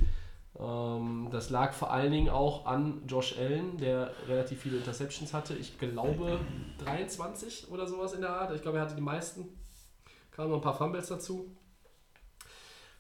Ähm, 0.60 1.30
das 1.32 1.50
lag 1.50 1.74
vor 1.74 1.92
allen 1.92 2.12
Dingen 2.12 2.30
auch 2.30 2.66
an 2.66 3.04
Josh 3.08 3.38
Allen, 3.38 3.78
der 3.78 4.12
relativ 4.28 4.62
viele 4.62 4.78
Interceptions 4.78 5.34
hatte. 5.34 5.56
Ich 5.56 5.80
glaube 5.80 6.40
23 6.80 7.72
oder 7.72 7.88
sowas 7.88 8.14
in 8.14 8.22
der 8.22 8.32
Art. 8.32 8.54
Ich 8.54 8.62
glaube, 8.62 8.78
er 8.78 8.84
hatte 8.84 8.96
die 8.96 9.02
meisten. 9.02 9.48
Kamen 10.32 10.50
noch 10.50 10.58
ein 10.58 10.62
paar 10.62 10.78
Fumbles 10.78 11.08
dazu. 11.08 11.56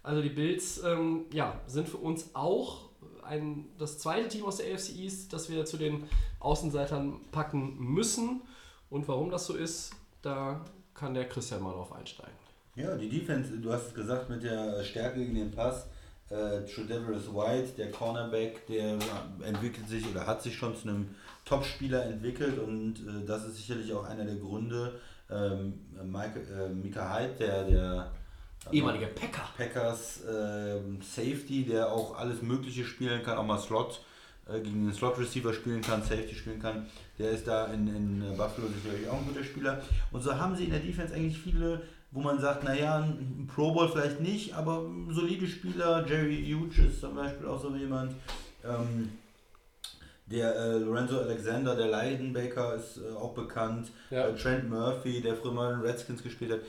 Also 0.03 0.21
die 0.21 0.29
Bills 0.29 0.81
ähm, 0.83 1.25
ja, 1.33 1.59
sind 1.67 1.89
für 1.89 1.97
uns 1.97 2.33
auch 2.33 2.89
ein, 3.23 3.65
das 3.77 3.99
zweite 3.99 4.27
Team 4.29 4.45
aus 4.45 4.57
der 4.57 4.73
AFC 4.73 4.95
East, 4.95 5.33
das 5.33 5.49
wir 5.49 5.65
zu 5.65 5.77
den 5.77 6.05
Außenseitern 6.39 7.19
packen 7.31 7.77
müssen. 7.77 8.41
Und 8.89 9.07
warum 9.07 9.29
das 9.29 9.45
so 9.45 9.55
ist, 9.55 9.91
da 10.21 10.65
kann 10.93 11.13
der 11.13 11.27
Christian 11.27 11.61
mal 11.61 11.73
drauf 11.73 11.91
einsteigen. 11.91 12.33
Ja, 12.75 12.95
die 12.95 13.09
Defense, 13.09 13.57
du 13.57 13.71
hast 13.71 13.87
es 13.87 13.93
gesagt, 13.93 14.29
mit 14.29 14.43
der 14.43 14.83
Stärke 14.83 15.19
gegen 15.19 15.35
den 15.35 15.51
Pass. 15.51 15.87
Äh, 16.29 16.65
Tredavious 16.65 17.33
White, 17.33 17.73
der 17.77 17.91
Cornerback, 17.91 18.67
der 18.67 18.99
entwickelt 19.43 19.87
sich 19.87 20.07
oder 20.07 20.27
hat 20.27 20.43
sich 20.43 20.55
schon 20.55 20.75
zu 20.75 20.87
einem 20.87 21.15
Top-Spieler 21.45 22.05
entwickelt 22.05 22.59
und 22.59 22.95
äh, 22.99 23.25
das 23.25 23.45
ist 23.45 23.57
sicherlich 23.57 23.91
auch 23.93 24.03
einer 24.03 24.25
der 24.25 24.35
Gründe. 24.35 24.99
Ähm, 25.31 25.73
Mike, 26.03 26.39
äh, 26.39 26.69
Mika 26.69 27.15
Hyde, 27.15 27.33
der, 27.39 27.63
der 27.63 28.11
Ehemaliger 28.71 29.07
Packer. 29.07 29.49
Packers 29.57 30.21
ähm, 30.29 30.99
Safety, 31.01 31.65
der 31.65 31.91
auch 31.91 32.17
alles 32.17 32.41
Mögliche 32.41 32.83
spielen 32.83 33.23
kann, 33.23 33.37
auch 33.37 33.45
mal 33.45 33.57
Slot 33.57 34.01
äh, 34.47 34.59
gegen 34.59 34.85
den 34.85 34.93
Slot 34.93 35.17
Receiver 35.17 35.53
spielen 35.53 35.81
kann, 35.81 36.01
Safety 36.01 36.35
spielen 36.35 36.61
kann. 36.61 36.85
Der 37.17 37.31
ist 37.31 37.47
da 37.47 37.67
in, 37.67 37.87
in 37.87 38.37
Buffalo 38.37 38.67
sicherlich 38.67 39.07
auch 39.07 39.17
ein 39.17 39.27
guter 39.27 39.43
Spieler. 39.43 39.81
Und 40.11 40.21
so 40.21 40.35
haben 40.35 40.55
sie 40.55 40.65
in 40.65 40.71
der 40.71 40.79
Defense 40.79 41.13
eigentlich 41.13 41.39
viele, 41.39 41.81
wo 42.11 42.21
man 42.21 42.39
sagt, 42.39 42.63
naja, 42.63 42.97
ein 42.97 43.47
Pro 43.53 43.71
Bowl 43.71 43.89
vielleicht 43.89 44.19
nicht, 44.19 44.55
aber 44.55 44.83
solide 45.09 45.47
Spieler. 45.47 46.05
Jerry 46.07 46.43
Hughes 46.43 46.77
ist 46.77 47.01
zum 47.01 47.15
Beispiel 47.15 47.47
auch 47.47 47.61
so 47.61 47.75
jemand. 47.75 48.13
Ähm, 48.63 49.09
der 50.25 50.55
äh, 50.55 50.77
Lorenzo 50.77 51.19
Alexander, 51.19 51.75
der 51.75 51.87
Leidenbaker, 51.87 52.75
ist 52.75 52.97
äh, 52.97 53.15
auch 53.15 53.33
bekannt. 53.33 53.89
Ja. 54.09 54.27
Äh, 54.27 54.35
Trent 54.35 54.69
Murphy, 54.69 55.21
der 55.21 55.35
früher 55.35 55.53
mal 55.53 55.73
in 55.73 55.79
den 55.79 55.87
Redskins 55.87 56.21
gespielt 56.21 56.51
hat. 56.51 56.59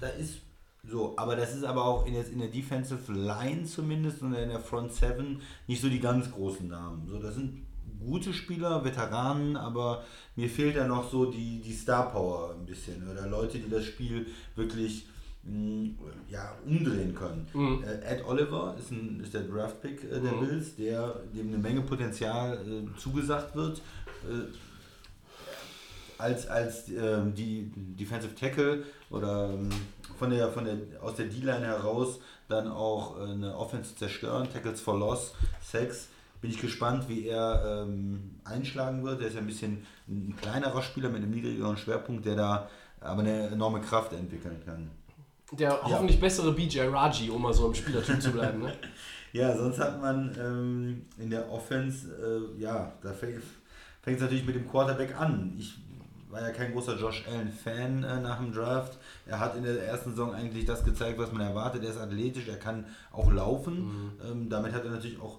Da 0.00 0.08
ist 0.08 0.40
so, 0.86 1.14
aber 1.16 1.36
das 1.36 1.54
ist 1.54 1.64
aber 1.64 1.84
auch 1.84 2.06
in, 2.06 2.14
jetzt 2.14 2.30
in 2.30 2.38
der 2.38 2.48
Defensive 2.48 3.12
Line 3.12 3.64
zumindest 3.64 4.22
und 4.22 4.34
in 4.34 4.50
der 4.50 4.60
Front 4.60 4.92
Seven 4.92 5.40
nicht 5.66 5.80
so 5.80 5.88
die 5.88 6.00
ganz 6.00 6.30
großen 6.30 6.68
Namen. 6.68 7.06
So, 7.08 7.18
das 7.18 7.34
sind 7.34 7.63
gute 8.04 8.32
Spieler, 8.32 8.84
Veteranen, 8.84 9.56
aber 9.56 10.04
mir 10.36 10.48
fehlt 10.48 10.76
da 10.76 10.86
noch 10.86 11.10
so 11.10 11.26
die, 11.26 11.60
die 11.60 11.72
Star 11.72 12.10
Power 12.10 12.54
ein 12.58 12.66
bisschen 12.66 13.08
oder 13.10 13.26
Leute, 13.28 13.58
die 13.58 13.70
das 13.70 13.84
Spiel 13.84 14.26
wirklich 14.56 15.06
mh, 15.44 15.90
ja, 16.28 16.54
umdrehen 16.66 17.14
können. 17.14 17.46
Mhm. 17.52 17.84
Äh, 17.84 18.14
Ed 18.14 18.24
Oliver 18.26 18.74
ist, 18.78 18.90
ein, 18.90 19.20
ist 19.22 19.34
der 19.34 19.42
Draft-Pick 19.42 20.04
äh, 20.04 20.20
der 20.20 20.32
Mhm. 20.32 20.40
Bills, 20.40 20.76
der 20.76 21.20
dem 21.34 21.48
eine 21.48 21.58
Menge 21.58 21.80
Potenzial 21.82 22.58
äh, 22.66 22.98
zugesagt 22.98 23.54
wird. 23.54 23.78
Äh, 24.28 24.52
als, 26.16 26.46
als 26.46 26.88
ähm, 26.88 27.34
die 27.34 27.70
Defensive 27.74 28.34
Tackle 28.34 28.84
oder 29.10 29.50
ähm, 29.52 29.68
von 30.16 30.30
der, 30.30 30.48
von 30.50 30.64
der, 30.64 30.76
aus 31.02 31.16
der 31.16 31.26
D-Line 31.26 31.66
heraus 31.66 32.20
dann 32.48 32.68
auch 32.68 33.18
äh, 33.18 33.24
eine 33.32 33.56
Offense 33.56 33.96
zerstören, 33.96 34.48
Tackles 34.52 34.80
for 34.80 34.98
Loss, 34.98 35.34
Sacks. 35.60 36.08
Bin 36.44 36.50
ich 36.50 36.60
gespannt, 36.60 37.08
wie 37.08 37.26
er 37.26 37.86
ähm, 37.86 38.32
einschlagen 38.44 39.02
wird. 39.02 39.22
Er 39.22 39.28
ist 39.28 39.32
ja 39.32 39.40
ein 39.40 39.46
bisschen 39.46 39.86
ein 40.06 40.36
kleinerer 40.38 40.82
Spieler 40.82 41.08
mit 41.08 41.22
einem 41.22 41.30
niedrigeren 41.30 41.78
Schwerpunkt, 41.78 42.26
der 42.26 42.36
da 42.36 42.68
aber 43.00 43.20
eine 43.20 43.46
enorme 43.46 43.80
Kraft 43.80 44.12
entwickeln 44.12 44.60
kann. 44.66 44.90
Der 45.52 45.82
hoffentlich 45.82 46.20
bessere 46.20 46.52
BJ 46.52 46.80
Raji, 46.80 47.30
um 47.30 47.40
mal 47.40 47.54
so 47.54 47.68
im 47.68 47.74
Spielertyp 47.74 48.20
zu 48.20 48.30
bleiben. 48.30 48.60
Ne? 48.60 48.74
Ja, 49.32 49.56
sonst 49.56 49.78
hat 49.78 50.02
man 50.02 50.36
ähm, 50.38 51.06
in 51.18 51.30
der 51.30 51.50
Offense, 51.50 52.08
äh, 52.12 52.60
ja, 52.60 52.92
da 53.02 53.14
fängt 53.14 53.40
es 54.04 54.20
natürlich 54.20 54.44
mit 54.44 54.54
dem 54.54 54.68
Quarterback 54.70 55.18
an. 55.18 55.54
Ich 55.58 55.78
war 56.28 56.42
ja 56.42 56.50
kein 56.50 56.72
großer 56.72 56.98
Josh 56.98 57.24
Allen-Fan 57.26 58.04
äh, 58.04 58.20
nach 58.20 58.38
dem 58.38 58.52
Draft. 58.52 58.98
Er 59.24 59.40
hat 59.40 59.56
in 59.56 59.62
der 59.62 59.82
ersten 59.82 60.10
Saison 60.10 60.34
eigentlich 60.34 60.66
das 60.66 60.84
gezeigt, 60.84 61.18
was 61.18 61.32
man 61.32 61.40
erwartet. 61.40 61.82
Er 61.84 61.90
ist 61.90 61.98
athletisch, 61.98 62.48
er 62.48 62.58
kann 62.58 62.84
auch 63.12 63.32
laufen. 63.32 64.12
Ähm, 64.22 64.50
damit 64.50 64.74
hat 64.74 64.84
er 64.84 64.90
natürlich 64.90 65.18
auch 65.18 65.38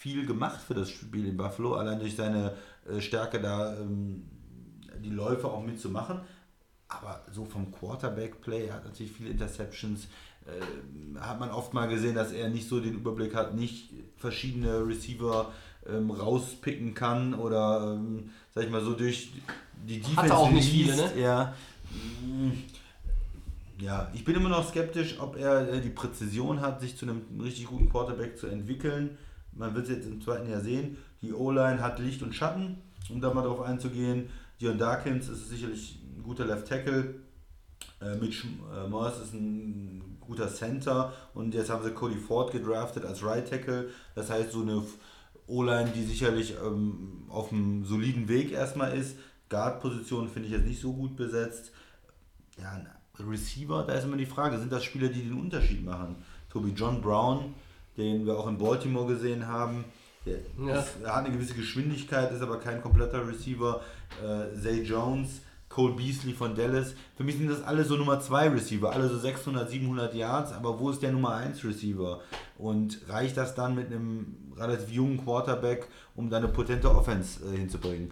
viel 0.00 0.24
gemacht 0.24 0.60
für 0.66 0.74
das 0.74 0.88
Spiel 0.88 1.26
in 1.26 1.36
Buffalo, 1.36 1.74
allein 1.74 2.00
durch 2.00 2.16
seine 2.16 2.54
äh, 2.88 3.00
Stärke 3.00 3.38
da 3.38 3.76
ähm, 3.76 4.24
die 5.04 5.10
Läufe 5.10 5.46
auch 5.46 5.62
mitzumachen. 5.62 6.20
Aber 6.88 7.22
so 7.30 7.44
vom 7.44 7.70
Quarterback-Play, 7.70 8.66
er 8.66 8.76
hat 8.76 8.84
natürlich 8.84 9.12
viele 9.12 9.30
Interceptions, 9.30 10.08
äh, 10.46 11.20
hat 11.20 11.38
man 11.38 11.50
oft 11.50 11.74
mal 11.74 11.86
gesehen, 11.86 12.14
dass 12.14 12.32
er 12.32 12.48
nicht 12.48 12.66
so 12.66 12.80
den 12.80 12.94
Überblick 12.94 13.34
hat, 13.34 13.54
nicht 13.54 13.90
verschiedene 14.16 14.86
Receiver 14.86 15.52
ähm, 15.86 16.10
rauspicken 16.10 16.94
kann 16.94 17.34
oder, 17.34 17.94
ähm, 17.94 18.30
sag 18.54 18.64
ich 18.64 18.70
mal, 18.70 18.82
so 18.82 18.94
durch 18.94 19.32
die 19.86 19.98
Defense 19.98 20.22
Hat 20.22 20.30
auch 20.30 20.50
nicht 20.50 20.70
viele, 20.70 20.96
ne? 20.96 21.12
Er, 21.16 21.54
mm, 22.22 22.52
ja, 23.82 24.10
ich 24.14 24.24
bin 24.24 24.34
immer 24.34 24.48
noch 24.48 24.66
skeptisch, 24.66 25.20
ob 25.20 25.36
er 25.36 25.72
äh, 25.74 25.80
die 25.80 25.90
Präzision 25.90 26.62
hat, 26.62 26.80
sich 26.80 26.96
zu 26.96 27.04
einem 27.04 27.22
richtig 27.40 27.66
guten 27.66 27.90
Quarterback 27.90 28.38
zu 28.38 28.46
entwickeln. 28.46 29.18
Man 29.60 29.74
wird 29.74 29.84
es 29.84 29.96
jetzt 29.96 30.06
im 30.06 30.22
zweiten 30.22 30.50
Jahr 30.50 30.62
sehen. 30.62 30.96
Die 31.20 31.34
O-Line 31.34 31.82
hat 31.82 31.98
Licht 31.98 32.22
und 32.22 32.34
Schatten, 32.34 32.78
um 33.10 33.20
da 33.20 33.32
mal 33.32 33.42
drauf 33.42 33.60
einzugehen. 33.60 34.30
Dion 34.58 34.78
Darkins 34.78 35.28
ist 35.28 35.50
sicherlich 35.50 36.00
ein 36.16 36.22
guter 36.22 36.46
Left 36.46 36.66
Tackle. 36.66 37.16
Äh, 38.00 38.16
Mitch 38.16 38.46
äh, 38.74 38.88
Morris 38.88 39.18
ist 39.18 39.34
ein 39.34 40.16
guter 40.18 40.48
Center 40.48 41.12
und 41.34 41.52
jetzt 41.52 41.68
haben 41.68 41.84
sie 41.84 41.90
Cody 41.90 42.16
Ford 42.16 42.52
gedraftet 42.52 43.04
als 43.04 43.22
Right 43.22 43.48
Tackle. 43.48 43.90
Das 44.14 44.30
heißt, 44.30 44.50
so 44.50 44.62
eine 44.62 44.82
O-Line, 45.46 45.90
die 45.94 46.04
sicherlich 46.04 46.54
ähm, 46.64 47.24
auf 47.28 47.52
einem 47.52 47.84
soliden 47.84 48.28
Weg 48.28 48.52
erstmal 48.52 48.96
ist. 48.96 49.18
Guard-Position 49.50 50.30
finde 50.30 50.48
ich 50.48 50.54
jetzt 50.54 50.66
nicht 50.66 50.80
so 50.80 50.94
gut 50.94 51.16
besetzt. 51.16 51.72
Ja, 52.58 52.80
Receiver, 53.18 53.84
da 53.86 53.92
ist 53.92 54.04
immer 54.04 54.16
die 54.16 54.24
Frage, 54.24 54.58
sind 54.58 54.72
das 54.72 54.84
Spieler, 54.84 55.08
die 55.08 55.22
den 55.22 55.38
Unterschied 55.38 55.84
machen? 55.84 56.16
Toby 56.48 56.70
John 56.70 57.02
Brown, 57.02 57.54
den 58.00 58.26
wir 58.26 58.36
auch 58.38 58.48
in 58.48 58.58
Baltimore 58.58 59.06
gesehen 59.06 59.46
haben, 59.46 59.84
der 60.26 60.38
Ja. 60.66 60.80
ist, 60.80 60.88
er 61.04 61.14
hat 61.16 61.24
eine 61.24 61.34
gewisse 61.34 61.54
Geschwindigkeit, 61.54 62.32
ist 62.32 62.42
aber 62.42 62.58
kein 62.58 62.82
kompletter 62.82 63.26
Receiver. 63.26 63.80
Äh, 64.22 64.58
Zay 64.60 64.82
Jones, 64.82 65.40
Cole 65.68 65.94
Beasley 65.94 66.32
von 66.34 66.54
Dallas. 66.56 66.94
Für 67.16 67.22
mich 67.24 67.36
sind 67.36 67.48
das 67.48 67.62
alle 67.62 67.84
so 67.84 67.94
Nummer 67.96 68.20
2 68.20 68.48
Receiver, 68.48 68.90
alle 68.92 69.08
so 69.08 69.16
600, 69.18 69.70
700 69.70 70.14
Yards, 70.14 70.52
aber 70.52 70.78
wo 70.80 70.90
ist 70.90 71.00
der 71.02 71.12
Nummer 71.12 71.34
1 71.34 71.64
Receiver? 71.64 72.20
Und 72.58 73.00
reicht 73.08 73.36
das 73.36 73.54
dann 73.54 73.74
mit 73.76 73.86
einem 73.86 74.52
relativ 74.56 74.90
jungen 74.90 75.24
Quarterback, 75.24 75.86
um 76.16 76.28
da 76.28 76.38
eine 76.38 76.48
potente 76.48 76.90
Offense 76.94 77.40
äh, 77.46 77.56
hinzubringen? 77.56 78.10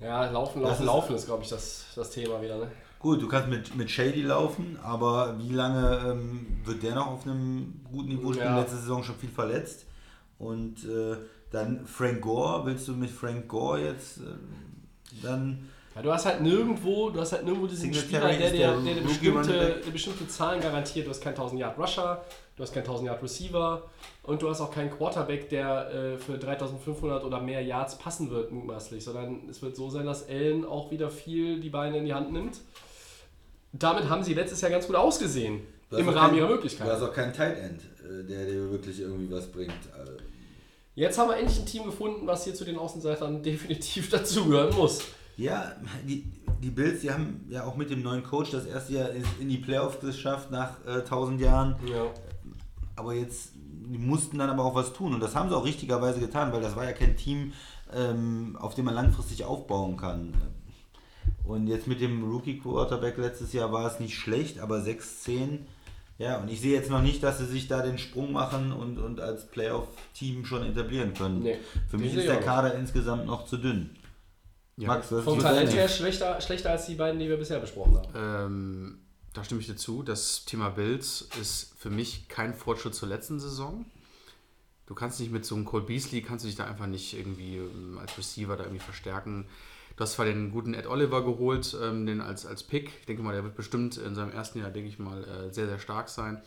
Ja, 0.00 0.30
laufen, 0.30 0.60
Das 0.62 0.70
laufen, 0.70 0.82
ist- 0.82 0.86
laufen 0.86 1.16
ist, 1.16 1.26
glaube 1.26 1.42
ich, 1.42 1.48
das, 1.48 1.86
das 1.96 2.10
Thema 2.10 2.40
wieder. 2.40 2.56
Ne? 2.58 2.70
Gut, 2.98 3.22
du 3.22 3.28
kannst 3.28 3.48
mit, 3.48 3.76
mit 3.76 3.90
Shady 3.90 4.22
laufen, 4.22 4.78
aber 4.82 5.38
wie 5.38 5.52
lange 5.52 6.12
ähm, 6.12 6.46
wird 6.64 6.82
der 6.82 6.94
noch 6.94 7.08
auf 7.08 7.26
einem 7.26 7.80
guten 7.90 8.08
Niveau 8.08 8.32
spielen? 8.32 8.46
Ja. 8.46 8.60
Letzte 8.60 8.76
Saison 8.76 9.02
schon 9.02 9.16
viel 9.16 9.28
verletzt. 9.28 9.86
Und 10.38 10.84
äh, 10.84 11.16
dann 11.50 11.86
Frank 11.86 12.20
Gore, 12.20 12.66
willst 12.66 12.88
du 12.88 12.92
mit 12.92 13.10
Frank 13.10 13.48
Gore 13.48 13.80
jetzt 13.80 14.18
äh, 14.18 15.22
dann. 15.22 15.68
Ja, 15.94 16.02
du 16.02 16.12
hast 16.12 16.26
halt 16.26 16.42
nirgendwo, 16.42 17.08
du 17.08 17.20
hast 17.20 17.32
halt 17.32 17.44
nirgendwo 17.44 17.66
diesen 17.66 17.92
Spieler, 17.94 18.28
der 18.28 18.38
der 18.38 18.50
der, 18.50 18.76
dir 18.76 19.02
Rookie 19.02 19.30
bestimmte, 19.30 19.80
der 19.82 19.90
bestimmte 19.90 20.28
Zahlen 20.28 20.60
garantiert. 20.60 21.06
Du 21.06 21.10
hast 21.10 21.22
keinen 21.22 21.34
1000 21.34 21.60
Yard 21.60 21.78
Rusher, 21.78 22.22
du 22.54 22.62
hast 22.62 22.74
keinen 22.74 22.82
1000 22.82 23.06
Yard 23.06 23.22
Receiver 23.22 23.82
und 24.24 24.42
du 24.42 24.50
hast 24.50 24.60
auch 24.60 24.70
keinen 24.70 24.90
Quarterback, 24.90 25.48
der 25.48 25.90
äh, 25.90 26.18
für 26.18 26.36
3500 26.36 27.24
oder 27.24 27.40
mehr 27.40 27.62
Yards 27.62 27.96
passen 27.96 28.30
wird, 28.30 28.52
mutmaßlich, 28.52 29.02
sondern 29.02 29.48
es 29.48 29.62
wird 29.62 29.74
so 29.74 29.88
sein, 29.88 30.04
dass 30.04 30.28
Allen 30.28 30.66
auch 30.66 30.90
wieder 30.90 31.08
viel 31.08 31.60
die 31.60 31.70
Beine 31.70 31.96
in 31.96 32.04
die 32.04 32.12
Hand 32.12 32.30
nimmt. 32.30 32.60
Damit 33.78 34.08
haben 34.08 34.22
sie 34.22 34.34
letztes 34.34 34.60
Jahr 34.60 34.70
ganz 34.70 34.86
gut 34.86 34.96
ausgesehen, 34.96 35.60
Du 35.90 35.96
im 35.96 36.08
Rahmen 36.08 36.30
kein- 36.30 36.34
ihrer 36.38 36.48
Du 36.48 36.54
Möglichkeiten. 36.54 36.90
hast 36.90 37.02
auch 37.02 37.12
keinen 37.12 37.32
Tight 37.32 37.58
End, 37.58 37.80
äh, 38.02 38.24
der 38.24 38.46
dir 38.46 38.70
wirklich 38.70 39.00
irgendwie 39.00 39.30
was 39.32 39.46
bringt. 39.46 39.70
Äh, 39.70 40.22
Jetzt 40.94 41.18
haben 41.18 41.28
wir 41.28 41.36
endlich 41.36 41.58
ein 41.58 41.66
Team 41.66 41.84
gefunden, 41.84 42.26
was 42.26 42.44
hier 42.44 42.54
zu 42.54 42.64
den 42.64 42.78
Außenseitern 42.78 43.42
definitiv 43.42 44.08
dazugehören 44.10 44.74
muss. 44.74 45.00
Ja, 45.36 45.72
die, 46.08 46.24
die 46.62 46.70
Bills, 46.70 47.02
die 47.02 47.10
haben 47.10 47.44
ja 47.50 47.64
auch 47.64 47.76
mit 47.76 47.90
dem 47.90 48.02
neuen 48.02 48.22
Coach 48.22 48.50
das 48.52 48.64
erste 48.64 48.94
Jahr 48.94 49.10
in 49.10 49.22
in 49.40 49.48
die 49.50 49.58
Playoffs 49.58 50.00
geschafft 50.00 50.50
nach 50.50 50.70
äh, 50.86 51.00
1000 51.00 51.40
Jahren. 51.42 51.76
Ja. 51.86 52.06
aber 52.96 53.12
jetzt 53.12 53.50
die 53.88 53.98
mussten 53.98 54.38
dann 54.38 54.48
aber 54.50 54.64
auch 54.64 54.74
was 54.74 54.92
tun 54.94 55.14
und 55.14 55.20
das 55.20 55.36
haben 55.36 55.48
sie 55.50 55.56
auch 55.56 55.64
richtigerweise 55.64 56.18
getan, 56.18 56.50
weil 56.52 56.60
das 56.62 56.74
war 56.74 56.84
ja 56.84 56.92
kein 56.92 57.16
Team, 57.16 57.52
ähm, 57.94 58.56
auf 58.58 58.74
dem 58.74 58.86
man 58.86 58.94
langfristig 58.94 59.44
aufbauen 59.44 59.96
kann. 59.96 60.32
Und 61.46 61.68
jetzt 61.68 61.86
mit 61.86 62.00
dem 62.00 62.24
Rookie 62.24 62.58
Quarterback 62.58 63.16
letztes 63.18 63.52
Jahr 63.52 63.72
war 63.72 63.86
es 63.86 64.00
nicht 64.00 64.16
schlecht, 64.16 64.58
aber 64.58 64.78
6-10. 64.78 65.60
Ja, 66.18 66.38
und 66.38 66.50
ich 66.50 66.60
sehe 66.60 66.72
jetzt 66.72 66.90
noch 66.90 67.02
nicht, 67.02 67.22
dass 67.22 67.38
sie 67.38 67.46
sich 67.46 67.68
da 67.68 67.82
den 67.82 67.98
Sprung 67.98 68.32
machen 68.32 68.72
und, 68.72 68.98
und 68.98 69.20
als 69.20 69.46
Playoff-Team 69.48 70.44
schon 70.44 70.64
etablieren 70.64 71.12
können. 71.14 71.40
Nee, 71.40 71.58
Für 71.88 71.98
mich 71.98 72.14
ist 72.14 72.24
der 72.24 72.34
auch 72.34 72.38
nicht. 72.38 72.46
Kader 72.46 72.74
insgesamt 72.74 73.26
noch 73.26 73.46
zu 73.46 73.58
dünn. 73.58 73.90
Ja. 74.78 74.88
Max, 74.88 75.12
was 75.12 75.24
Vom 75.24 75.38
Talent 75.38 75.72
her 75.72 75.88
schlechter, 75.88 76.40
schlechter 76.40 76.70
als 76.70 76.86
die 76.86 76.94
beiden, 76.94 77.18
die 77.18 77.28
wir 77.28 77.36
bisher 77.36 77.60
besprochen 77.60 77.96
haben. 77.96 78.12
Ähm, 78.14 78.98
da 79.34 79.44
stimme 79.44 79.60
ich 79.60 79.66
dir 79.66 79.76
zu. 79.76 80.02
Das 80.02 80.44
Thema 80.46 80.70
Bills 80.70 81.28
ist 81.40 81.74
für 81.78 81.90
mich 81.90 82.28
kein 82.28 82.54
Fortschritt 82.54 82.94
zur 82.94 83.08
letzten 83.08 83.38
Saison. 83.38 83.84
Du 84.86 84.94
kannst 84.94 85.20
nicht 85.20 85.32
mit 85.32 85.44
so 85.44 85.54
einem 85.54 85.64
Cole 85.64 85.84
Beasley, 85.84 86.22
kannst 86.22 86.44
du 86.44 86.48
dich 86.48 86.56
da 86.56 86.64
einfach 86.64 86.86
nicht 86.86 87.14
irgendwie 87.14 87.56
ähm, 87.56 87.98
als 87.98 88.16
Receiver 88.16 88.56
da 88.56 88.64
irgendwie 88.64 88.82
verstärken. 88.82 89.46
Du 89.96 90.02
hast 90.02 90.12
zwar 90.12 90.26
den 90.26 90.50
guten 90.50 90.74
Ed 90.74 90.86
Oliver 90.86 91.24
geholt, 91.24 91.76
ähm, 91.82 92.04
den 92.04 92.20
als, 92.20 92.44
als 92.44 92.62
Pick. 92.62 92.92
Ich 93.00 93.06
denke 93.06 93.22
mal, 93.22 93.32
der 93.32 93.42
wird 93.42 93.56
bestimmt 93.56 93.96
in 93.96 94.14
seinem 94.14 94.30
ersten 94.30 94.58
Jahr, 94.60 94.70
denke 94.70 94.88
ich 94.88 94.98
mal, 94.98 95.24
äh, 95.24 95.52
sehr, 95.52 95.66
sehr 95.66 95.78
stark 95.78 96.10
sein. 96.10 96.42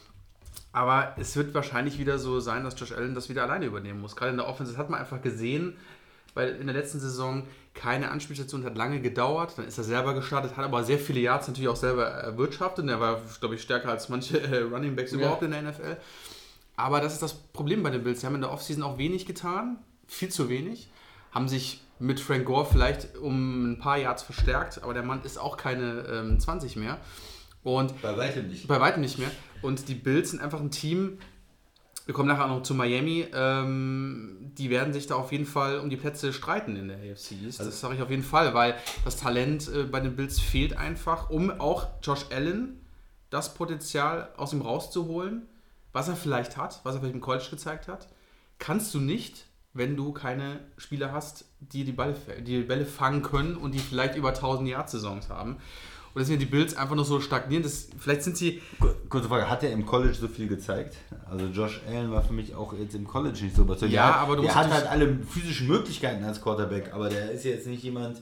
Aber 0.72 1.16
es 1.18 1.36
wird 1.36 1.54
wahrscheinlich 1.56 1.98
wieder 1.98 2.20
so 2.20 2.40
sein, 2.40 2.64
dass 2.64 2.80
Josh 2.80 2.92
Allen 2.92 3.16
das 3.16 3.28
wieder 3.28 3.44
alleine 3.44 3.66
übernehmen 3.66 4.02
muss. 4.02 4.16
Gerade 4.16 4.32
in 4.32 4.38
der 4.38 4.48
Offense, 4.48 4.74
das 4.74 4.80
hat 4.80 4.92
man 4.92 5.00
einfach 5.00 5.22
gesehen, 5.22 5.78
weil 6.36 6.50
in 6.58 6.68
der 6.68 6.76
letzten 6.76 7.00
Saison 7.00 7.48
keine 7.74 8.12
Anspielstation 8.12 8.64
hat 8.66 8.78
lange 8.78 9.02
gedauert. 9.02 9.54
Dann 9.58 9.66
ist 9.66 9.80
er 9.80 9.84
selber 9.84 10.14
gestartet, 10.14 10.56
hat 10.56 10.66
aber 10.66 10.84
sehr 10.84 11.00
viele 11.00 11.20
Yards 11.20 11.48
natürlich 11.48 11.70
auch 11.70 11.76
selber 11.76 12.06
erwirtschaftet. 12.06 12.84
Und 12.84 12.90
er 12.90 13.00
war, 13.00 13.20
glaube 13.40 13.56
ich, 13.56 13.64
stärker 13.64 13.90
als 13.90 14.10
manche 14.10 14.40
äh, 14.42 14.62
Running 14.62 14.96
Backs 14.96 15.12
überhaupt 15.12 15.42
in 15.42 15.52
der 15.52 15.64
NFL. 15.64 15.98
Aber 16.76 17.02
das 17.02 17.14
ist 17.14 17.24
das 17.24 17.34
Problem 17.34 17.82
bei 17.82 17.90
den 17.90 18.04
Bills. 18.04 18.22
Sie 18.22 18.28
haben 18.28 18.36
in 18.36 18.42
der 18.42 18.52
Offseason 18.52 18.84
auch 18.84 19.00
wenig 19.00 19.26
getan, 19.26 19.80
viel 20.08 20.30
zu 20.30 20.50
wenig. 20.50 20.90
Haben 21.32 21.48
sich 21.48 21.82
mit 22.00 22.20
Frank 22.20 22.46
Gore 22.46 22.66
vielleicht 22.66 23.18
um 23.18 23.72
ein 23.74 23.80
paar 23.80 23.98
Yards 23.98 24.24
verstärkt, 24.24 24.82
aber 24.84 24.94
der 24.94 25.04
Mann 25.04 25.22
ist 25.24 25.38
auch 25.38 25.58
keine 25.58 26.06
ähm, 26.12 26.40
20 26.40 26.76
mehr. 26.78 26.98
Und 27.64 28.02
Bei 28.02 28.16
weitem 28.16 28.48
nicht. 28.48 28.68
bei 28.68 28.80
weitem 28.80 29.02
nicht 29.02 29.20
mehr. 29.20 29.30
Und 29.62 29.90
die 29.90 29.96
Bills 29.96 30.32
sind 30.32 30.42
einfach 30.42 30.60
ein 30.62 30.72
Team, 30.72 31.18
wir 32.06 32.16
kommen 32.16 32.28
nachher 32.30 32.46
auch 32.46 32.50
noch 32.50 32.64
zu 32.64 32.74
Miami, 32.74 33.28
ähm, 33.36 34.52
die 34.58 34.70
werden 34.72 34.94
sich 34.94 35.06
da 35.06 35.16
auf 35.16 35.32
jeden 35.32 35.46
Fall 35.46 35.80
um 35.80 35.90
die 35.92 35.98
Plätze 35.98 36.34
streiten 36.34 36.76
in 36.76 36.88
der 36.88 36.98
AFC 36.98 37.34
East. 37.34 37.60
Also 37.60 37.66
das 37.70 37.80
sage 37.82 37.96
ich 37.96 38.02
auf 38.02 38.10
jeden 38.10 38.24
Fall, 38.24 38.54
weil 38.56 38.76
das 39.06 39.18
Talent 39.18 39.68
äh, 39.72 39.84
bei 39.84 40.00
den 40.00 40.16
Bills 40.16 40.40
fehlt 40.40 40.76
einfach, 40.76 41.30
um 41.30 41.52
auch 41.60 41.88
Josh 42.02 42.26
Allen 42.32 42.80
das 43.30 43.54
Potenzial 43.54 44.30
aus 44.38 44.54
ihm 44.54 44.62
rauszuholen, 44.62 45.48
was 45.94 46.08
er 46.08 46.16
vielleicht 46.16 46.58
hat, 46.58 46.80
was 46.84 46.96
er 46.96 47.02
vielleicht 47.02 47.16
im 47.16 47.22
College 47.22 47.46
gezeigt 47.52 47.88
hat. 47.88 48.08
Kannst 48.58 48.92
du 48.96 49.00
nicht, 49.00 49.46
wenn 49.74 49.96
du 49.96 50.12
keine 50.14 50.60
Spieler 50.78 51.12
hast, 51.12 51.46
die 51.60 51.84
die 51.84 51.91
Bälle, 51.91 52.16
die 52.46 52.62
Bälle 52.62 52.86
fangen 52.86 53.22
können 53.22 53.56
und 53.56 53.74
die 53.74 53.80
vielleicht 53.80 54.16
über 54.16 54.30
1000 54.30 54.68
Yard 54.70 54.90
Saisons 54.90 55.30
haben. 55.30 55.58
Und 56.16 56.22
deswegen 56.22 56.40
die 56.40 56.48
Bills 56.48 56.76
einfach 56.76 56.96
noch 56.96 57.06
so 57.06 57.22
stagnieren. 57.22 57.62
Das, 57.62 57.88
vielleicht 58.00 58.24
sind 58.24 58.36
sie 58.36 58.62
Kur- 58.80 58.96
Kurze 59.10 59.28
Frage, 59.30 59.48
hat 59.48 59.62
er 59.64 59.72
im 59.72 59.86
College 59.86 60.16
so 60.16 60.28
viel 60.28 60.48
gezeigt? 60.48 60.96
Also 61.30 61.46
Josh 61.46 61.82
Allen 61.88 62.10
war 62.12 62.24
für 62.24 62.34
mich 62.34 62.56
auch 62.56 62.74
jetzt 62.74 62.96
im 62.96 63.06
College 63.08 63.44
nicht 63.44 63.56
so 63.56 63.62
überzeugend. 63.62 63.94
Ja, 63.94 64.16
aber 64.16 64.36
du 64.36 64.41
Der 64.41 64.52
musst 64.52 64.56
hat 64.66 64.74
halt 64.74 64.88
alle 64.88 65.20
physischen 65.20 65.68
Möglichkeiten 65.68 66.24
als 66.24 66.41
Quarterback, 66.41 66.91
aber 66.94 67.10
der 67.10 67.30
ist 67.32 67.46
jetzt 67.46 67.68
nicht 67.68 67.84
jemand, 67.84 68.22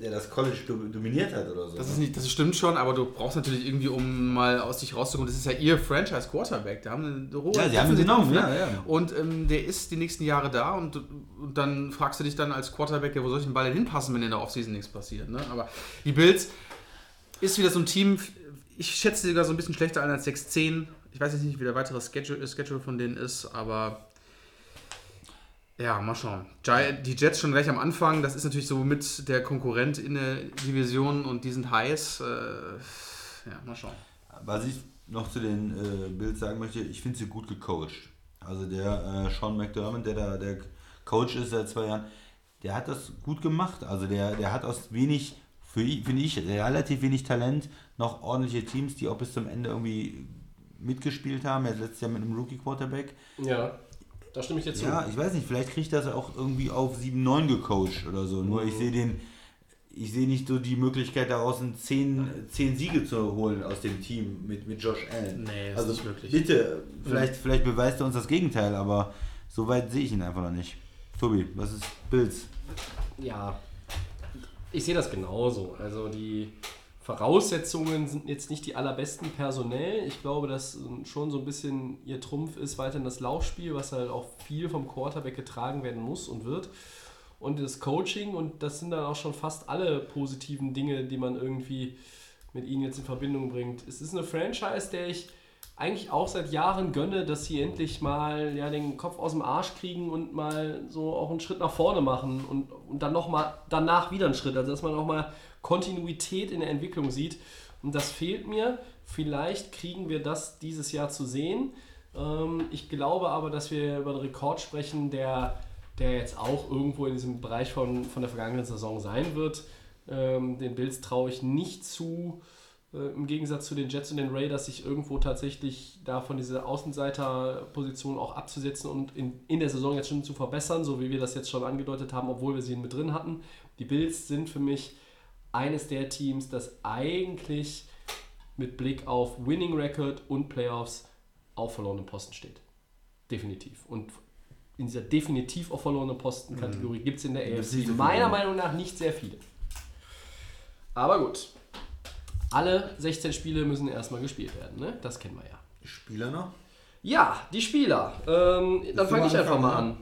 der 0.00 0.10
das 0.10 0.30
College 0.30 0.56
do- 0.66 0.76
dominiert 0.90 1.34
hat 1.34 1.50
oder 1.50 1.68
so. 1.68 1.76
Das, 1.76 1.88
ist 1.90 1.98
nicht, 1.98 2.16
das 2.16 2.30
stimmt 2.30 2.54
schon, 2.56 2.76
aber 2.76 2.94
du 2.94 3.06
brauchst 3.06 3.36
natürlich 3.36 3.66
irgendwie, 3.66 3.88
um 3.88 4.32
mal 4.32 4.60
aus 4.60 4.78
dich 4.78 4.94
rauszukommen, 4.96 5.26
das 5.26 5.36
ist 5.36 5.46
ja 5.46 5.52
ihr 5.52 5.78
Franchise-Quarterback. 5.78 6.82
Da 6.82 6.92
haben 6.92 7.28
eine 7.32 7.42
hohe 7.42 7.52
Ja, 7.56 7.68
sie 7.68 7.78
haben 7.78 7.90
ihn 7.90 7.96
genommen, 7.96 8.30
ne? 8.30 8.36
ja, 8.36 8.54
ja. 8.54 8.84
Und 8.86 9.12
ähm, 9.18 9.48
der 9.48 9.64
ist 9.64 9.90
die 9.90 9.96
nächsten 9.96 10.24
Jahre 10.24 10.50
da 10.50 10.72
und, 10.74 10.96
und 11.40 11.58
dann 11.58 11.90
fragst 11.92 12.20
du 12.20 12.24
dich 12.24 12.36
dann 12.36 12.52
als 12.52 12.72
Quarterback, 12.72 13.14
ja, 13.16 13.22
wo 13.22 13.28
soll 13.28 13.40
ich 13.40 13.44
den 13.46 13.52
Ball 13.54 13.64
denn 13.64 13.74
hinpassen, 13.74 14.14
wenn 14.14 14.22
in 14.22 14.30
der 14.30 14.40
Offseason 14.40 14.72
nichts 14.72 14.88
passiert. 14.88 15.28
Ne? 15.28 15.40
Aber 15.50 15.68
die 16.04 16.12
Bills 16.12 16.48
ist 17.40 17.58
wieder 17.58 17.70
so 17.70 17.80
ein 17.80 17.86
Team, 17.86 18.18
ich 18.78 18.94
schätze 18.94 19.22
sie 19.22 19.28
sogar 19.28 19.44
so 19.44 19.52
ein 19.52 19.56
bisschen 19.56 19.74
schlechter 19.74 20.02
ein 20.02 20.10
als 20.10 20.26
6-10. 20.26 20.86
Ich 21.12 21.20
weiß 21.20 21.32
jetzt 21.32 21.42
nicht, 21.42 21.60
wie 21.60 21.64
der 21.64 21.74
weitere 21.74 22.00
Schedule, 22.00 22.46
Schedule 22.46 22.80
von 22.80 22.96
denen 22.96 23.16
ist, 23.16 23.46
aber 23.46 24.06
ja, 25.78 26.00
mal 26.00 26.14
schauen. 26.14 26.46
Die 26.66 27.14
Jets 27.16 27.40
schon 27.40 27.52
gleich 27.52 27.68
am 27.68 27.78
Anfang, 27.78 28.22
das 28.22 28.36
ist 28.36 28.44
natürlich 28.44 28.66
so 28.66 28.78
mit 28.84 29.28
der 29.28 29.42
Konkurrent 29.42 29.98
in 29.98 30.14
der 30.14 30.36
Division 30.66 31.24
und 31.24 31.44
die 31.44 31.52
sind 31.52 31.70
heiß. 31.70 32.20
Äh, 32.20 32.24
ja, 33.50 33.60
mal 33.66 33.74
schauen. 33.76 33.94
Was 34.44 34.64
ich 34.66 34.76
noch 35.06 35.30
zu 35.30 35.40
den 35.40 35.72
äh, 35.76 36.08
Bills 36.08 36.40
sagen 36.40 36.58
möchte, 36.58 36.80
ich 36.80 37.02
finde 37.02 37.18
sie 37.18 37.26
gut 37.26 37.48
gecoacht. 37.48 37.92
Also 38.40 38.66
der 38.66 39.26
äh, 39.28 39.34
Sean 39.38 39.56
McDermott, 39.56 40.06
der 40.06 40.14
da 40.14 40.36
der 40.36 40.58
Coach 41.04 41.36
ist 41.36 41.50
seit 41.50 41.68
zwei 41.68 41.86
Jahren, 41.86 42.04
der 42.62 42.74
hat 42.74 42.88
das 42.88 43.12
gut 43.22 43.42
gemacht. 43.42 43.84
Also 43.84 44.06
der, 44.06 44.36
der 44.36 44.52
hat 44.52 44.64
aus 44.64 44.92
wenig, 44.92 45.36
für 45.60 45.82
ich- 45.82 46.04
finde 46.04 46.22
ich, 46.22 46.38
relativ 46.38 47.02
wenig 47.02 47.24
Talent 47.24 47.68
noch 47.98 48.22
ordentliche 48.22 48.64
Teams, 48.64 48.96
die 48.96 49.08
auch 49.08 49.18
bis 49.18 49.32
zum 49.32 49.48
Ende 49.48 49.70
irgendwie 49.70 50.26
mitgespielt 50.78 51.44
haben. 51.44 51.64
Er 51.66 51.72
ist 51.72 51.80
letztes 51.80 52.00
Jahr 52.02 52.10
mit 52.10 52.22
einem 52.22 52.34
Rookie-Quarterback. 52.36 53.14
Ja, 53.38 53.78
da 54.34 54.42
stimme 54.42 54.58
ich 54.58 54.64
dir 54.66 54.74
zu. 54.74 54.84
Ja, 54.84 55.06
ich 55.08 55.16
weiß 55.16 55.32
nicht, 55.32 55.46
vielleicht 55.46 55.70
kriegt 55.70 55.92
das 55.92 56.06
auch 56.06 56.36
irgendwie 56.36 56.70
auf 56.70 56.98
7-9 56.98 57.46
gecoacht 57.48 58.06
oder 58.06 58.26
so. 58.26 58.42
Nur 58.42 58.62
Mhm. 58.62 58.68
ich 58.68 58.74
sehe 58.74 58.90
den, 58.90 59.20
ich 59.96 60.12
sehe 60.12 60.26
nicht 60.26 60.48
so 60.48 60.58
die 60.58 60.76
Möglichkeit 60.76 61.30
daraus, 61.30 61.60
ein 61.60 61.76
10, 61.76 62.46
10 62.50 62.76
Siege 62.76 63.04
zu 63.06 63.32
holen 63.34 63.62
aus 63.62 63.80
dem 63.80 64.02
Team 64.02 64.44
mit, 64.46 64.66
mit 64.66 64.82
Josh 64.82 64.98
Allen. 65.10 65.44
Nee, 65.44 65.70
ist 65.72 65.78
also 65.78 65.92
nicht 65.92 66.04
möglich. 66.04 66.32
bitte, 66.32 66.82
vielleicht, 67.04 67.36
vielleicht 67.36 67.64
beweist 67.64 68.00
er 68.00 68.06
uns 68.06 68.14
das 68.16 68.26
Gegenteil, 68.26 68.74
aber 68.74 69.14
so 69.48 69.66
weit 69.68 69.90
sehe 69.92 70.02
ich 70.02 70.12
ihn 70.12 70.20
einfach 70.22 70.42
noch 70.42 70.50
nicht. 70.50 70.76
Tobi, 71.18 71.46
was 71.54 71.72
ist 71.72 71.84
Bills? 72.10 72.46
Ja, 73.18 73.56
ich 74.72 74.84
sehe 74.84 74.94
das 74.96 75.08
genauso. 75.10 75.76
Also 75.78 76.08
die 76.08 76.52
Voraussetzungen 77.04 78.08
sind 78.08 78.30
jetzt 78.30 78.48
nicht 78.48 78.64
die 78.64 78.76
allerbesten 78.76 79.30
personell. 79.32 80.06
Ich 80.06 80.22
glaube, 80.22 80.48
dass 80.48 80.78
schon 81.04 81.30
so 81.30 81.38
ein 81.38 81.44
bisschen 81.44 81.98
ihr 82.06 82.18
Trumpf 82.18 82.56
ist 82.56 82.78
weiterhin 82.78 83.04
das 83.04 83.20
Laufspiel, 83.20 83.74
was 83.74 83.92
halt 83.92 84.08
auch 84.08 84.24
viel 84.46 84.70
vom 84.70 84.88
Quarterback 84.88 85.36
getragen 85.36 85.82
werden 85.82 86.00
muss 86.00 86.28
und 86.28 86.46
wird. 86.46 86.70
Und 87.38 87.60
das 87.60 87.78
Coaching 87.78 88.34
und 88.34 88.62
das 88.62 88.80
sind 88.80 88.90
dann 88.90 89.04
auch 89.04 89.16
schon 89.16 89.34
fast 89.34 89.68
alle 89.68 90.00
positiven 90.00 90.72
Dinge, 90.72 91.04
die 91.04 91.18
man 91.18 91.36
irgendwie 91.36 91.98
mit 92.54 92.64
ihnen 92.64 92.84
jetzt 92.84 92.98
in 92.98 93.04
Verbindung 93.04 93.50
bringt. 93.50 93.86
Es 93.86 94.00
ist 94.00 94.14
eine 94.14 94.22
Franchise, 94.22 94.88
der 94.90 95.08
ich 95.08 95.28
eigentlich 95.76 96.10
auch 96.10 96.28
seit 96.28 96.52
Jahren 96.52 96.92
gönne, 96.92 97.26
dass 97.26 97.44
sie 97.44 97.60
endlich 97.60 98.00
mal 98.00 98.56
ja, 98.56 98.70
den 98.70 98.96
Kopf 98.96 99.18
aus 99.18 99.32
dem 99.32 99.42
Arsch 99.42 99.74
kriegen 99.78 100.08
und 100.08 100.32
mal 100.32 100.80
so 100.88 101.12
auch 101.12 101.28
einen 101.28 101.40
Schritt 101.40 101.58
nach 101.58 101.72
vorne 101.72 102.00
machen 102.00 102.42
und, 102.48 102.72
und 102.88 103.02
dann 103.02 103.12
nochmal 103.12 103.58
danach 103.68 104.10
wieder 104.10 104.24
einen 104.24 104.34
Schritt. 104.34 104.56
Also 104.56 104.70
dass 104.70 104.82
man 104.82 104.94
auch 104.94 105.04
mal 105.04 105.34
Kontinuität 105.64 106.52
in 106.52 106.60
der 106.60 106.70
Entwicklung 106.70 107.10
sieht. 107.10 107.38
Und 107.82 107.94
das 107.94 108.12
fehlt 108.12 108.46
mir. 108.46 108.78
Vielleicht 109.04 109.72
kriegen 109.72 110.08
wir 110.08 110.22
das 110.22 110.58
dieses 110.58 110.92
Jahr 110.92 111.08
zu 111.08 111.24
sehen. 111.24 111.72
Ähm, 112.14 112.66
ich 112.70 112.88
glaube 112.88 113.30
aber, 113.30 113.50
dass 113.50 113.70
wir 113.70 113.98
über 113.98 114.10
einen 114.10 114.20
Rekord 114.20 114.60
sprechen, 114.60 115.10
der, 115.10 115.58
der 115.98 116.12
jetzt 116.12 116.38
auch 116.38 116.70
irgendwo 116.70 117.06
in 117.06 117.14
diesem 117.14 117.40
Bereich 117.40 117.72
von, 117.72 118.04
von 118.04 118.22
der 118.22 118.28
vergangenen 118.28 118.64
Saison 118.64 119.00
sein 119.00 119.34
wird. 119.34 119.64
Ähm, 120.06 120.58
den 120.58 120.74
Bills 120.74 121.00
traue 121.00 121.30
ich 121.30 121.42
nicht 121.42 121.82
zu, 121.82 122.42
äh, 122.92 122.98
im 123.14 123.26
Gegensatz 123.26 123.66
zu 123.66 123.74
den 123.74 123.88
Jets 123.88 124.10
und 124.10 124.18
den 124.18 124.36
Raiders, 124.36 124.66
sich 124.66 124.84
irgendwo 124.84 125.16
tatsächlich 125.16 126.00
da 126.04 126.20
von 126.20 126.36
dieser 126.36 126.66
Außenseiterposition 126.66 128.18
auch 128.18 128.36
abzusetzen 128.36 128.90
und 128.90 129.16
in, 129.16 129.40
in 129.48 129.60
der 129.60 129.70
Saison 129.70 129.96
jetzt 129.96 130.10
schon 130.10 130.24
zu 130.24 130.34
verbessern, 130.34 130.84
so 130.84 131.00
wie 131.00 131.10
wir 131.10 131.20
das 131.20 131.34
jetzt 131.34 131.48
schon 131.48 131.64
angedeutet 131.64 132.12
haben, 132.12 132.28
obwohl 132.28 132.54
wir 132.54 132.62
sie 132.62 132.76
mit 132.76 132.92
drin 132.92 133.14
hatten. 133.14 133.40
Die 133.78 133.86
Bills 133.86 134.28
sind 134.28 134.50
für 134.50 134.60
mich 134.60 134.96
eines 135.54 135.88
der 135.88 136.08
Teams, 136.08 136.48
das 136.48 136.78
eigentlich 136.82 137.86
mit 138.56 138.76
Blick 138.76 139.06
auf 139.06 139.46
Winning 139.46 139.74
Record 139.74 140.22
und 140.28 140.48
Playoffs 140.48 141.08
auf 141.54 141.74
verlorenen 141.74 142.06
Posten 142.06 142.34
steht. 142.34 142.60
Definitiv. 143.30 143.84
Und 143.86 144.10
in 144.76 144.86
dieser 144.86 145.00
definitiv 145.00 145.70
auf 145.70 145.82
verlorenen 145.82 146.18
Posten-Kategorie 146.18 147.00
gibt 147.00 147.18
es 147.18 147.24
in 147.24 147.34
der 147.34 147.44
AFC 147.44 147.88
meiner. 147.96 148.28
Meinung 148.28 148.56
nach 148.56 148.72
nicht 148.72 148.98
sehr 148.98 149.12
viele. 149.12 149.36
Aber 150.94 151.18
gut. 151.20 151.48
Alle 152.50 152.94
16 152.98 153.32
Spiele 153.32 153.64
müssen 153.64 153.88
erstmal 153.88 154.20
gespielt 154.20 154.56
werden, 154.56 154.78
ne? 154.78 154.98
Das 155.02 155.18
kennen 155.18 155.36
wir 155.36 155.48
ja. 155.48 155.58
Spieler 155.84 156.30
noch? 156.30 156.52
Ja, 157.02 157.46
die 157.52 157.60
Spieler. 157.60 158.14
Ähm, 158.26 158.84
dann 158.94 159.08
fange 159.08 159.26
ich 159.26 159.36
einfach 159.36 159.58
mal 159.58 159.70
ja? 159.70 159.78
an. 159.78 159.96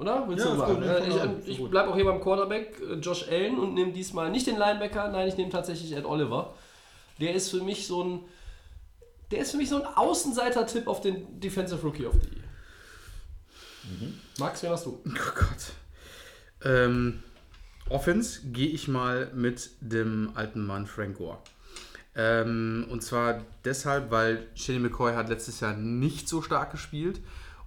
Oder? 0.00 0.26
Willst 0.28 0.44
Ja, 0.44 0.52
du 0.52 0.56
mal? 0.58 0.74
gut, 0.74 0.82
Äh, 0.84 1.08
ne? 1.08 1.20
An. 1.20 1.42
ich 1.44 1.60
ich 1.60 1.70
bleibe 1.70 1.90
auch 1.90 1.94
hier 1.94 2.04
beim 2.06 2.20
Quarterback 2.20 2.80
äh, 2.80 2.94
Josh 2.94 3.28
Allen 3.28 3.58
und 3.58 3.74
nehme 3.74 3.92
diesmal 3.92 4.30
nicht 4.30 4.46
den 4.46 4.56
Linebacker, 4.56 5.08
nein, 5.08 5.28
ich 5.28 5.36
nehme 5.36 5.50
tatsächlich 5.50 5.92
Ed 5.92 6.04
Oliver. 6.06 6.54
Der 7.20 7.34
ist 7.34 7.50
für 7.50 7.62
mich 7.62 7.86
so 7.86 8.02
ein 8.02 8.20
der 9.30 9.40
ist 9.40 9.52
für 9.52 9.58
mich 9.58 9.68
so 9.68 9.76
ein 9.76 9.86
Außenseiter-Tipp 9.86 10.88
auf 10.88 11.00
den 11.02 11.38
Defensive 11.38 11.80
Rookie 11.82 12.04
of 12.06 12.14
the 12.14 12.28
Year. 12.34 12.44
Mhm. 13.84 14.14
Max, 14.38 14.62
wen 14.62 14.70
hast 14.70 14.86
du? 14.86 15.00
Oh 15.06 15.10
Gott. 15.34 15.72
Ähm, 16.64 17.22
Offense 17.88 18.40
gehe 18.52 18.68
ich 18.68 18.88
mal 18.88 19.30
mit 19.34 19.70
dem 19.80 20.32
alten 20.34 20.66
Mann 20.66 20.86
Frank 20.86 21.18
Gore. 21.18 21.38
Ähm, 22.16 22.86
und 22.90 23.02
zwar 23.04 23.44
deshalb, 23.64 24.10
weil 24.10 24.48
Shane 24.54 24.82
McCoy 24.82 25.14
hat 25.14 25.28
letztes 25.28 25.60
Jahr 25.60 25.74
nicht 25.76 26.28
so 26.28 26.42
stark 26.42 26.72
gespielt 26.72 27.20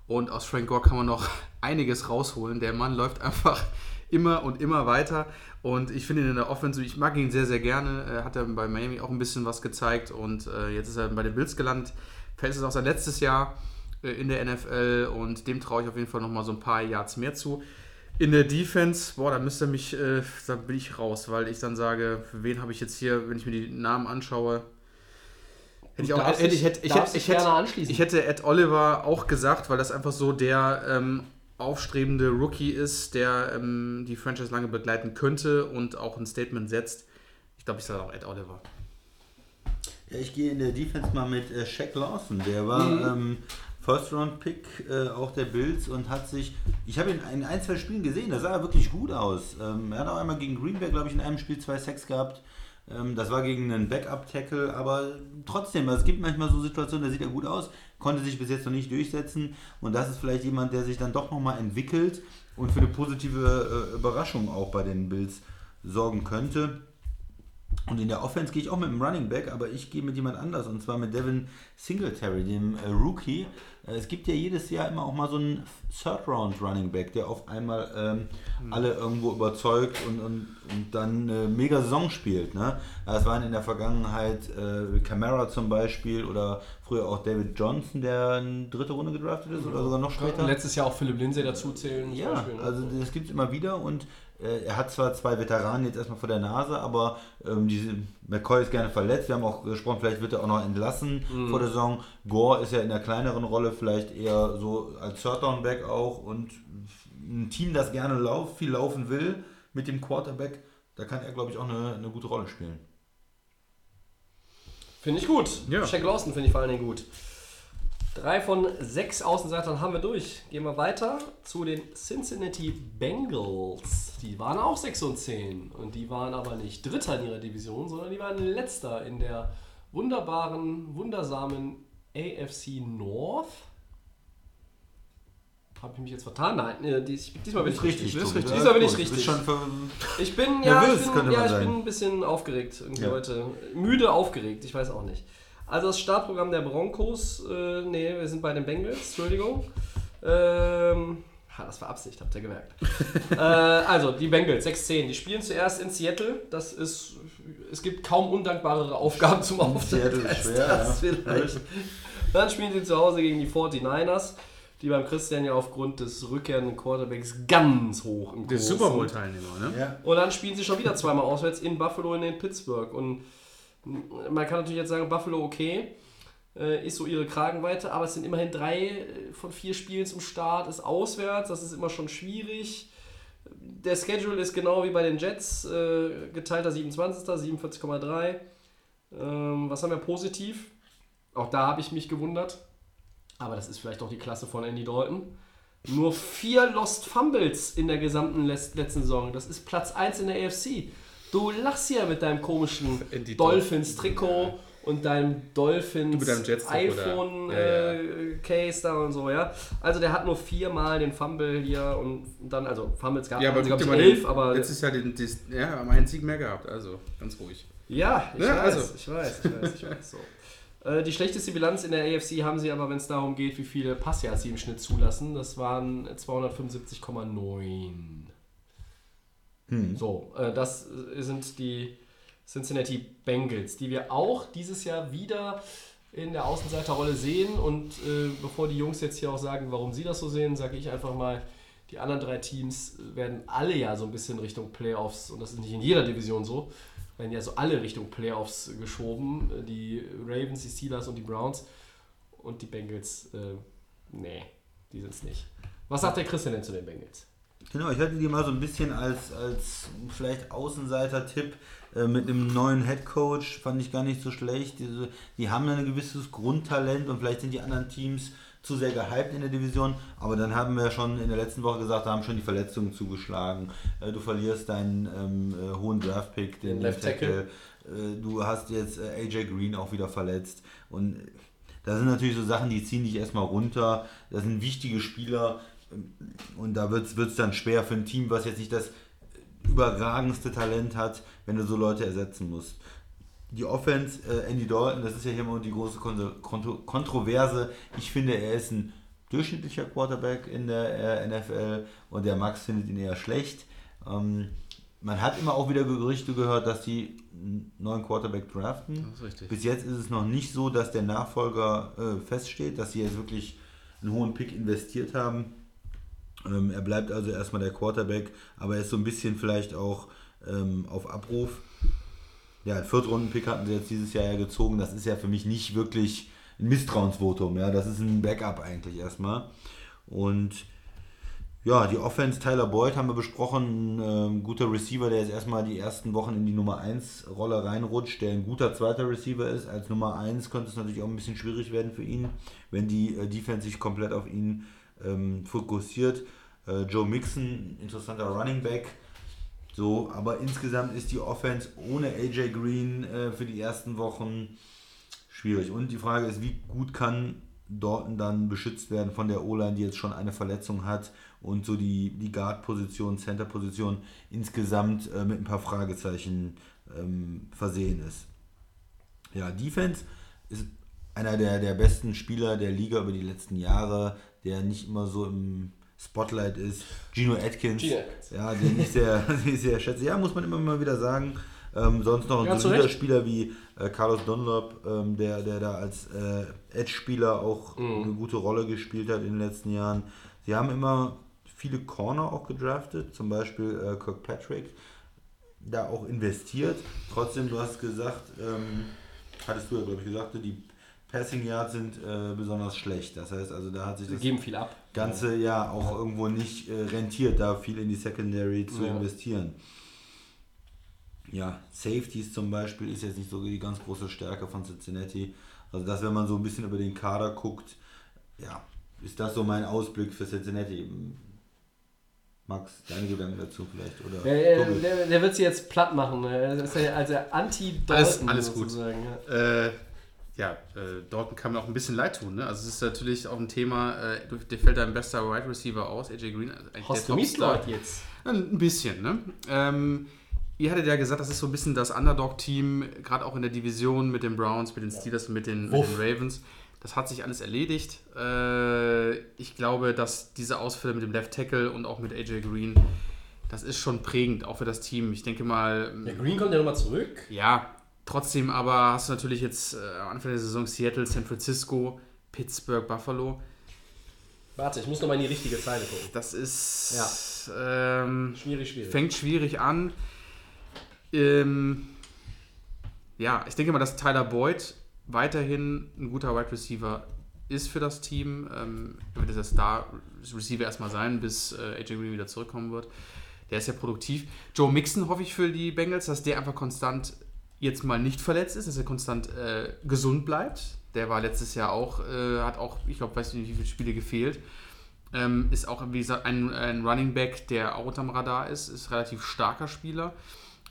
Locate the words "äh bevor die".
238.06-238.78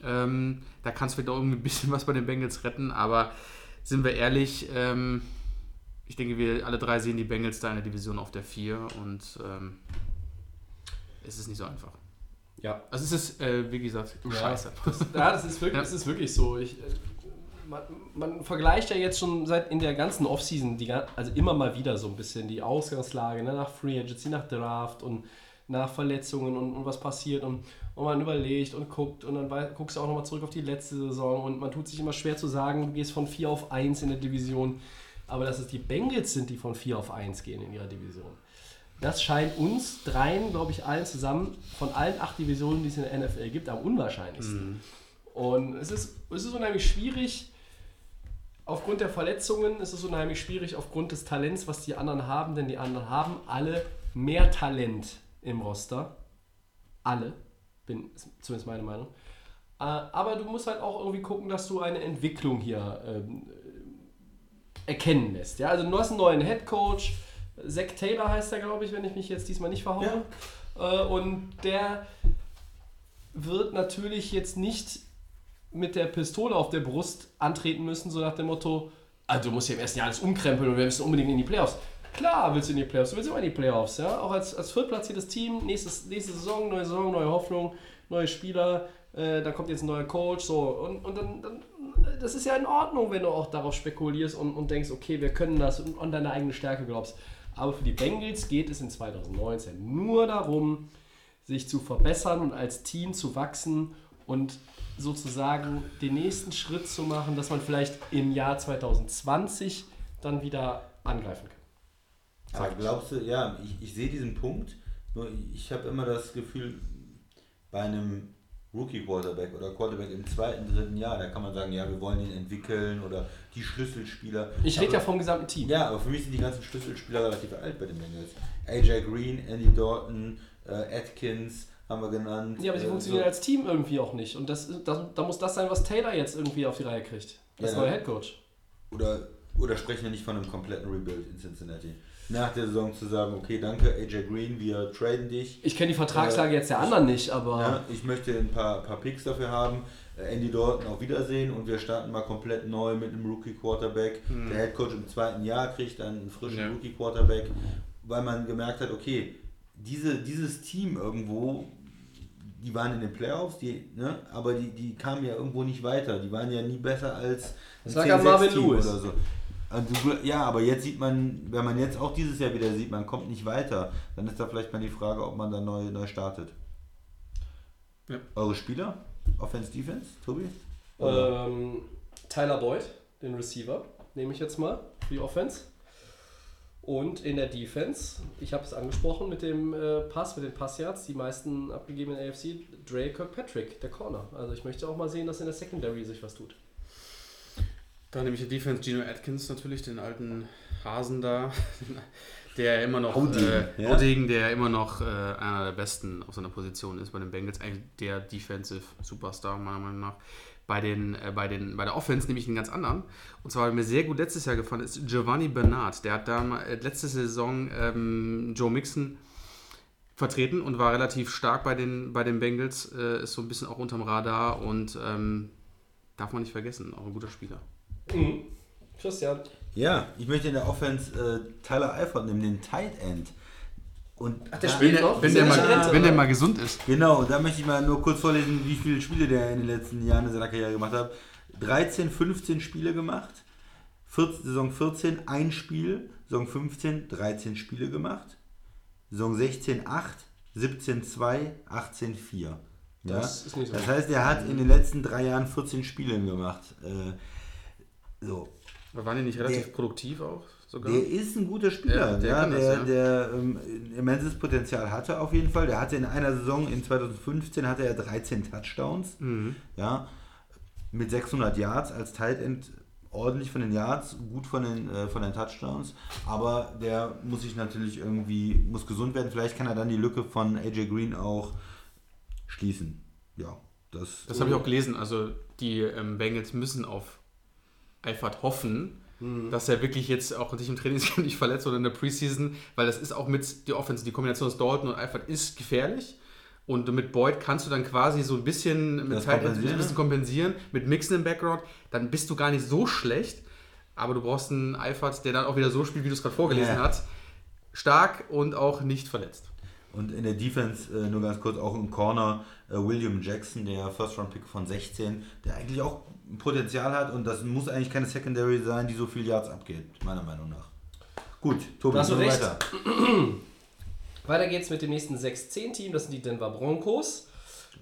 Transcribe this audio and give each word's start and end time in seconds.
Ähm, 0.03 0.61
da 0.83 0.91
kannst 0.91 1.13
du 1.13 1.21
vielleicht 1.21 1.29
auch 1.29 1.37
irgendwie 1.37 1.57
ein 1.57 1.63
bisschen 1.63 1.91
was 1.91 2.05
bei 2.05 2.13
den 2.13 2.25
Bengals 2.25 2.63
retten, 2.63 2.91
aber 2.91 3.31
sind 3.83 4.03
wir 4.03 4.13
ehrlich, 4.13 4.69
ähm, 4.73 5.21
ich 6.05 6.15
denke, 6.15 6.37
wir 6.37 6.65
alle 6.65 6.77
drei 6.77 6.99
sehen 6.99 7.17
die 7.17 7.23
Bengals 7.23 7.59
da 7.59 7.69
in 7.69 7.75
der 7.75 7.83
Division 7.83 8.19
auf 8.19 8.31
der 8.31 8.43
4 8.43 8.87
und 9.01 9.39
ähm, 9.43 9.77
es 11.25 11.39
ist 11.39 11.47
nicht 11.47 11.57
so 11.57 11.65
einfach. 11.65 11.91
Ja. 12.63 12.81
Also 12.89 13.05
es 13.05 13.11
ist, 13.11 13.41
äh, 13.41 13.71
wie 13.71 13.79
gesagt, 13.79 14.17
Ja. 14.23 14.31
scheiße. 14.31 14.71
Ja, 15.13 15.31
das 15.33 15.45
ist 15.45 15.61
wirklich, 15.61 15.73
Ja. 15.75 15.79
das 15.81 15.93
ist 15.93 16.07
wirklich 16.07 16.33
so. 16.33 16.57
Ich, 16.57 16.79
äh, 16.79 16.83
man, 17.69 17.81
man 18.15 18.43
vergleicht 18.43 18.89
ja 18.89 18.95
jetzt 18.95 19.19
schon 19.19 19.45
seit 19.45 19.69
in 19.71 19.79
der 19.79 19.93
ganzen 19.93 20.25
Offseason, 20.25 20.77
die, 20.77 20.91
also 20.91 21.31
immer 21.35 21.53
mal 21.53 21.75
wieder 21.77 21.97
so 21.97 22.07
ein 22.07 22.15
bisschen 22.15 22.47
die 22.47 22.61
Ausgangslage 22.61 23.43
ne, 23.43 23.53
nach 23.53 23.69
Free 23.69 23.99
Agency, 23.99 24.29
nach 24.29 24.47
Draft 24.47 25.03
und 25.03 25.25
nach 25.67 25.89
Verletzungen 25.93 26.57
und, 26.57 26.73
und 26.75 26.85
was 26.85 26.99
passiert 26.99 27.43
und, 27.43 27.63
und 27.95 28.03
man 28.03 28.19
überlegt 28.21 28.73
und 28.73 28.89
guckt 28.89 29.23
und 29.23 29.35
dann 29.35 29.49
wei- 29.49 29.69
guckst 29.75 29.95
du 29.95 30.01
auch 30.01 30.07
nochmal 30.07 30.25
zurück 30.25 30.43
auf 30.43 30.49
die 30.49 30.61
letzte 30.61 30.95
Saison 30.95 31.43
und 31.43 31.59
man 31.59 31.71
tut 31.71 31.87
sich 31.87 31.99
immer 31.99 32.11
schwer 32.13 32.35
zu 32.35 32.47
sagen, 32.47 32.81
du 32.87 32.91
gehst 32.93 33.11
von 33.13 33.27
4 33.27 33.49
auf 33.49 33.71
1 33.71 34.01
in 34.03 34.09
der 34.09 34.17
Division, 34.17 34.81
aber 35.25 35.45
dass 35.45 35.59
es 35.59 35.67
die 35.67 35.79
Bengals 35.79 36.33
sind, 36.33 36.49
die 36.49 36.57
von 36.57 36.75
4 36.75 36.97
auf 36.97 37.11
1 37.11 37.43
gehen 37.43 37.61
in 37.61 37.73
ihrer 37.73 37.87
Division. 37.87 38.25
Das 39.03 39.21
scheint 39.21 39.57
uns 39.57 40.03
dreien, 40.05 40.51
glaube 40.51 40.71
ich, 40.71 40.85
allen 40.85 41.05
zusammen 41.05 41.57
von 41.77 41.91
allen 41.93 42.19
acht 42.21 42.39
Divisionen, 42.39 42.83
die 42.83 42.89
es 42.89 42.95
in 42.95 43.03
der 43.03 43.17
NFL 43.17 43.49
gibt, 43.49 43.67
am 43.67 43.79
unwahrscheinlichsten. 43.79 44.81
Und 45.33 45.75
es 45.75 45.91
ist, 45.91 46.15
es 46.29 46.45
ist 46.45 46.53
unheimlich 46.53 46.89
schwierig, 46.89 47.51
aufgrund 48.63 49.01
der 49.01 49.09
Verletzungen 49.09 49.81
ist 49.81 49.91
es 49.91 50.05
unheimlich 50.05 50.39
schwierig, 50.39 50.77
aufgrund 50.77 51.11
des 51.11 51.25
Talents, 51.25 51.67
was 51.67 51.83
die 51.83 51.95
anderen 51.95 52.27
haben, 52.27 52.55
denn 52.55 52.69
die 52.69 52.77
anderen 52.77 53.09
haben 53.09 53.41
alle 53.45 53.85
mehr 54.13 54.51
Talent 54.51 55.17
im 55.41 55.61
Roster. 55.61 56.15
Alle, 57.03 57.33
bin 57.85 58.09
ist 58.15 58.29
zumindest 58.41 58.67
meine 58.67 58.83
Meinung. 58.83 59.07
Äh, 59.79 59.83
Aber 59.83 60.37
du 60.37 60.45
musst 60.45 60.67
halt 60.67 60.81
auch 60.81 60.99
irgendwie 60.99 61.21
gucken, 61.21 61.49
dass 61.49 61.67
du 61.67 61.81
eine 61.81 61.99
Entwicklung 62.01 62.61
hier 62.61 63.01
ähm, 63.05 63.49
äh, 64.87 64.91
erkennen 64.91 65.33
lässt. 65.33 65.59
Ja? 65.59 65.69
Also 65.69 65.89
du 65.89 65.99
hast 65.99 66.11
einen 66.11 66.19
neuen 66.19 66.39
Head 66.39 66.65
Coach, 66.65 67.15
Zach 67.67 67.87
Taylor 67.97 68.29
heißt 68.29 68.53
er, 68.53 68.59
glaube 68.59 68.85
ich, 68.85 68.91
wenn 68.91 69.03
ich 69.03 69.15
mich 69.15 69.29
jetzt 69.29 69.47
diesmal 69.47 69.69
nicht 69.69 69.83
verhaue. 69.83 70.23
Äh, 70.77 71.03
Und 71.05 71.51
der 71.63 72.07
wird 73.33 73.73
natürlich 73.73 74.31
jetzt 74.31 74.57
nicht 74.57 74.99
mit 75.71 75.95
der 75.95 76.05
Pistole 76.05 76.55
auf 76.55 76.69
der 76.69 76.81
Brust 76.81 77.29
antreten 77.39 77.83
müssen, 77.83 78.11
so 78.11 78.19
nach 78.19 78.35
dem 78.35 78.45
Motto, 78.45 78.91
ah, 79.27 79.39
du 79.39 79.49
musst 79.49 79.69
ja 79.69 79.75
im 79.75 79.81
ersten 79.81 79.99
Jahr 79.99 80.07
alles 80.07 80.19
umkrempeln 80.19 80.69
und 80.69 80.77
wir 80.77 80.85
müssen 80.85 81.03
unbedingt 81.03 81.29
in 81.29 81.37
die 81.37 81.43
Playoffs. 81.43 81.77
Klar 82.13 82.53
willst 82.53 82.69
du 82.69 82.73
in 82.73 82.77
die 82.77 82.85
Playoffs, 82.85 83.09
du 83.09 83.15
willst 83.15 83.29
immer 83.29 83.39
in 83.39 83.45
die 83.45 83.49
Playoffs, 83.49 83.97
ja. 83.97 84.19
Auch 84.19 84.31
als, 84.31 84.53
als 84.53 84.71
viertplatziertes 84.71 85.27
Team, 85.27 85.65
nächstes, 85.65 86.05
nächste 86.05 86.31
Saison, 86.33 86.69
neue 86.69 86.85
Saison, 86.85 87.11
neue 87.11 87.27
Hoffnung, 87.27 87.73
neue 88.09 88.27
Spieler, 88.27 88.87
äh, 89.13 89.41
da 89.41 89.51
kommt 89.51 89.69
jetzt 89.69 89.81
ein 89.81 89.87
neuer 89.87 90.03
Coach, 90.03 90.45
so. 90.45 90.59
Und, 90.61 91.03
und 91.03 91.17
dann, 91.17 91.41
dann, 91.41 91.63
das 92.21 92.35
ist 92.35 92.45
ja 92.45 92.55
in 92.55 92.67
Ordnung, 92.67 93.09
wenn 93.09 93.23
du 93.23 93.29
auch 93.29 93.47
darauf 93.47 93.73
spekulierst 93.73 94.35
und, 94.35 94.53
und 94.53 94.69
denkst, 94.69 94.91
okay, 94.91 95.21
wir 95.21 95.33
können 95.33 95.57
das 95.57 95.79
und 95.79 95.99
an 95.99 96.11
deine 96.11 96.31
eigene 96.31 96.53
Stärke 96.53 96.85
glaubst. 96.85 97.17
Aber 97.55 97.73
für 97.73 97.83
die 97.83 97.91
Bengals 97.91 98.47
geht 98.47 98.69
es 98.69 98.81
in 98.81 98.89
2019 98.89 99.95
nur 99.95 100.27
darum, 100.27 100.89
sich 101.43 101.67
zu 101.67 101.79
verbessern 101.79 102.39
und 102.41 102.53
als 102.53 102.83
Team 102.83 103.13
zu 103.13 103.35
wachsen 103.35 103.93
und 104.25 104.57
sozusagen 104.97 105.83
den 106.01 106.13
nächsten 106.13 106.51
Schritt 106.51 106.87
zu 106.87 107.03
machen, 107.03 107.35
dass 107.35 107.49
man 107.49 107.59
vielleicht 107.59 107.97
im 108.11 108.31
Jahr 108.31 108.57
2020 108.57 109.85
dann 110.21 110.41
wieder 110.41 110.83
angreifen 111.03 111.49
kann. 111.49 112.61
Aber 112.61 112.75
glaubst 112.75 113.11
du, 113.11 113.19
ja, 113.19 113.57
ich, 113.63 113.81
ich 113.81 113.93
sehe 113.93 114.09
diesen 114.09 114.35
Punkt, 114.35 114.77
nur 115.15 115.27
ich 115.53 115.71
habe 115.71 115.87
immer 115.89 116.05
das 116.05 116.33
Gefühl, 116.33 116.79
bei 117.71 117.81
einem 117.81 118.32
Rookie-Quarterback 118.73 119.53
oder 119.55 119.71
Quarterback 119.71 120.11
im 120.11 120.25
zweiten, 120.25 120.73
dritten 120.73 120.97
Jahr. 120.97 121.17
Da 121.17 121.27
kann 121.27 121.43
man 121.43 121.53
sagen, 121.53 121.71
ja, 121.71 121.87
wir 121.87 121.99
wollen 122.01 122.21
ihn 122.21 122.37
entwickeln 122.37 123.03
oder 123.03 123.27
die 123.53 123.61
Schlüsselspieler. 123.61 124.51
Ich 124.63 124.79
rede 124.79 124.93
ja 124.93 124.99
vom 124.99 125.17
gesamten 125.17 125.47
Team. 125.47 125.69
Ja, 125.69 125.89
aber 125.89 125.99
für 125.99 126.09
mich 126.09 126.23
sind 126.23 126.31
die 126.31 126.39
ganzen 126.39 126.63
Schlüsselspieler 126.63 127.25
relativ 127.25 127.53
alt 127.53 127.79
bei 127.79 127.85
den 127.85 127.97
Bengals. 127.97 128.31
AJ 128.67 129.01
Green, 129.03 129.47
Andy 129.47 129.73
Dalton, 129.75 130.39
äh, 130.65 130.97
Atkins 130.97 131.67
haben 131.87 132.01
wir 132.01 132.09
genannt. 132.09 132.57
Ja, 132.61 132.71
aber 132.71 132.79
sie 132.79 132.87
äh, 132.87 132.89
funktionieren 132.89 133.23
so. 133.23 133.27
als 133.27 133.41
Team 133.41 133.65
irgendwie 133.67 133.99
auch 133.99 134.13
nicht. 134.13 134.35
Und 134.35 134.49
das, 134.49 134.69
das, 134.83 135.01
da 135.13 135.23
muss 135.23 135.37
das 135.37 135.55
sein, 135.55 135.69
was 135.69 135.83
Taylor 135.83 136.13
jetzt 136.13 136.35
irgendwie 136.35 136.65
auf 136.65 136.77
die 136.77 136.83
Reihe 136.83 137.03
kriegt. 137.03 137.39
Das 137.59 137.71
Ja, 137.73 137.77
neue 137.77 137.89
ne? 137.89 137.93
Headcoach. 137.97 138.39
Oder, 138.91 139.27
oder 139.59 139.77
sprechen 139.77 140.03
wir 140.03 140.11
nicht 140.11 140.23
von 140.23 140.37
einem 140.37 140.49
kompletten 140.49 140.91
Rebuild 140.91 141.27
in 141.27 141.37
Cincinnati? 141.37 141.93
Nach 142.29 142.53
der 142.53 142.65
Saison 142.67 142.93
zu 142.93 143.05
sagen, 143.07 143.33
okay, 143.33 143.59
danke 143.59 143.93
AJ 143.93 144.27
Green, 144.27 144.59
wir 144.59 144.91
traden 144.91 145.27
dich. 145.29 145.59
Ich 145.63 145.75
kenne 145.75 145.89
die 145.89 145.93
Vertragslage 145.97 146.51
Äh, 146.51 146.55
jetzt 146.59 146.69
der 146.69 146.77
ich- 146.77 146.83
anderen 146.83 147.05
nicht, 147.05 147.29
aber 147.29 147.59
Ja, 147.59 147.83
ich 147.91 148.03
möchte 148.03 148.31
ein 148.37 148.49
paar, 148.49 148.81
paar 148.81 148.97
Picks 148.97 149.23
dafür 149.25 149.49
haben. 149.49 149.83
Äh, 150.17 150.33
Andy 150.35 150.49
Dalton 150.51 150.87
auf 150.87 151.01
Wiedersehen 151.01 151.51
und 151.51 151.67
wir 151.67 151.77
starten 151.77 152.11
mal 152.11 152.21
komplett 152.21 152.67
neu 152.67 152.95
mit 152.95 153.11
einem 153.13 153.25
Rookie-Quarterback. 153.25 154.21
Der 154.49 154.57
Headcoach 154.57 154.91
im 154.93 155.07
zweiten 155.07 155.43
Jahr 155.43 155.67
kriegt 155.73 155.99
dann 155.99 156.19
einen 156.19 156.29
frischen 156.29 156.59
Ja. 156.59 156.67
Rookie-Quarterback, 156.69 157.51
weil 158.03 158.21
man 158.23 158.47
gemerkt 158.47 158.79
hat, 158.79 158.91
okay, 158.91 159.35
diese, 159.75 160.15
dieses 160.15 160.61
Team 160.61 160.97
irgendwo, 160.97 161.65
die 162.63 162.73
waren 162.73 162.93
in 162.93 163.01
den 163.01 163.11
Playoffs, 163.11 163.57
die, 163.59 163.83
ne, 163.95 164.15
aber 164.31 164.53
die, 164.53 164.69
die 164.69 164.95
kamen 164.95 165.25
ja 165.25 165.35
irgendwo 165.35 165.63
nicht 165.63 165.83
weiter. 165.83 166.19
Die 166.19 166.31
waren 166.31 166.49
ja 166.51 166.61
nie 166.61 166.77
besser 166.77 167.15
als 167.15 167.55
Das 167.83 167.97
ein 167.97 168.07
lag 168.07 168.19
an 168.19 168.23
Marvin 168.23 168.49
10-6-Team 168.49 168.69
Lewis. 168.71 168.87
oder 168.87 168.97
so. 168.99 169.13
Also, 169.73 170.13
ja, 170.23 170.43
aber 170.43 170.61
jetzt 170.61 170.83
sieht 170.83 170.99
man, 170.99 171.41
wenn 171.49 171.65
man 171.65 171.79
jetzt 171.79 171.99
auch 171.99 172.13
dieses 172.13 172.37
Jahr 172.37 172.53
wieder 172.53 172.71
sieht, 172.73 172.91
man 172.91 173.07
kommt 173.07 173.27
nicht 173.27 173.43
weiter, 173.43 173.91
dann 174.15 174.27
ist 174.27 174.39
da 174.39 174.45
vielleicht 174.45 174.71
mal 174.71 174.79
die 174.79 174.89
Frage, 174.89 175.25
ob 175.25 175.35
man 175.35 175.51
dann 175.51 175.65
neu, 175.65 175.83
neu 175.85 176.05
startet. 176.05 176.49
Ja. 178.07 178.17
Eure 178.35 178.53
Spieler? 178.53 178.97
Offense, 179.39 179.71
Defense, 179.71 180.05
Tobi? 180.23 180.45
Ähm, 180.99 181.81
Tyler 182.29 182.59
Boyd, 182.59 182.83
den 183.21 183.33
Receiver, 183.33 183.83
nehme 184.13 184.33
ich 184.33 184.39
jetzt 184.39 184.59
mal 184.59 184.79
für 185.07 185.15
die 185.15 185.19
Offense. 185.19 185.61
Und 186.83 187.25
in 187.25 187.37
der 187.37 187.47
Defense, 187.47 188.21
ich 188.41 188.53
habe 188.53 188.65
es 188.65 188.73
angesprochen 188.73 189.29
mit 189.29 189.41
dem 189.41 189.73
äh, 189.73 190.01
Pass, 190.01 190.35
mit 190.35 190.45
den 190.45 190.53
Passyards, 190.53 191.05
die 191.05 191.13
meisten 191.13 191.71
abgegebenen 191.71 192.19
AFC, 192.19 192.59
Dre 192.85 193.11
Kirkpatrick, 193.11 193.79
der 193.81 193.89
Corner. 193.89 194.27
Also 194.33 194.53
ich 194.53 194.65
möchte 194.65 194.87
auch 194.87 194.97
mal 194.97 195.09
sehen, 195.09 195.25
dass 195.25 195.39
in 195.39 195.45
der 195.45 195.55
Secondary 195.55 196.03
sich 196.03 196.21
was 196.21 196.35
tut. 196.35 196.55
Da 198.13 198.21
nehme 198.21 198.35
ich 198.35 198.41
die 198.41 198.47
Defense 198.47 198.83
Gino 198.83 199.01
Atkins 199.01 199.49
natürlich, 199.49 199.81
den 199.81 199.97
alten 199.97 200.47
Hasen 200.83 201.19
da, 201.19 201.51
der 202.57 202.83
immer 202.83 202.99
noch, 202.99 203.15
Haudegen, 203.15 203.47
äh. 203.77 203.87
Haudegen, 203.87 204.27
der 204.27 204.51
immer 204.51 204.69
noch 204.69 205.01
äh, 205.01 205.03
einer 205.03 205.65
der 205.65 205.71
besten 205.71 206.21
auf 206.21 206.35
seiner 206.35 206.49
Position 206.49 206.99
ist 206.99 207.09
bei 207.09 207.17
den 207.17 207.31
Bengals, 207.31 207.59
eigentlich 207.59 207.83
der 207.99 208.19
Defensive 208.19 208.83
Superstar 209.01 209.57
meiner 209.57 209.79
Meinung 209.79 209.99
nach. 209.99 210.15
Bei, 210.67 210.79
den, 210.79 211.15
äh, 211.15 211.31
bei, 211.33 211.47
den, 211.47 211.75
bei 211.75 211.85
der 211.85 211.95
Offense 211.95 212.27
nehme 212.27 212.39
ich 212.39 212.45
einen 212.45 212.55
ganz 212.55 212.69
anderen. 212.69 213.01
Und 213.41 213.49
zwar, 213.49 213.65
der 213.65 213.73
mir 213.73 213.83
sehr 213.83 214.03
gut 214.03 214.19
letztes 214.19 214.45
Jahr 214.45 214.55
gefallen 214.55 214.83
ist, 214.83 215.07
Giovanni 215.07 215.47
Bernard. 215.47 216.05
Der 216.05 216.13
hat 216.13 216.27
da 216.27 216.61
äh, 216.61 216.75
letzte 216.75 217.07
Saison 217.07 217.71
ähm, 217.75 218.53
Joe 218.55 218.69
Mixon 218.69 219.17
vertreten 220.15 220.61
und 220.61 220.77
war 220.77 220.93
relativ 220.93 221.31
stark 221.31 221.63
bei 221.63 221.73
den, 221.73 222.13
bei 222.13 222.23
den 222.23 222.39
Bengals, 222.39 222.93
äh, 222.95 223.23
ist 223.23 223.33
so 223.33 223.41
ein 223.41 223.47
bisschen 223.47 223.67
auch 223.67 223.79
unterm 223.79 224.03
Radar 224.03 224.61
und 224.61 224.99
ähm, 225.03 225.49
darf 226.15 226.31
man 226.31 226.43
nicht 226.43 226.51
vergessen, 226.51 226.93
auch 226.93 227.07
ein 227.07 227.13
guter 227.13 227.27
Spieler. 227.27 227.59
Mhm. 228.13 228.43
Christian. 228.99 229.39
Ja, 229.75 230.07
ich 230.17 230.27
möchte 230.27 230.47
in 230.49 230.53
der 230.53 230.67
Offense 230.67 231.11
äh, 231.11 231.61
Tyler 231.61 231.93
Eifert 231.93 232.25
nehmen, 232.25 232.41
den 232.41 232.61
Tight 232.61 232.99
End. 233.01 233.31
Und 234.15 234.45
der 234.51 234.59
da- 234.59 234.69
spielt 234.69 235.01
noch? 235.01 235.21
Wenn 235.21 235.33
der, 235.33 235.43
er 235.43 235.49
mal, 235.49 235.59
Rente, 235.59 235.91
wenn 235.91 236.03
der 236.03 236.11
mal 236.13 236.27
gesund 236.27 236.57
ist. 236.59 236.85
Genau, 236.85 237.19
und 237.19 237.29
da 237.29 237.39
möchte 237.39 237.61
ich 237.61 237.67
mal 237.67 237.81
nur 237.81 238.01
kurz 238.01 238.19
vorlesen, 238.19 238.61
wie 238.65 238.75
viele 238.75 239.01
Spiele 239.01 239.27
der 239.27 239.51
in 239.51 239.59
den 239.59 239.67
letzten 239.67 240.05
Jahren 240.05 240.27
in 240.27 240.33
seiner 240.33 240.47
Karriere 240.47 240.71
gemacht 240.71 240.93
hat. 240.93 241.11
13, 241.59 242.09
15 242.11 242.61
Spiele 242.61 242.93
gemacht. 242.93 243.33
14, 244.07 244.43
Saison 244.43 244.71
14 244.71 245.27
ein 245.27 245.51
Spiel. 245.51 246.09
Saison 246.29 246.47
15 246.47 247.07
13 247.09 247.55
Spiele 247.55 247.89
gemacht. 247.89 248.37
Saison 249.09 249.35
16 249.35 249.87
8, 249.87 250.15
17 250.53 251.03
2, 251.03 251.51
18 251.67 252.15
4. 252.15 252.47
Ja? 252.49 252.59
Das 253.03 253.45
ist 253.47 253.57
nicht 253.57 253.67
so 253.67 253.73
Das 253.73 253.87
heißt, 253.87 254.09
er 254.11 254.25
hat 254.25 254.47
in 254.47 254.57
den 254.57 254.67
letzten 254.67 255.03
drei 255.03 255.23
Jahren 255.25 255.47
14 255.47 255.83
Spiele 255.83 256.19
gemacht. 256.23 256.63
Äh, 256.83 257.13
so. 258.23 258.49
Aber 258.93 259.05
waren 259.05 259.17
die 259.17 259.23
nicht 259.23 259.39
relativ 259.39 259.65
Der- 259.65 259.71
produktiv 259.71 260.21
auch 260.21 260.43
sogar? 260.67 260.91
Der 260.91 261.07
ist 261.07 261.35
ein 261.35 261.47
guter 261.47 261.71
Spieler, 261.71 262.11
Ja, 262.11 262.17
der 262.17 262.29
ja, 262.29 262.41
kann 262.41 262.51
das, 262.51 262.59
der, 262.61 262.73
ja. 262.73 262.83
der 262.83 263.29
ähm, 263.33 263.59
immenses 263.97 264.37
Potenzial 264.37 264.91
hatte 264.91 265.19
auf 265.19 265.33
jeden 265.33 265.49
Fall. 265.49 265.67
Der 265.67 265.79
hatte 265.81 265.95
in 265.95 266.05
einer 266.05 266.31
Saison, 266.35 266.71
in 266.71 266.83
2015, 266.83 267.67
hatte 267.67 267.85
er 267.85 267.93
13 267.95 268.49
Touchdowns, 268.49 269.15
Mhm. 269.19 269.55
ja, 269.77 270.07
mit 270.91 271.09
600 271.09 271.57
Yards 271.57 271.91
als 271.91 272.13
Tight 272.13 272.39
End 272.41 272.71
ordentlich 273.09 273.51
von 273.51 273.61
den 273.61 273.71
Yards, 273.71 274.15
gut 274.31 274.45
von 274.47 274.63
den, 274.63 274.89
äh, 274.89 275.07
von 275.07 275.21
den 275.23 275.33
Touchdowns, 275.33 275.93
aber 276.27 276.73
der 276.81 277.15
muss 277.23 277.41
sich 277.43 277.55
natürlich 277.55 277.97
irgendwie, 277.99 278.55
muss 278.55 278.85
gesund 278.87 279.13
werden. 279.15 279.29
Vielleicht 279.31 279.55
kann 279.57 279.67
er 279.67 279.75
dann 279.75 279.89
die 279.89 279.97
Lücke 279.97 280.23
von 280.23 280.57
AJ 280.57 280.87
Green 280.87 281.13
auch 281.15 281.53
schließen. 282.47 283.03
Ja, 283.35 283.57
das, 283.91 284.25
Das 284.27 284.39
habe 284.39 284.49
ich 284.49 284.55
auch 284.55 284.63
gelesen. 284.63 284.95
Also 284.95 285.29
die 285.59 285.81
ähm, 285.81 286.17
Bengals 286.17 286.53
müssen 286.53 286.85
auf 286.85 287.19
Eifert 288.03 288.41
hoffen, 288.43 288.99
dass 289.51 289.69
er 289.69 289.81
wirklich 289.81 290.09
jetzt 290.09 290.35
auch 290.35 290.57
sich 290.57 290.67
im 290.67 290.75
Trainingscamp 290.75 291.19
nicht 291.25 291.37
verletzt 291.37 291.65
oder 291.65 291.77
in 291.77 291.83
der 291.83 291.91
Preseason, 291.91 292.55
weil 292.75 292.85
das 292.85 292.97
ist 292.97 293.13
auch 293.13 293.27
mit 293.29 293.67
die 293.67 293.73
Offense, 293.73 294.03
die 294.03 294.11
Kombination 294.11 294.47
aus 294.47 294.57
Dalton 294.57 294.89
und 294.89 294.95
Eifert 294.95 295.29
ist 295.29 295.57
gefährlich. 295.57 296.17
Und 296.65 296.89
mit 296.93 297.11
Boyd 297.11 297.39
kannst 297.39 297.65
du 297.65 297.69
dann 297.69 297.85
quasi 297.85 298.21
so 298.23 298.35
ein 298.35 298.43
bisschen 298.43 298.95
mit 299.07 299.17
Das 299.17 299.25
Ends 299.25 299.27
kompensieren, 299.27 299.71
ein 299.73 299.77
bisschen 299.77 299.95
kompensieren. 299.95 300.55
Mit 300.71 300.87
Mixen 300.87 301.15
im 301.17 301.23
Background, 301.23 301.61
dann 301.91 302.09
bist 302.11 302.29
du 302.29 302.35
gar 302.35 302.51
nicht 302.51 302.65
so 302.67 302.85
schlecht. 302.87 303.43
Aber 303.95 304.13
du 304.13 304.21
brauchst 304.21 304.51
einen 304.51 304.75
Eifert, 304.75 305.23
der 305.23 305.33
dann 305.33 305.45
auch 305.45 305.55
wieder 305.55 305.69
so 305.69 305.85
spielt, 305.85 306.03
wie 306.03 306.09
du 306.09 306.15
es 306.15 306.21
gerade 306.21 306.35
vorgelesen 306.35 306.75
Ja. 306.75 306.83
hast. 306.83 307.05
Stark 307.73 308.25
und 308.29 308.55
auch 308.55 308.81
nicht 308.81 309.07
verletzt. 309.07 309.51
Und 309.93 310.11
in 310.11 310.23
der 310.23 310.33
Defense, 310.33 310.91
äh, 310.91 311.09
nur 311.09 311.21
ganz 311.21 311.39
kurz, 311.39 311.57
auch 311.57 311.75
im 311.75 311.89
Corner, 311.91 312.43
äh, 312.69 312.73
William 312.73 313.21
Jackson, 313.21 313.65
der 313.65 313.89
First-Round-Pick 313.91 314.45
von 314.47 314.65
16, 314.65 315.23
der 315.45 315.55
eigentlich 315.55 315.81
auch 315.81 316.01
Potenzial 316.39 316.91
hat 316.91 317.13
und 317.13 317.25
das 317.25 317.43
muss 317.43 317.69
eigentlich 317.69 317.91
keine 317.91 318.07
Secondary 318.07 318.59
sein, 318.59 318.87
die 318.87 318.95
so 318.95 319.05
viel 319.05 319.25
Yards 319.25 319.49
abgeht, 319.49 319.85
meiner 320.03 320.23
Meinung 320.23 320.49
nach. 320.49 320.69
Gut, 321.41 321.57
Tobi, 321.79 321.99
hast 321.99 322.09
du 322.09 322.15
recht. 322.15 322.41
weiter. 322.41 322.59
Weiter 324.25 324.47
geht's 324.47 324.69
mit 324.69 324.81
dem 324.81 324.89
nächsten 324.89 325.15
6-10-Team, 325.15 325.91
das 325.91 326.03
sind 326.03 326.13
die 326.13 326.21
Denver 326.21 326.49
Broncos. 326.49 327.27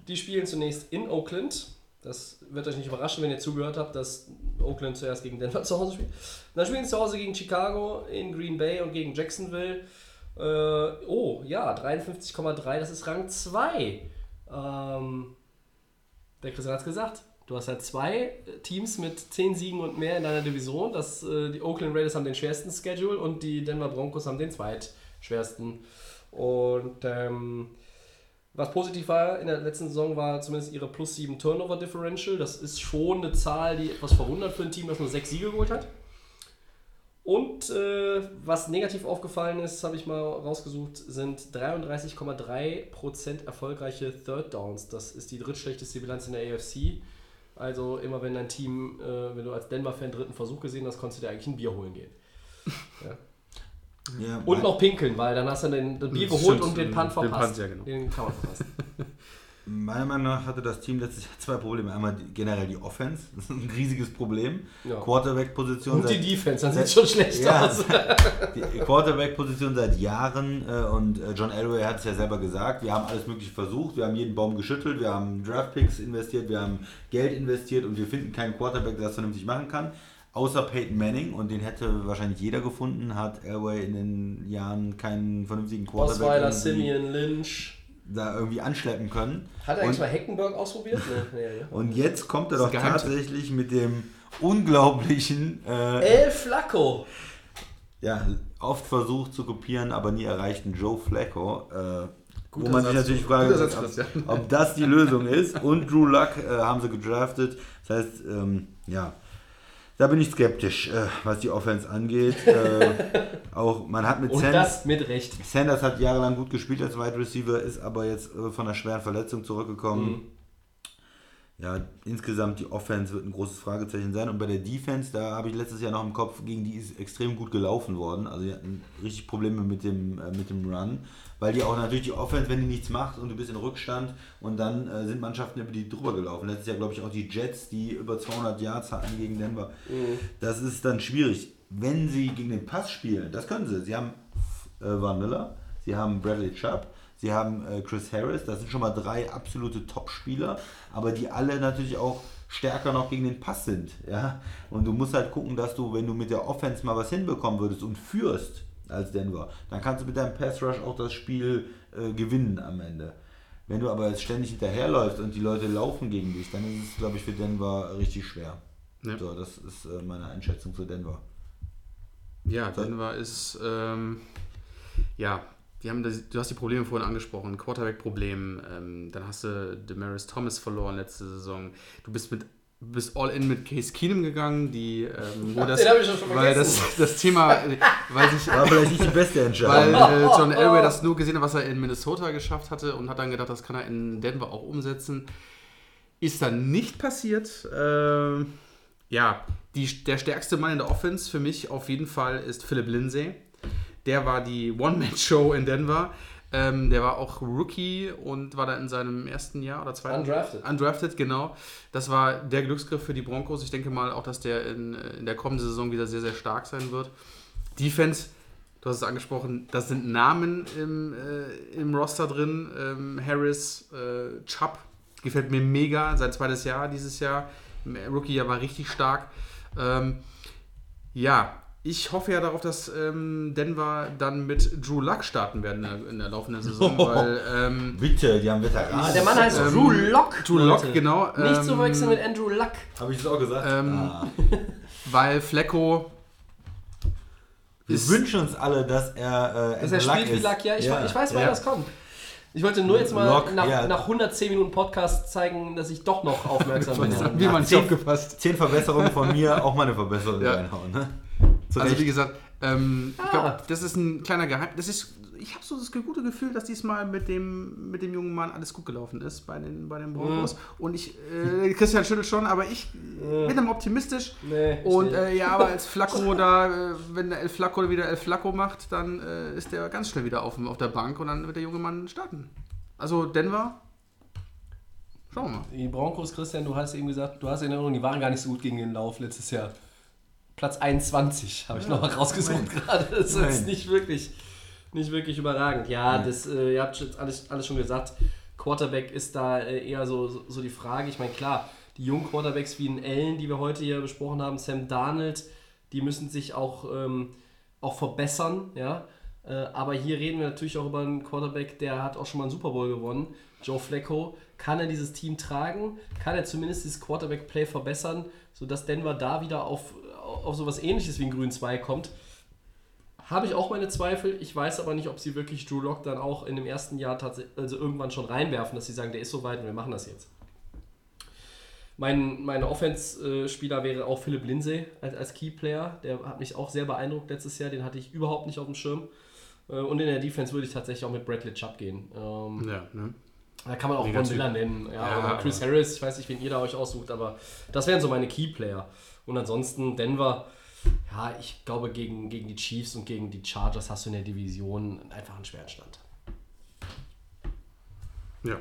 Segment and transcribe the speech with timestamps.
[0.08, 1.68] Die spielen zunächst in Oakland.
[2.02, 4.28] Das wird euch nicht überraschen, wenn ihr zugehört habt, dass
[4.60, 6.10] Oakland zuerst gegen Denver zu Hause spielt.
[6.56, 9.86] Dann spielen sie zu Hause gegen Chicago, in Green Bay und gegen Jacksonville.
[10.42, 14.10] Äh, oh, ja, 53,3, das ist Rang 2.
[14.52, 15.36] Ähm,
[16.42, 17.22] der Christian hat es gesagt.
[17.46, 20.94] Du hast ja zwei Teams mit 10 Siegen und mehr in deiner Division.
[20.94, 24.50] Das, äh, die Oakland Raiders haben den schwersten Schedule und die Denver Broncos haben den
[24.50, 25.86] zweitschwersten.
[26.32, 27.72] Und ähm,
[28.54, 32.38] was positiv war in der letzten Saison war zumindest ihre plus 7 Turnover Differential.
[32.38, 35.52] Das ist schon eine Zahl, die etwas verwundert für ein Team, das nur 6 Siege
[35.52, 35.88] geholt hat.
[37.24, 44.90] Und äh, was negativ aufgefallen ist, habe ich mal rausgesucht, sind 33,3% erfolgreiche Third Downs.
[44.90, 47.02] Das ist die drittschlechteste Bilanz in der AFC.
[47.56, 51.22] Also immer wenn dein Team, äh, wenn du als Denver-Fan dritten Versuch gesehen hast, konntest
[51.22, 52.10] du dir eigentlich ein Bier holen gehen.
[53.04, 53.18] Ja.
[54.20, 56.92] Ja, Und noch pinkeln, weil dann hast du den, das Bier geholt und den den-
[56.94, 57.54] Punt den verpasst.
[57.54, 57.84] Punt, ja, genau.
[57.84, 58.66] Den kann man verpassen.
[59.68, 61.94] Meiner Meinung nach hatte das Team letztes Jahr zwei Probleme.
[61.94, 64.62] Einmal die, generell die Offense, das ist ein riesiges Problem.
[64.84, 64.96] Ja.
[64.96, 67.86] Quarterback-Position Und die seit- Defense, dann sieht es schon schlecht Ja, aus.
[68.56, 72.92] die Quarterback-Position seit Jahren äh, und äh, John Elway hat es ja selber gesagt, wir
[72.92, 76.80] haben alles mögliche versucht, wir haben jeden Baum geschüttelt, wir haben Draftpicks investiert, wir haben
[77.12, 79.92] Geld investiert und wir finden keinen Quarterback, der das vernünftig machen kann.
[80.34, 85.46] Außer Peyton Manning und den hätte wahrscheinlich jeder gefunden, hat Elway in den Jahren keinen
[85.46, 86.22] vernünftigen Quarterback.
[86.22, 87.78] Osweiler, Simeon, Lynch.
[88.06, 89.50] Da irgendwie anschleppen können.
[89.66, 91.02] Hat er eigentlich mal Heckenberg ausprobiert?
[91.34, 91.66] Nee, nee, nee.
[91.70, 94.04] Und jetzt kommt er Das doch tatsächlich mit dem
[94.40, 97.06] unglaublichen, äh, El Flacco.
[98.02, 98.26] ja,
[98.60, 101.70] oft versucht zu kopieren, aber nie erreichten Joe Flacco.
[101.72, 102.08] Äh,
[102.54, 105.64] wo man sich natürlich fragt, ob, ob das die Lösung ist.
[105.64, 107.58] Und Drew Luck äh, haben sie gedraftet.
[107.88, 109.14] Das heißt, ähm, ja,
[110.02, 112.48] da bin ich skeptisch, äh, was die Offense angeht.
[112.48, 112.90] äh,
[113.54, 115.46] auch man hat mit Und Sanders, das mit Recht.
[115.46, 119.02] Sanders hat jahrelang gut gespielt als Wide Receiver, ist aber jetzt äh, von einer schweren
[119.02, 120.10] Verletzung zurückgekommen.
[120.10, 120.22] Mhm.
[121.60, 124.28] Ja, insgesamt die Offense wird ein großes Fragezeichen sein.
[124.28, 127.00] Und bei der Defense, da habe ich letztes Jahr noch im Kopf, gegen die ist
[127.00, 128.26] extrem gut gelaufen worden.
[128.26, 131.02] Also die hatten richtig Probleme mit dem, äh, mit dem Run.
[131.42, 134.14] Weil die auch natürlich die Offense, wenn die nichts macht und du bist in Rückstand
[134.42, 136.48] und dann äh, sind Mannschaften über die drüber gelaufen.
[136.48, 139.72] Letztes Jahr, glaube ich, auch die Jets, die über 200 Yards hatten gegen Denver.
[140.40, 141.52] Das ist dann schwierig.
[141.72, 143.82] Wenn sie gegen den Pass spielen, das können sie.
[143.82, 144.12] Sie haben
[144.82, 146.86] äh, Van Miller, sie haben Bradley Chubb,
[147.18, 148.46] sie haben äh, Chris Harris.
[148.46, 150.60] Das sind schon mal drei absolute Top-Spieler,
[150.94, 153.90] aber die alle natürlich auch stärker noch gegen den Pass sind.
[154.08, 154.42] Ja?
[154.70, 157.60] Und du musst halt gucken, dass du, wenn du mit der Offense mal was hinbekommen
[157.60, 161.66] würdest und führst als Denver, dann kannst du mit deinem Pass Rush auch das Spiel
[161.98, 163.14] äh, gewinnen am Ende.
[163.68, 166.98] Wenn du aber jetzt ständig hinterherläufst und die Leute laufen gegen dich, dann ist es,
[166.98, 168.62] glaube ich, für Denver richtig schwer.
[169.04, 169.18] Ja.
[169.18, 171.22] So, das ist äh, meine Einschätzung zu Denver.
[172.44, 174.22] Ja, Denver ist, ähm,
[175.18, 175.42] ja,
[175.84, 180.28] die haben das, du hast die Probleme vorhin angesprochen, Quarterback-Problem, ähm, dann hast du Demaris
[180.28, 181.72] Thomas verloren letzte Saison.
[182.04, 182.46] Du bist mit
[182.82, 185.86] bist all in mit Case Keenum gegangen, die ähm, wo das,
[186.34, 187.78] weil das, das Thema, äh,
[188.10, 189.94] weil sich War vielleicht nicht die beste weil Entscheidung.
[189.96, 193.20] äh, John Elway das nur gesehen hat, was er in Minnesota geschafft hatte und hat
[193.20, 195.28] dann gedacht, das kann er in Denver auch umsetzen.
[196.20, 197.68] Ist dann nicht passiert.
[197.76, 198.54] Ähm,
[199.10, 199.46] ja,
[199.76, 203.36] die, der stärkste Mann in der Offense für mich auf jeden Fall ist Philip Lindsay.
[204.08, 206.14] Der war die One-Man-Show in Denver.
[206.54, 210.22] Ähm, der war auch Rookie und war da in seinem ersten Jahr oder zweiten.
[210.22, 210.68] Undrafted.
[210.68, 211.56] Undrafted, genau.
[211.94, 213.64] Das war der Glücksgriff für die Broncos.
[213.64, 216.66] Ich denke mal auch, dass der in, in der kommenden Saison wieder sehr, sehr stark
[216.66, 217.10] sein wird.
[217.80, 218.28] Defense,
[218.82, 222.70] du hast es angesprochen, das sind Namen im, äh, im Roster drin.
[222.78, 224.78] Ähm, Harris, äh, Chubb,
[225.24, 226.18] gefällt mir mega.
[226.18, 227.50] Sein zweites Jahr dieses Jahr.
[227.86, 229.30] Rookie-Jahr war richtig stark.
[229.80, 230.18] Ähm,
[231.14, 235.90] ja, ich hoffe ja darauf, dass ähm, Denver dann mit Drew Luck starten werden in
[236.04, 239.14] der, in der laufenden Saison, weil ähm, Bitte, die haben Veteranen.
[239.14, 240.44] Der Mann heißt Ähm, Drew Lock.
[240.46, 241.28] Drew Lock, genau.
[241.38, 242.72] Nicht ähm, zu verwechseln mit Andrew Luck.
[243.00, 243.68] Habe ich das auch gesagt?
[243.70, 244.28] Ähm, ah.
[245.06, 246.12] Weil Flecko
[247.88, 250.44] Wir ist- wünschen uns alle, dass er äh, Dass er spielt wie ist.
[250.44, 250.76] Luck, ja.
[250.78, 251.04] Ich, ja.
[251.04, 251.48] ich weiß, wann Ja.
[251.50, 251.88] das kommt.
[252.54, 253.88] Ich wollte nur jetzt mal Lock, nach, ja.
[253.88, 257.12] nach 110 Minuten Podcast zeigen, dass ich doch noch aufmerksam bin.
[257.40, 258.40] wie man nicht zehn- aufgepasst.
[258.40, 260.54] Zehn Verbesserungen von mir, auch mal eine Verbesserung Ja.
[260.56, 260.92] reinhauen.
[260.92, 261.10] Ne?
[261.72, 263.30] Zu Also wie gesagt, ähm, ich Ah.
[263.32, 264.70] glaube, das ist ein kleiner Geheim.
[264.76, 268.34] Das ist, ich habe so das gute Gefühl, dass diesmal mit dem, mit dem jungen
[268.34, 270.56] Mann alles gut gelaufen ist bei den, bei den Broncos.
[270.78, 274.36] Und ich, äh, Christian schüttelt schon, aber ich bin am optimistisch.
[274.44, 278.06] Nee, ich Und äh, ja, aber als Flacco da, äh, wenn der El Flacco wieder
[278.08, 281.28] El Flacco macht, dann äh, ist der ganz schnell wieder auf, auf der Bank und
[281.28, 282.50] dann wird der junge Mann starten.
[282.98, 283.82] Also Denver,
[285.34, 285.66] schauen wir mal.
[285.72, 288.42] Die Broncos, Christian, du hast eben gesagt, du hast in Erinnerung, die waren gar nicht
[288.42, 289.72] so gut gegen den Lauf letztes Jahr.
[290.56, 293.08] Platz 21 habe ich noch mal rausgesucht gerade.
[293.12, 293.46] Das ist Nein.
[293.46, 294.32] jetzt nicht wirklich,
[294.94, 295.90] nicht wirklich überragend.
[295.90, 298.14] Ja, das, äh, ihr habt jetzt alles, alles schon gesagt.
[298.58, 301.10] Quarterback ist da äh, eher so, so, so die Frage.
[301.10, 304.58] Ich meine, klar, die jungen Quarterbacks wie ein Allen, die wir heute hier besprochen haben,
[304.58, 305.44] Sam Darnold,
[305.94, 307.34] die müssen sich auch, ähm,
[307.82, 309.08] auch verbessern, ja.
[309.44, 312.44] Äh, aber hier reden wir natürlich auch über einen Quarterback, der hat auch schon mal
[312.46, 313.34] einen Super Bowl gewonnen.
[313.64, 314.38] Joe Flacco.
[314.58, 315.98] Kann er dieses Team tragen?
[316.24, 319.96] Kann er zumindest dieses Quarterback-Play verbessern, sodass Denver da wieder auf,
[320.46, 322.10] auf sowas ähnliches wie ein Grün 2 kommt?
[323.26, 324.38] Habe ich auch meine Zweifel.
[324.42, 327.18] Ich weiß aber nicht, ob sie wirklich Drew Lock dann auch in dem ersten Jahr
[327.18, 329.92] tatsächlich, also irgendwann schon reinwerfen, dass sie sagen, der ist so weit und wir machen
[329.92, 330.28] das jetzt.
[331.98, 336.00] Mein, mein Offense-Spieler wäre auch Philipp Lindsay als, als Key-Player.
[336.04, 337.70] Der hat mich auch sehr beeindruckt letztes Jahr.
[337.70, 339.08] Den hatte ich überhaupt nicht auf dem Schirm.
[339.70, 342.12] Äh, Und in der Defense würde ich tatsächlich auch mit Bradley Chubb gehen.
[342.16, 343.14] Ähm, Ja, ne?
[343.66, 344.28] da kann man auch Von.
[344.28, 344.90] Miller nennen.
[344.92, 345.96] Ja, Ja, Chris Harris.
[345.96, 347.38] Ich weiß nicht, wen ihr da euch aussucht, aber
[347.72, 348.88] das wären so meine Key-Player.
[349.26, 350.46] Und ansonsten Denver.
[351.12, 354.24] Ja, ich glaube, gegen, gegen die Chiefs und gegen die Chargers hast du in der
[354.24, 356.00] Division einfach einen schweren Stand.
[358.44, 358.58] Ja.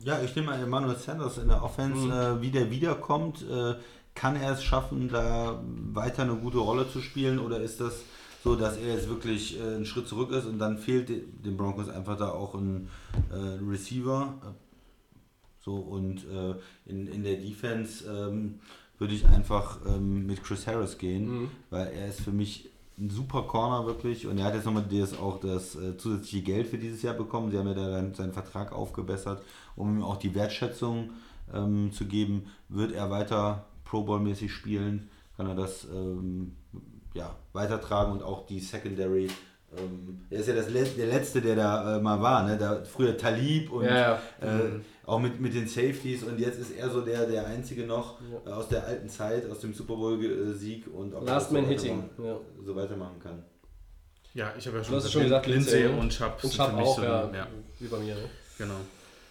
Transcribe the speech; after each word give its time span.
Ja, 0.00 0.20
ich 0.22 0.34
nehme 0.34 0.48
mal 0.48 0.60
Emmanuel 0.62 0.96
Sanders 0.96 1.38
in 1.38 1.48
der 1.48 1.62
Offense, 1.62 2.04
Mhm. 2.04 2.10
äh, 2.10 2.40
wie 2.42 2.50
der 2.50 2.70
wiederkommt. 2.70 3.42
Äh, 3.48 3.74
kann 4.14 4.36
er 4.36 4.52
es 4.52 4.62
schaffen, 4.62 5.08
da 5.08 5.60
weiter 5.92 6.22
eine 6.22 6.36
gute 6.36 6.58
Rolle 6.58 6.88
zu 6.88 7.00
spielen 7.00 7.38
oder 7.38 7.60
ist 7.60 7.80
das 7.80 8.02
so, 8.44 8.54
dass 8.54 8.76
er 8.76 8.94
jetzt 8.94 9.08
wirklich 9.08 9.58
äh, 9.58 9.62
einen 9.62 9.86
Schritt 9.86 10.06
zurück 10.06 10.30
ist 10.32 10.44
und 10.46 10.58
dann 10.58 10.78
fehlt 10.78 11.08
de- 11.08 11.24
den 11.44 11.56
Broncos 11.56 11.88
einfach 11.88 12.16
da 12.18 12.30
auch 12.30 12.54
ein 12.54 12.90
äh, 13.32 13.36
Receiver? 13.68 14.34
So 15.60 15.76
und 15.76 16.18
äh, 16.30 16.54
in, 16.86 17.06
in 17.06 17.24
der 17.24 17.36
Defense 17.36 18.04
ähm, 18.06 18.60
würde 19.04 19.14
ich 19.14 19.26
einfach 19.26 19.78
ähm, 19.86 20.26
mit 20.26 20.42
Chris 20.42 20.66
Harris 20.66 20.96
gehen, 20.96 21.24
Mhm. 21.42 21.48
weil 21.68 21.88
er 21.88 22.08
ist 22.08 22.22
für 22.22 22.32
mich 22.32 22.70
ein 22.98 23.10
super 23.10 23.42
Corner 23.42 23.84
wirklich 23.84 24.26
und 24.26 24.38
er 24.38 24.46
hat 24.46 24.54
jetzt 24.54 24.64
nochmal 24.64 24.86
das, 24.90 25.18
auch 25.18 25.40
das 25.40 25.74
äh, 25.76 25.96
zusätzliche 25.98 26.42
Geld 26.42 26.66
für 26.68 26.78
dieses 26.78 27.02
Jahr 27.02 27.12
bekommen. 27.14 27.50
Sie 27.50 27.58
haben 27.58 27.66
ja 27.66 27.74
da 27.74 27.90
dann 27.90 28.14
seinen 28.14 28.32
Vertrag 28.32 28.72
aufgebessert, 28.72 29.42
um 29.76 29.98
ihm 29.98 30.02
auch 30.02 30.16
die 30.16 30.34
Wertschätzung 30.34 31.10
ähm, 31.52 31.92
zu 31.92 32.06
geben. 32.06 32.46
Wird 32.70 32.92
er 32.92 33.10
weiter 33.10 33.66
Pro 33.84 34.04
Bowl-mäßig 34.04 34.50
spielen, 34.50 35.10
kann 35.36 35.46
er 35.48 35.54
das 35.54 35.86
ähm, 35.92 36.52
ja, 37.12 37.34
weitertragen 37.52 38.12
und 38.12 38.22
auch 38.22 38.46
die 38.46 38.60
Secondary. 38.60 39.28
Ähm, 39.78 40.20
er 40.30 40.40
ist 40.40 40.48
ja 40.48 40.54
das, 40.54 40.70
Let- 40.70 40.96
der 40.98 41.06
Letzte, 41.06 41.40
der 41.40 41.56
da 41.56 41.96
äh, 41.96 42.00
mal 42.00 42.20
war. 42.20 42.44
Ne? 42.46 42.56
Da, 42.58 42.82
früher 42.84 43.16
Talib 43.16 43.70
und 43.72 43.84
Ja, 43.84 43.94
ja. 43.96 44.14
Äh, 44.40 44.80
auch 45.06 45.18
mit, 45.20 45.40
mit 45.40 45.54
den 45.54 45.66
Safeties 45.68 46.22
und 46.22 46.38
jetzt 46.40 46.58
ist 46.58 46.70
er 46.76 46.88
so 46.88 47.00
der, 47.02 47.26
der 47.26 47.46
Einzige 47.46 47.84
noch 47.86 48.18
äh, 48.46 48.50
aus 48.50 48.68
der 48.68 48.86
alten 48.86 49.08
Zeit, 49.08 49.50
aus 49.50 49.60
dem 49.60 49.74
Super 49.74 49.96
Bowl-Sieg 49.96 50.86
und 50.94 51.14
ob 51.14 51.26
Last 51.26 51.52
Man 51.52 51.64
so 51.64 51.70
Hitting. 51.70 52.02
weitermachen- 52.18 52.24
Ja. 52.24 52.64
so 52.64 52.76
weitermachen 52.76 53.18
kann. 53.22 53.42
Ja, 54.32 54.52
ich 54.58 54.66
habe 54.66 54.78
ja 54.78 54.82
es 54.98 55.12
schon 55.12 55.22
gesagt, 55.24 55.46
Lindsay 55.46 55.86
und 55.86 56.10
Chubb. 56.10 56.34
Und 56.42 56.50
sind 56.50 56.54
Chubb 56.54 56.70
für 56.70 56.76
mich 56.76 56.86
auch, 56.86 56.96
so- 56.96 57.02
ja, 57.04 57.30
ja. 57.34 57.46
Wie 57.78 57.86
bei 57.86 57.98
mir, 57.98 58.14
ne? 58.14 58.22
Genau. 58.58 58.74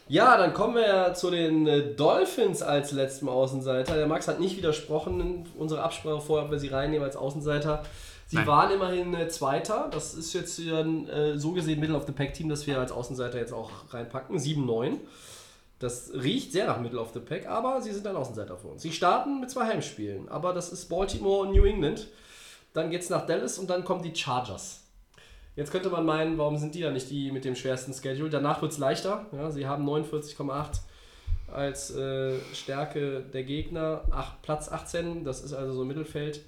Ja, 0.10 0.38
dann 0.38 0.54
kommen 0.54 0.76
wir 0.76 0.86
ja 0.88 1.14
zu 1.14 1.32
den 1.32 1.66
äh, 1.66 1.94
Dolphins 1.96 2.62
als 2.62 2.92
letzten 2.92 3.30
Außenseiter. 3.30 3.96
Der 3.96 4.06
Max 4.06 4.28
hat 4.28 4.40
nicht 4.40 4.58
widersprochen 4.58 5.20
in 5.22 5.46
unserer 5.58 5.84
Absprache 5.84 6.20
vorher, 6.22 6.46
ob 6.46 6.52
wir 6.52 6.60
sie 6.60 6.68
reinnehmen 6.68 7.06
als 7.06 7.16
Außenseiter. 7.16 7.84
Sie 8.34 8.40
Nein. 8.40 8.48
waren 8.48 8.72
immerhin 8.72 9.14
äh, 9.14 9.28
Zweiter. 9.28 9.90
Das 9.92 10.16
ist 10.16 10.34
jetzt 10.34 10.58
äh, 10.58 11.38
so 11.38 11.52
gesehen 11.52 11.80
Middle 11.80 11.96
of 11.96 12.08
the 12.08 12.12
Pack 12.12 12.34
Team, 12.34 12.50
das 12.50 12.66
wir 12.66 12.80
als 12.80 12.92
Außenseiter 12.92 13.38
jetzt 13.38 13.54
auch 13.54 13.70
reinpacken. 13.94 14.40
7-9. 14.40 14.98
Das 15.78 16.12
riecht 16.16 16.52
sehr 16.52 16.66
nach 16.66 16.80
Middle 16.80 17.00
of 17.00 17.12
the 17.14 17.20
Pack, 17.20 17.46
aber 17.46 17.80
sie 17.80 17.92
sind 17.92 18.08
ein 18.08 18.16
Außenseiter 18.16 18.58
für 18.58 18.70
uns. 18.70 18.82
Sie 18.82 18.92
starten 18.92 19.40
mit 19.40 19.52
zwei 19.52 19.68
Heimspielen, 19.68 20.30
aber 20.30 20.52
das 20.52 20.74
ist 20.74 20.90
Baltimore 20.90 21.42
und 21.42 21.52
New 21.54 21.64
England. 21.64 22.08
Dann 22.74 22.90
geht's 22.90 23.12
nach 23.12 23.28
Dallas 23.28 23.60
und 23.60 23.70
dann 23.70 23.84
kommen 23.84 24.02
die 24.02 24.16
Chargers. 24.16 24.82
Jetzt 25.56 25.72
könnte 25.72 25.92
man 25.92 26.04
meinen, 26.04 26.40
warum 26.40 26.58
sind 26.58 26.74
die 26.74 26.82
da 26.82 26.90
nicht 26.90 27.12
die 27.12 27.32
mit 27.32 27.46
dem 27.46 27.56
schwersten 27.56 27.94
Schedule? 27.94 28.32
Danach 28.32 28.64
wird 28.64 28.72
es 28.72 28.80
leichter. 28.80 29.28
Ja, 29.32 29.52
sie 29.52 29.68
haben 29.68 29.88
49,8 29.88 30.80
als 31.54 31.96
äh, 31.96 32.40
Stärke 32.56 33.22
der 33.32 33.44
Gegner, 33.44 34.06
Ach, 34.10 34.42
Platz 34.42 34.72
18, 34.72 35.24
das 35.24 35.44
ist 35.44 35.54
also 35.54 35.74
so 35.74 35.86
Mittelfeld. 35.86 36.42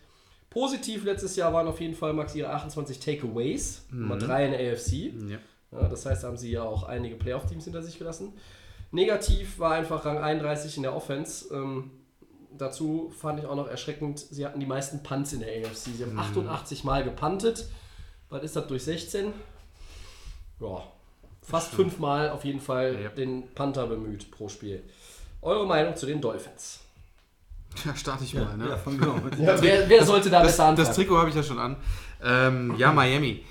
Positiv 0.55 1.03
letztes 1.03 1.35
Jahr 1.35 1.51
waren 1.51 1.67
auf 1.67 1.81
jeden 1.81 1.95
Fall 1.95 2.13
Max 2.13 2.33
ihre 2.33 2.49
28 2.49 2.97
Takeaways, 3.01 3.83
Nummer 3.91 4.17
3 4.17 4.45
in 4.45 4.51
der 4.53 4.71
AFC. 4.71 4.91
Ja. 5.29 5.37
Ja, 5.71 5.87
das 5.89 6.05
heißt, 6.05 6.23
da 6.23 6.29
haben 6.29 6.37
sie 6.37 6.49
ja 6.49 6.63
auch 6.63 6.83
einige 6.83 7.15
Playoff-Teams 7.17 7.65
hinter 7.65 7.83
sich 7.83 7.97
gelassen. 7.97 8.31
Negativ 8.91 9.59
war 9.59 9.73
einfach 9.73 10.05
Rang 10.05 10.19
31 10.19 10.77
in 10.77 10.83
der 10.83 10.95
Offense. 10.95 11.53
Ähm, 11.53 11.91
dazu 12.57 13.11
fand 13.19 13.39
ich 13.41 13.45
auch 13.45 13.57
noch 13.57 13.67
erschreckend, 13.67 14.17
sie 14.19 14.45
hatten 14.45 14.61
die 14.61 14.65
meisten 14.65 15.03
Punts 15.03 15.33
in 15.33 15.41
der 15.41 15.49
AFC. 15.49 15.89
Sie 15.97 16.03
haben 16.05 16.17
88 16.17 16.85
Mal 16.85 17.03
gepuntet. 17.03 17.67
Was 18.29 18.43
ist 18.43 18.55
das 18.55 18.65
durch 18.67 18.83
16? 18.83 19.33
Ja, 20.61 20.83
fast 21.41 21.73
fünfmal 21.73 22.29
auf 22.29 22.45
jeden 22.45 22.61
Fall 22.61 22.97
Ja. 23.03 23.09
den 23.09 23.43
Panther 23.53 23.87
bemüht 23.87 24.31
pro 24.31 24.47
Spiel. 24.47 24.81
Eure 25.41 25.67
Meinung 25.67 25.97
zu 25.97 26.05
den 26.05 26.21
Dolphins? 26.21 26.79
Ja, 27.83 27.95
starte 27.95 28.23
ich 28.23 28.33
mal. 28.33 28.55
Ne? 28.57 28.69
Ja, 28.69 28.79
mit 29.23 29.39
Ja, 29.39 29.55
wer, 29.61 29.89
wer 29.89 30.05
sollte 30.05 30.29
da 30.29 30.39
das, 30.41 30.51
besser 30.51 30.65
anfangen? 30.65 30.87
das 30.87 30.95
Trikot 30.95 31.17
habe 31.17 31.29
ich 31.29 31.35
ja 31.35 31.43
schon 31.43 31.59
an. 31.59 31.75
Ähm, 32.23 32.75
ja, 32.77 32.91
Miami. 32.91 33.43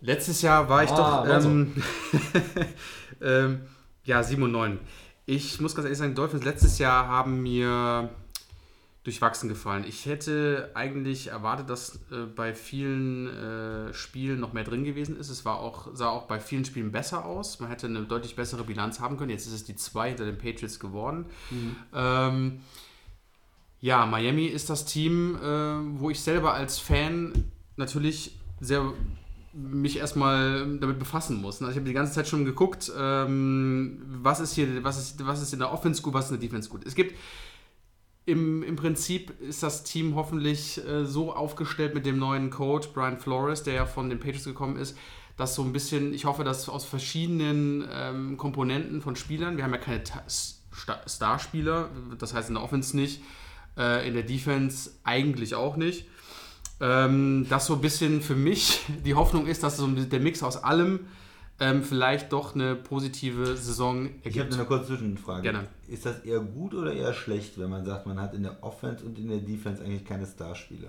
Letztes 0.00 0.42
Jahr 0.42 0.68
war 0.68 0.84
ich 0.84 0.90
Ah, 0.90 1.24
doch. 1.24 1.44
Ähm, 1.44 1.82
ähm, 3.22 3.60
ja, 4.04 4.22
7 4.22 4.42
und 4.42 4.52
9. 4.52 4.78
Ich 5.26 5.60
muss 5.60 5.74
ganz 5.74 5.84
ehrlich 5.84 5.98
sagen, 5.98 6.14
Dolphins 6.14 6.44
letztes 6.44 6.78
Jahr 6.78 7.06
haben 7.08 7.42
mir 7.42 8.08
durchwachsen 9.08 9.48
gefallen. 9.48 9.84
Ich 9.88 10.04
hätte 10.04 10.70
eigentlich 10.74 11.28
erwartet, 11.28 11.70
dass 11.70 11.96
äh, 12.12 12.26
bei 12.36 12.54
vielen 12.54 13.26
äh, 13.28 13.94
Spielen 13.94 14.38
noch 14.38 14.52
mehr 14.52 14.64
drin 14.64 14.84
gewesen 14.84 15.18
ist. 15.18 15.30
Es 15.30 15.46
war 15.46 15.60
auch, 15.60 15.88
sah 15.94 16.10
auch 16.10 16.26
bei 16.26 16.40
vielen 16.40 16.66
Spielen 16.66 16.92
besser 16.92 17.24
aus. 17.24 17.58
Man 17.58 17.70
hätte 17.70 17.86
eine 17.86 18.02
deutlich 18.02 18.36
bessere 18.36 18.64
Bilanz 18.64 19.00
haben 19.00 19.16
können. 19.16 19.30
Jetzt 19.30 19.46
ist 19.46 19.54
es 19.54 19.64
die 19.64 19.76
2 19.76 20.08
hinter 20.10 20.26
den 20.26 20.36
Patriots 20.36 20.78
geworden. 20.78 21.24
Ähm, 21.94 22.60
ja, 23.80 24.04
Miami 24.04 24.44
ist 24.44 24.68
das 24.68 24.84
Team, 24.84 25.36
äh, 25.36 25.98
wo 25.98 26.10
ich 26.10 26.20
selber 26.20 26.52
als 26.52 26.78
Fan 26.78 27.32
natürlich 27.76 28.38
sehr 28.60 28.92
mich 29.54 29.96
erstmal 29.96 30.78
damit 30.78 30.98
befassen 30.98 31.40
muss. 31.40 31.62
Also 31.62 31.70
ich 31.70 31.76
habe 31.76 31.86
die 31.86 31.94
ganze 31.94 32.12
Zeit 32.12 32.28
schon 32.28 32.44
geguckt, 32.44 32.92
ähm, 32.96 34.02
was 34.22 34.40
ist 34.40 34.52
hier, 34.52 34.84
was 34.84 34.98
ist, 34.98 35.26
was 35.26 35.40
ist 35.40 35.54
in 35.54 35.60
der 35.60 35.72
Offense 35.72 36.02
gut, 36.02 36.12
was 36.12 36.26
ist 36.26 36.32
in 36.32 36.40
der 36.40 36.46
Defense 36.46 36.68
gut. 36.68 36.86
Es 36.86 36.94
gibt 36.94 37.14
im, 38.28 38.62
im 38.62 38.76
Prinzip 38.76 39.40
ist 39.40 39.62
das 39.62 39.84
Team 39.84 40.14
hoffentlich 40.14 40.84
äh, 40.86 41.04
so 41.06 41.32
aufgestellt 41.32 41.94
mit 41.94 42.04
dem 42.06 42.18
neuen 42.18 42.50
Coach 42.50 42.88
Brian 42.88 43.18
Flores, 43.18 43.62
der 43.62 43.74
ja 43.74 43.86
von 43.86 44.10
den 44.10 44.20
Patriots 44.20 44.44
gekommen 44.44 44.76
ist, 44.76 44.96
dass 45.36 45.54
so 45.54 45.62
ein 45.62 45.72
bisschen, 45.72 46.12
ich 46.12 46.24
hoffe, 46.24 46.44
dass 46.44 46.68
aus 46.68 46.84
verschiedenen 46.84 47.88
ähm, 47.92 48.36
Komponenten 48.36 49.00
von 49.00 49.16
Spielern, 49.16 49.56
wir 49.56 49.64
haben 49.64 49.72
ja 49.72 49.78
keine 49.78 50.02
Ta- 50.04 50.24
Sta- 50.28 51.00
Starspieler, 51.06 51.88
das 52.18 52.34
heißt 52.34 52.48
in 52.50 52.56
der 52.56 52.64
Offense 52.64 52.96
nicht, 52.96 53.22
äh, 53.76 54.06
in 54.06 54.14
der 54.14 54.24
Defense 54.24 54.90
eigentlich 55.04 55.54
auch 55.54 55.76
nicht. 55.76 56.06
Ähm, 56.80 57.46
dass 57.48 57.66
so 57.66 57.74
ein 57.74 57.80
bisschen 57.80 58.20
für 58.22 58.36
mich 58.36 58.80
die 59.04 59.14
Hoffnung 59.14 59.46
ist, 59.46 59.62
dass 59.62 59.78
so 59.78 59.86
der 59.88 60.20
Mix 60.20 60.42
aus 60.42 60.56
allem 60.62 61.00
ähm, 61.60 61.82
vielleicht 61.82 62.32
doch 62.32 62.54
eine 62.54 62.76
positive 62.76 63.56
Saison 63.56 64.06
Ich 64.06 64.10
habe 64.10 64.38
ergibt. 64.40 64.54
eine 64.54 64.64
kurze 64.64 64.86
Zwischenfrage. 64.86 65.42
Gerne. 65.42 65.68
Ist 65.88 66.06
das 66.06 66.20
eher 66.20 66.40
gut 66.40 66.74
oder 66.74 66.92
eher 66.92 67.12
schlecht, 67.12 67.58
wenn 67.58 67.70
man 67.70 67.84
sagt, 67.84 68.06
man 68.06 68.20
hat 68.20 68.34
in 68.34 68.44
der 68.44 68.62
Offense 68.62 69.04
und 69.04 69.18
in 69.18 69.28
der 69.28 69.38
Defense 69.38 69.82
eigentlich 69.82 70.04
keine 70.04 70.26
Starspieler? 70.26 70.88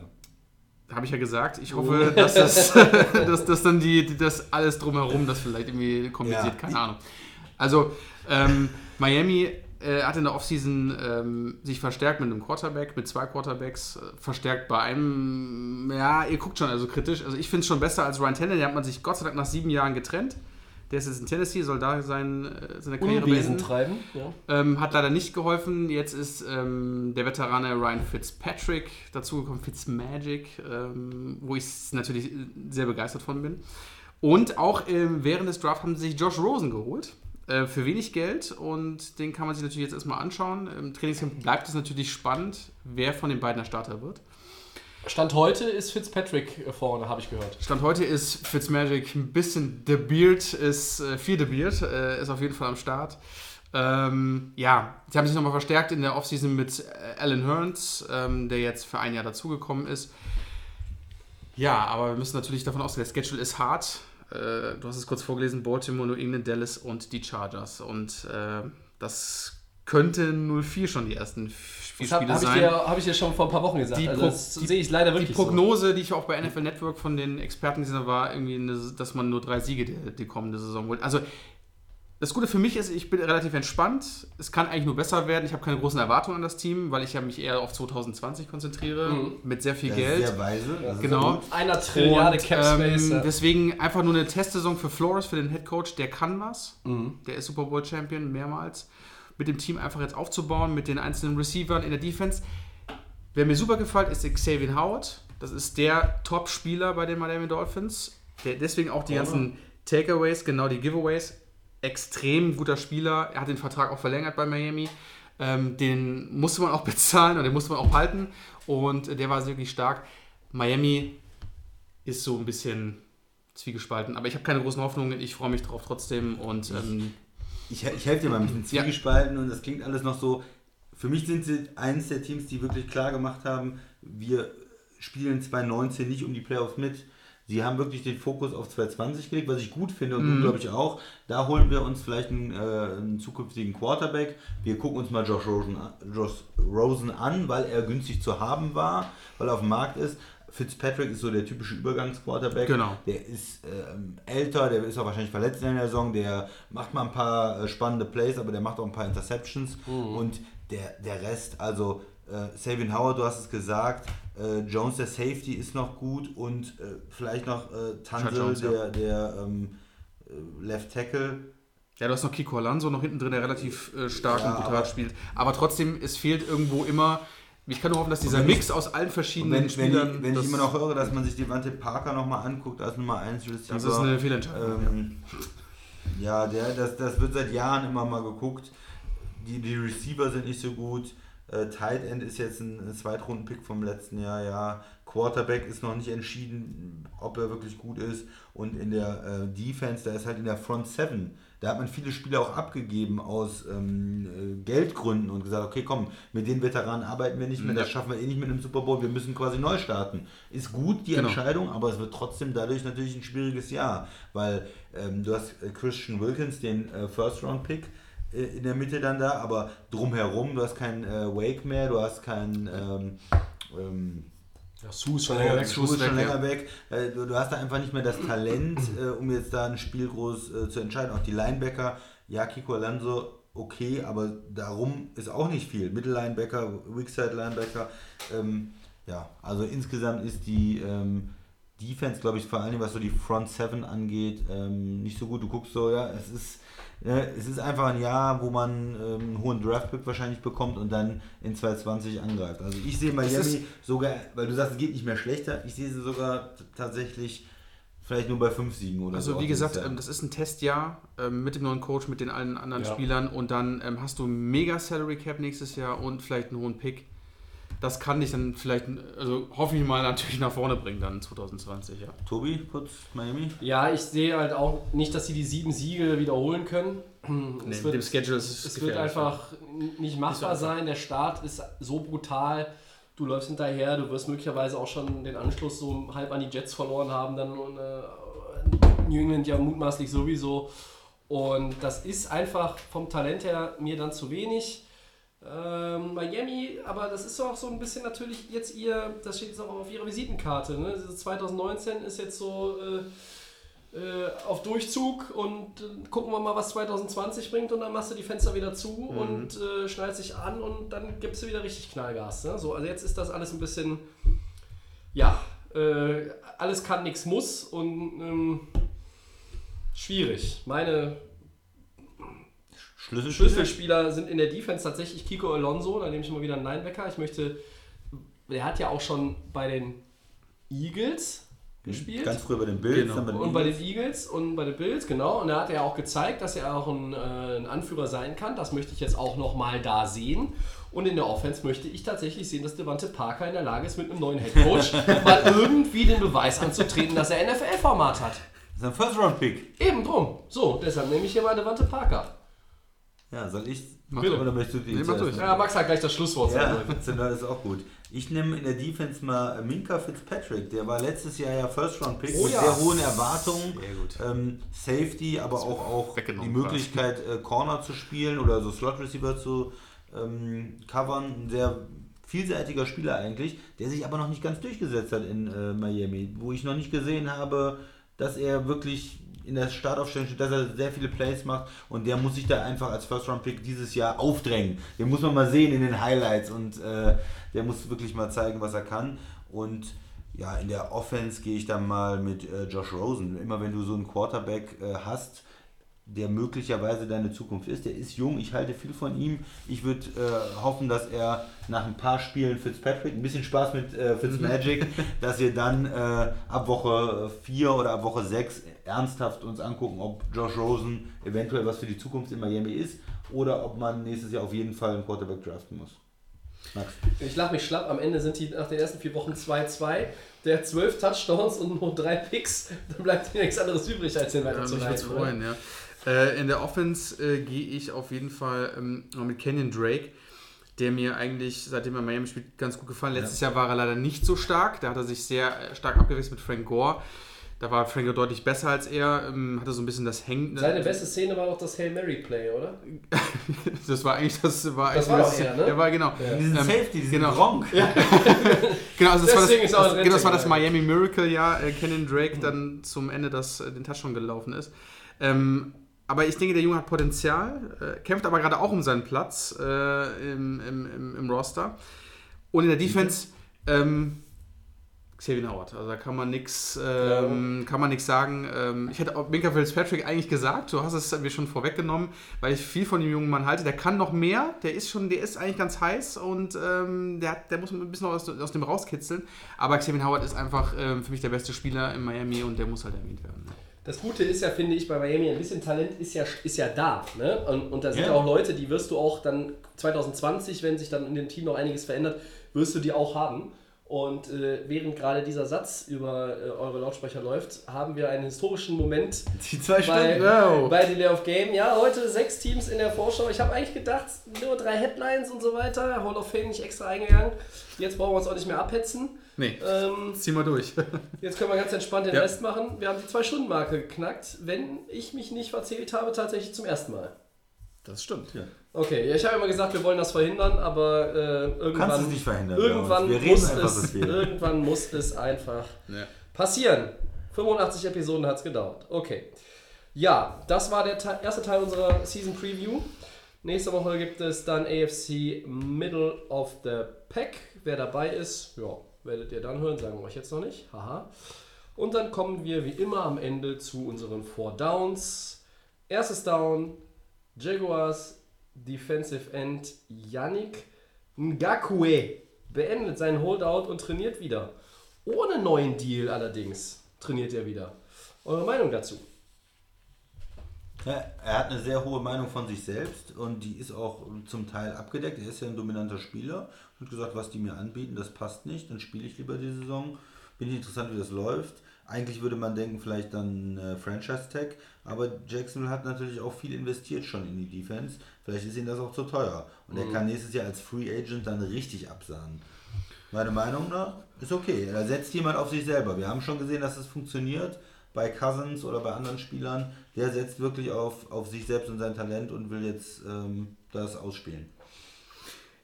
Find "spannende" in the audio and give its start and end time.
157.68-158.06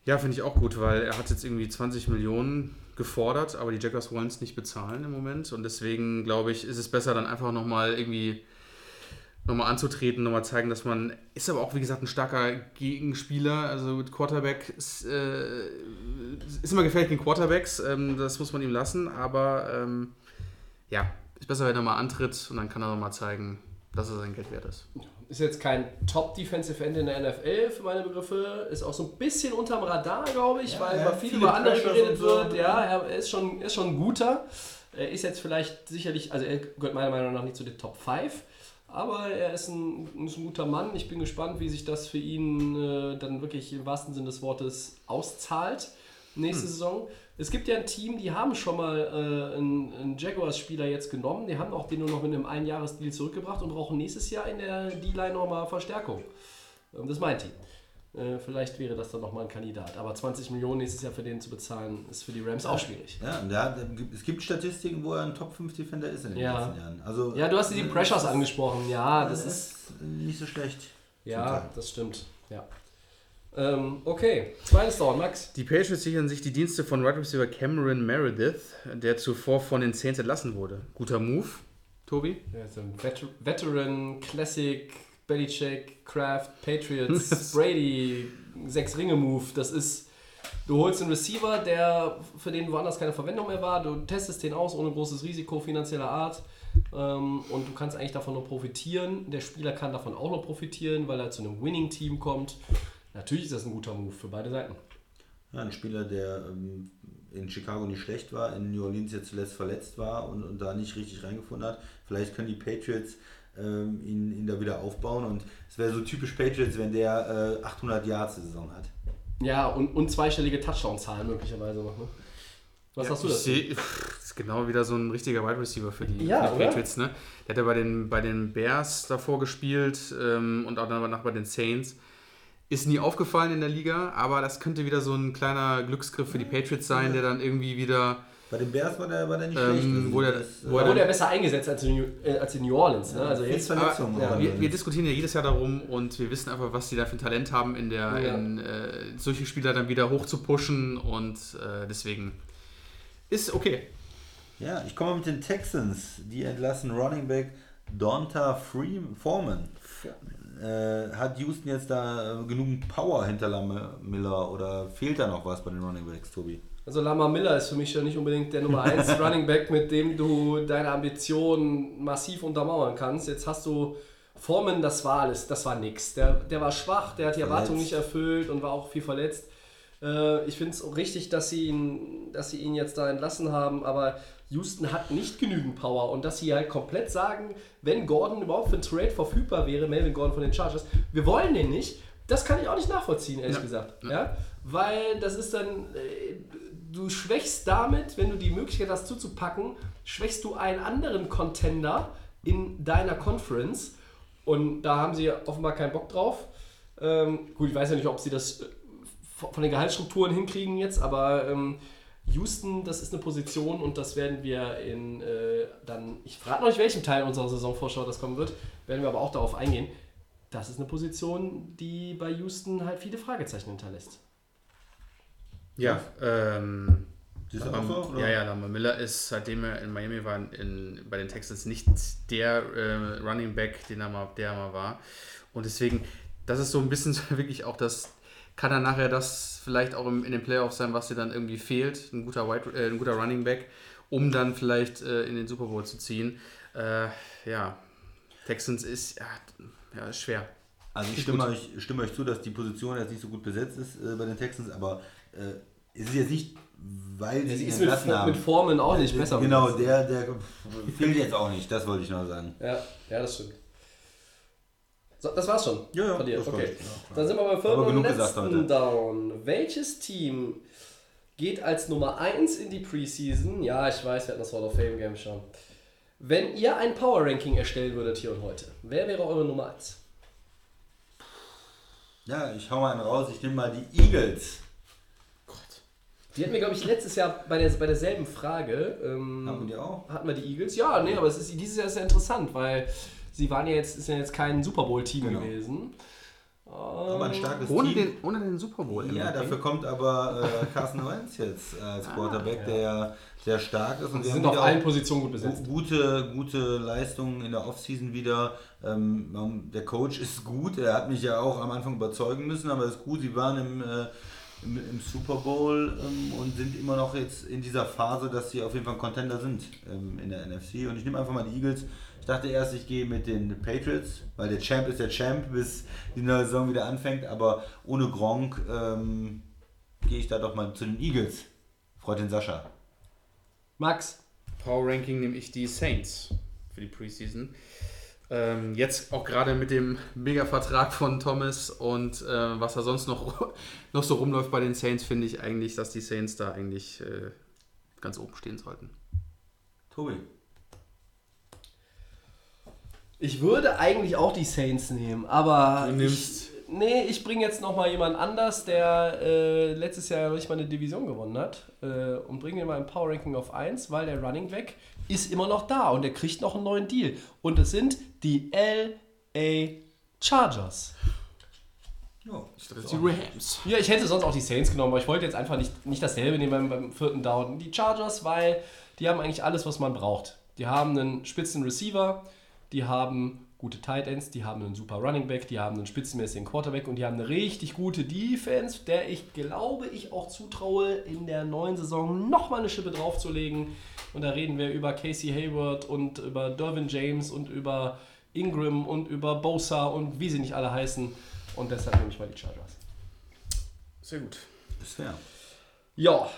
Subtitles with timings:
[0.06, 3.80] Ja, finde ich auch gut, weil er hat jetzt irgendwie 20 Millionen gefordert, aber die
[3.80, 7.26] Jaguars wollen es nicht bezahlen im Moment und deswegen glaube ich, ist es besser dann
[7.26, 8.44] einfach nochmal irgendwie
[9.46, 13.96] nochmal anzutreten, nochmal zeigen, dass man, ist aber auch wie gesagt ein starker Gegenspieler, also
[13.96, 15.68] mit Quarterback ist, äh,
[16.62, 20.14] ist immer gefährlich gegen Quarterbacks, ähm, das muss man ihm lassen, aber ähm,
[20.90, 23.60] ja, ist besser, wenn er mal antritt und dann kann er nochmal zeigen,
[23.94, 24.88] dass er sein Geld wert ist.
[25.28, 28.68] Ist jetzt kein Top-Defensive End in der NFL für meine Begriffe.
[28.70, 31.42] Ist auch so ein bisschen unterm Radar, glaube ich, Ja, weil er über viel viele
[31.42, 32.26] über andere Pressures geredet so.
[32.26, 32.54] wird.
[32.54, 34.46] Ja, er ist schon, er ist schon ein guter.
[34.96, 37.98] Er ist jetzt vielleicht sicherlich, also er gehört meiner Meinung nach nicht zu den Top
[37.98, 38.44] 5.
[38.96, 40.96] Aber er ist ein, ein guter Mann.
[40.96, 44.42] Ich bin gespannt, wie sich das für ihn äh, dann wirklich im wahrsten Sinne des
[44.42, 45.90] Wortes auszahlt
[46.36, 47.10] nächste Saison.
[47.38, 51.46] Es gibt ja ein Team, die haben schon mal äh, einen, einen Jaguars-Spieler jetzt genommen.
[51.46, 54.60] Die haben auch den nur noch mit einem Einjahresdeal zurückgebracht und brauchen nächstes Jahr in
[54.60, 56.24] der D-Line nochmal Verstärkung.
[56.94, 57.52] Ähm, das ist mein Team.
[58.18, 59.98] Äh, vielleicht wäre das dann nochmal ein Kandidat.
[59.98, 63.20] Aber 20 Millionen nächstes Jahr für den zu bezahlen, ist für die Rams auch schwierig.
[63.22, 63.76] Ja, und der
[64.14, 66.58] es gibt Statistiken, wo er ein Top 5 Defender ist in den Ja.
[66.60, 67.02] letzten Jahren.
[67.06, 68.88] Also, Ja, du hast die äh, Pressures das- angesprochen.
[68.90, 69.72] Ja, das Das ist.
[69.90, 70.80] ist nicht so schlecht.
[71.26, 72.26] Ja, das stimmt.
[72.50, 72.68] Ja.
[73.58, 75.54] Ähm, okay, zweites Down, Max.
[75.54, 78.62] Die Patriots sichern sich die Dienste von Wide Receiver Cameron Meredith,
[78.94, 80.82] der zuvor von den Saints entlassen wurde.
[80.94, 81.48] Guter Move,
[82.06, 82.42] Tobi?
[82.54, 84.92] Ja, so ein Vet Veteran, Classic,
[85.28, 88.28] Belichick, Kraft, Patriots, Brady,
[88.68, 89.46] sechs Ringe Move.
[89.56, 90.10] Das ist,
[90.68, 93.82] du holst einen Receiver, der für den woanders keine Verwendung mehr war.
[93.82, 96.44] Du testest den aus ohne großes Risiko finanzieller Art.
[96.94, 99.30] Ähm, und du kannst eigentlich davon nur profitieren.
[99.30, 102.58] Der Spieler kann davon auch noch profitieren, weil er zu einem Winning-Team kommt.
[103.14, 104.76] Natürlich ist das ein guter Move für beide Seiten.
[105.54, 106.92] Ja, ein Spieler, der ähm,
[107.32, 110.74] in Chicago nicht schlecht war, in New Orleans jetzt zuletzt verletzt war und, und da
[110.74, 111.80] nicht richtig reingefunden hat.
[112.06, 113.16] Vielleicht können die Patriots
[113.58, 117.66] ähm, ihn, ihn da wieder aufbauen und es wäre so typisch Patriots, wenn der äh,
[117.66, 118.84] 800 Yards Saison hat.
[119.42, 121.98] Ja, und, und zweistellige Touchdown-Zahlen möglicherweise noch.
[121.98, 122.08] Ne?
[122.96, 123.44] Was sagst du ich dazu?
[123.44, 126.64] seh- Das ist genau wieder so ein richtiger Wide Receiver für die, Ja, für die?
[126.66, 126.96] Patriots.
[126.98, 127.10] Ne?
[127.46, 131.32] Der hat ja bei den, bei den Bears davor gespielt ähm, und auch danach bei
[131.32, 131.98] den Saints.
[132.70, 136.40] Ist nie aufgefallen in der Liga, aber das könnte wieder so ein kleiner Glücksgriff für
[136.40, 138.24] die Patriots sein, der dann irgendwie wieder.
[138.58, 139.96] Bei den Bears war der, war der nicht Ähm, schlecht.
[139.96, 142.38] Also wo der- das, wo Da er wurde er besser eingesetzt als in, New, äh,
[142.38, 143.14] als in New Orleans.
[143.14, 143.22] Ne?
[143.22, 144.22] Also jetzt, Verletzungen.
[144.22, 144.40] Aber auch.
[144.40, 147.16] wir, wir diskutieren ja jedes Jahr darum und wir wissen einfach, was die da für
[147.16, 148.36] ein Talent haben, in der, Ja.
[148.36, 152.32] in, äh, solche Spieler dann wieder hoch zu pushen und äh, deswegen
[153.30, 153.84] ist okay.
[154.60, 156.22] Ja, ich komme mit den Texans.
[156.32, 157.52] Die entlassen Running Back
[157.92, 159.68] Donta Free Foreman.
[160.62, 163.50] Äh, hat Houston jetzt da äh, genug Power hinter
[164.02, 166.62] Miller oder fehlt da noch was bei den Running Backs, Tobi?
[166.86, 169.90] Also Lama Miller ist für mich ja nicht unbedingt der Nummer 1 Running Back, mit
[169.92, 173.28] dem du deine Ambitionen massiv untermauern kannst.
[173.28, 173.96] Jetzt hast du
[174.36, 176.14] Foreman, das war alles, das war nix.
[176.14, 179.46] Der, der war schwach, der hat die Erwartungen nicht erfüllt und war auch viel verletzt.
[180.02, 183.86] Äh, ich finde es richtig, dass sie, ihn, dass sie ihn jetzt da entlassen haben,
[183.86, 184.18] aber
[184.50, 188.76] Houston hat nicht genügend Power und dass sie halt komplett sagen, wenn Gordon überhaupt für
[188.76, 192.62] ein Trade verfügbar wäre, Melvin Gordon von den Chargers, wir wollen den nicht, das kann
[192.62, 193.62] ich auch nicht nachvollziehen, ehrlich Ja.
[193.62, 194.04] gesagt.
[194.04, 194.38] Ja.
[194.64, 196.36] Weil das ist dann, äh,
[196.96, 202.84] du schwächst damit, wenn du die Möglichkeit hast zuzupacken, schwächst du einen anderen Contender in
[202.84, 203.96] deiner Conference
[204.46, 206.48] und da haben sie offenbar keinen Bock drauf.
[207.02, 208.66] Ähm, gut, ich weiß ja nicht, ob sie das äh,
[209.38, 211.80] von den Gehaltsstrukturen hinkriegen jetzt, aber ähm,
[212.28, 216.70] Houston, das ist eine Position und das werden wir in äh, dann, ich frage noch
[216.70, 218.54] nicht, welchem Teil unserer Saisonvorschau das kommen wird,
[218.88, 219.88] werden wir aber auch darauf eingehen.
[220.50, 224.20] Das ist eine Position, die bei Houston halt viele Fragezeichen hinterlässt.
[225.78, 227.06] Ja, ähm,
[227.52, 228.22] Lam- auch so, oder?
[228.22, 231.88] ja, ja, Lamar Miller ist, seitdem er in Miami war, in, bei den Texans nicht
[232.32, 235.00] der äh, Running Back, den er mal, der er mal war.
[235.54, 236.04] Und deswegen,
[236.46, 238.14] das ist so ein bisschen wirklich auch das,
[238.56, 241.58] kann er nachher das vielleicht auch im, in den Playoffs sein, was dir dann irgendwie
[241.58, 243.70] fehlt, ein guter, Wide, äh, ein guter Running Back,
[244.10, 246.40] um dann vielleicht äh, in den Super Bowl zu ziehen.
[246.74, 247.08] Äh,
[247.46, 247.78] ja,
[248.46, 249.20] Texans ist,
[249.96, 250.48] ja, ist schwer.
[250.94, 253.78] Also ich stimme euch, stimme euch zu, dass die Position jetzt nicht so gut besetzt
[253.78, 255.02] ist äh, bei den Texans, aber
[255.36, 256.56] äh, es ist jetzt nicht,
[257.18, 258.32] weil Ja, sie ist mit, haben.
[258.32, 259.40] mit Formen auch nicht Äh, besser.
[259.40, 260.28] Genau, der, der
[260.98, 262.56] fehlt jetzt auch nicht, das wollte ich noch sagen.
[262.60, 262.78] Ja,
[263.10, 263.54] ja, das stimmt.
[265.20, 266.40] So, das war's schon Ja, ja, von dir.
[266.46, 266.76] Okay.
[266.80, 267.16] Ja.
[267.16, 268.68] Dann sind wir beim vierten letzten.
[268.68, 269.46] Down.
[269.46, 270.56] Welches Team
[271.38, 273.64] geht als Nummer 1 in die Preseason?
[273.64, 275.42] Ja, ich weiß, wir hatten das Hall of Fame Game schon.
[276.20, 279.98] Wenn ihr ein Power Ranking erstellen würdet hier und heute, wer wäre eure Nummer 1?
[282.26, 284.60] Ja, ich hau mal einen raus, ich nehme mal die Eagles.
[286.36, 288.98] Die hatten wir, glaube ich, letztes Jahr bei, der, bei derselben Frage.
[289.04, 290.10] Ähm, Haben wir die auch?
[290.10, 290.76] Hatten wir die Eagles?
[290.76, 292.88] Ja, nee, aber es ist, dieses Jahr ist ja interessant, weil
[293.32, 295.40] sie waren ja jetzt, ist ja jetzt kein Super Bowl-Team Genau.
[295.40, 295.94] gewesen.
[296.66, 297.98] Aber ein starkes Ohne Team.
[298.06, 299.06] den, ohne den Super Bowl.
[299.16, 302.66] Ja, dafür kommt aber äh, Carson Wentz jetzt als Quarterback, ja.
[302.66, 304.12] der ja sehr stark ist.
[304.12, 305.64] Und Sie sind auf allen Positionen gut besetzt.
[305.66, 308.54] gu- Gute, gute Leistungen in der Offseason wieder.
[308.84, 310.78] Ähm, der Coach ist gut.
[310.80, 313.22] Er hat mich ja auch am Anfang überzeugen müssen, aber ist gut.
[313.22, 314.08] Sie waren im, äh,
[314.66, 318.62] im, im Super Bowl ähm, und sind immer noch jetzt in dieser Phase, dass sie
[318.62, 320.88] auf jeden Fall ein Contender sind ähm, in der NFC.
[320.90, 321.86] Und ich nehme einfach mal die Eagles.
[322.20, 325.86] Ich dachte erst, ich gehe mit den Patriots, weil der Champ ist der Champ, bis
[326.16, 327.26] die neue Saison wieder anfängt.
[327.26, 329.44] Aber ohne Gronk ähm,
[330.08, 331.46] gehe ich da doch mal zu den Eagles.
[331.98, 332.70] Freut den Sascha.
[333.78, 334.20] Max,
[334.64, 336.34] Power Ranking nehme ich die Saints
[336.74, 337.54] für die Preseason.
[338.32, 343.54] Ähm, jetzt auch gerade mit dem Mega-Vertrag von Thomas und äh, was da sonst noch,
[343.94, 347.32] noch so rumläuft bei den Saints, finde ich eigentlich, dass die Saints da eigentlich äh,
[348.02, 348.90] ganz oben stehen sollten.
[349.94, 350.16] Tobi.
[353.20, 357.62] ich würde eigentlich auch die Saints nehmen, aber Du nimmst- ich, nee, ich bringe jetzt
[357.62, 361.72] noch mal jemand anders, der äh, letztes Jahr noch nicht mal eine Division gewonnen hat
[361.82, 364.76] äh, und bringe ihn mal im Power Ranking auf 1, weil der Running Back
[365.08, 368.52] ist immer noch da und der kriegt noch einen neuen Deal und es sind die
[368.54, 369.82] LA
[370.22, 370.94] Chargers.
[372.26, 373.60] Ja, Ich dachte, die Rams.
[373.66, 376.02] Ja, ich hätte sonst auch die Saints genommen, aber ich wollte jetzt einfach nicht, nicht
[376.02, 377.60] dasselbe nehmen beim, beim vierten Down.
[377.60, 378.64] Die Chargers, weil
[378.98, 380.40] die haben eigentlich alles, was man braucht.
[380.58, 382.24] Die haben einen spitzen Receiver,
[382.72, 386.46] die haben gute Tight Ends, die haben einen super Running Back, die haben einen spitzenmäßigen
[386.46, 391.26] Quarterback und die haben eine richtig gute Defense, der ich glaube, ich auch zutraue, in
[391.26, 393.76] der neuen Saison nochmal eine Schippe draufzulegen.
[394.14, 397.98] Und da reden wir über Casey Hayward und über Dervin James und über
[398.34, 401.14] Ingram und über Bosa und wie sie nicht alle heißen.
[401.56, 402.78] Und deshalb nehme ich mal die Chargers.
[404.02, 404.38] Sehr gut.
[404.82, 405.14] ist fair.
[405.96, 406.30] Ja,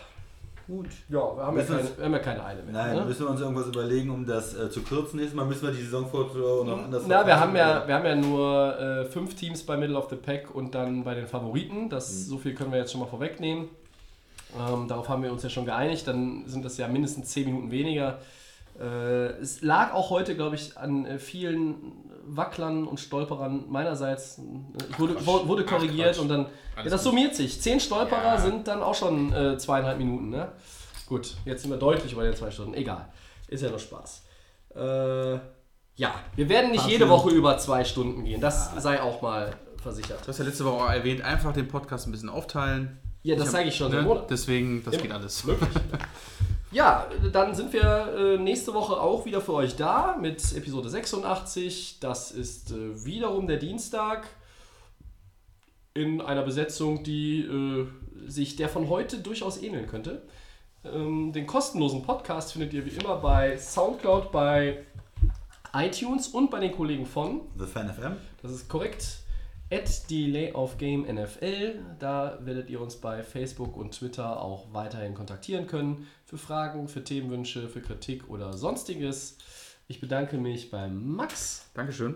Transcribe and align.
Gut. 0.68 0.88
Ja, 1.08 1.20
wir 1.36 1.44
haben, 1.44 1.58
ja 1.58 1.64
keine, 1.64 1.80
uns- 1.80 1.98
wir 1.98 2.06
haben 2.06 2.12
ja 2.14 2.20
keine 2.20 2.46
Eile 2.46 2.64
mehr. 2.64 2.74
Nein, 2.74 2.96
ne? 2.98 3.06
müssen 3.06 3.26
wir 3.26 3.30
uns 3.30 3.40
irgendwas 3.40 3.68
überlegen, 3.68 4.10
um 4.10 4.26
das 4.26 4.54
äh, 4.54 4.70
zu 4.70 4.82
kürzen. 4.82 5.16
Nächstes 5.18 5.36
Mal 5.36 5.46
müssen 5.46 5.64
wir 5.66 5.72
die 5.74 5.82
Saisonvorschau 5.82 6.66
noch 6.66 6.84
anders 6.84 7.04
Na, 7.08 7.26
wir 7.26 7.40
haben 7.40 7.56
ja, 7.56 7.88
wir 7.88 7.96
haben 7.96 8.06
ja 8.06 8.16
nur 8.16 8.78
äh, 8.80 9.06
fünf 9.06 9.36
Teams 9.36 9.64
bei 9.64 9.78
Middle 9.78 9.98
of 9.98 10.10
the 10.10 10.18
Pack 10.18 10.54
und 10.54 10.76
dann 10.76 11.04
bei 11.06 11.14
den 11.16 11.28
Favoriten. 11.28 11.90
Das, 11.90 12.12
Mhm. 12.12 12.30
So 12.30 12.38
viel 12.38 12.54
können 12.54 12.72
wir 12.74 12.80
jetzt 12.80 12.92
schon 12.92 13.00
mal 13.00 13.08
vorwegnehmen. 13.08 13.70
Ähm, 14.60 14.88
darauf 14.90 15.08
haben 15.08 15.24
wir 15.24 15.32
uns 15.32 15.44
ja 15.44 15.50
schon 15.50 15.66
geeinigt. 15.66 16.06
Dann 16.08 16.44
sind 16.48 16.66
das 16.66 16.78
ja 16.78 16.88
mindestens 16.90 17.30
zehn 17.30 17.46
Minuten 17.46 17.72
weniger. 17.72 18.20
Äh, 18.80 19.40
es 19.42 19.62
lag 19.62 19.94
auch 19.94 20.10
heute, 20.10 20.36
glaube 20.36 20.56
ich, 20.56 20.78
an 20.78 21.06
äh, 21.06 21.18
vielen 21.18 21.76
Wacklern 22.36 22.86
und 22.88 23.00
Stolperern 23.00 23.66
meinerseits. 23.70 24.40
Ich 24.90 25.00
wurde, 25.00 25.16
Quatsch. 25.16 25.26
wurde 25.48 25.64
Ach, 25.66 25.72
korrigiert 25.72 26.10
Quatsch. 26.16 26.20
und 26.22 26.30
dann. 26.30 26.46
Ja, 26.76 26.84
das 26.84 26.94
gut. 26.94 27.02
summiert 27.02 27.36
sich. 27.36 27.62
Zehn 27.62 27.80
Stolperer 27.80 28.36
Ja. 28.36 28.38
sind 28.40 28.68
dann 28.68 28.82
auch 28.84 28.96
schon 28.96 29.34
äh, 29.34 29.58
zweieinhalb 29.58 29.98
Minuten. 29.98 30.30
Ne? 30.30 30.52
Gut, 31.08 31.36
jetzt 31.46 31.62
sind 31.62 31.72
wir 31.72 31.78
deutlich 31.78 32.12
über 32.14 32.24
den 32.24 32.36
zwei 32.36 32.52
Stunden. 32.52 32.74
Egal. 32.74 33.08
Ist 33.48 33.64
ja 33.64 33.70
nur 33.70 33.80
Spaß. 33.80 34.24
Äh, 34.76 35.34
ja, 35.96 36.14
wir 36.36 36.50
werden 36.50 36.72
nicht 36.72 36.86
jede 36.88 37.10
Woche 37.10 37.30
über 37.32 37.58
zwei 37.58 37.84
Stunden 37.84 38.24
gehen. 38.26 38.42
Das 38.42 38.72
sei 38.82 39.02
auch 39.02 39.22
mal 39.22 39.56
versichert. 39.82 40.20
Du 40.24 40.28
hast 40.28 40.38
ja 40.40 40.46
letzte 40.46 40.66
Woche 40.66 40.84
auch 40.84 40.90
erwähnt, 40.92 41.22
einfach 41.22 41.54
den 41.54 41.68
Podcast 41.68 42.08
ein 42.08 42.12
bisschen 42.12 42.30
aufteilen. 42.30 43.00
Ja, 43.24 43.36
das 43.36 43.52
sage 43.52 43.70
ich 43.70 43.76
schon 43.76 43.92
ne? 43.92 44.26
Deswegen, 44.30 44.84
das 44.86 44.96
Ja. 44.96 45.02
geht 45.02 45.12
alles. 45.12 45.44
Ja, 46.72 47.08
dann 47.32 47.56
sind 47.56 47.72
wir 47.72 48.14
äh, 48.18 48.38
nächste 48.38 48.74
Woche 48.74 49.00
auch 49.00 49.26
wieder 49.26 49.40
für 49.40 49.54
euch 49.54 49.78
da 49.78 50.18
mit 50.20 50.54
Episode 50.54 50.90
86. 50.90 52.00
Das 52.02 52.32
ist 52.32 52.72
äh, 52.72 53.06
wiederum 53.06 53.48
der 53.48 53.58
Dienstag 53.58 54.28
in 55.94 56.20
einer 56.20 56.44
Besetzung, 56.44 57.04
die 57.04 57.42
äh, 57.42 57.88
sich 58.28 58.58
der 58.58 58.68
von 58.68 58.90
heute 58.90 59.20
durchaus 59.20 59.62
ähneln 59.62 59.88
könnte. 59.88 60.24
Ähm, 60.84 61.32
den 61.32 61.48
kostenlosen 61.48 62.04
Podcast 62.04 62.52
findet 62.52 62.74
ihr 62.74 62.86
wie 62.86 62.98
immer 62.98 63.16
bei 63.16 63.58
Soundcloud, 63.58 64.32
bei 64.34 64.86
iTunes 65.74 66.28
und 66.28 66.52
bei 66.52 66.60
den 66.60 66.74
Kollegen 66.74 67.06
von 67.06 67.42
The 67.58 67.66
Fan 67.66 67.94
FM. 67.94 68.18
Das 68.42 68.52
ist 68.52 68.68
korrekt. 68.68 69.20
At 69.70 70.10
Delay 70.10 70.54
of 70.54 70.78
Game 70.78 71.02
NFL. 71.02 71.80
Da 72.00 72.40
werdet 72.42 72.70
ihr 72.70 72.80
uns 72.80 72.96
bei 72.96 73.22
Facebook 73.22 73.76
und 73.76 73.92
Twitter 73.92 74.42
auch 74.42 74.74
weiterhin 74.74 75.14
kontaktieren 75.14 75.68
können. 75.68 76.08
Für 76.24 76.38
Fragen, 76.38 76.88
für 76.88 77.04
Themenwünsche, 77.04 77.68
für 77.68 77.82
Kritik 77.82 78.30
oder 78.30 78.54
sonstiges. 78.54 79.38
Ich 79.90 80.00
bedanke 80.00 80.38
mich 80.38 80.72
beim 80.72 81.06
Max. 81.06 81.70
Dankeschön. 81.74 82.16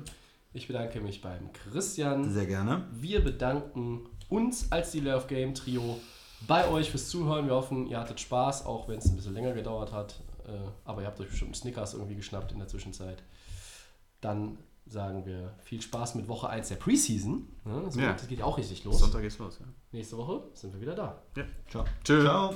Ich 0.54 0.68
bedanke 0.68 1.02
mich 1.02 1.22
beim 1.22 1.52
Christian. 1.52 2.32
Sehr 2.32 2.46
gerne. 2.46 2.88
Wir 2.94 3.22
bedanken 3.22 4.10
uns 4.30 4.72
als 4.72 4.92
Delay 4.92 5.14
of 5.14 5.28
Game 5.28 5.54
Trio 5.54 6.00
bei 6.48 6.70
euch 6.70 6.90
fürs 6.90 7.10
Zuhören. 7.10 7.48
Wir 7.48 7.56
hoffen, 7.56 7.86
ihr 7.88 8.00
hattet 8.00 8.22
Spaß, 8.22 8.66
auch 8.66 8.88
wenn 8.88 9.00
es 9.00 9.08
ein 9.08 9.18
bisschen 9.18 9.34
länger 9.34 9.52
gedauert 9.52 9.92
hat. 9.92 10.22
Äh, 10.48 10.52
Aber 10.86 11.02
ihr 11.02 11.08
habt 11.08 11.20
euch 11.20 11.30
bestimmt 11.30 11.58
Snickers 11.58 11.96
irgendwie 11.96 12.16
geschnappt 12.16 12.54
in 12.54 12.60
der 12.60 12.70
Zwischenzeit. 12.70 13.24
Dann 14.22 14.58
sagen 14.86 15.26
wir 15.26 15.54
viel 15.60 15.82
Spaß 15.82 16.16
mit 16.16 16.28
Woche 16.28 16.50
1 16.50 16.70
der 16.70 16.76
Preseason. 16.76 17.48
Ja, 17.66 17.80
das, 17.82 17.96
Ja. 17.96 18.14
das 18.14 18.28
geht 18.28 18.40
ja 18.40 18.46
auch 18.46 18.58
richtig 18.58 18.84
los. 18.84 19.00
Sonntag 19.00 19.22
geht's 19.22 19.38
los. 19.38 19.60
Ja. 19.60 19.66
Nächste 19.92 20.18
Woche 20.18 20.44
sind 20.54 20.74
wir 20.74 20.82
wieder 20.82 20.96
da. 20.96 21.22
Ciao. 21.70 21.86
Tschö. 22.04 22.22
Ciao. 22.22 22.54